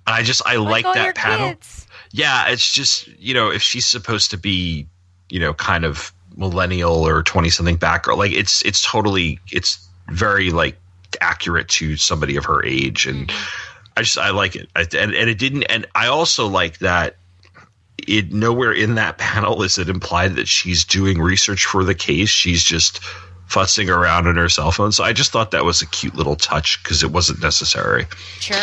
[0.07, 1.49] And I just I like, your that panel.
[1.55, 1.87] kids.
[2.11, 4.85] Yeah, it's just you know if she's supposed to be
[5.31, 9.79] you know kind of millennial or twenty something back or like it's it's totally it's
[10.09, 10.77] very like
[11.21, 13.31] accurate to somebody of her age and
[13.97, 17.15] I just I like it I, and and it didn't and I also like that
[18.07, 22.29] it nowhere in that panel is it implied that she's doing research for the case.
[22.29, 23.03] She's just
[23.47, 24.91] fussing around on her cell phone.
[24.91, 28.05] So I just thought that was a cute little touch because it wasn't necessary.
[28.39, 28.61] Sure.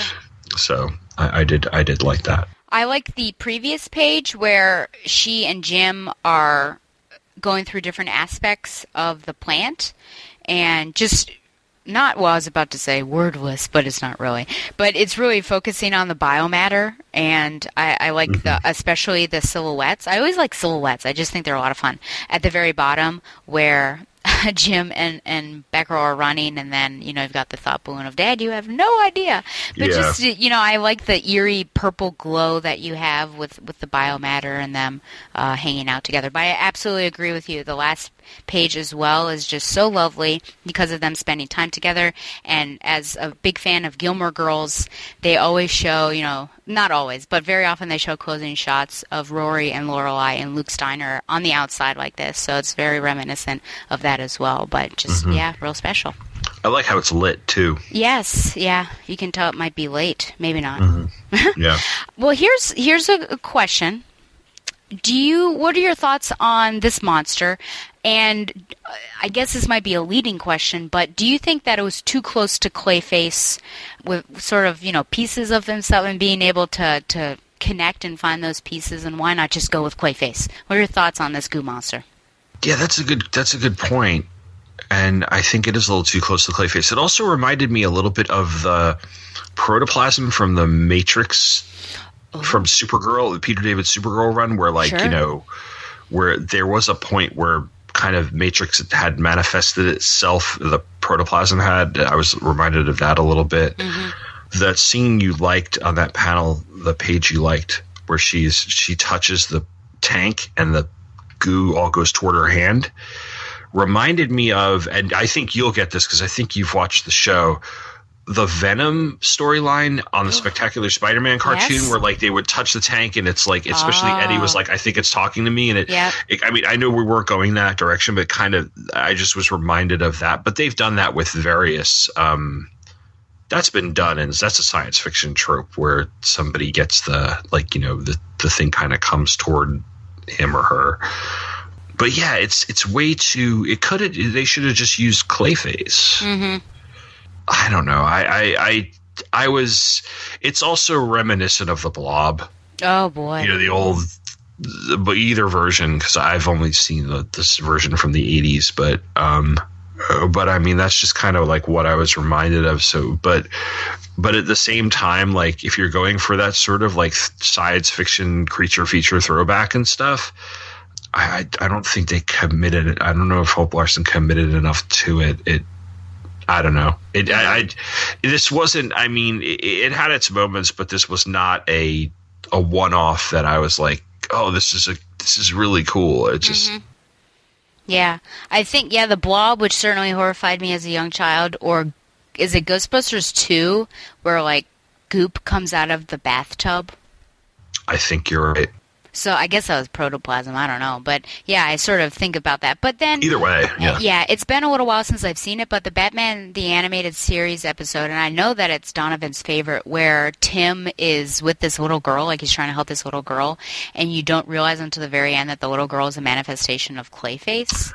[0.57, 2.49] so I, I did I did like that.
[2.69, 6.81] I like the previous page where she and Jim are
[7.41, 9.93] going through different aspects of the plant
[10.47, 11.31] and just
[11.85, 14.47] not well I was about to say wordless but it's not really.
[14.77, 18.67] But it's really focusing on the biomatter and I, I like the mm-hmm.
[18.67, 20.07] especially the silhouettes.
[20.07, 21.07] I always like silhouettes.
[21.07, 21.99] I just think they're a lot of fun.
[22.28, 24.07] At the very bottom where
[24.55, 28.07] Jim and and Becker are running and then you know you've got the thought balloon
[28.07, 29.45] of dad you have no idea.
[29.79, 29.97] But Yeah.
[29.97, 33.87] just you know I like the eerie purple glow that you have with with the
[33.87, 35.01] biomatter and them
[35.35, 36.31] uh, hanging out together.
[36.31, 37.62] But I absolutely agree with you.
[37.65, 38.11] The last
[38.47, 42.12] page as well is just so lovely because of them spending time together.
[42.45, 44.89] And as a big fan of Gilmore Girls
[45.21, 49.31] they always show you know not always but very often they show closing shots of
[49.33, 52.39] Rory and Lorelai and Luke's Diner on the outside like this.
[52.39, 55.36] So it's very reminiscent of that as well but just Mhm.
[55.36, 56.15] yeah real special
[56.65, 60.35] I like how it's lit too yes yeah you can tell it might be late
[60.39, 61.09] maybe not
[61.57, 61.78] yeah
[62.19, 64.05] well, here's here's a, a question.
[65.02, 67.57] Do you what are your thoughts on this monster?
[68.05, 68.52] And
[68.85, 71.83] uh, I guess this might be a leading question, but do you think that it
[71.83, 73.59] was too close to Clayface
[74.05, 78.20] with sort of, you know, pieces of himself and being able to to connect and
[78.20, 80.51] find those pieces and why not just go with Clayface?
[80.67, 82.05] What are your thoughts on this goo monster?
[82.65, 84.27] Yeah, that's a good that's a good point.
[84.91, 86.93] And I think it is a little too close to Clayface.
[86.93, 88.99] It also reminded me a little bit of the
[89.55, 91.65] protoplasm from the Matrix
[92.35, 92.43] oh.
[92.43, 95.03] from Supergirl, the Peter David Supergirl run, where like, Sure.
[95.03, 95.45] you know,
[96.11, 101.99] where there was a point where kind of Matrix had manifested itself, the protoplasm had.
[101.99, 103.77] I was reminded of that a little bit.
[103.77, 104.59] Mm-hmm.
[104.59, 109.47] That scene you liked on that panel, the page you liked, where she's she touches
[109.47, 109.65] the
[110.01, 110.89] tank and the
[111.43, 112.91] goo all goes toward her hand
[113.75, 117.11] reminded me of, and I think you'll get this because I think you've watched the
[117.11, 117.59] show,
[118.27, 121.89] the Venom storyline on the Spectacular Spider-Man cartoon, Yes.
[121.91, 124.59] where like they would touch the tank, and it's like, especially Eddie was Oh.
[124.59, 126.12] like, I think it's talking to me, and it, Yep.
[126.29, 129.37] it- I mean, I know we weren't going that direction, but kind of, I just
[129.37, 130.45] was reminded of that.
[130.45, 132.11] But they've done that with various.
[132.17, 132.69] um
[133.49, 137.81] that's been done, and that's a science fiction trope where somebody gets the like you
[137.83, 139.83] know the the thing kind of comes toward
[140.28, 140.99] him or her
[142.02, 143.65] but yeah, it's it's way too.
[143.68, 144.12] It could have.
[144.15, 146.20] They should have just used Clayface.
[146.20, 146.57] Mm-hmm.
[147.47, 148.02] I don't know.
[148.02, 148.91] I, I I
[149.33, 150.02] I was.
[150.41, 152.42] It's also reminiscent of the Blob.
[152.83, 153.42] Oh boy.
[153.42, 153.99] You know the old,
[154.99, 158.75] but either version because I've only seen the, this version from the '80s.
[158.75, 159.57] But um,
[160.31, 162.83] but I mean that's just kind of like what I was reminded of.
[162.83, 163.47] So, but
[164.19, 167.91] but at the same time, like if you're going for that sort of like science
[167.91, 170.33] fiction creature feature throwback and stuff.
[171.15, 172.87] I, I I don't think they committed.
[172.87, 172.99] it.
[173.03, 175.39] I don't know if Hope Larson committed enough to it.
[175.47, 175.62] It
[176.49, 176.97] I don't know.
[177.15, 177.69] It I, I
[178.23, 178.93] this wasn't.
[178.95, 182.11] I mean, it, it had its moments, but this was not a
[182.51, 186.29] a one off that I was like, oh, this is a this is really cool.
[186.29, 186.85] It just mm-hmm.
[187.86, 188.19] Yeah,
[188.51, 191.93] I think yeah, the Blob, which certainly horrified me as a young child, or
[192.39, 193.89] is it Ghostbusters two,
[194.23, 194.67] where like
[195.09, 196.93] goop comes out of the bathtub?
[197.89, 198.70] I think you're right.
[199.13, 200.57] So I guess that was protoplasm.
[200.57, 202.81] I don't know, but yeah, I sort of think about that.
[202.81, 203.99] But then Either way, yeah.
[203.99, 207.15] yeah, it's been a little while since I've seen it, but the Batman the animated
[207.15, 212.01] series episode, and I know that it's Donovan's favorite, where Tim is with this little
[212.01, 213.59] girl, like he's trying to help this little girl,
[213.95, 216.99] and you don't realize until the very end that the little girl is a manifestation
[216.99, 217.93] of Clayface.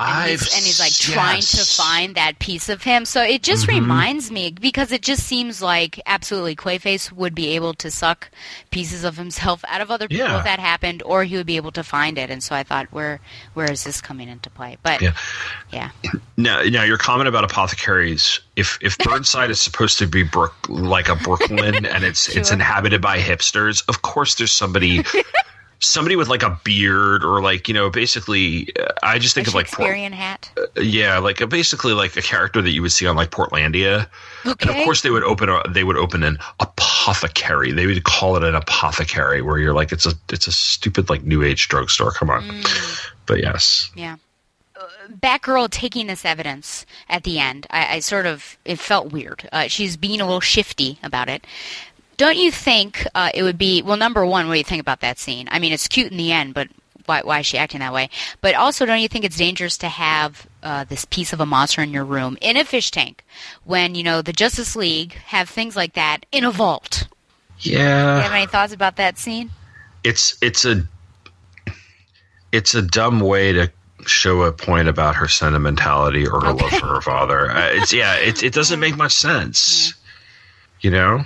[0.00, 3.04] And he's, and he's like trying to find that piece of him.
[3.04, 3.80] So it just Mhm.
[3.80, 8.30] reminds me because it just seems like absolutely Clayface would be able to suck
[8.70, 10.38] pieces of himself out of other people Yeah.
[10.38, 12.30] if that happened, or he would be able to find it.
[12.30, 13.20] And so I thought, where
[13.54, 14.76] where is this coming into play?
[14.82, 15.12] But Yeah.
[15.72, 15.90] yeah,
[16.36, 18.40] Now, now your comment about apothecaries.
[18.56, 23.00] If if Burnside is supposed to be Brook, like a Brooklyn, and it's it's inhabited
[23.00, 25.04] by hipsters, of course there's somebody
[25.80, 29.50] somebody with like a beard or like you know basically uh, I just think a
[29.50, 30.50] of like Port- Shakespearean hat.
[30.76, 34.06] yeah like a, basically like a character that you would see on like Portlandia.
[34.44, 37.72] And of course they would open a, they would open an apothecary.
[37.72, 41.24] They would call it an apothecary where you're like it's a it's a stupid like
[41.24, 42.12] new age drugstore.
[42.12, 42.42] Come on.
[42.42, 43.10] Mm.
[43.26, 43.90] But yes.
[43.94, 44.16] Yeah.
[44.78, 49.46] Uh, Batgirl taking this evidence at the end, I, I sort of it felt weird.
[49.52, 51.46] Uh, she's being a little shifty about it.
[52.20, 53.96] Don't you think uh, it would be well?
[53.96, 55.48] Number one, what do you think about that scene?
[55.50, 56.68] I mean, it's cute in the end, but
[57.06, 58.10] why, why is she acting that way?
[58.42, 61.80] But also, don't you think it's dangerous to have uh, this piece of a monster
[61.82, 63.24] in your room in a fish tank
[63.64, 67.08] when you know the Justice League have things like that in a vault?
[67.60, 68.16] Yeah.
[68.16, 69.50] you have any thoughts about that scene?
[70.04, 70.82] it's it's a
[72.52, 73.70] it's a dumb way to
[74.06, 77.50] show a point about her sentimentality or her love for her father.
[77.50, 79.94] Uh, it's yeah, it it doesn't make much sense.
[80.80, 81.24] You know?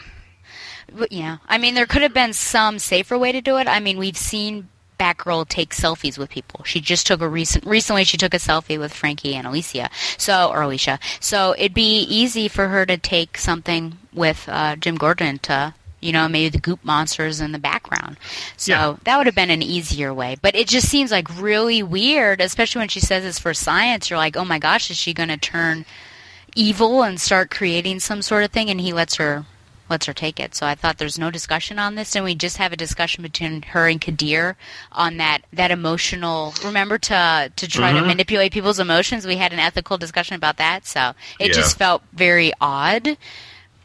[1.11, 3.67] Yeah, I mean, there could have been some safer way to do it.
[3.69, 6.63] I mean, we've seen Batgirl take selfies with people.
[6.65, 8.05] She just took a recent recently.
[8.05, 9.91] She took a selfie with Frankie and Alysia.
[10.19, 10.99] So or Alysia.
[11.21, 15.75] So it'd be easy for her to take something with uh, Jim Gordon to.
[16.01, 18.19] You know, maybe the goop monsters in the background.
[18.59, 18.97] So Yeah.
[19.05, 20.37] that would have been an easier way.
[20.41, 24.11] But it just seems like really weird, especially when she says it's for science.
[24.11, 25.87] You're like, oh my gosh, is she going to turn
[26.55, 28.69] evil and start creating some sort of thing?
[28.69, 29.47] And he lets her
[29.89, 30.55] lets her take it.
[30.55, 33.63] So I thought there's no discussion on this, and we just have a discussion between
[33.63, 34.57] her and Kadir
[34.93, 36.55] on that that emotional.
[36.65, 38.07] Remember to to try to Mhm.
[38.07, 39.27] manipulate people's emotions.
[39.27, 41.55] We had an ethical discussion about that, so it Yeah.
[41.55, 43.17] just felt very odd.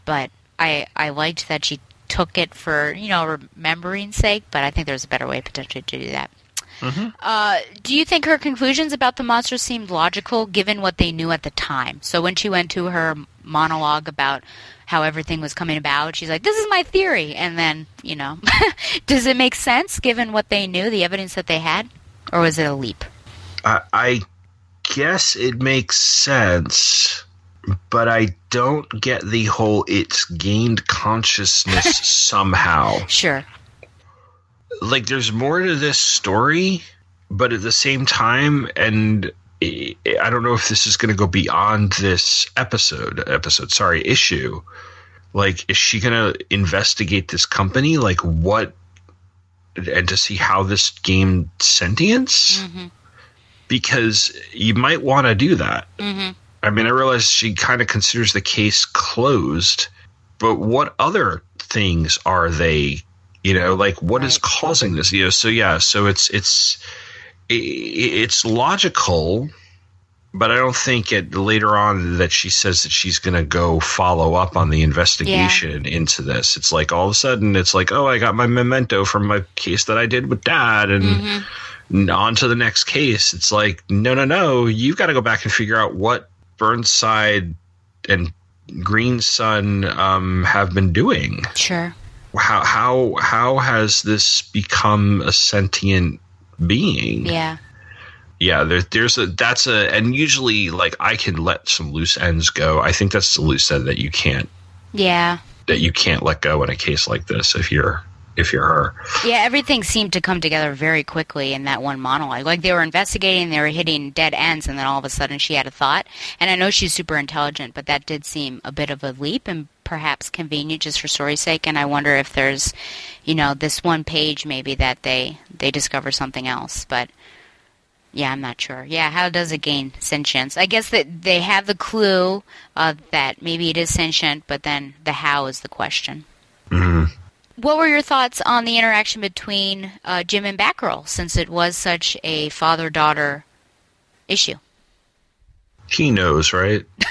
[0.05, 4.43] But I I liked that she took it for you know remembering sake.
[4.51, 6.31] But I think there's a better way potentially to do that.
[7.19, 11.29] Uh, do you think her conclusions about the monsters seemed logical given what they knew
[11.31, 11.99] at the time?
[12.01, 13.17] So when she went to her
[13.49, 14.43] monologue about
[14.85, 18.39] how everything was coming about, she's like, "This is my theory," and then you know,
[19.05, 21.89] does it make sense given what they knew, the evidence that they had,
[22.31, 23.03] or was it a leap?
[23.65, 24.21] I, I
[24.83, 27.23] guess it makes sense,
[27.89, 33.05] but I don't get the whole it's gained consciousness somehow.
[33.07, 33.45] Sure.
[34.81, 36.81] Like, there's more to this story,
[37.29, 41.27] but at the same time, and I don't know if this is going to go
[41.27, 44.61] beyond this episode, episode, sorry, issue.
[45.33, 47.97] Like, is she going to investigate this company?
[47.97, 48.73] Like, what,
[49.75, 52.63] and to see how this game sentience?
[53.69, 55.87] because you might want to do that.
[55.97, 56.31] Mm-hmm.
[56.61, 59.87] I mean, I realize she kind of considers the case closed,
[60.39, 62.97] but what other things are they?
[63.41, 65.13] You know, like what is causing this?
[65.13, 66.83] You know, so yeah, so it's it's
[67.49, 69.49] it's logical,
[70.33, 73.79] but I don't think it later on that she says that she's going to go
[73.79, 76.55] follow up on the investigation into this.
[76.55, 79.43] It's like all of a sudden it's like, oh, I got my memento from my
[79.55, 81.03] case that I did with dad, and
[81.91, 82.09] Mm-hmm.
[82.11, 83.33] on to the next case.
[83.33, 84.67] It's like, no, no, no.
[84.67, 87.55] You've got to go back and figure out what Burnside
[88.07, 88.31] and
[88.83, 91.41] Green Sun um, have been doing.
[91.55, 91.95] Sure.
[92.37, 96.19] How how how has this become a sentient
[96.65, 97.25] being?
[97.25, 97.57] Yeah.
[98.39, 102.49] Yeah, there, there's a that's a and usually like I can let some loose ends
[102.49, 102.79] go.
[102.79, 104.47] I think that's the loose end that you can't
[104.93, 105.39] Yeah.
[105.67, 108.01] that you can't let go in a case like this if you're
[108.39, 108.95] if you're her.
[109.25, 112.45] Yeah, everything seemed to come together very quickly in that one monologue.
[112.45, 115.37] Like they were investigating, they were hitting dead ends, and then all of a sudden
[115.37, 116.07] she had a thought.
[116.39, 119.47] And I know she's super intelligent, but that did seem a bit of a leap
[119.47, 121.67] and perhaps convenient just for story's sake.
[121.67, 122.73] And I wonder if there's,
[123.23, 126.85] you know, this one page maybe that they they discover something else.
[126.85, 127.09] But
[128.11, 128.83] yeah, I'm not sure.
[128.83, 130.57] Yeah, how does it gain sentience?
[130.57, 132.43] I guess that they have the clue
[132.75, 136.25] uh, that maybe it is sentient, but then the how is the question.
[137.61, 141.75] What were your thoughts on the interaction between uh, Jim and Batgirl, since it was
[141.75, 143.43] such a father-daughter
[144.29, 144.55] issue?
[145.89, 146.85] He knows, right?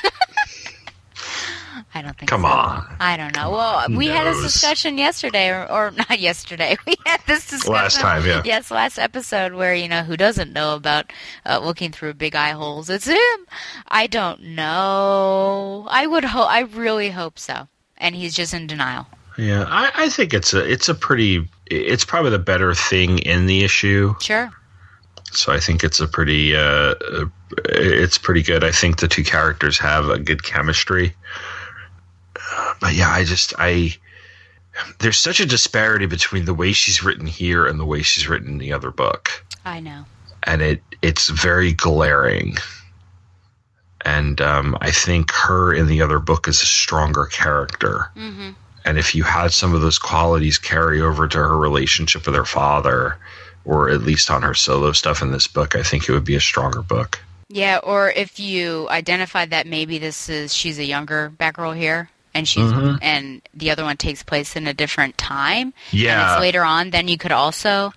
[1.95, 2.31] I don't think.
[2.31, 2.49] Come so.
[2.49, 2.97] on.
[3.01, 3.51] I don't know.
[3.51, 6.77] Well, we had this discussion yesterday, or, or not yesterday.
[6.87, 8.43] We had this discussion Last time, yeah.
[8.45, 11.13] Yes, last episode where you know who doesn't know about
[11.45, 12.89] uh, looking through big eye holes?
[12.89, 13.47] It's him.
[13.87, 15.87] I don't know.
[15.91, 16.49] I would hope.
[16.49, 17.69] I really hope so.
[17.97, 19.07] And he's just in denial.
[19.39, 23.47] Yeah, I, I think it's a it's a pretty it's probably the better thing in
[23.47, 24.15] the issue.
[24.21, 24.51] Sure.
[25.31, 26.95] So I think it's a pretty uh,
[27.67, 28.65] it's pretty good.
[28.65, 31.15] I think the two characters have a good chemistry.
[32.37, 33.97] Uh, But yeah, I just I
[35.01, 38.49] there's such a disparity between the way she's written here and the way she's written
[38.49, 39.45] in the other book.
[39.65, 40.05] I know.
[40.45, 42.57] and it it's very glaring.
[44.05, 48.11] And um, I think her in the other book is a stronger character.
[48.17, 48.51] Mm-hmm.
[48.89, 52.47] And if you had some of those qualities carry over to her relationship with her
[52.47, 53.19] father,
[53.67, 56.37] or at least on her solo stuff in this book, I think it would be
[56.37, 57.21] a stronger book.
[57.51, 62.49] Yeah, or if you identified that maybe this is she's a younger Batgirl here, and
[62.49, 62.99] she's Mhm.
[63.03, 65.75] and the other one takes place in a different time.
[65.91, 66.33] and Yeah.
[66.33, 66.89] it's later on.
[66.89, 67.93] Then you could also,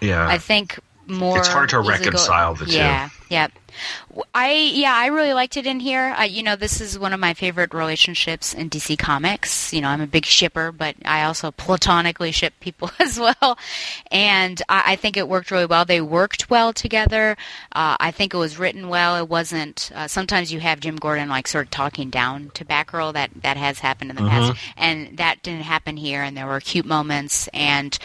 [0.00, 0.26] Yeah.
[0.26, 1.36] I think, more.
[1.38, 2.72] It's hard to easily go- reconcile the two.
[2.78, 3.48] Yeah, yeah.
[4.34, 6.14] I yeah, I really liked it in here.
[6.16, 9.72] I, you know, this is one of my favorite relationships in DC Comics.
[9.72, 13.58] You know, I'm a big shipper, but I also platonically ship people as well,
[14.10, 15.84] and I, I think it worked really well.
[15.84, 17.36] They worked well together.
[17.72, 19.16] Uh, I think it was written well.
[19.16, 19.90] It wasn't.
[19.94, 23.12] Uh, sometimes you have Jim Gordon like sort of talking down to Batgirl.
[23.14, 24.58] That that has happened in the past, Mhm.
[24.76, 26.22] and that didn't happen here.
[26.22, 27.98] And there were cute moments, and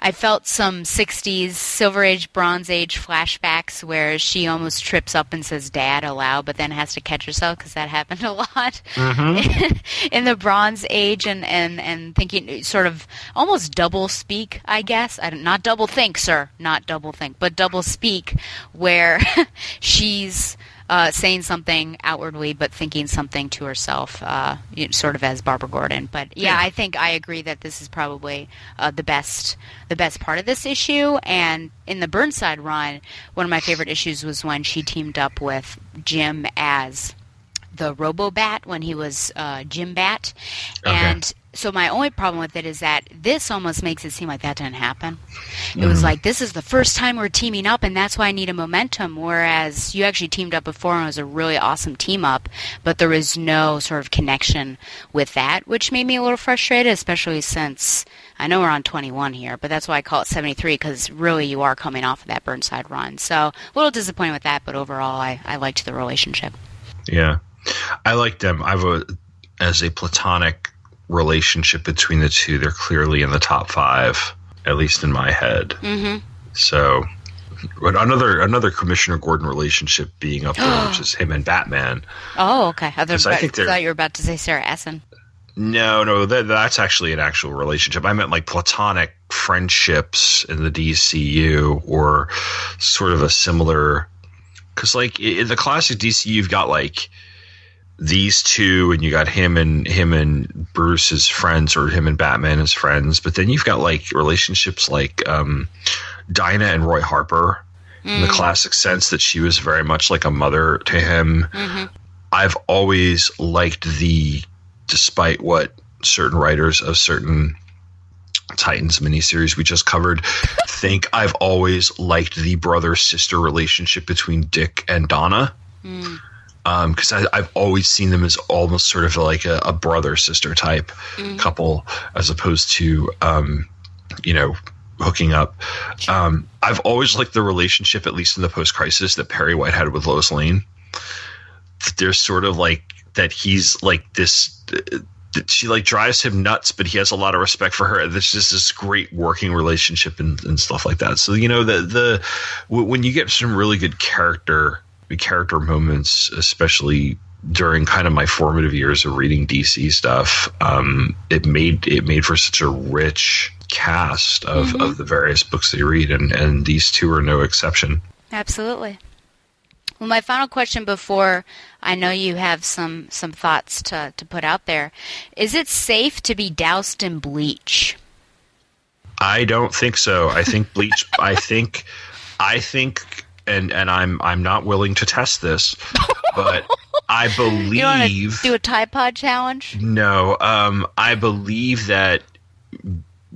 [0.00, 5.44] I felt some '60s Silver Age, Bronze Age flashbacks where she almost trips up and
[5.44, 9.76] says "Dad" aloud, but then has to catch herself because that happened a lot mm-hmm.
[10.12, 15.20] in the Bronze Age, and and and thinking sort of almost double speak, I guess.
[15.22, 18.34] I don't, not double think, sir, not double think, but double speak,
[18.72, 19.20] where
[19.80, 20.56] she's.
[20.90, 25.40] Uh, saying something outwardly, but thinking something to herself, uh, you know, sort of as
[25.40, 26.08] Barbara Gordon.
[26.10, 29.56] But yeah, I think I agree that this is probably uh, the best,
[29.88, 31.16] the best part of this issue.
[31.22, 33.02] And in the Burnside run,
[33.34, 37.14] one of my favorite issues was when she teamed up with Jim as
[37.74, 40.32] the Robobat when he was uh, Jim Bat,
[40.84, 44.40] and so my only problem with it is that this almost makes it seem like
[44.42, 45.18] that didn't happen.
[45.76, 46.04] It was Mhm.
[46.04, 48.54] like this is the first time we're teaming up, and that's why I need a
[48.54, 49.16] momentum.
[49.16, 52.48] Whereas you actually teamed up before and it was a really awesome team up,
[52.84, 54.78] but there was no sort of connection
[55.12, 58.04] with that, which made me a little frustrated, especially since
[58.38, 61.46] I know we're on 21 here, but that's why I call it 73 because really
[61.46, 63.18] you are coming off of that Burnside run.
[63.18, 66.52] So a little disappointed with that, but overall I, I liked the relationship.
[67.08, 67.38] Yeah,
[68.04, 68.62] I like them.
[68.62, 69.04] I have a
[69.60, 70.68] as a platonic
[71.08, 72.58] relationship between the two.
[72.58, 74.34] They're clearly in the top five,
[74.66, 75.70] at least in my head.
[75.82, 76.24] Mm-hmm.
[76.54, 77.04] So,
[77.80, 82.02] but another another Commissioner Gordon relationship being up there, which is him and Batman.
[82.36, 82.92] Oh, okay.
[82.96, 85.02] I, thought- I think I thought you were about to say Sarah Essen.
[85.56, 88.04] No, no, that, that's actually an actual relationship.
[88.04, 92.28] I meant like platonic friendships in the DCU or
[92.78, 94.08] sort of a similar.
[94.74, 97.10] Because, like, in the classic DC, you've got like
[98.00, 102.16] these two, and you got him and him and Bruce as friends, or him and
[102.16, 103.20] Batman as friends.
[103.20, 105.68] But then you've got like relationships like um,
[106.32, 107.62] Dinah and Roy Harper,
[108.02, 108.30] in the Mm.
[108.30, 111.46] classic sense that she was very much like a mother to him.
[112.32, 114.42] I've always liked the,
[114.86, 117.54] despite what certain writers of certain
[118.56, 120.24] Titans miniseries we just covered
[120.68, 125.52] think, I've always liked the brother sister relationship between Dick and Donna.
[126.64, 130.54] Because I I've always seen them as almost sort of like a, a brother sister
[130.54, 131.38] type Mhm.
[131.38, 133.68] couple, as opposed to, um,
[134.24, 134.54] you know,
[134.98, 135.54] hooking up.
[136.08, 139.72] Um, I've always liked the relationship, at least in the post crisis, that Perry White
[139.72, 140.62] had with Lois Lane
[141.96, 142.82] there's sort of like
[143.14, 144.98] that he's like this uh,
[145.34, 148.06] that she like drives him nuts but he has a lot of respect for her
[148.06, 151.80] there's just this great working relationship and, and stuff like that so you know the
[151.80, 152.22] the
[152.68, 154.80] w- when you get some really good character
[155.16, 157.16] character moments especially
[157.52, 162.24] during kind of my formative years of reading dc stuff um it made it made
[162.24, 164.82] for such a rich cast of Mhm.
[164.82, 168.96] of the various books that you read and and these two are no exception Absolutely.
[169.98, 171.44] Well, my final question before
[171.82, 174.92] I know you have some some thoughts to to put out there
[175.36, 177.96] is: It safe to be doused in bleach?
[179.18, 180.28] I don't think so.
[180.30, 181.04] I think bleach.
[181.18, 181.84] I think,
[182.38, 183.04] I think,
[183.46, 185.74] and and I'm I'm not willing to test this,
[186.34, 186.66] but
[187.08, 189.76] I You believe do a Tide Pod challenge?
[189.80, 190.36] no.
[190.40, 192.22] Um, I believe that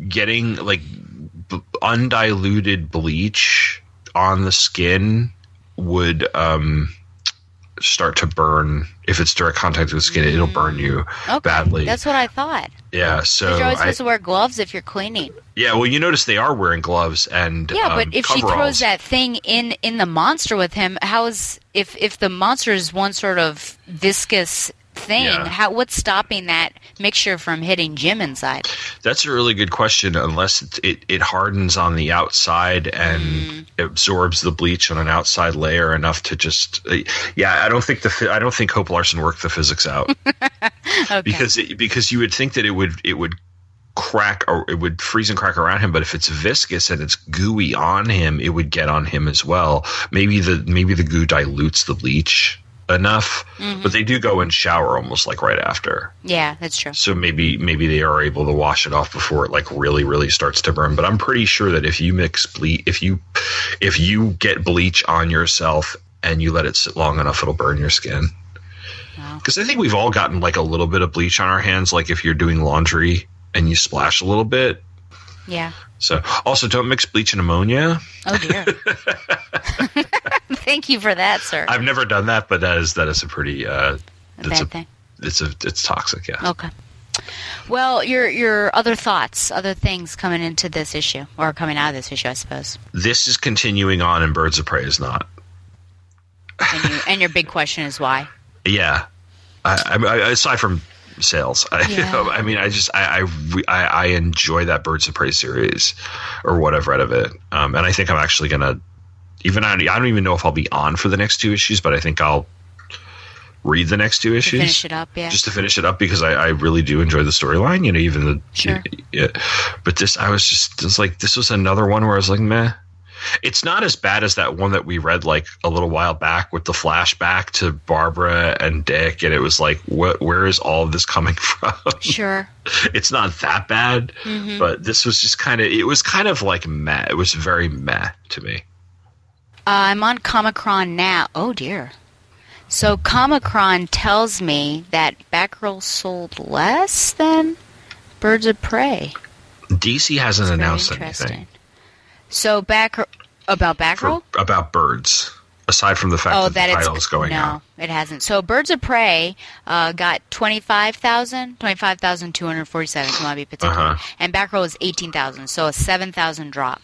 [0.08, 0.80] getting like
[1.48, 3.82] b- undiluted bleach
[4.14, 5.32] on the skin
[5.76, 6.94] would um
[7.80, 10.24] start to burn if it's direct contact with the skin.
[10.24, 11.84] It'll burn you Okay, badly.
[11.84, 12.70] that's what I thought.
[12.92, 15.32] yeah So you're always I- supposed to wear gloves if you're cleaning.
[15.56, 15.74] yeah.
[15.74, 19.00] Well, you notice they are wearing gloves and Yeah, um, but if she throws that
[19.00, 23.12] thing in in the monster with him, how is if if the monster is one
[23.12, 24.70] sort of viscous
[25.04, 25.24] thing?
[25.24, 25.48] Yeah.
[25.48, 28.68] How what's stopping that mixture from hitting Jim inside?
[29.02, 30.16] That's a really good question.
[30.16, 35.54] Unless it, it, it hardens on the outside and absorbs the bleach on an outside
[35.54, 36.96] layer enough to just, uh,
[37.36, 37.64] yeah.
[37.64, 40.16] I don't think the I don't think Hope Larson worked the physics out
[41.24, 43.34] because it, because you would think that it would it would
[43.96, 45.92] crack or it would freeze and crack around him.
[45.92, 49.44] But if it's viscous and it's gooey on him, it would get on him as
[49.44, 49.84] well.
[50.10, 52.60] Maybe the maybe the goo dilutes the bleach.
[52.90, 53.82] Enough, Mhm.
[53.82, 56.12] but they do go and shower almost like right after.
[56.22, 56.92] Yeah, that's true.
[56.92, 60.30] So maybe maybe they are able to wash it off before it like really really
[60.30, 60.94] starts to burn.
[60.94, 63.20] But I'm pretty sure that if you mix bleach, if you
[63.80, 67.78] if you get bleach on yourself and you let it sit long enough, it'll burn
[67.78, 68.28] your skin.
[69.38, 71.92] Because I think we've all gotten like a little bit of bleach on our hands.
[71.92, 74.82] Like if you're doing laundry and you splash a little bit.
[75.46, 75.72] Yeah.
[75.98, 78.00] So also don't mix bleach and ammonia.
[78.26, 78.64] Oh dear.
[80.52, 81.64] Thank you for that, sir.
[81.68, 83.98] I've never done that, but that is that is a pretty uh, A
[84.38, 84.86] it's bad a, thing.
[85.22, 86.28] It's a it's toxic.
[86.28, 86.50] Yeah.
[86.50, 86.68] Okay.
[87.68, 91.94] Well, your your other thoughts, other things coming into this issue, or coming out of
[91.94, 92.78] this issue, I suppose.
[92.92, 95.26] This is continuing on, and Birds of Prey is not.
[96.60, 98.28] And, you, and your big question is why?
[98.66, 99.04] Yeah,
[99.62, 100.80] I, I, I aside from
[101.20, 102.28] sales, I, Yeah.
[102.30, 103.26] I mean, I just I,
[103.68, 105.94] I I enjoy that Birds of Prey series
[106.44, 108.80] or what I've read of it, um, and I think I'm actually gonna
[109.44, 111.80] even I, I don't even know if I'll be on for the next two issues,
[111.80, 112.46] but I think I'll
[113.62, 114.50] read the next two issues.
[114.52, 115.28] To finish it up, yeah.
[115.30, 117.84] just to finish it up because I, I really do enjoy the storyline.
[117.86, 118.82] You know, even the Sure.
[119.12, 119.28] yeah.
[119.84, 122.40] But this, I was just it's like this was another one where I was like,
[122.40, 122.72] meh.
[123.42, 126.52] It's not as bad as that one that we read like a little while back
[126.52, 130.20] with the flashback to Barbara and Dick, and it was like, what?
[130.20, 131.72] Where is all of this coming from?
[132.00, 132.46] Sure.
[132.92, 134.58] it's not that bad, Mhm.
[134.58, 135.68] but this was just kind of.
[135.68, 137.06] It was kind of like meh.
[137.08, 138.62] It was very meh to me.
[139.66, 141.26] Uh, I'm on Comichron now.
[141.34, 141.92] Oh dear.
[142.68, 147.56] So Comichron tells me that Batgirl sold less than
[148.20, 149.12] Birds of Prey.
[149.68, 151.46] DC hasn't Very announced anything
[152.28, 153.06] So Batgirl
[153.48, 154.22] about Batgirl?
[154.32, 155.30] for, about birds,
[155.68, 157.62] aside from the fact oh, that, that the title is going no, out.
[157.78, 158.22] it hasn't.
[158.22, 159.36] So Birds of Prey
[159.66, 164.14] uh, got 25,000, 25,247 to want to be particular, Uh-huh.
[164.18, 166.80] and Batgirl is 18,000, so a 7,000 drop.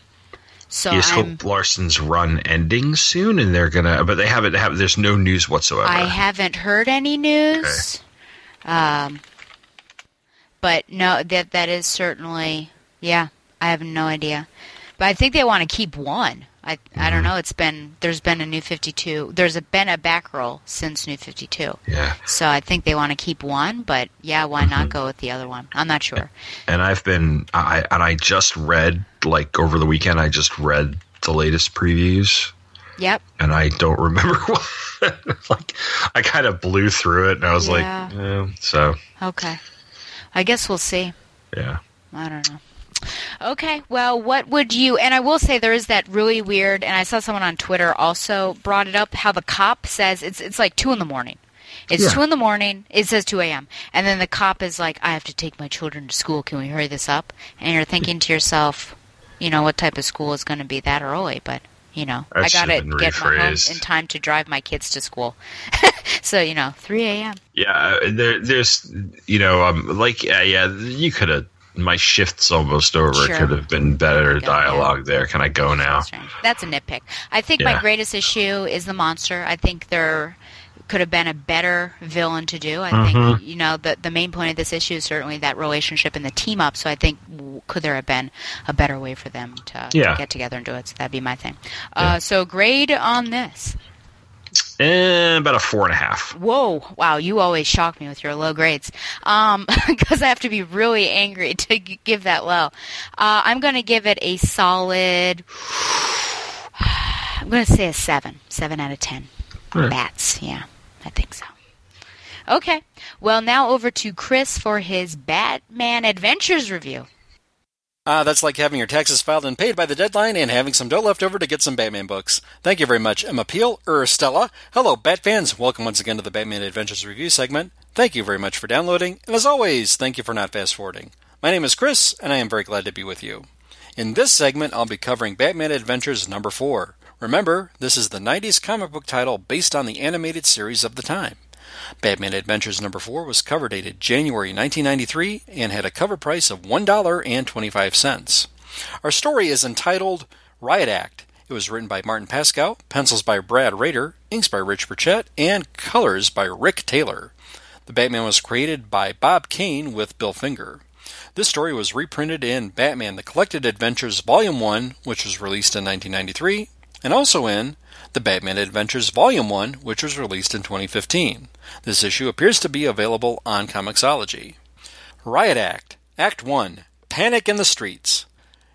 [0.70, 4.04] So I'm, hope Larson's run ending soon, and they're gonna.
[4.04, 4.54] But they haven't.
[4.54, 5.88] Have there's no news whatsoever.
[5.88, 8.00] I haven't heard any news.
[8.64, 9.18] Um,
[10.60, 13.28] but no, that that is certainly yeah.
[13.60, 14.46] I have no idea,
[14.96, 16.46] but I think they want to keep one.
[16.62, 17.36] I I don't know.
[17.36, 19.32] It's been there's been a new Fifty Two.
[19.34, 21.78] There's a, been a back roll since New Fifty Two.
[21.86, 22.14] Yeah.
[22.26, 24.88] So I think they want to keep one, but yeah, why not Mm-hmm.
[24.88, 25.68] go with the other one?
[25.72, 26.30] I'm not sure.
[26.68, 27.46] and I've been.
[27.54, 30.20] I and I just read like over the weekend.
[30.20, 32.52] I just read the latest previews,
[32.98, 33.22] Yep.
[33.38, 34.62] and I don't remember what.
[35.48, 35.74] like
[36.14, 38.08] I kind of blew through it, and I was Yeah.
[38.12, 38.18] like,
[38.50, 39.58] eh, so Okay.
[40.34, 41.12] I guess we'll see.
[41.56, 41.78] yeah.
[42.12, 42.58] I don't know.
[43.40, 44.96] Okay, well, what would you?
[44.96, 46.84] And I will say there is that really weird.
[46.84, 49.14] And I saw someone on Twitter also brought it up.
[49.14, 51.38] How the cop says it's it's like two in the morning.
[51.88, 52.10] It's Yeah.
[52.10, 52.84] two in the morning.
[52.90, 53.68] It says two a.m.
[53.92, 56.42] And then the cop is like, "I have to take my children to school.
[56.42, 58.94] Can we hurry this up?" And you're thinking to yourself,
[59.38, 61.40] you know, what type of school is going to be that early?
[61.42, 61.62] But
[61.94, 64.90] you know, That I got to get my home in time to drive my kids
[64.90, 65.34] to school.
[66.22, 67.34] so you know, three a.m.
[67.54, 68.92] Yeah, uh, there, there's,
[69.26, 71.46] you know, um, like, yeah, yeah, you could have.
[71.82, 73.12] My shift's almost over.
[73.14, 73.36] Sure.
[73.36, 75.26] Could have been better dialogue there.
[75.26, 76.02] Can I go now?
[76.42, 77.00] That's a nitpick.
[77.32, 77.74] I think Yeah.
[77.74, 79.44] my greatest issue is the monster.
[79.46, 80.36] I think there
[80.88, 82.82] could have been a better villain to do.
[82.82, 83.46] I think Mhm.
[83.46, 86.32] you know the the main point of this issue is certainly that relationship and the
[86.32, 86.76] team up.
[86.76, 87.18] So I think
[87.68, 88.30] could there have been
[88.66, 90.88] a better way for them to, to get together and do it?
[90.88, 91.56] So that'd be my thing.
[91.94, 93.76] Uh, so grade on this.
[94.80, 96.34] Eh, about a four and a half.
[96.36, 96.82] Whoa!
[96.96, 98.90] Wow, you always shock me with your low grades.
[99.24, 102.66] Um, because I have to be really angry to g- give that low.
[103.18, 105.44] Uh, I'm going to give it a solid.
[106.80, 109.28] I'm going to say a seven, seven out of ten.
[109.74, 109.90] Alright.
[109.90, 110.62] Bats, yeah,
[111.04, 111.44] I think so.
[112.48, 112.82] Okay,
[113.20, 117.06] well now over to Chris for his Batman Adventures review.
[118.12, 120.88] Ah, that's like having your taxes filed and paid by the deadline and having some
[120.88, 122.40] dough left over to get some Batman books.
[122.60, 124.50] Thank you very much, Emma Peel, or Stella.
[124.72, 125.60] Hello, Bat fans.
[125.60, 127.70] Welcome once again to the Batman Adventures review segment.
[127.94, 131.12] Thank you very much for downloading, and as always, thank you for not fast forwarding.
[131.40, 133.44] My name is Chris, and I am very glad to be with you.
[133.96, 136.96] In this segment, I'll be covering Batman Adventures number 4.
[137.20, 141.02] Remember, this is the 90s comic book title based on the animated series of the
[141.02, 141.36] time.
[142.00, 146.62] Batman Adventures number 4 was cover dated January 1993 and had a cover price of
[146.62, 148.46] $1.25.
[149.02, 150.26] Our story is entitled
[150.60, 151.26] Riot Act.
[151.48, 155.72] It was written by Martin Pasko, pencils by Brad Rader, inks by Rich Burchett, and
[155.72, 157.32] colors by Rick Taylor.
[157.86, 160.80] The Batman was created by Bob Kane with Bill Finger.
[161.34, 165.84] This story was reprinted in Batman The Collected Adventures Volume 1, which was released in
[165.84, 166.68] 1993,
[167.02, 167.76] and also in
[168.12, 171.46] The Batman Adventures Volume 1, which was released in 2015.
[171.84, 174.56] This issue appears to be available on Comixology.
[175.24, 178.26] Riot Act, Act 1 Panic in the Streets.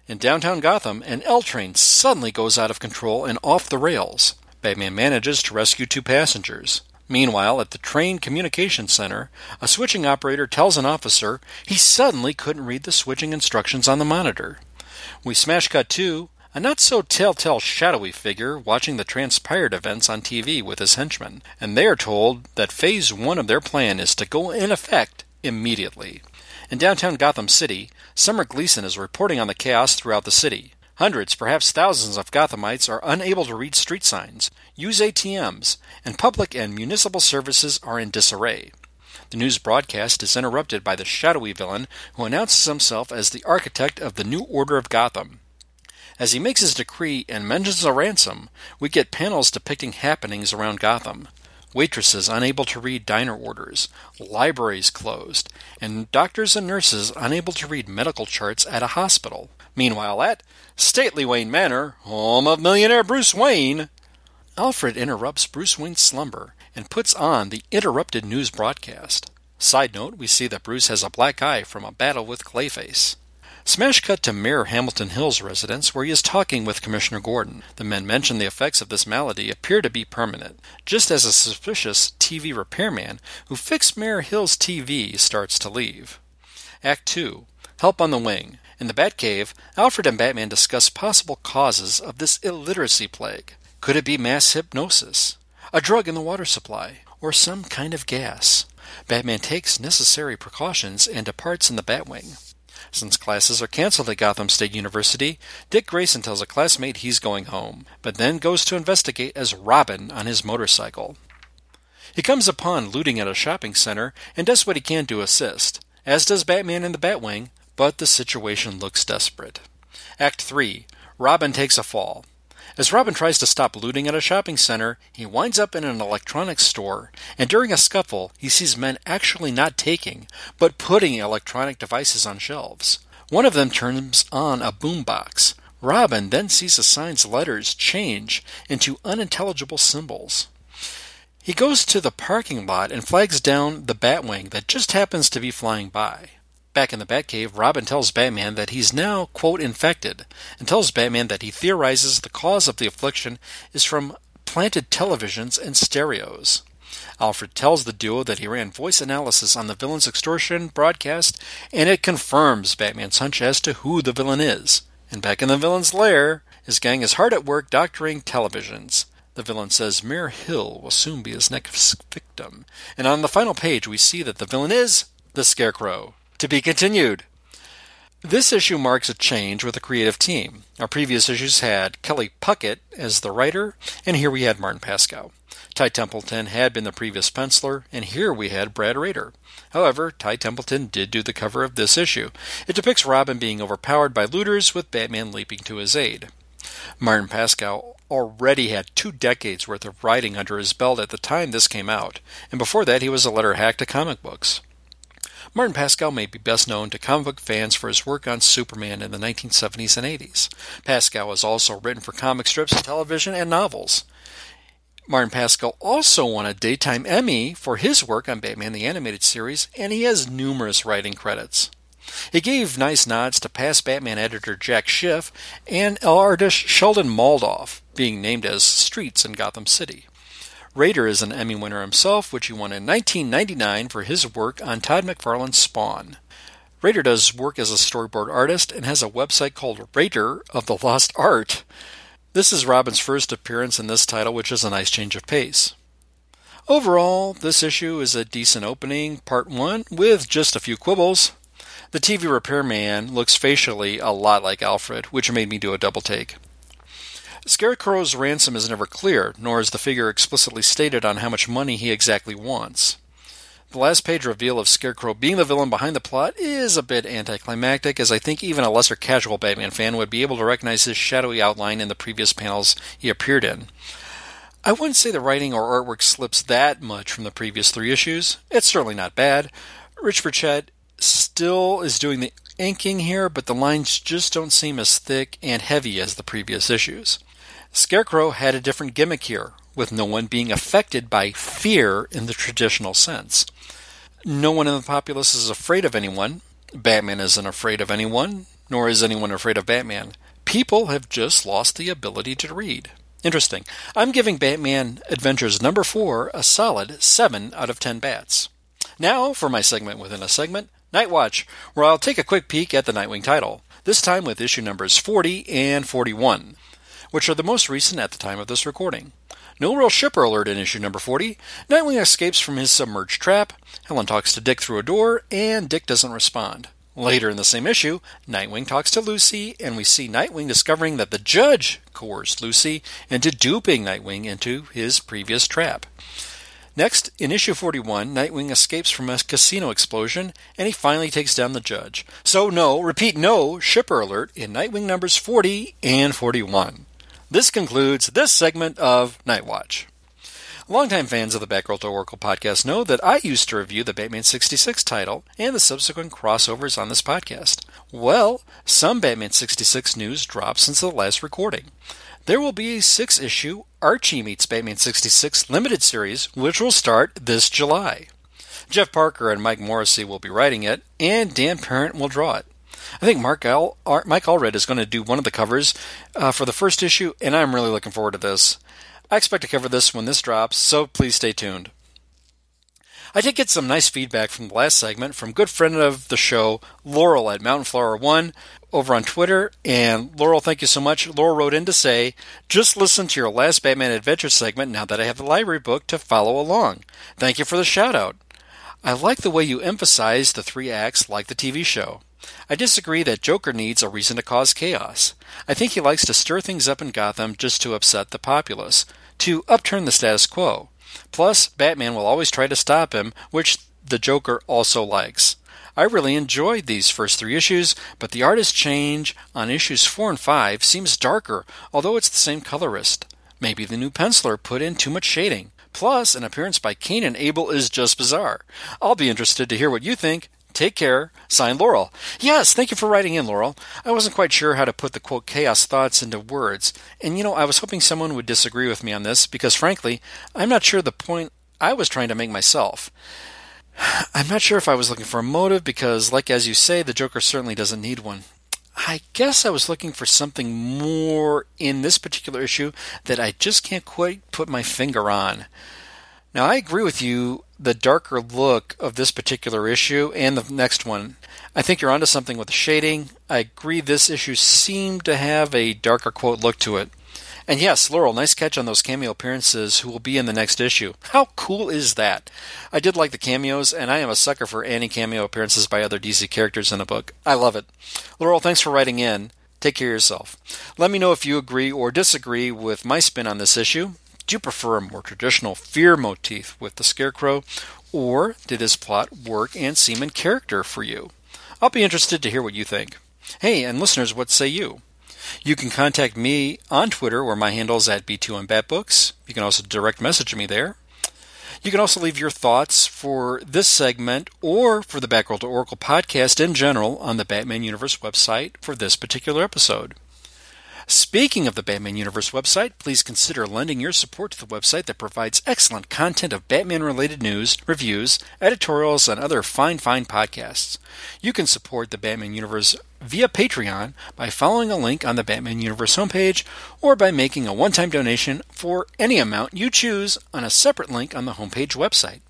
[0.07, 4.35] In downtown Gotham, an L train suddenly goes out of control and off the rails.
[4.61, 6.81] Batman manages to rescue two passengers.
[7.09, 12.65] Meanwhile, at the train communication center, a switching operator tells an officer he suddenly couldn't
[12.65, 14.59] read the switching instructions on the monitor.
[15.25, 20.21] We smash cut to a not so telltale shadowy figure watching the transpired events on
[20.21, 24.15] TV with his henchmen, and they are told that phase one of their plan is
[24.15, 26.21] to go in effect immediately.
[26.71, 30.71] In downtown Gotham City, Summer Gleason is reporting on the chaos throughout the city.
[30.95, 35.75] Hundreds, perhaps thousands of Gothamites are unable to read street signs, use ATMs,
[36.05, 38.71] and public and municipal services are in disarray.
[39.29, 43.99] The news broadcast is interrupted by the shadowy villain who announces himself as the architect
[43.99, 45.41] of the new order of Gotham.
[46.17, 50.79] As he makes his decree and mentions a ransom, we get panels depicting happenings around
[50.79, 51.27] Gotham.
[51.73, 57.89] Waitresses unable to read diner orders, libraries closed, and doctors and nurses unable to read
[57.89, 59.49] medical charts at a hospital.
[59.75, 60.41] Meanwhile, at
[60.77, 63.89] stately Wayne Manor, home of millionaire Bruce Wayne,
[64.57, 69.29] Alfred interrupts Bruce Wayne's slumber and puts on the interrupted news broadcast.
[69.57, 73.17] Side note, we see that Bruce has a black eye from a battle with Clayface.
[73.67, 77.63] Smash cut to Mayor Hamilton Hill's residence where he is talking with Commissioner Gordon.
[77.77, 81.33] The men mention the effects of this malady appear to be permanent, just as a
[81.33, 86.19] suspicious TV repairman who fixed Mayor Hill's TV starts to leave.
[86.83, 87.47] Act 2
[87.79, 88.59] Help on the Wing.
[88.79, 93.55] In the Batcave, Alfred and Batman discuss possible causes of this illiteracy plague.
[93.81, 95.37] Could it be mass hypnosis?
[95.73, 96.99] A drug in the water supply?
[97.19, 98.67] Or some kind of gas?
[99.07, 102.54] Batman takes necessary precautions and departs in the Batwing.
[102.95, 105.37] Since classes are canceled at Gotham State University,
[105.69, 110.09] Dick Grayson tells a classmate he's going home, but then goes to investigate as Robin
[110.11, 111.17] on his motorcycle.
[112.15, 115.83] He comes upon looting at a shopping center and does what he can to assist,
[116.05, 119.59] as does Batman in the Batwing, but the situation looks desperate.
[120.17, 120.85] Act 3
[121.17, 122.23] Robin takes a fall.
[122.77, 126.01] As Robin tries to stop looting at a shopping center, he winds up in an
[126.01, 130.27] electronics store, and during a scuffle, he sees men actually not taking,
[130.59, 132.99] but putting electronic devices on shelves.
[133.29, 135.53] One of them turns on a boombox.
[135.81, 140.47] Robin then sees the sign's letters change into unintelligible symbols.
[141.41, 145.39] He goes to the parking lot and flags down the Batwing that just happens to
[145.39, 146.31] be flying by.
[146.75, 150.25] Back in the Batcave, Robin tells Batman that he's now, quote, infected,
[150.59, 153.39] and tells Batman that he theorizes the cause of the affliction
[153.71, 156.63] is from planted televisions and stereos.
[157.17, 161.87] Alfred tells the duo that he ran voice analysis on the villain's extortion broadcast, and
[161.87, 164.81] it confirms Batman's hunch as to who the villain is.
[165.09, 169.05] And back in the villain's lair, his gang is hard at work doctoring televisions.
[169.35, 172.65] The villain says Mayor Hill will soon be his next victim.
[172.97, 175.05] And on the final page, we see that the villain is
[175.35, 176.15] the Scarecrow.
[176.39, 177.23] To be continued.
[178.21, 180.63] This issue marks a change with the creative team.
[180.79, 185.31] Our previous issues had Kelly Puckett as the writer, and here we had Martin Pasko.
[185.75, 189.31] Ty Templeton had been the previous penciler, and here we had Brad Rader.
[189.69, 192.31] However, Ty Templeton did do the cover of this issue.
[192.67, 196.27] It depicts Robin being overpowered by looters with Batman leaping to his aid.
[196.99, 201.51] Martin Pasko already had two decades worth of writing under his belt at the time
[201.51, 202.19] this came out,
[202.51, 204.59] and before that he was a letter hack to comic books.
[205.57, 209.01] Martin Pasko may be best known to comic book fans for his work on Superman
[209.01, 210.49] in the 1970s and 80s.
[210.83, 214.03] Pasko has also written for comic strips, television, and novels.
[215.07, 219.69] Martin Pasko also won a Daytime Emmy for his work on Batman the Animated Series,
[219.77, 221.71] and he has numerous writing credits.
[222.33, 225.31] He gave nice nods to past Batman editor Jack Schiff
[225.67, 230.07] and artist Sheldon Moldoff, being named as streets in Gotham City.
[230.75, 234.81] Rader is an Emmy winner himself, which he won in 1999 for his work on
[234.81, 236.17] Todd McFarlane's Spawn.
[236.81, 240.77] Rader does work as a storyboard artist and has a website called Rader of the
[240.83, 241.63] Lost Art.
[242.33, 245.75] This is Robin's first appearance in this title, which is a nice change of pace.
[246.67, 251.31] Overall, this issue is a decent opening, part one, with just a few quibbles.
[251.91, 256.01] The TV repairman looks facially a lot like Alfred, which made me do a double
[256.01, 256.35] take.
[257.47, 261.75] Scarecrow's ransom is never clear, nor is the figure explicitly stated on how much money
[261.75, 262.97] he exactly wants.
[263.69, 267.05] The last page reveal of Scarecrow being the villain behind the plot is a bit
[267.05, 270.85] anticlimactic, as I think even a lesser casual Batman fan would be able to recognize
[270.85, 273.67] his shadowy outline in the previous panels he appeared in.
[274.63, 278.37] I wouldn't say the writing or artwork slips that much from the previous three issues.
[278.49, 279.51] It's certainly not bad.
[280.01, 284.97] Rich Burchett still is doing the inking here, but the lines just don't seem as
[284.97, 287.19] thick and heavy as the previous issues.
[287.75, 292.33] Scarecrow had a different gimmick here, with no one being affected by fear in the
[292.33, 293.45] traditional sense.
[294.23, 296.39] No one in the populace is afraid of anyone.
[296.73, 300.13] Batman isn't afraid of anyone, nor is anyone afraid of Batman.
[300.45, 302.91] People have just lost the ability to read.
[303.25, 303.65] Interesting.
[303.93, 308.47] I'm giving Batman Adventures number 4 a solid 7 out of 10 bats.
[308.97, 312.73] Now for my segment within a segment, Night Watch, where I'll take a quick peek
[312.73, 316.55] at the Nightwing title, this time with issue numbers 40 and 41,
[317.15, 319.13] which are the most recent at the time of this recording.
[319.57, 321.37] No real shipper alert in issue number 40.
[321.69, 323.53] Nightwing escapes from his submerged trap.
[323.85, 326.67] Helen talks to Dick through a door, and Dick doesn't respond.
[326.93, 331.11] Later in the same issue, Nightwing talks to Lucy, and we see Nightwing discovering that
[331.11, 335.85] the judge coerced Lucy into duping Nightwing into his previous trap.
[336.75, 341.53] Next, in issue 41, Nightwing escapes from a casino explosion and he finally takes down
[341.53, 342.05] the judge.
[342.25, 346.87] So, no, repeat, no, shipper alert in Nightwing numbers 40 and 41.
[347.35, 349.87] This concludes this segment of Night Watch.
[350.69, 353.93] Longtime fans of the Batgirl to Oracle podcast know that I used to review the
[353.93, 357.65] Batman 66 title and the subsequent crossovers on this podcast.
[357.91, 361.71] Well, some Batman 66 news dropped since the last recording.
[362.25, 367.19] There will be a six issue Archie Meets Batman 66 limited series, which will start
[367.21, 368.07] this July.
[368.69, 372.45] Jeff Parker and Mike Morrissey will be writing it, and Dan Parent will draw it.
[373.01, 375.73] I think Mark Al- Mike Allred is going to do one of the covers
[376.15, 378.57] uh, for the first issue, and I'm really looking forward to this.
[379.09, 381.71] I expect to cover this when this drops, so please stay tuned.
[383.17, 386.17] I did get some nice feedback from the last segment from good friend of the
[386.17, 388.33] show, Laurel at Mountain Flower One,
[388.73, 389.51] over on Twitter.
[389.63, 391.07] And Laurel, thank you so much.
[391.07, 392.13] Laurel wrote in to say,
[392.49, 395.87] just listen to your last Batman Adventure segment now that I have the library book
[395.87, 396.83] to follow along.
[397.15, 398.17] Thank you for the shout out.
[398.83, 402.01] I like the way you emphasize the three acts like the TV show.
[402.49, 405.13] I disagree that Joker needs a reason to cause chaos.
[405.47, 408.85] I think he likes to stir things up in Gotham just to upset the populace,
[409.19, 410.69] to upturn the status quo.
[411.11, 415.35] Plus, Batman will always try to stop him, which the Joker also likes.
[415.77, 420.19] I really enjoyed these first three issues, but the artist change on issues 4 and
[420.19, 423.13] 5 seems darker, although it's the same colorist.
[423.41, 425.51] Maybe the new penciler put in too much shading.
[425.73, 428.45] Plus, an appearance by Cain and Abel is just bizarre.
[428.81, 430.29] I'll be interested to hear what you think.
[430.55, 431.11] Take care.
[431.27, 431.91] Signed Laurel.
[432.21, 433.57] Yes, thank you for writing in, Laurel.
[433.83, 436.71] I wasn't quite sure how to put the quote chaos thoughts into words.
[437.01, 440.01] And you know, I was hoping someone would disagree with me on this because frankly,
[440.33, 442.89] I'm not sure the point I was trying to make myself.
[444.13, 446.81] I'm not sure if I was looking for a motive because, like as you say,
[446.81, 448.23] the Joker certainly doesn't need one.
[448.77, 452.71] I guess I was looking for something more in this particular issue
[453.03, 455.47] that I just can't quite put my finger on.
[456.35, 460.85] Now, I agree with you the darker look of this particular issue and the next
[460.85, 461.15] one.
[461.55, 463.11] I think you're onto something with the shading.
[463.29, 466.89] I agree this issue seemed to have a darker quote look to it.
[467.47, 470.59] And yes, Laurel, nice catch on those cameo appearances who will be in the next
[470.59, 470.91] issue.
[471.11, 472.29] How cool is that?
[472.73, 475.83] I did like the cameos, and I am a sucker for any cameo appearances by
[475.83, 477.13] other DC characters in a book.
[477.25, 477.63] I love it.
[478.19, 479.31] Laurel, thanks for writing in.
[479.61, 480.35] Take care of yourself.
[480.77, 483.91] Let me know if you agree or disagree with my spin on this issue.
[484.27, 487.43] Do you prefer a more traditional fear motif with the Scarecrow,
[487.91, 491.11] or did his plot work and seem in character for you?
[491.61, 492.97] I'll be interested to hear what you think.
[493.41, 494.81] Hey, and listeners, what say you?
[495.43, 499.13] You can contact me on Twitter, where my handle is at B2MBatBooks.
[499.27, 500.75] You can also direct message me there.
[501.61, 505.77] You can also leave your thoughts for this segment or for the Batgirl to Oracle
[505.77, 509.95] podcast in general on the Batman Universe website for this particular episode.
[510.87, 514.99] Speaking of the Batman Universe website, please consider lending your support to the website that
[514.99, 520.77] provides excellent content of Batman related news, reviews, editorials, and other fine, fine podcasts.
[521.21, 525.59] You can support the Batman Universe via Patreon by following a link on the Batman
[525.59, 526.43] Universe homepage
[526.81, 530.91] or by making a one time donation for any amount you choose on a separate
[530.91, 532.21] link on the homepage website.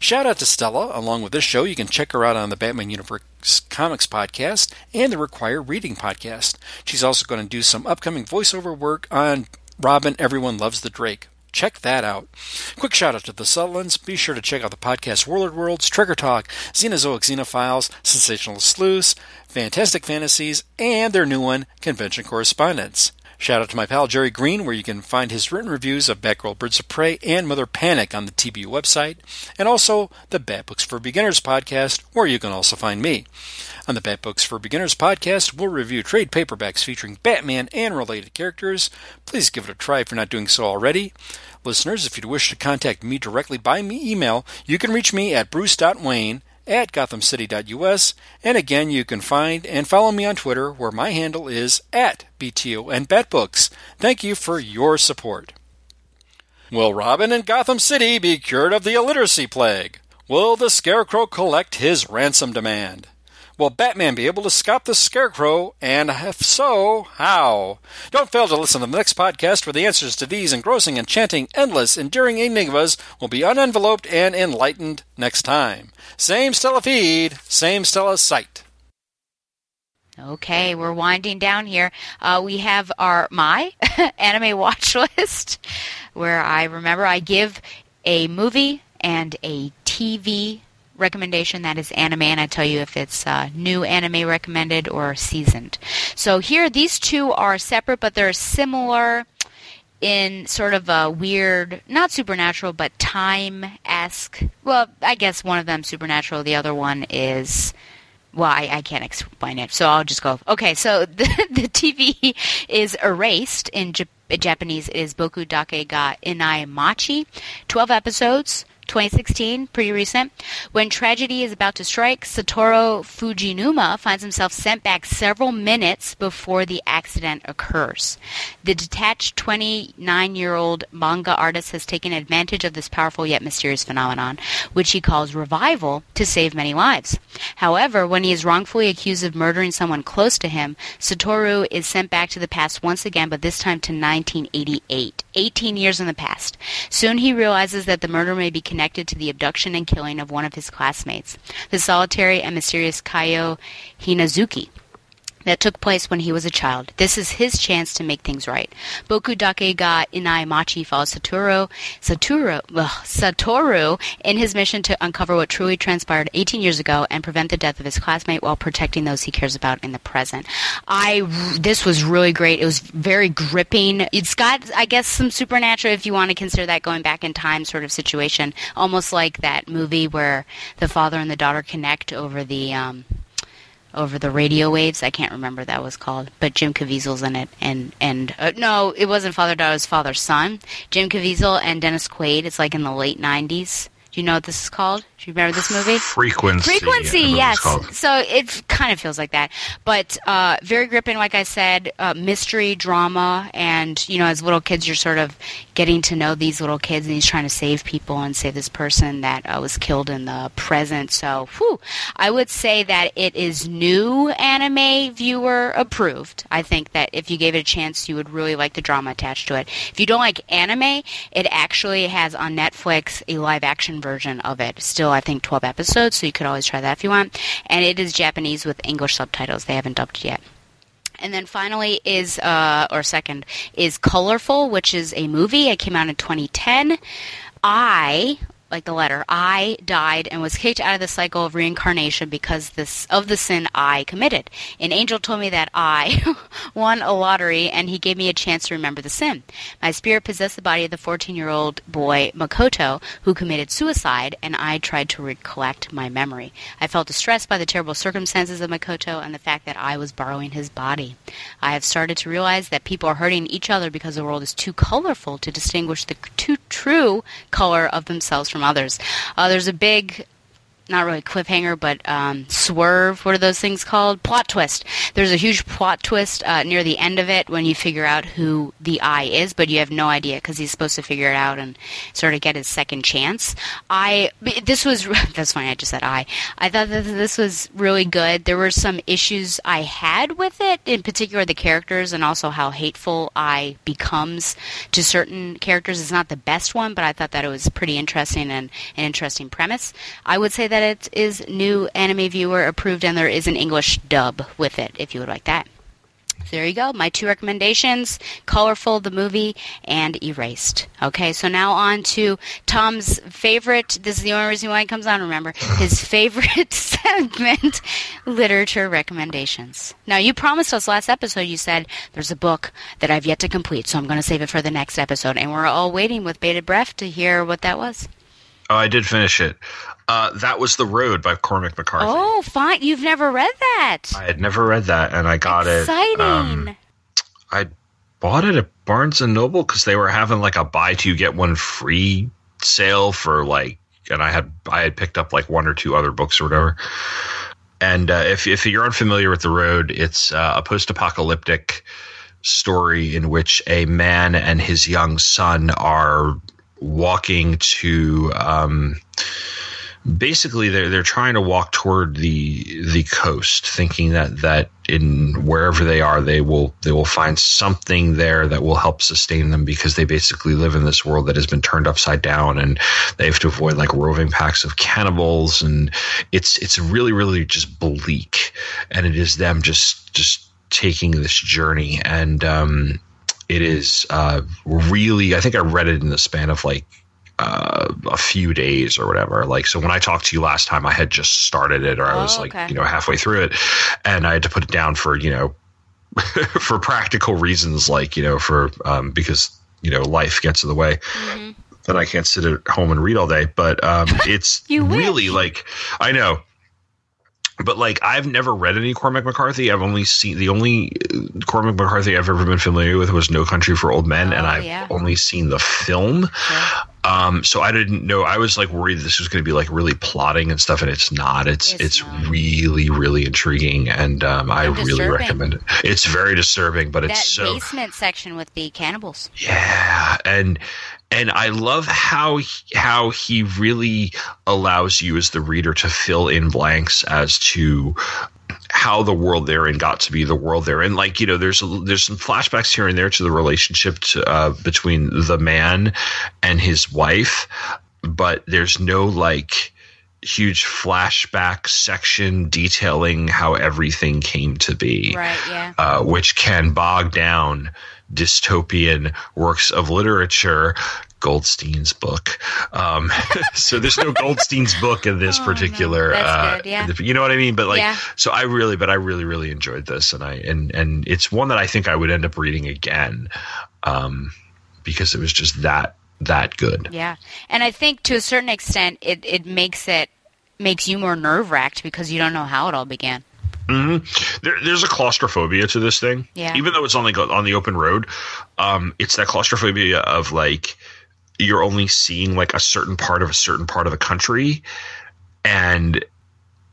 [0.00, 0.90] Shout out to Stella.
[0.96, 4.72] Along with this show, you can check her out on the Batman Universe Comics podcast
[4.94, 6.56] and the Require Reading podcast.
[6.84, 9.46] She's also going to do some upcoming voiceover work on
[9.80, 11.28] Robin Everyone Loves the Drake.
[11.50, 12.28] Check that out.
[12.78, 13.96] Quick shout out to the Sutherlands.
[13.96, 19.14] Be sure to check out the podcast Warlord Worlds, Trigger Talk, Xenozoic Xenophiles, Sensational Sleuths,
[19.48, 23.12] Fantastic Fantasies, and their new one, Convention Correspondence.
[23.40, 26.20] Shout out to my pal Jerry Green, where you can find his written reviews of
[26.20, 29.18] Batgirl Birds of Prey and Mother Panic on the TBU website,
[29.56, 33.26] and also the Bat Books for Beginners podcast, where you can also find me.
[33.86, 38.34] On the Bat Books for Beginners podcast, we'll review trade paperbacks featuring Batman and related
[38.34, 38.90] characters.
[39.24, 41.12] Please give it a try if you're not doing so already.
[41.64, 45.32] Listeners, if you'd wish to contact me directly by me email, you can reach me
[45.32, 48.14] at bruce.wayne at gothamcity.us.
[48.44, 52.26] And again, you can find and follow me on Twitter, where my handle is at
[52.38, 53.70] BTO and Batbooks.
[53.98, 55.54] Thank you for your support.
[56.70, 60.00] Will Robin in Gotham City be cured of the illiteracy plague?
[60.28, 63.08] Will the Scarecrow collect his ransom demand?
[63.58, 65.74] Will Batman be able to stop the Scarecrow?
[65.80, 67.80] And if so, how?
[68.12, 71.48] Don't fail to listen to the next podcast where the answers to these engrossing, enchanting,
[71.56, 75.90] endless, enduring enigmas will be unenveloped and enlightened next time.
[76.16, 78.62] Same Stella feed, same Stella site.
[80.16, 81.90] Okay, we're winding down here.
[82.20, 83.72] Uh, we have our my
[84.18, 85.58] anime watch list,
[86.12, 87.60] where I remember I give
[88.04, 90.60] a movie and a TV
[90.98, 95.14] recommendation that is anime, and I tell you if it's uh, new anime recommended or
[95.14, 95.78] seasoned.
[96.14, 99.24] So here, these two are separate, but they're similar
[100.00, 104.40] in sort of a weird, not supernatural, but time esque.
[104.64, 107.72] Well, I guess one of them supernatural, the other one is.
[108.34, 110.38] Well, I, I can't explain it, so I'll just go.
[110.46, 112.36] Okay, so the, the TV
[112.68, 114.06] is erased in Jap-
[114.38, 114.88] Japanese.
[114.88, 117.26] It is Boku Dake ga Inai Machi.
[117.68, 118.64] 12 episodes.
[118.88, 120.32] 2016, pretty recent.
[120.72, 126.64] When tragedy is about to strike, Satoru Fujinuma finds himself sent back several minutes before
[126.64, 128.18] the accident occurs.
[128.64, 133.84] The detached 29 year old manga artist has taken advantage of this powerful yet mysterious
[133.84, 134.38] phenomenon,
[134.72, 137.18] which he calls revival, to save many lives.
[137.56, 142.08] However, when he is wrongfully accused of murdering someone close to him, Satoru is sent
[142.08, 146.14] back to the past once again, but this time to 1988, 18 years in the
[146.14, 146.56] past.
[146.88, 148.77] Soon he realizes that the murder may be connected
[149.08, 151.36] to the abduction and killing of one of his classmates,
[151.70, 153.58] the solitary and mysterious Kayo
[154.00, 154.68] Hinazuki
[155.44, 156.92] that took place when he was a child.
[156.96, 158.72] This is his chance to make things right.
[159.08, 165.36] Boku Dake ga Inai Machi follows Satoru, Satoru, ugh, Satoru in his mission to uncover
[165.36, 169.04] what truly transpired 18 years ago and prevent the death of his classmate while protecting
[169.04, 170.46] those he cares about in the present.
[170.86, 171.22] I
[171.60, 172.60] this was really great.
[172.60, 174.06] It was very gripping.
[174.12, 177.34] It's got I guess some supernatural if you want to consider that going back in
[177.34, 180.44] time sort of situation, almost like that movie where
[180.78, 183.04] the father and the daughter connect over the um,
[183.98, 185.02] over the radio waves.
[185.02, 188.94] I can't remember that was called, but Jim Caviezel's in it, and and uh, no,
[188.96, 190.60] it wasn't father daughter, it was father son.
[190.90, 192.44] Jim Caviezel and Dennis Quaid.
[192.44, 193.88] It's like in the late '90s.
[194.12, 195.04] Do you know what this is called?
[195.18, 195.98] Do you remember this movie?
[195.98, 196.78] Frequency.
[196.78, 197.96] Frequency, it's yes.
[197.98, 199.50] So it kind of feels like that,
[199.84, 201.16] but uh, very gripping.
[201.16, 205.36] Like I said, uh, mystery, drama, and you know, as little kids, you're sort of
[205.74, 208.68] getting to know these little kids, and he's trying to save people and save this
[208.68, 211.10] person that uh, was killed in the present.
[211.10, 211.80] So, whew,
[212.14, 216.44] I would say that it is new anime viewer approved.
[216.52, 219.10] I think that if you gave it a chance, you would really like the drama
[219.10, 219.66] attached to it.
[219.90, 224.60] If you don't like anime, it actually has on Netflix a live action version of
[224.60, 224.80] it.
[224.80, 227.40] Still, I think 12 episodes, so you could always try that if you want.
[227.66, 229.64] And it is Japanese with English subtitles.
[229.64, 230.40] They haven't dubbed yet.
[231.20, 235.68] And then finally is, uh, or second, is Colorful, which is a movie.
[235.68, 236.98] It came out in 2010.
[237.64, 238.38] I,
[238.70, 242.70] like the letter, I died and was kicked out of the cycle of reincarnation because
[242.70, 244.50] this of the sin I committed.
[244.78, 246.36] An angel told me that I
[246.74, 249.42] won a lottery and he gave me a chance to remember the sin.
[249.80, 254.78] My spirit possessed the body of the 14-year-old boy Makoto who committed suicide and I
[254.78, 256.52] tried to recollect my memory.
[256.80, 260.12] I felt distressed by the terrible circumstances of Makoto and the fact that I was
[260.12, 261.16] borrowing his body.
[261.62, 264.52] I have started to realize that people are hurting each other because the world is
[264.52, 268.98] too colorful to distinguish the too true color of themselves from others.
[269.36, 270.26] Uh, there's a big
[270.88, 273.24] not really cliffhanger, but um, swerve.
[273.24, 274.22] What are those things called?
[274.22, 274.84] Plot twist.
[275.14, 278.24] There's a huge plot twist uh, near the end of it when you figure out
[278.24, 281.36] who the eye is, but you have no idea because he's supposed to figure it
[281.36, 281.78] out and
[282.12, 283.54] sort of get his second chance.
[283.90, 285.68] I this was that's funny.
[285.68, 286.26] I just said I.
[286.56, 288.44] I thought that this was really good.
[288.44, 292.70] There were some issues I had with it, in particular the characters and also how
[292.70, 294.56] hateful I becomes
[294.92, 296.00] to certain characters.
[296.00, 299.04] It's not the best one, but I thought that it was pretty interesting and an
[299.04, 299.92] interesting premise.
[300.24, 303.98] I would say that it is new anime viewer approved and there is an English
[304.08, 305.66] dub with it if you would like that.
[306.48, 306.92] So There you go.
[306.94, 310.86] My two recommendations Colorful, the movie, and Erased.
[311.02, 313.98] Okay, so now on to Tom's favorite.
[314.02, 315.52] This is the only reason why he comes on, remember.
[315.76, 316.72] His favorite
[317.08, 317.82] segment
[318.24, 319.94] literature recommendations.
[320.06, 323.48] Now, you promised us last episode, you said, there's a book that I've yet to
[323.48, 325.36] complete, so I'm going to save it for the next episode.
[325.36, 328.08] And we're all waiting with bated breath to hear what that was.
[328.70, 329.56] Oh, I did finish it.
[330.08, 332.06] Uh, that was The Road by Cormac McCarthy.
[332.08, 332.82] Oh, fine.
[332.82, 333.98] You've never read that.
[334.16, 336.14] I had never read that, and I got Exciting.
[336.18, 336.20] it.
[336.20, 336.76] um,
[337.50, 337.66] I
[338.20, 341.34] bought it at Barnes and Noble because they were having like a buy two get
[341.34, 342.30] one free
[342.62, 343.78] sale for like,
[344.10, 346.76] and I had I had picked up like one or two other books or whatever.
[347.80, 351.84] And uh, if if you're unfamiliar with The Road, it's uh, a post apocalyptic
[352.42, 356.40] story in which a man and his young son are
[356.80, 358.96] walking to um,
[360.16, 365.84] basically they're they're trying to walk toward the the coast, thinking that that in wherever
[365.84, 369.96] they are, they will they will find something there that will help sustain them because
[369.96, 372.78] they basically live in this world that has been turned upside down, and
[373.16, 375.90] they have to avoid like roving packs of cannibals, and
[376.32, 378.52] it's it's really really just bleak,
[378.90, 382.44] and it is them just just taking this journey and.
[382.44, 383.00] um
[383.48, 386.84] it is uh, really i think i read it in the span of like
[387.40, 389.46] uh, a few days or whatever.
[389.46, 392.06] Like, so when I talked to you last time, I had just started it or
[392.06, 392.66] I was Oh, like, okay.
[392.68, 393.52] you know, halfway through it
[394.04, 395.54] and I had to put it down for, you know,
[396.60, 400.74] for practical reasons, like, you know, for, um, because, you know, life gets in the
[400.74, 400.98] way.
[401.84, 405.30] That I can't sit at home and read all day, but um, it's You really
[405.30, 405.64] like
[406.00, 406.40] I know,
[407.64, 409.70] but like I've never read any Cormac McCarthy.
[409.70, 413.44] I've only seen the only uh, Cormac McCarthy I've ever been familiar with was No
[413.44, 414.86] Country for Old Men, and Oh, I've yeah.
[414.90, 416.28] only seen the film.
[417.04, 418.22] Um, so I didn't know.
[418.22, 420.90] I was like worried this was going to be like really plotting and stuff, and
[420.90, 421.46] it's not.
[421.46, 422.28] It's It's it's, not.
[422.28, 425.62] really really intriguing, and um, I And really recommend it.
[425.84, 429.30] It's very disturbing, but that it's so basement section with the cannibals.
[429.36, 430.58] yeah, and
[431.10, 434.12] and I love how he- how he really
[434.46, 437.94] allows you as the reader to fill in blanks as to
[438.70, 440.94] how the world they're in got to be the world they're in.
[440.94, 444.22] Like you know, there's a, there's some flashbacks here and there to the relationship to,
[444.28, 445.92] uh, between the man
[446.42, 447.48] and his wife,
[448.02, 449.72] but there's no like
[450.20, 455.72] huge flashback section detailing how everything came to be Right, yeah.
[455.78, 457.70] uh, which can bog down
[458.12, 460.74] dystopian works of literature.
[461.20, 462.38] Goldstein's book.
[462.72, 463.10] Um,
[463.54, 466.10] so there's no Goldstein's book in this particular.
[466.10, 466.88] Oh, That's uh, good, yeah.
[467.00, 467.56] You know what I mean?
[467.56, 467.96] But like, Yeah.
[468.14, 471.48] so I really, but I really, really enjoyed this, and I and and it's one
[471.48, 473.28] that I think I would end up reading again,
[473.82, 474.30] um,
[474.84, 476.88] because it was just that that good.
[476.92, 477.16] Yeah.
[477.48, 480.10] And I think to a certain extent it, it makes it
[480.58, 483.22] makes you more nerve wracked because you don't know how it all began.
[483.68, 483.98] Hmm
[484.42, 486.26] There, there's a claustrophobia to this thing.
[486.34, 486.56] Yeah.
[486.56, 488.06] Even though it's on the on the open road,
[488.56, 490.76] um, it's that claustrophobia of like
[491.38, 494.62] you're only seeing like a certain part of a certain part of the country,
[495.44, 496.04] and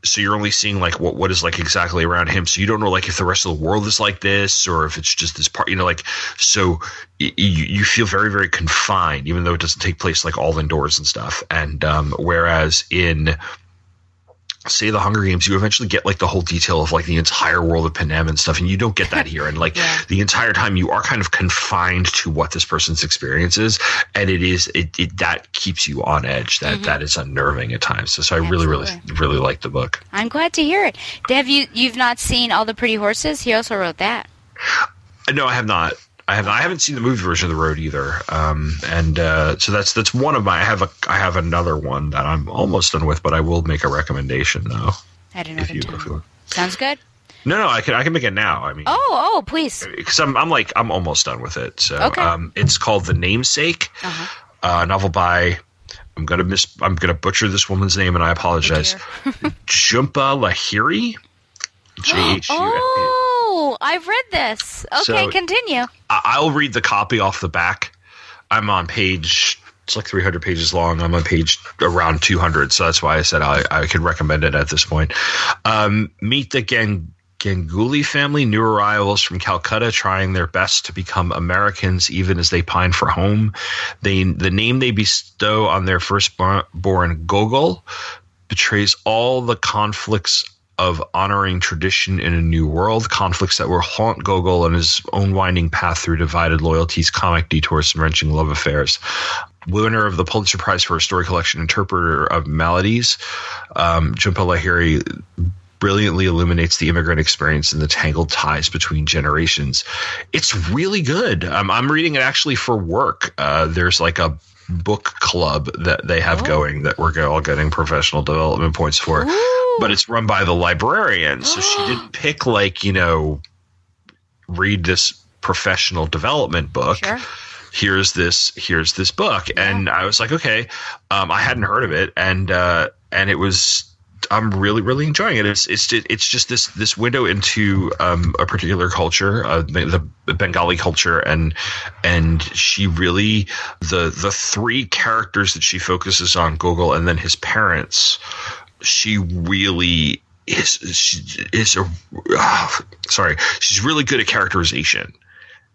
[0.04, 2.46] so you're only seeing like what what is like exactly around him.
[2.46, 4.84] So you don't know like if the rest of the world is like this or
[4.86, 5.68] if it's just this part.
[5.68, 6.02] You know, like
[6.38, 6.78] so
[7.20, 10.58] y- you you feel very very confined, even though it doesn't take place like all
[10.58, 11.42] indoors and stuff.
[11.50, 13.36] And um, whereas in
[14.68, 17.62] say the Hunger Games, you eventually get like the whole detail of like the entire
[17.62, 19.46] world of Panem and stuff, and you don't get that here.
[19.46, 19.76] And like
[20.08, 23.78] the entire time, you are kind of confined to what this person's experience is,
[24.14, 26.60] and it is it, it that keeps you on edge.
[26.60, 26.84] That mm-hmm.
[26.84, 28.12] that is unnerving at times.
[28.12, 30.02] So, so I really really really like the book.
[30.12, 30.96] I'm glad to hear it.
[31.28, 33.42] Have you you've not seen all the pretty horses?
[33.42, 34.28] He also wrote that.
[35.32, 35.94] No, I have not.
[36.28, 36.48] I have.
[36.48, 38.14] I haven't seen the movie version of the road either.
[38.28, 40.58] Um, and uh, so that's that's one of my.
[40.60, 40.90] I have a.
[41.08, 44.64] I have another one that I'm almost done with, but I will make a recommendation
[44.64, 44.90] though.
[45.34, 46.98] Know If you, you Sounds good.
[47.44, 48.64] no, no, I can I can make it now.
[48.64, 49.86] I mean, Oh, oh, please.
[49.94, 51.78] because I'm I'm like I'm almost done with it.
[51.78, 52.22] So Okay.
[52.22, 54.26] um, it's called The Namesake, Uh-huh.
[54.62, 55.58] uh, a novel by.
[56.16, 56.66] I'm gonna miss.
[56.80, 58.94] I'm gonna butcher this woman's name, and I apologize.
[59.66, 61.14] Jhumpa Lahiri.
[62.02, 63.22] J H U.
[63.58, 64.84] Oh, I've read this.
[64.92, 65.86] Okay, So- continue.
[66.10, 67.96] I- I'll read the copy off the back.
[68.50, 69.58] I'm on page.
[69.84, 71.00] It's like 300 pages long.
[71.00, 74.54] I'm on page around 200, so that's why I said I, I could recommend it
[74.54, 75.12] at this point.
[75.64, 81.32] Um, meet the Gang- Ganguly family, new arrivals from Calcutta, trying their best to become
[81.32, 83.52] Americans, even as they pine for home.
[84.02, 87.84] They the name they bestow on their firstborn Gogol
[88.48, 90.44] betrays all the conflicts
[90.78, 95.34] of honoring tradition in a new world, conflicts that will haunt Gogol on his own
[95.34, 98.98] winding path through divided loyalties, comic detours, and wrenching love affairs.
[99.68, 103.18] Winner of the Pulitzer Prize for a Story Collection, Interpreter of Maladies,
[103.74, 105.22] um, Jhumpa Lahiri
[105.78, 109.84] brilliantly illuminates the immigrant experience and the tangled ties between generations.
[110.32, 111.44] It's really good.
[111.44, 113.34] Um, I'm reading it actually for work.
[113.38, 114.38] Uh, there's like a
[114.68, 119.24] book club that they have going that we're all getting professional development points for,
[119.78, 121.42] but it's run by the librarian.
[121.42, 123.40] So she didn't pick like, you know,
[124.48, 126.98] read this professional development book.
[127.72, 129.48] Here's this here's this book.
[129.56, 130.68] And I was like, okay.
[131.10, 133.84] Um, I hadn't heard of it and uh, and it was
[134.30, 135.46] I'm really, really enjoying it.
[135.46, 140.34] It's it's it's just this this window into um, a particular culture, uh, the, the
[140.34, 141.54] Bengali culture, and
[142.02, 143.46] and she really
[143.80, 148.18] the the three characters that she focuses on, Gogol, and then his parents.
[148.86, 151.84] She really is she is a
[152.32, 153.36] ah, sorry.
[153.60, 155.12] She's really good at characterization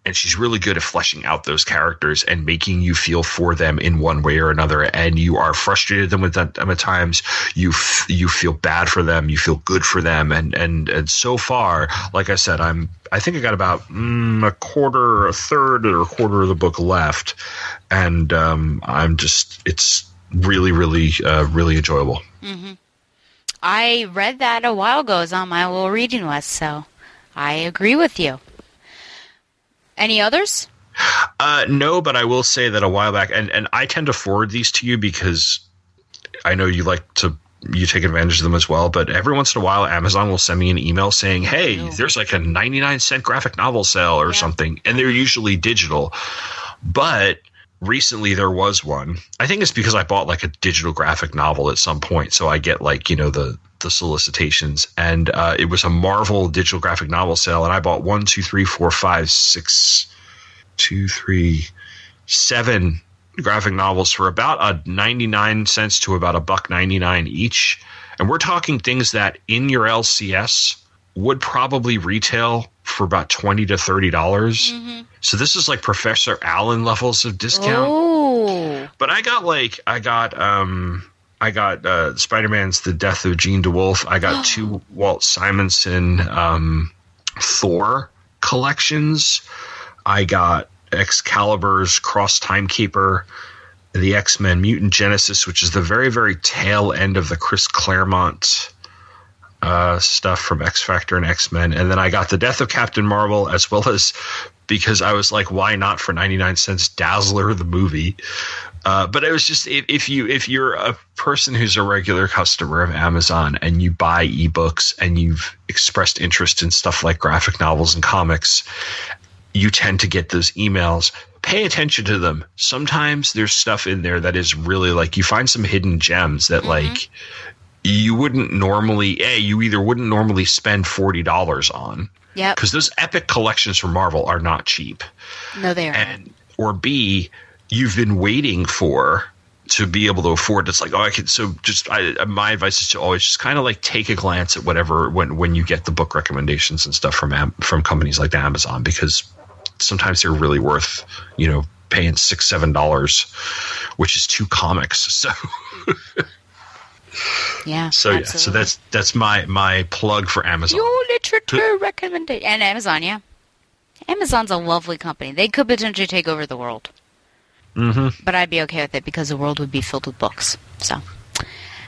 [0.06, 3.78] and she's really good at fleshing out those characters and making you feel for them
[3.80, 4.84] in one way or another.
[4.84, 7.22] And you are frustrated them with them at times.
[7.54, 9.30] You f- you feel bad for them.
[9.30, 10.32] You feel good for them.
[10.32, 14.46] And and and so far, like I said, I'm I think I got about mm,
[14.46, 17.36] a quarter, or a third, or a quarter of the book left,
[17.92, 22.22] and um, I'm just it's really really uh, really enjoyable.
[22.42, 22.74] hmm
[23.62, 25.18] I read that a while ago.
[25.18, 26.86] It was on my little reading list, so
[27.36, 28.40] I agree with you.
[29.98, 30.68] Any others?
[31.40, 34.14] Uh, no, but I will say that a while back, and, and I tend to
[34.14, 35.60] forward these to you because
[36.44, 37.36] I know you like to
[37.70, 38.90] you take advantage of them as well.
[38.90, 42.18] But every once in a while, Amazon will send me an email saying, "Hey, there's
[42.18, 46.14] like a 99 cent graphic novel sale or something," and they're usually digital.
[46.84, 47.40] But
[47.82, 49.18] recently there was one.
[49.40, 52.48] I think it's because I bought like a digital graphic novel at some point, so
[52.48, 56.80] I get like you know the the solicitations, and uh, it was a Marvel digital
[56.80, 60.08] graphic novel sale, and I bought one, two, three, four, five, six,
[60.77, 61.66] two, three,
[62.27, 63.01] seven
[63.42, 67.82] graphic novels for about a 99 cents to about a buck 99 each
[68.19, 70.76] and we're talking things that in your lcs
[71.16, 74.74] would probably retail for about 20 to 30 dollars
[75.22, 78.88] so this is like professor allen levels of discount Oh.
[78.98, 81.03] but I got like I got um
[81.40, 84.06] I got uh Spider Man's The Death of Jean DeWolff.
[84.08, 86.92] I got two Walt Simonson um
[87.40, 88.10] Thor
[88.42, 89.42] collections.
[90.06, 93.26] I got Excalibur's Cross-Time Caper,
[93.94, 97.68] the X Men Mutant Genesis, which is the very, very tail end of the Chris
[97.68, 98.74] Claremont
[99.62, 101.74] uh, stuff from X Factor and X Men.
[101.74, 104.14] And then I got The Death of Captain Marvel, as well as
[104.68, 108.16] because I was like, why not for 99 cents Dazzler, the movie?
[108.84, 112.28] Uh, but it was just if, if you if you're a person who's a regular
[112.28, 117.60] customer of Amazon and you buy ebooks and you've expressed interest in stuff like graphic
[117.60, 118.64] novels and comics,
[119.54, 121.12] you tend to get those emails.
[121.44, 122.44] Pay attention to them.
[122.56, 126.66] Sometimes there's stuff in there that is really like you find some hidden gems that
[126.66, 127.10] like
[127.84, 132.56] you wouldn't normally a you either wouldn't normally spend forty dollars on Yep.
[132.56, 135.03] because those epic collections from Marvel are not cheap
[135.60, 135.93] No, they are.
[135.93, 137.30] and or B,
[137.69, 139.26] you've been waiting for
[139.69, 140.68] to be able to afford.
[140.68, 141.27] It's like, oh, I can.
[141.27, 144.16] So just I, uh, my advice is to always just kind of like take a
[144.16, 148.19] glance at whatever when when you get the book recommendations and stuff from from companies
[148.19, 149.24] like Amazon because
[149.80, 151.06] sometimes they're really worth
[151.38, 153.24] you know paying six seven dollars,
[153.98, 155.08] which is two comics.
[155.85, 155.93] So
[157.66, 157.90] yeah.
[157.90, 160.78] so yeah, so that's that's my my plug for Amazon.
[160.78, 162.48] Your literature recommendation.
[162.48, 163.20] And Amazon, yeah.
[164.08, 165.32] Amazon's a lovely company.
[165.32, 166.90] They could potentially take over the world.
[167.76, 168.24] Mm-hmm.
[168.24, 170.58] But I'd be okay with it because the world would be filled with books.
[170.80, 171.02] So.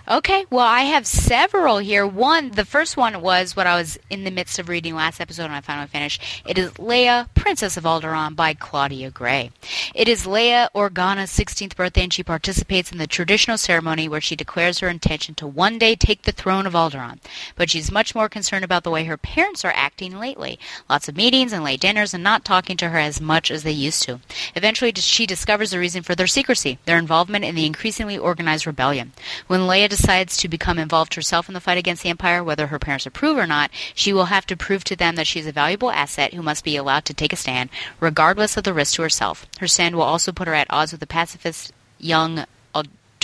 [0.06, 2.06] Okay, well, I have several here.
[2.06, 5.45] One, the first one was what I was in the midst of reading last episode
[5.45, 6.22] and I finally finished.
[6.45, 9.51] It is Leia, Princess of Alderaan by Claudia Gray.
[9.95, 14.35] It is Leia Organa's 16th birthday and she participates in the traditional ceremony where she
[14.35, 17.19] declares her intention to one day take the throne of Alderaan.
[17.56, 20.59] But she's much more concerned about the way her parents are acting lately.
[20.90, 23.72] Lots of meetings and late dinners and not talking to her as much as they
[23.72, 24.19] used to.
[24.53, 29.14] Eventually, she discovers the reason for their secrecy, their involvement in the increasingly organized rebellion.
[29.48, 32.80] When Leia decides to become involved herself in the fight against the Empire, whether her
[32.80, 35.51] parents approve or not, she will have to prove to them that she is a
[35.51, 39.01] valuable asset who must be allowed to take a stand, regardless of the risk to
[39.01, 39.45] herself.
[39.59, 42.45] Her stand will also put her at odds with the pacifist young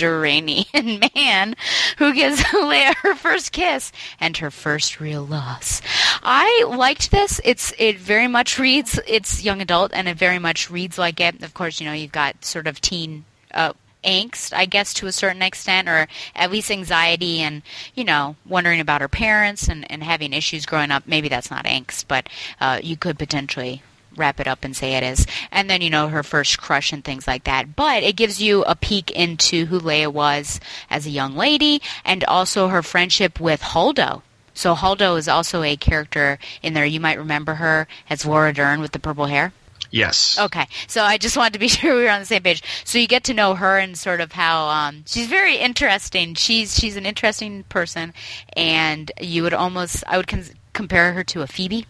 [0.00, 1.54] Duranian man
[1.98, 5.82] who gives Leia her first kiss and her first real loss.
[6.22, 7.40] I liked this.
[7.44, 11.42] It's it very much reads it's young adult and it very much reads like it.
[11.42, 13.24] Of course, you know you've got sort of teen.
[13.52, 13.74] Uh,
[14.04, 17.62] angst, I guess, to a certain extent, or at least anxiety and,
[17.94, 21.04] you know, wondering about her parents and, and having issues growing up.
[21.06, 22.28] Maybe that's not angst, but
[22.60, 23.82] uh, you could potentially
[24.16, 25.26] wrap it up and say it is.
[25.50, 27.76] And then, you know, her first crush and things like that.
[27.76, 32.24] But it gives you a peek into who Leia was as a young lady and
[32.24, 34.22] also her friendship with Holdo.
[34.52, 36.84] So Holdo is also a character in there.
[36.84, 39.52] You might remember her as Laura Dern with the purple hair.
[39.90, 40.38] Yes.
[40.38, 42.62] Okay, so I just wanted to be sure we were on the same page.
[42.84, 46.34] So you get to know her and sort of how um, she's very interesting.
[46.34, 48.14] She's she's an interesting person,
[48.56, 51.86] and you would almost I would con- compare her to a Phoebe,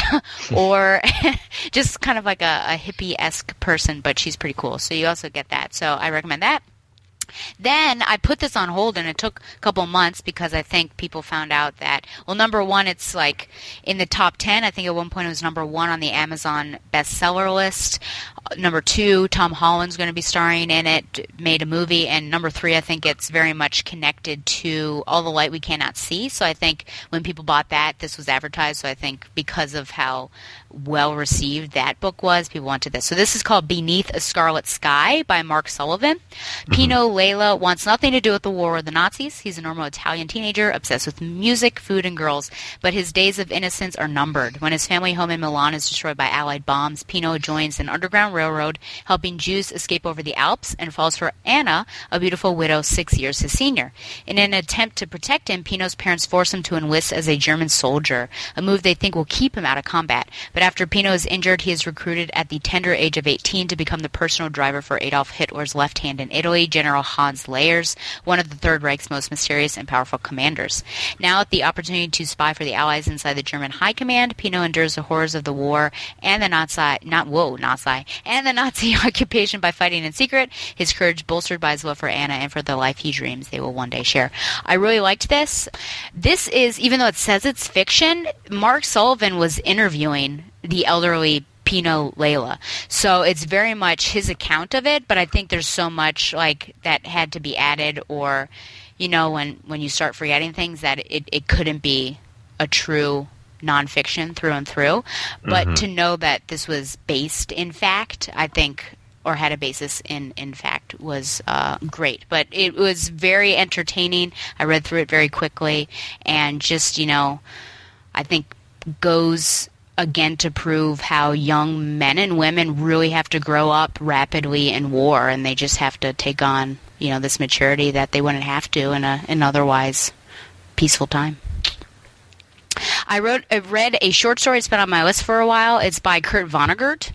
[0.56, 1.00] or
[1.72, 4.78] just kind of like a, a hippie esque person, but she's pretty cool.
[4.78, 5.74] So you also get that.
[5.74, 6.62] So I recommend that.
[7.58, 10.96] Then I put this on hold and it took a couple months because I think
[10.96, 13.48] people found out that, well, number one, it's like
[13.82, 14.64] in the top 10.
[14.64, 18.00] I think at one point it was number one on the Amazon bestseller list.
[18.56, 22.08] Number two, Tom Holland's going to be starring in it, made a movie.
[22.08, 25.96] And number three, I think it's very much connected to All the Light We Cannot
[25.96, 26.28] See.
[26.28, 28.80] So I think when people bought that, this was advertised.
[28.80, 30.30] So I think because of how
[30.84, 33.04] well received that book was, people wanted this.
[33.04, 36.16] So this is called Beneath a Scarlet Sky by Mark Sullivan.
[36.16, 36.72] Mm-hmm.
[36.72, 39.40] Pino Lella wants nothing to do with the war or the Nazis.
[39.40, 43.52] He's a normal Italian teenager obsessed with music, food, and girls, but his days of
[43.52, 44.60] innocence are numbered.
[44.60, 48.34] When his family home in Milan is destroyed by Allied bombs, Pino joins an underground
[48.34, 53.16] railroad helping Jews escape over the Alps and falls for Anna, a beautiful widow six
[53.16, 53.92] years his senior.
[54.26, 57.68] In an attempt to protect him, Pino's parents force him to enlist as a German
[57.68, 60.28] soldier, a move they think will keep him out of combat.
[60.52, 63.76] But after Pino is injured, he is recruited at the tender age of 18 to
[63.76, 67.94] become the personal driver for Adolf Hitler's left hand in Italy, General Hans Leyers,
[68.24, 70.82] one of the Third Reich's most mysterious and powerful commanders.
[71.20, 74.62] Now, at the opportunity to spy for the Allies inside the German High Command, Pino
[74.62, 78.96] endures the horrors of the war and the Nazi, not whoa, Nazi, and the Nazi
[79.04, 80.50] occupation by fighting in secret.
[80.74, 83.60] His courage bolstered by his love for Anna and for the life he dreams they
[83.60, 84.30] will one day share.
[84.64, 85.68] I really liked this.
[86.14, 92.12] This is, even though it says it's fiction, Mark Sullivan was interviewing the elderly Pino
[92.16, 92.58] Lella.
[92.88, 96.74] So it's very much his account of it, but I think there's so much like
[96.82, 98.48] that had to be added or
[98.98, 102.18] you know when when you start forgetting things that it, it couldn't be
[102.60, 103.26] a true
[103.62, 105.04] nonfiction through and through.
[105.42, 105.76] But Mhm.
[105.76, 108.84] to know that this was based in fact, I think
[109.24, 112.26] or had a basis in in fact was uh, great.
[112.28, 114.32] But it was very entertaining.
[114.58, 115.88] I read through it very quickly
[116.26, 117.40] and just, you know,
[118.14, 118.54] I think
[119.00, 124.70] goes again to prove how young men and women really have to grow up rapidly
[124.70, 128.20] in war and they just have to take on you know this maturity that they
[128.20, 130.12] wouldn't have to in a an otherwise
[130.76, 131.36] peaceful time
[133.06, 134.58] I wrote, I read a short story.
[134.58, 135.78] It's been on my list for a while.
[135.78, 137.12] It's by Kurt Vonnegut.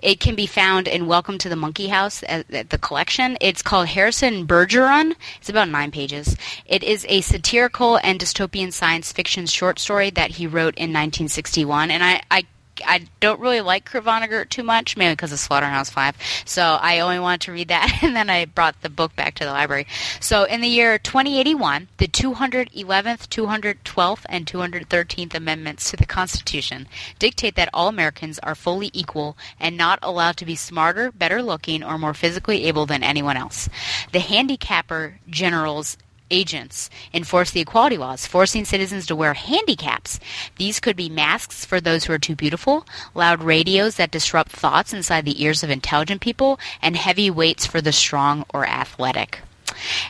[0.00, 3.36] It can be found in Welcome to the Monkey House uh, at, at the collection.
[3.40, 5.14] It's called Harrison Bergeron.
[5.38, 6.36] It's about nine pages.
[6.66, 11.90] It is a satirical and dystopian science fiction short story that he wrote in 1961.
[11.90, 12.44] And I, I
[12.84, 16.16] I don't really like Kurt Vonnegut too much, mainly because of Slaughterhouse Five.
[16.44, 19.44] So I only wanted to read that, and then I brought the book back to
[19.44, 19.86] the library.
[20.20, 26.88] So in the year 2081, the 211th, 212th, and 213th Amendments to the Constitution
[27.18, 31.82] dictate that all Americans are fully equal and not allowed to be smarter, better looking,
[31.82, 33.68] or more physically able than anyone else.
[34.12, 35.96] The handicapper generals
[36.30, 40.20] agents enforce the equality laws, forcing citizens to wear handicaps.
[40.56, 44.92] These could be masks for those who are too beautiful, loud radios that disrupt thoughts
[44.92, 49.40] inside the ears of intelligent people, and heavy weights for the strong or athletic.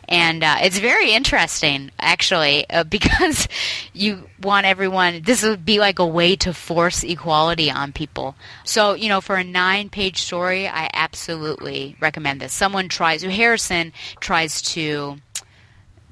[0.09, 3.49] And uh, it's very interesting, actually, uh, because
[3.93, 5.23] you want everyone.
[5.23, 8.35] This would be like a way to force equality on people.
[8.65, 12.53] So, you know, for a nine-page story, I absolutely recommend this.
[12.53, 13.23] Someone tries.
[13.23, 15.17] Harrison tries to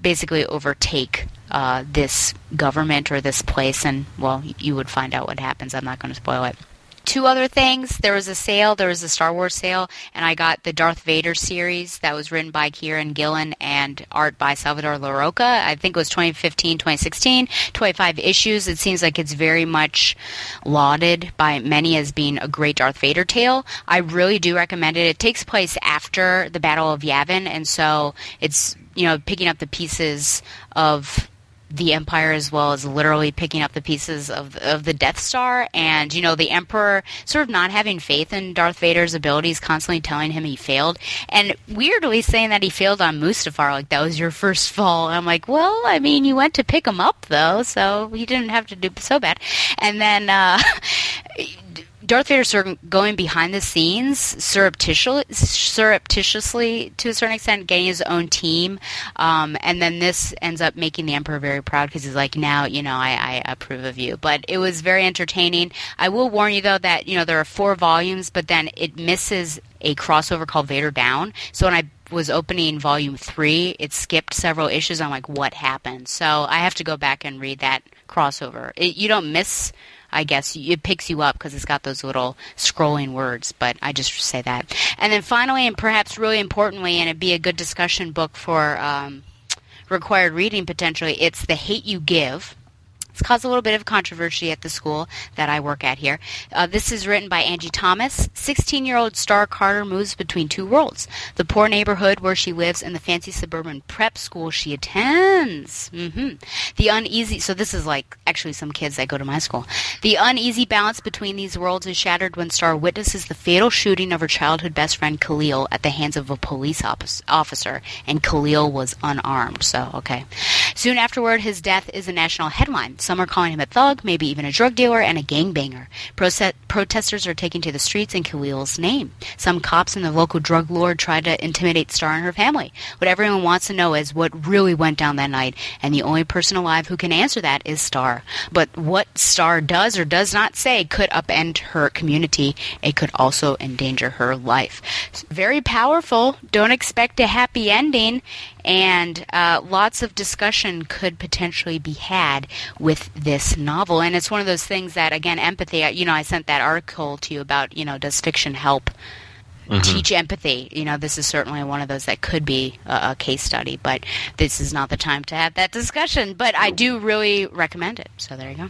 [0.05, 5.41] basically overtake uh, this government or this place, and well, you would find out what
[5.41, 5.75] happens.
[5.75, 6.57] I'm not going to spoil it.
[7.05, 7.99] Two other things.
[7.99, 8.75] There was a sale.
[8.75, 12.33] There was a Star Wars sale, and I got the Darth Vader series that was
[12.33, 15.67] written by Kieron Gillen and art by Salvador Larroca.
[15.67, 18.69] I think it was 2015, 2016, 25 issues.
[18.69, 20.17] It seems like it's very much
[20.65, 23.67] lauded by many as being a great Darth Vader tale.
[23.87, 25.07] I really do recommend it.
[25.07, 29.59] It takes place after the Battle of Yavin, and so it's you know picking up
[29.59, 30.43] the pieces
[30.75, 31.29] of
[31.75, 35.69] the Empire as well as literally picking up the pieces of of the Death Star
[35.75, 40.01] and you know the Emperor sort of not having faith in Darth Vader's abilities, constantly
[40.01, 44.19] telling him he failed, and weirdly saying that he failed on Mustafar, like that was
[44.19, 45.09] your first fall.
[45.09, 48.51] I'm like, well, I mean, you went to pick him up though, so he didn't
[48.51, 49.41] have to do so bad.
[49.79, 50.31] And then.
[50.31, 50.59] Uh,
[52.05, 57.87] Darth Vader sort of going behind the scenes, surreptitiously, surreptitiously to a certain extent, getting
[57.87, 58.79] his own team,
[59.17, 62.65] um, and then this ends up making the Emperor very proud because he's like, now
[62.65, 64.17] you know I, I approve of you.
[64.17, 65.73] But it was very entertaining.
[65.99, 68.97] I will warn you though that you know there are four volumes, but then it
[68.97, 71.33] misses a crossover called Vader Down.
[71.53, 75.01] So when I was opening volume three, it skipped several issues.
[75.01, 76.09] I'm like, what happened?
[76.09, 78.73] So I have to go back and read that crossover.
[78.77, 79.73] It, you don't miss
[80.15, 83.53] I guess it picks you up because it's got those little scrolling words.
[83.53, 84.75] But I just say that.
[84.99, 88.79] And then finally, and perhaps really importantly, and it'd be a good discussion book for
[88.79, 89.25] um,
[89.91, 92.55] required reading potentially, it's The Hate You Give
[93.15, 96.19] It's caused a little bit of controversy at the school that I work at here.
[96.53, 98.27] Uh, this is written by Angie Thomas.
[98.35, 102.99] 16-year-old Starr Carter moves between two worlds: the poor neighborhood where she lives and the
[102.99, 105.91] fancy suburban prep school she attends.
[105.91, 106.31] hmm
[106.75, 107.39] The uneasy.
[107.39, 109.65] So this is like actually some kids that go to my school.
[110.03, 114.23] The uneasy balance between these worlds is shattered when Starr witnesses the fatal shooting of
[114.23, 118.73] her childhood best friend Khalil at the hands of a police op- officer, and Khalil
[118.73, 119.63] was unarmed.
[119.63, 120.25] So okay.
[120.75, 122.99] Soon afterward, his death is a national headline.
[123.05, 125.89] Some are calling him a thug, maybe even a drug dealer, and a gangbanger.
[126.17, 129.13] Proce- protesters are taking to the streets in Khalil's name.
[129.37, 132.73] Some cops and the local drug lord try to intimidate Starr and her family.
[132.99, 136.25] What everyone wants to know is what really went down that night, and the only
[136.25, 138.23] person alive who can answer that is Starr.
[138.51, 142.57] But what Starr does or does not say could upend her community.
[142.83, 144.81] It could also endanger her life.
[145.29, 146.37] Very powerful.
[146.51, 148.23] Don't expect a happy ending
[148.65, 152.47] and uh, lots of discussion could potentially be had
[152.79, 154.01] with this novel.
[154.01, 155.79] And it's one of those things that, again, empathy.
[155.93, 158.91] You know, I sent that article to you about, you know, does fiction help
[159.83, 160.69] teach empathy?
[160.73, 163.79] You know, this is certainly one of those that could be a, a case study,
[163.83, 164.05] but
[164.37, 166.35] this is not the time to have that discussion.
[166.35, 168.11] But I do really recommend it.
[168.19, 168.69] So there you go.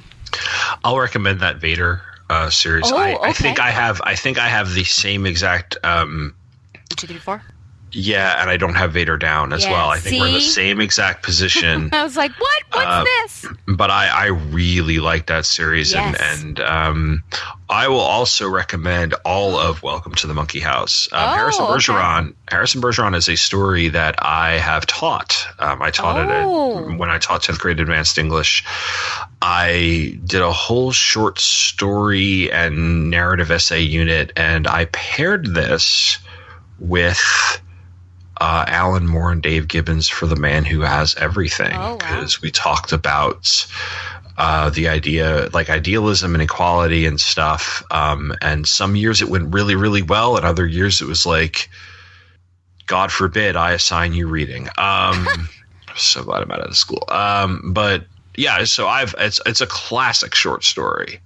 [0.83, 2.91] I'll recommend that Vader uh, series.
[2.91, 3.61] Oh, I, I think.
[3.61, 4.01] I have.
[4.05, 5.77] I think I have the same exact.
[5.85, 6.35] Um,
[6.97, 7.43] Two, three, four.
[7.95, 9.89] Yeah, and I don't have Vader down as Yeah, well.
[9.91, 11.91] I think we're in the same exact position.
[11.93, 12.63] I was like, what?
[12.73, 13.47] What's Uh, this?
[13.69, 16.21] but I, I really like that series, Yes.
[16.21, 17.23] and, and um,
[17.71, 21.09] I will also recommend all of Welcome to the Monkey House.
[21.13, 21.73] Um, Oh, Harrison okay.
[21.75, 22.35] Bergeron.
[22.51, 25.47] Harrison Bergeron is a story that I have taught.
[25.59, 26.79] Um, I taught Oh.
[26.89, 28.65] it at, when I taught tenth grade advanced English.
[29.43, 36.19] I did a whole short story and narrative essay unit, and I paired this
[36.79, 37.21] with
[38.41, 41.73] uh, Alan Moore and Dave Gibbons for The Man Who Has Everything.
[41.75, 41.97] Oh, wow.
[41.99, 43.67] Because we talked about
[44.37, 47.83] uh, the idea, like idealism and equality and stuff.
[47.91, 51.69] Um, and some years it went really, really well, and other years it was like,
[52.87, 54.69] God forbid I assign you reading.
[54.77, 55.49] Um,
[55.97, 57.05] so glad I'm out of the school.
[57.09, 58.05] Um, but
[58.37, 61.21] yeah, so I've it's it's a classic short story.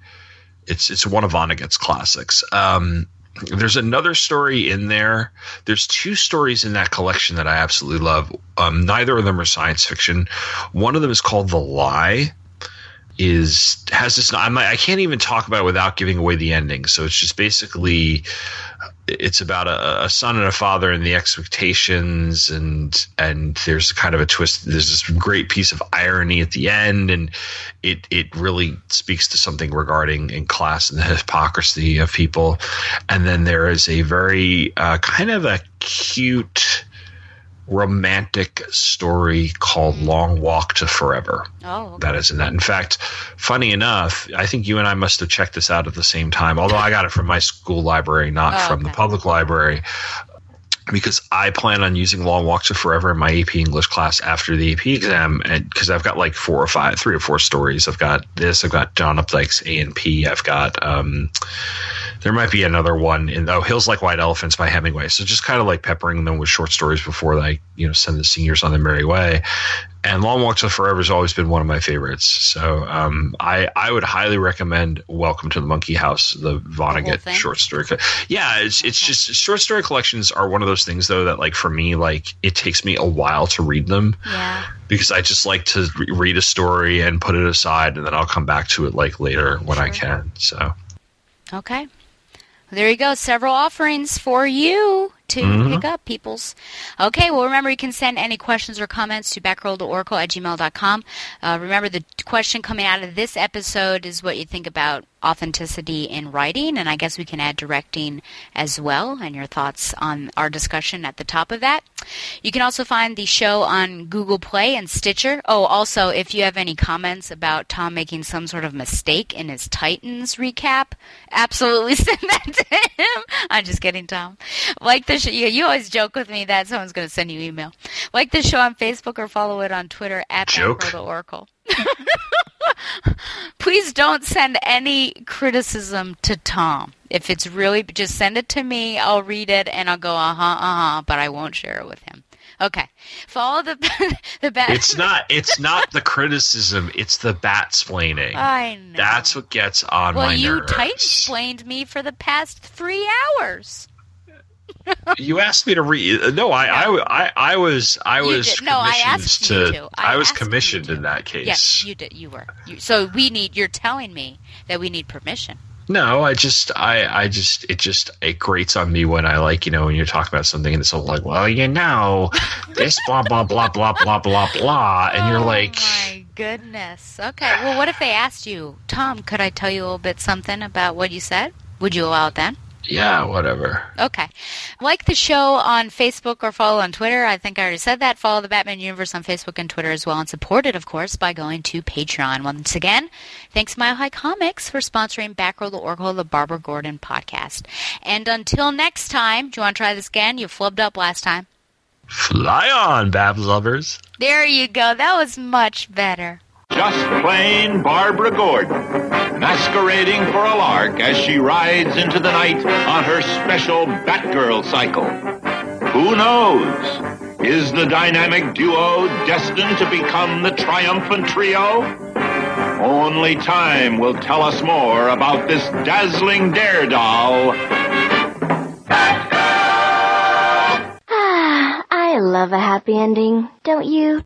[0.67, 2.45] It's it's one of Vonnegut's classics.
[2.53, 3.09] Um,
[3.47, 5.33] there's another story in there.
[5.65, 8.35] There's two stories in that collection that I absolutely love.
[8.57, 10.29] Um, neither of them are science fiction.
[10.73, 12.33] One of them is called The Lie.
[13.19, 14.33] Is has this?
[14.33, 16.85] I'm I can't even talk about it without giving away the ending.
[16.85, 18.23] So it's just basically
[19.09, 24.15] it's about a, a son and a father and the expectations and and there's kind
[24.15, 27.31] of a twist there's this great piece of irony at the end and
[27.83, 32.59] it it really speaks to something regarding in class and the hypocrisy of people.
[33.09, 36.85] And then there is a very uh, kind of a cute
[37.69, 40.07] romantic story called mm-hmm.
[40.07, 42.07] long walk to forever Oh, okay.
[42.07, 42.53] that is in that.
[42.53, 42.97] In fact,
[43.37, 46.31] funny enough, I think you and I must have checked this out at the same
[46.31, 46.59] time.
[46.59, 49.83] Although I got it from my school library, not Oh, from the public library,
[50.93, 54.57] because I plan on using Long Walk to Forever in my AP English class after
[54.57, 57.89] the AP exam, and because I've got like four or five, three or four stories.
[57.89, 58.65] I've got this.
[58.65, 60.27] I've got John Updike's A and P.
[60.27, 60.83] I've got.
[60.85, 61.31] Um,
[62.23, 65.09] there might be another one in oh Hills Like White Elephants by Hemingway.
[65.09, 68.19] So just kind of like peppering them with short stories before I you know send
[68.19, 69.43] the seniors on their merry way.
[70.05, 72.25] And Long Walk to Forever has always been one of my favorites.
[72.25, 77.35] So um, I I would highly recommend Welcome to the Monkey House, the Vonnegut thing?
[77.35, 77.85] short story.
[77.85, 77.97] co-
[78.29, 81.55] Yeah, it's it's just short story collections are one of those things though that like
[81.57, 84.67] for me like it takes me a while to read them Yeah.
[84.87, 88.15] because I just like to re- read a story and put it aside and then
[88.15, 90.31] I'll come back to it like later when I can.
[90.39, 90.75] So.
[91.53, 91.89] Okay.
[92.71, 93.15] There you go.
[93.15, 95.75] Several offerings for you to Mhm.
[95.75, 96.55] pick up, peoples.
[96.99, 101.05] Okay, well, remember you can send any questions or comments to batgirltooracle at gmail.com.
[101.43, 106.05] Uh, remember, the question coming out of this episode is what you think about authenticity
[106.05, 108.23] in writing, and I guess we can add directing
[108.55, 111.81] as well, and your thoughts on our discussion at the top of that.
[112.43, 115.43] You can also find the show on Google Play and Stitcher.
[115.45, 119.49] Oh, also, if you have any comments about Tom making some sort of mistake in
[119.49, 120.93] his Titans recap,
[121.31, 123.23] absolutely send that to him.
[123.51, 124.39] I'm just kidding, Tom.
[124.81, 127.41] Like the show, you, you always joke with me that someone's going to send you
[127.41, 127.73] email.
[128.13, 130.81] Like the show on Facebook or follow it on Twitter at Joke.
[130.81, 131.49] To Oracle.
[133.59, 136.93] Please don't send any criticism to Tom.
[137.11, 138.99] If it's really, just send it to me.
[138.99, 141.87] I'll read it and I'll go, uh huh, uh huh, but I won't share it
[141.87, 142.25] with him.
[142.61, 142.89] Okay.
[143.27, 143.77] Follow the
[144.41, 144.71] the bat.
[144.71, 145.25] It's not.
[145.29, 146.91] It's not the criticism.
[146.95, 148.35] It's the bat splaining.
[148.35, 148.97] I know.
[148.97, 150.73] That's what gets on well, my you nerves.
[150.73, 153.09] tight explained me for the past three
[153.41, 153.87] hours.
[155.19, 156.35] You asked me to read.
[156.35, 159.55] No, I, I, I, I was, I You was did- no, I commissioned asked to.
[159.55, 159.89] you to.
[159.97, 161.47] I I was commissioned in that case.
[161.47, 162.13] Yes, you did.
[162.13, 162.47] You were.
[162.67, 163.57] You, so we need.
[163.57, 164.39] You're telling me
[164.69, 165.59] that we need permission.
[165.91, 169.65] No, I just, I, I just, it just, it grates on me when I like,
[169.65, 172.31] you know, when you're talking about something and it's all like, well, you know,
[172.75, 177.19] this blah blah blah blah blah blah blah, and you're oh like, Oh My goodness.
[177.19, 177.51] Okay.
[177.65, 179.23] Well, what if they asked you, Tom?
[179.23, 181.55] Could I tell you a little bit something about what you said?
[181.81, 182.59] Would you allow it then?
[182.89, 183.83] Yeah, whatever.
[183.99, 184.29] Okay.
[184.81, 187.27] Like the show on Facebook or follow on Twitter.
[187.27, 188.19] I think I already said that.
[188.19, 191.15] Follow the Batman Universe on Facebook and Twitter as well, and support it, of course,
[191.15, 192.45] by going to Patreon.
[192.45, 193.11] Once again,
[193.53, 197.67] thanks Mile High Comics for sponsoring Batgirl the Oracle, the Barbara Gordon podcast.
[198.03, 200.39] And until next time, do you want to try this again?
[200.39, 201.47] You flubbed up last time.
[202.07, 203.99] Fly on, Babs lovers.
[204.19, 204.95] There you go.
[204.95, 206.41] That was much better.
[206.71, 208.79] Just plain Barbara Gordon,
[209.41, 215.09] masquerading for a lark as she rides into the night on her special Batgirl cycle.
[215.93, 217.41] Who knows?
[217.41, 221.83] Is the dynamic duo destined to become the triumphant trio?
[222.81, 227.55] Only time will tell us more about this dazzling daredoll.
[231.11, 234.17] Ah, I love a happy ending, don't you?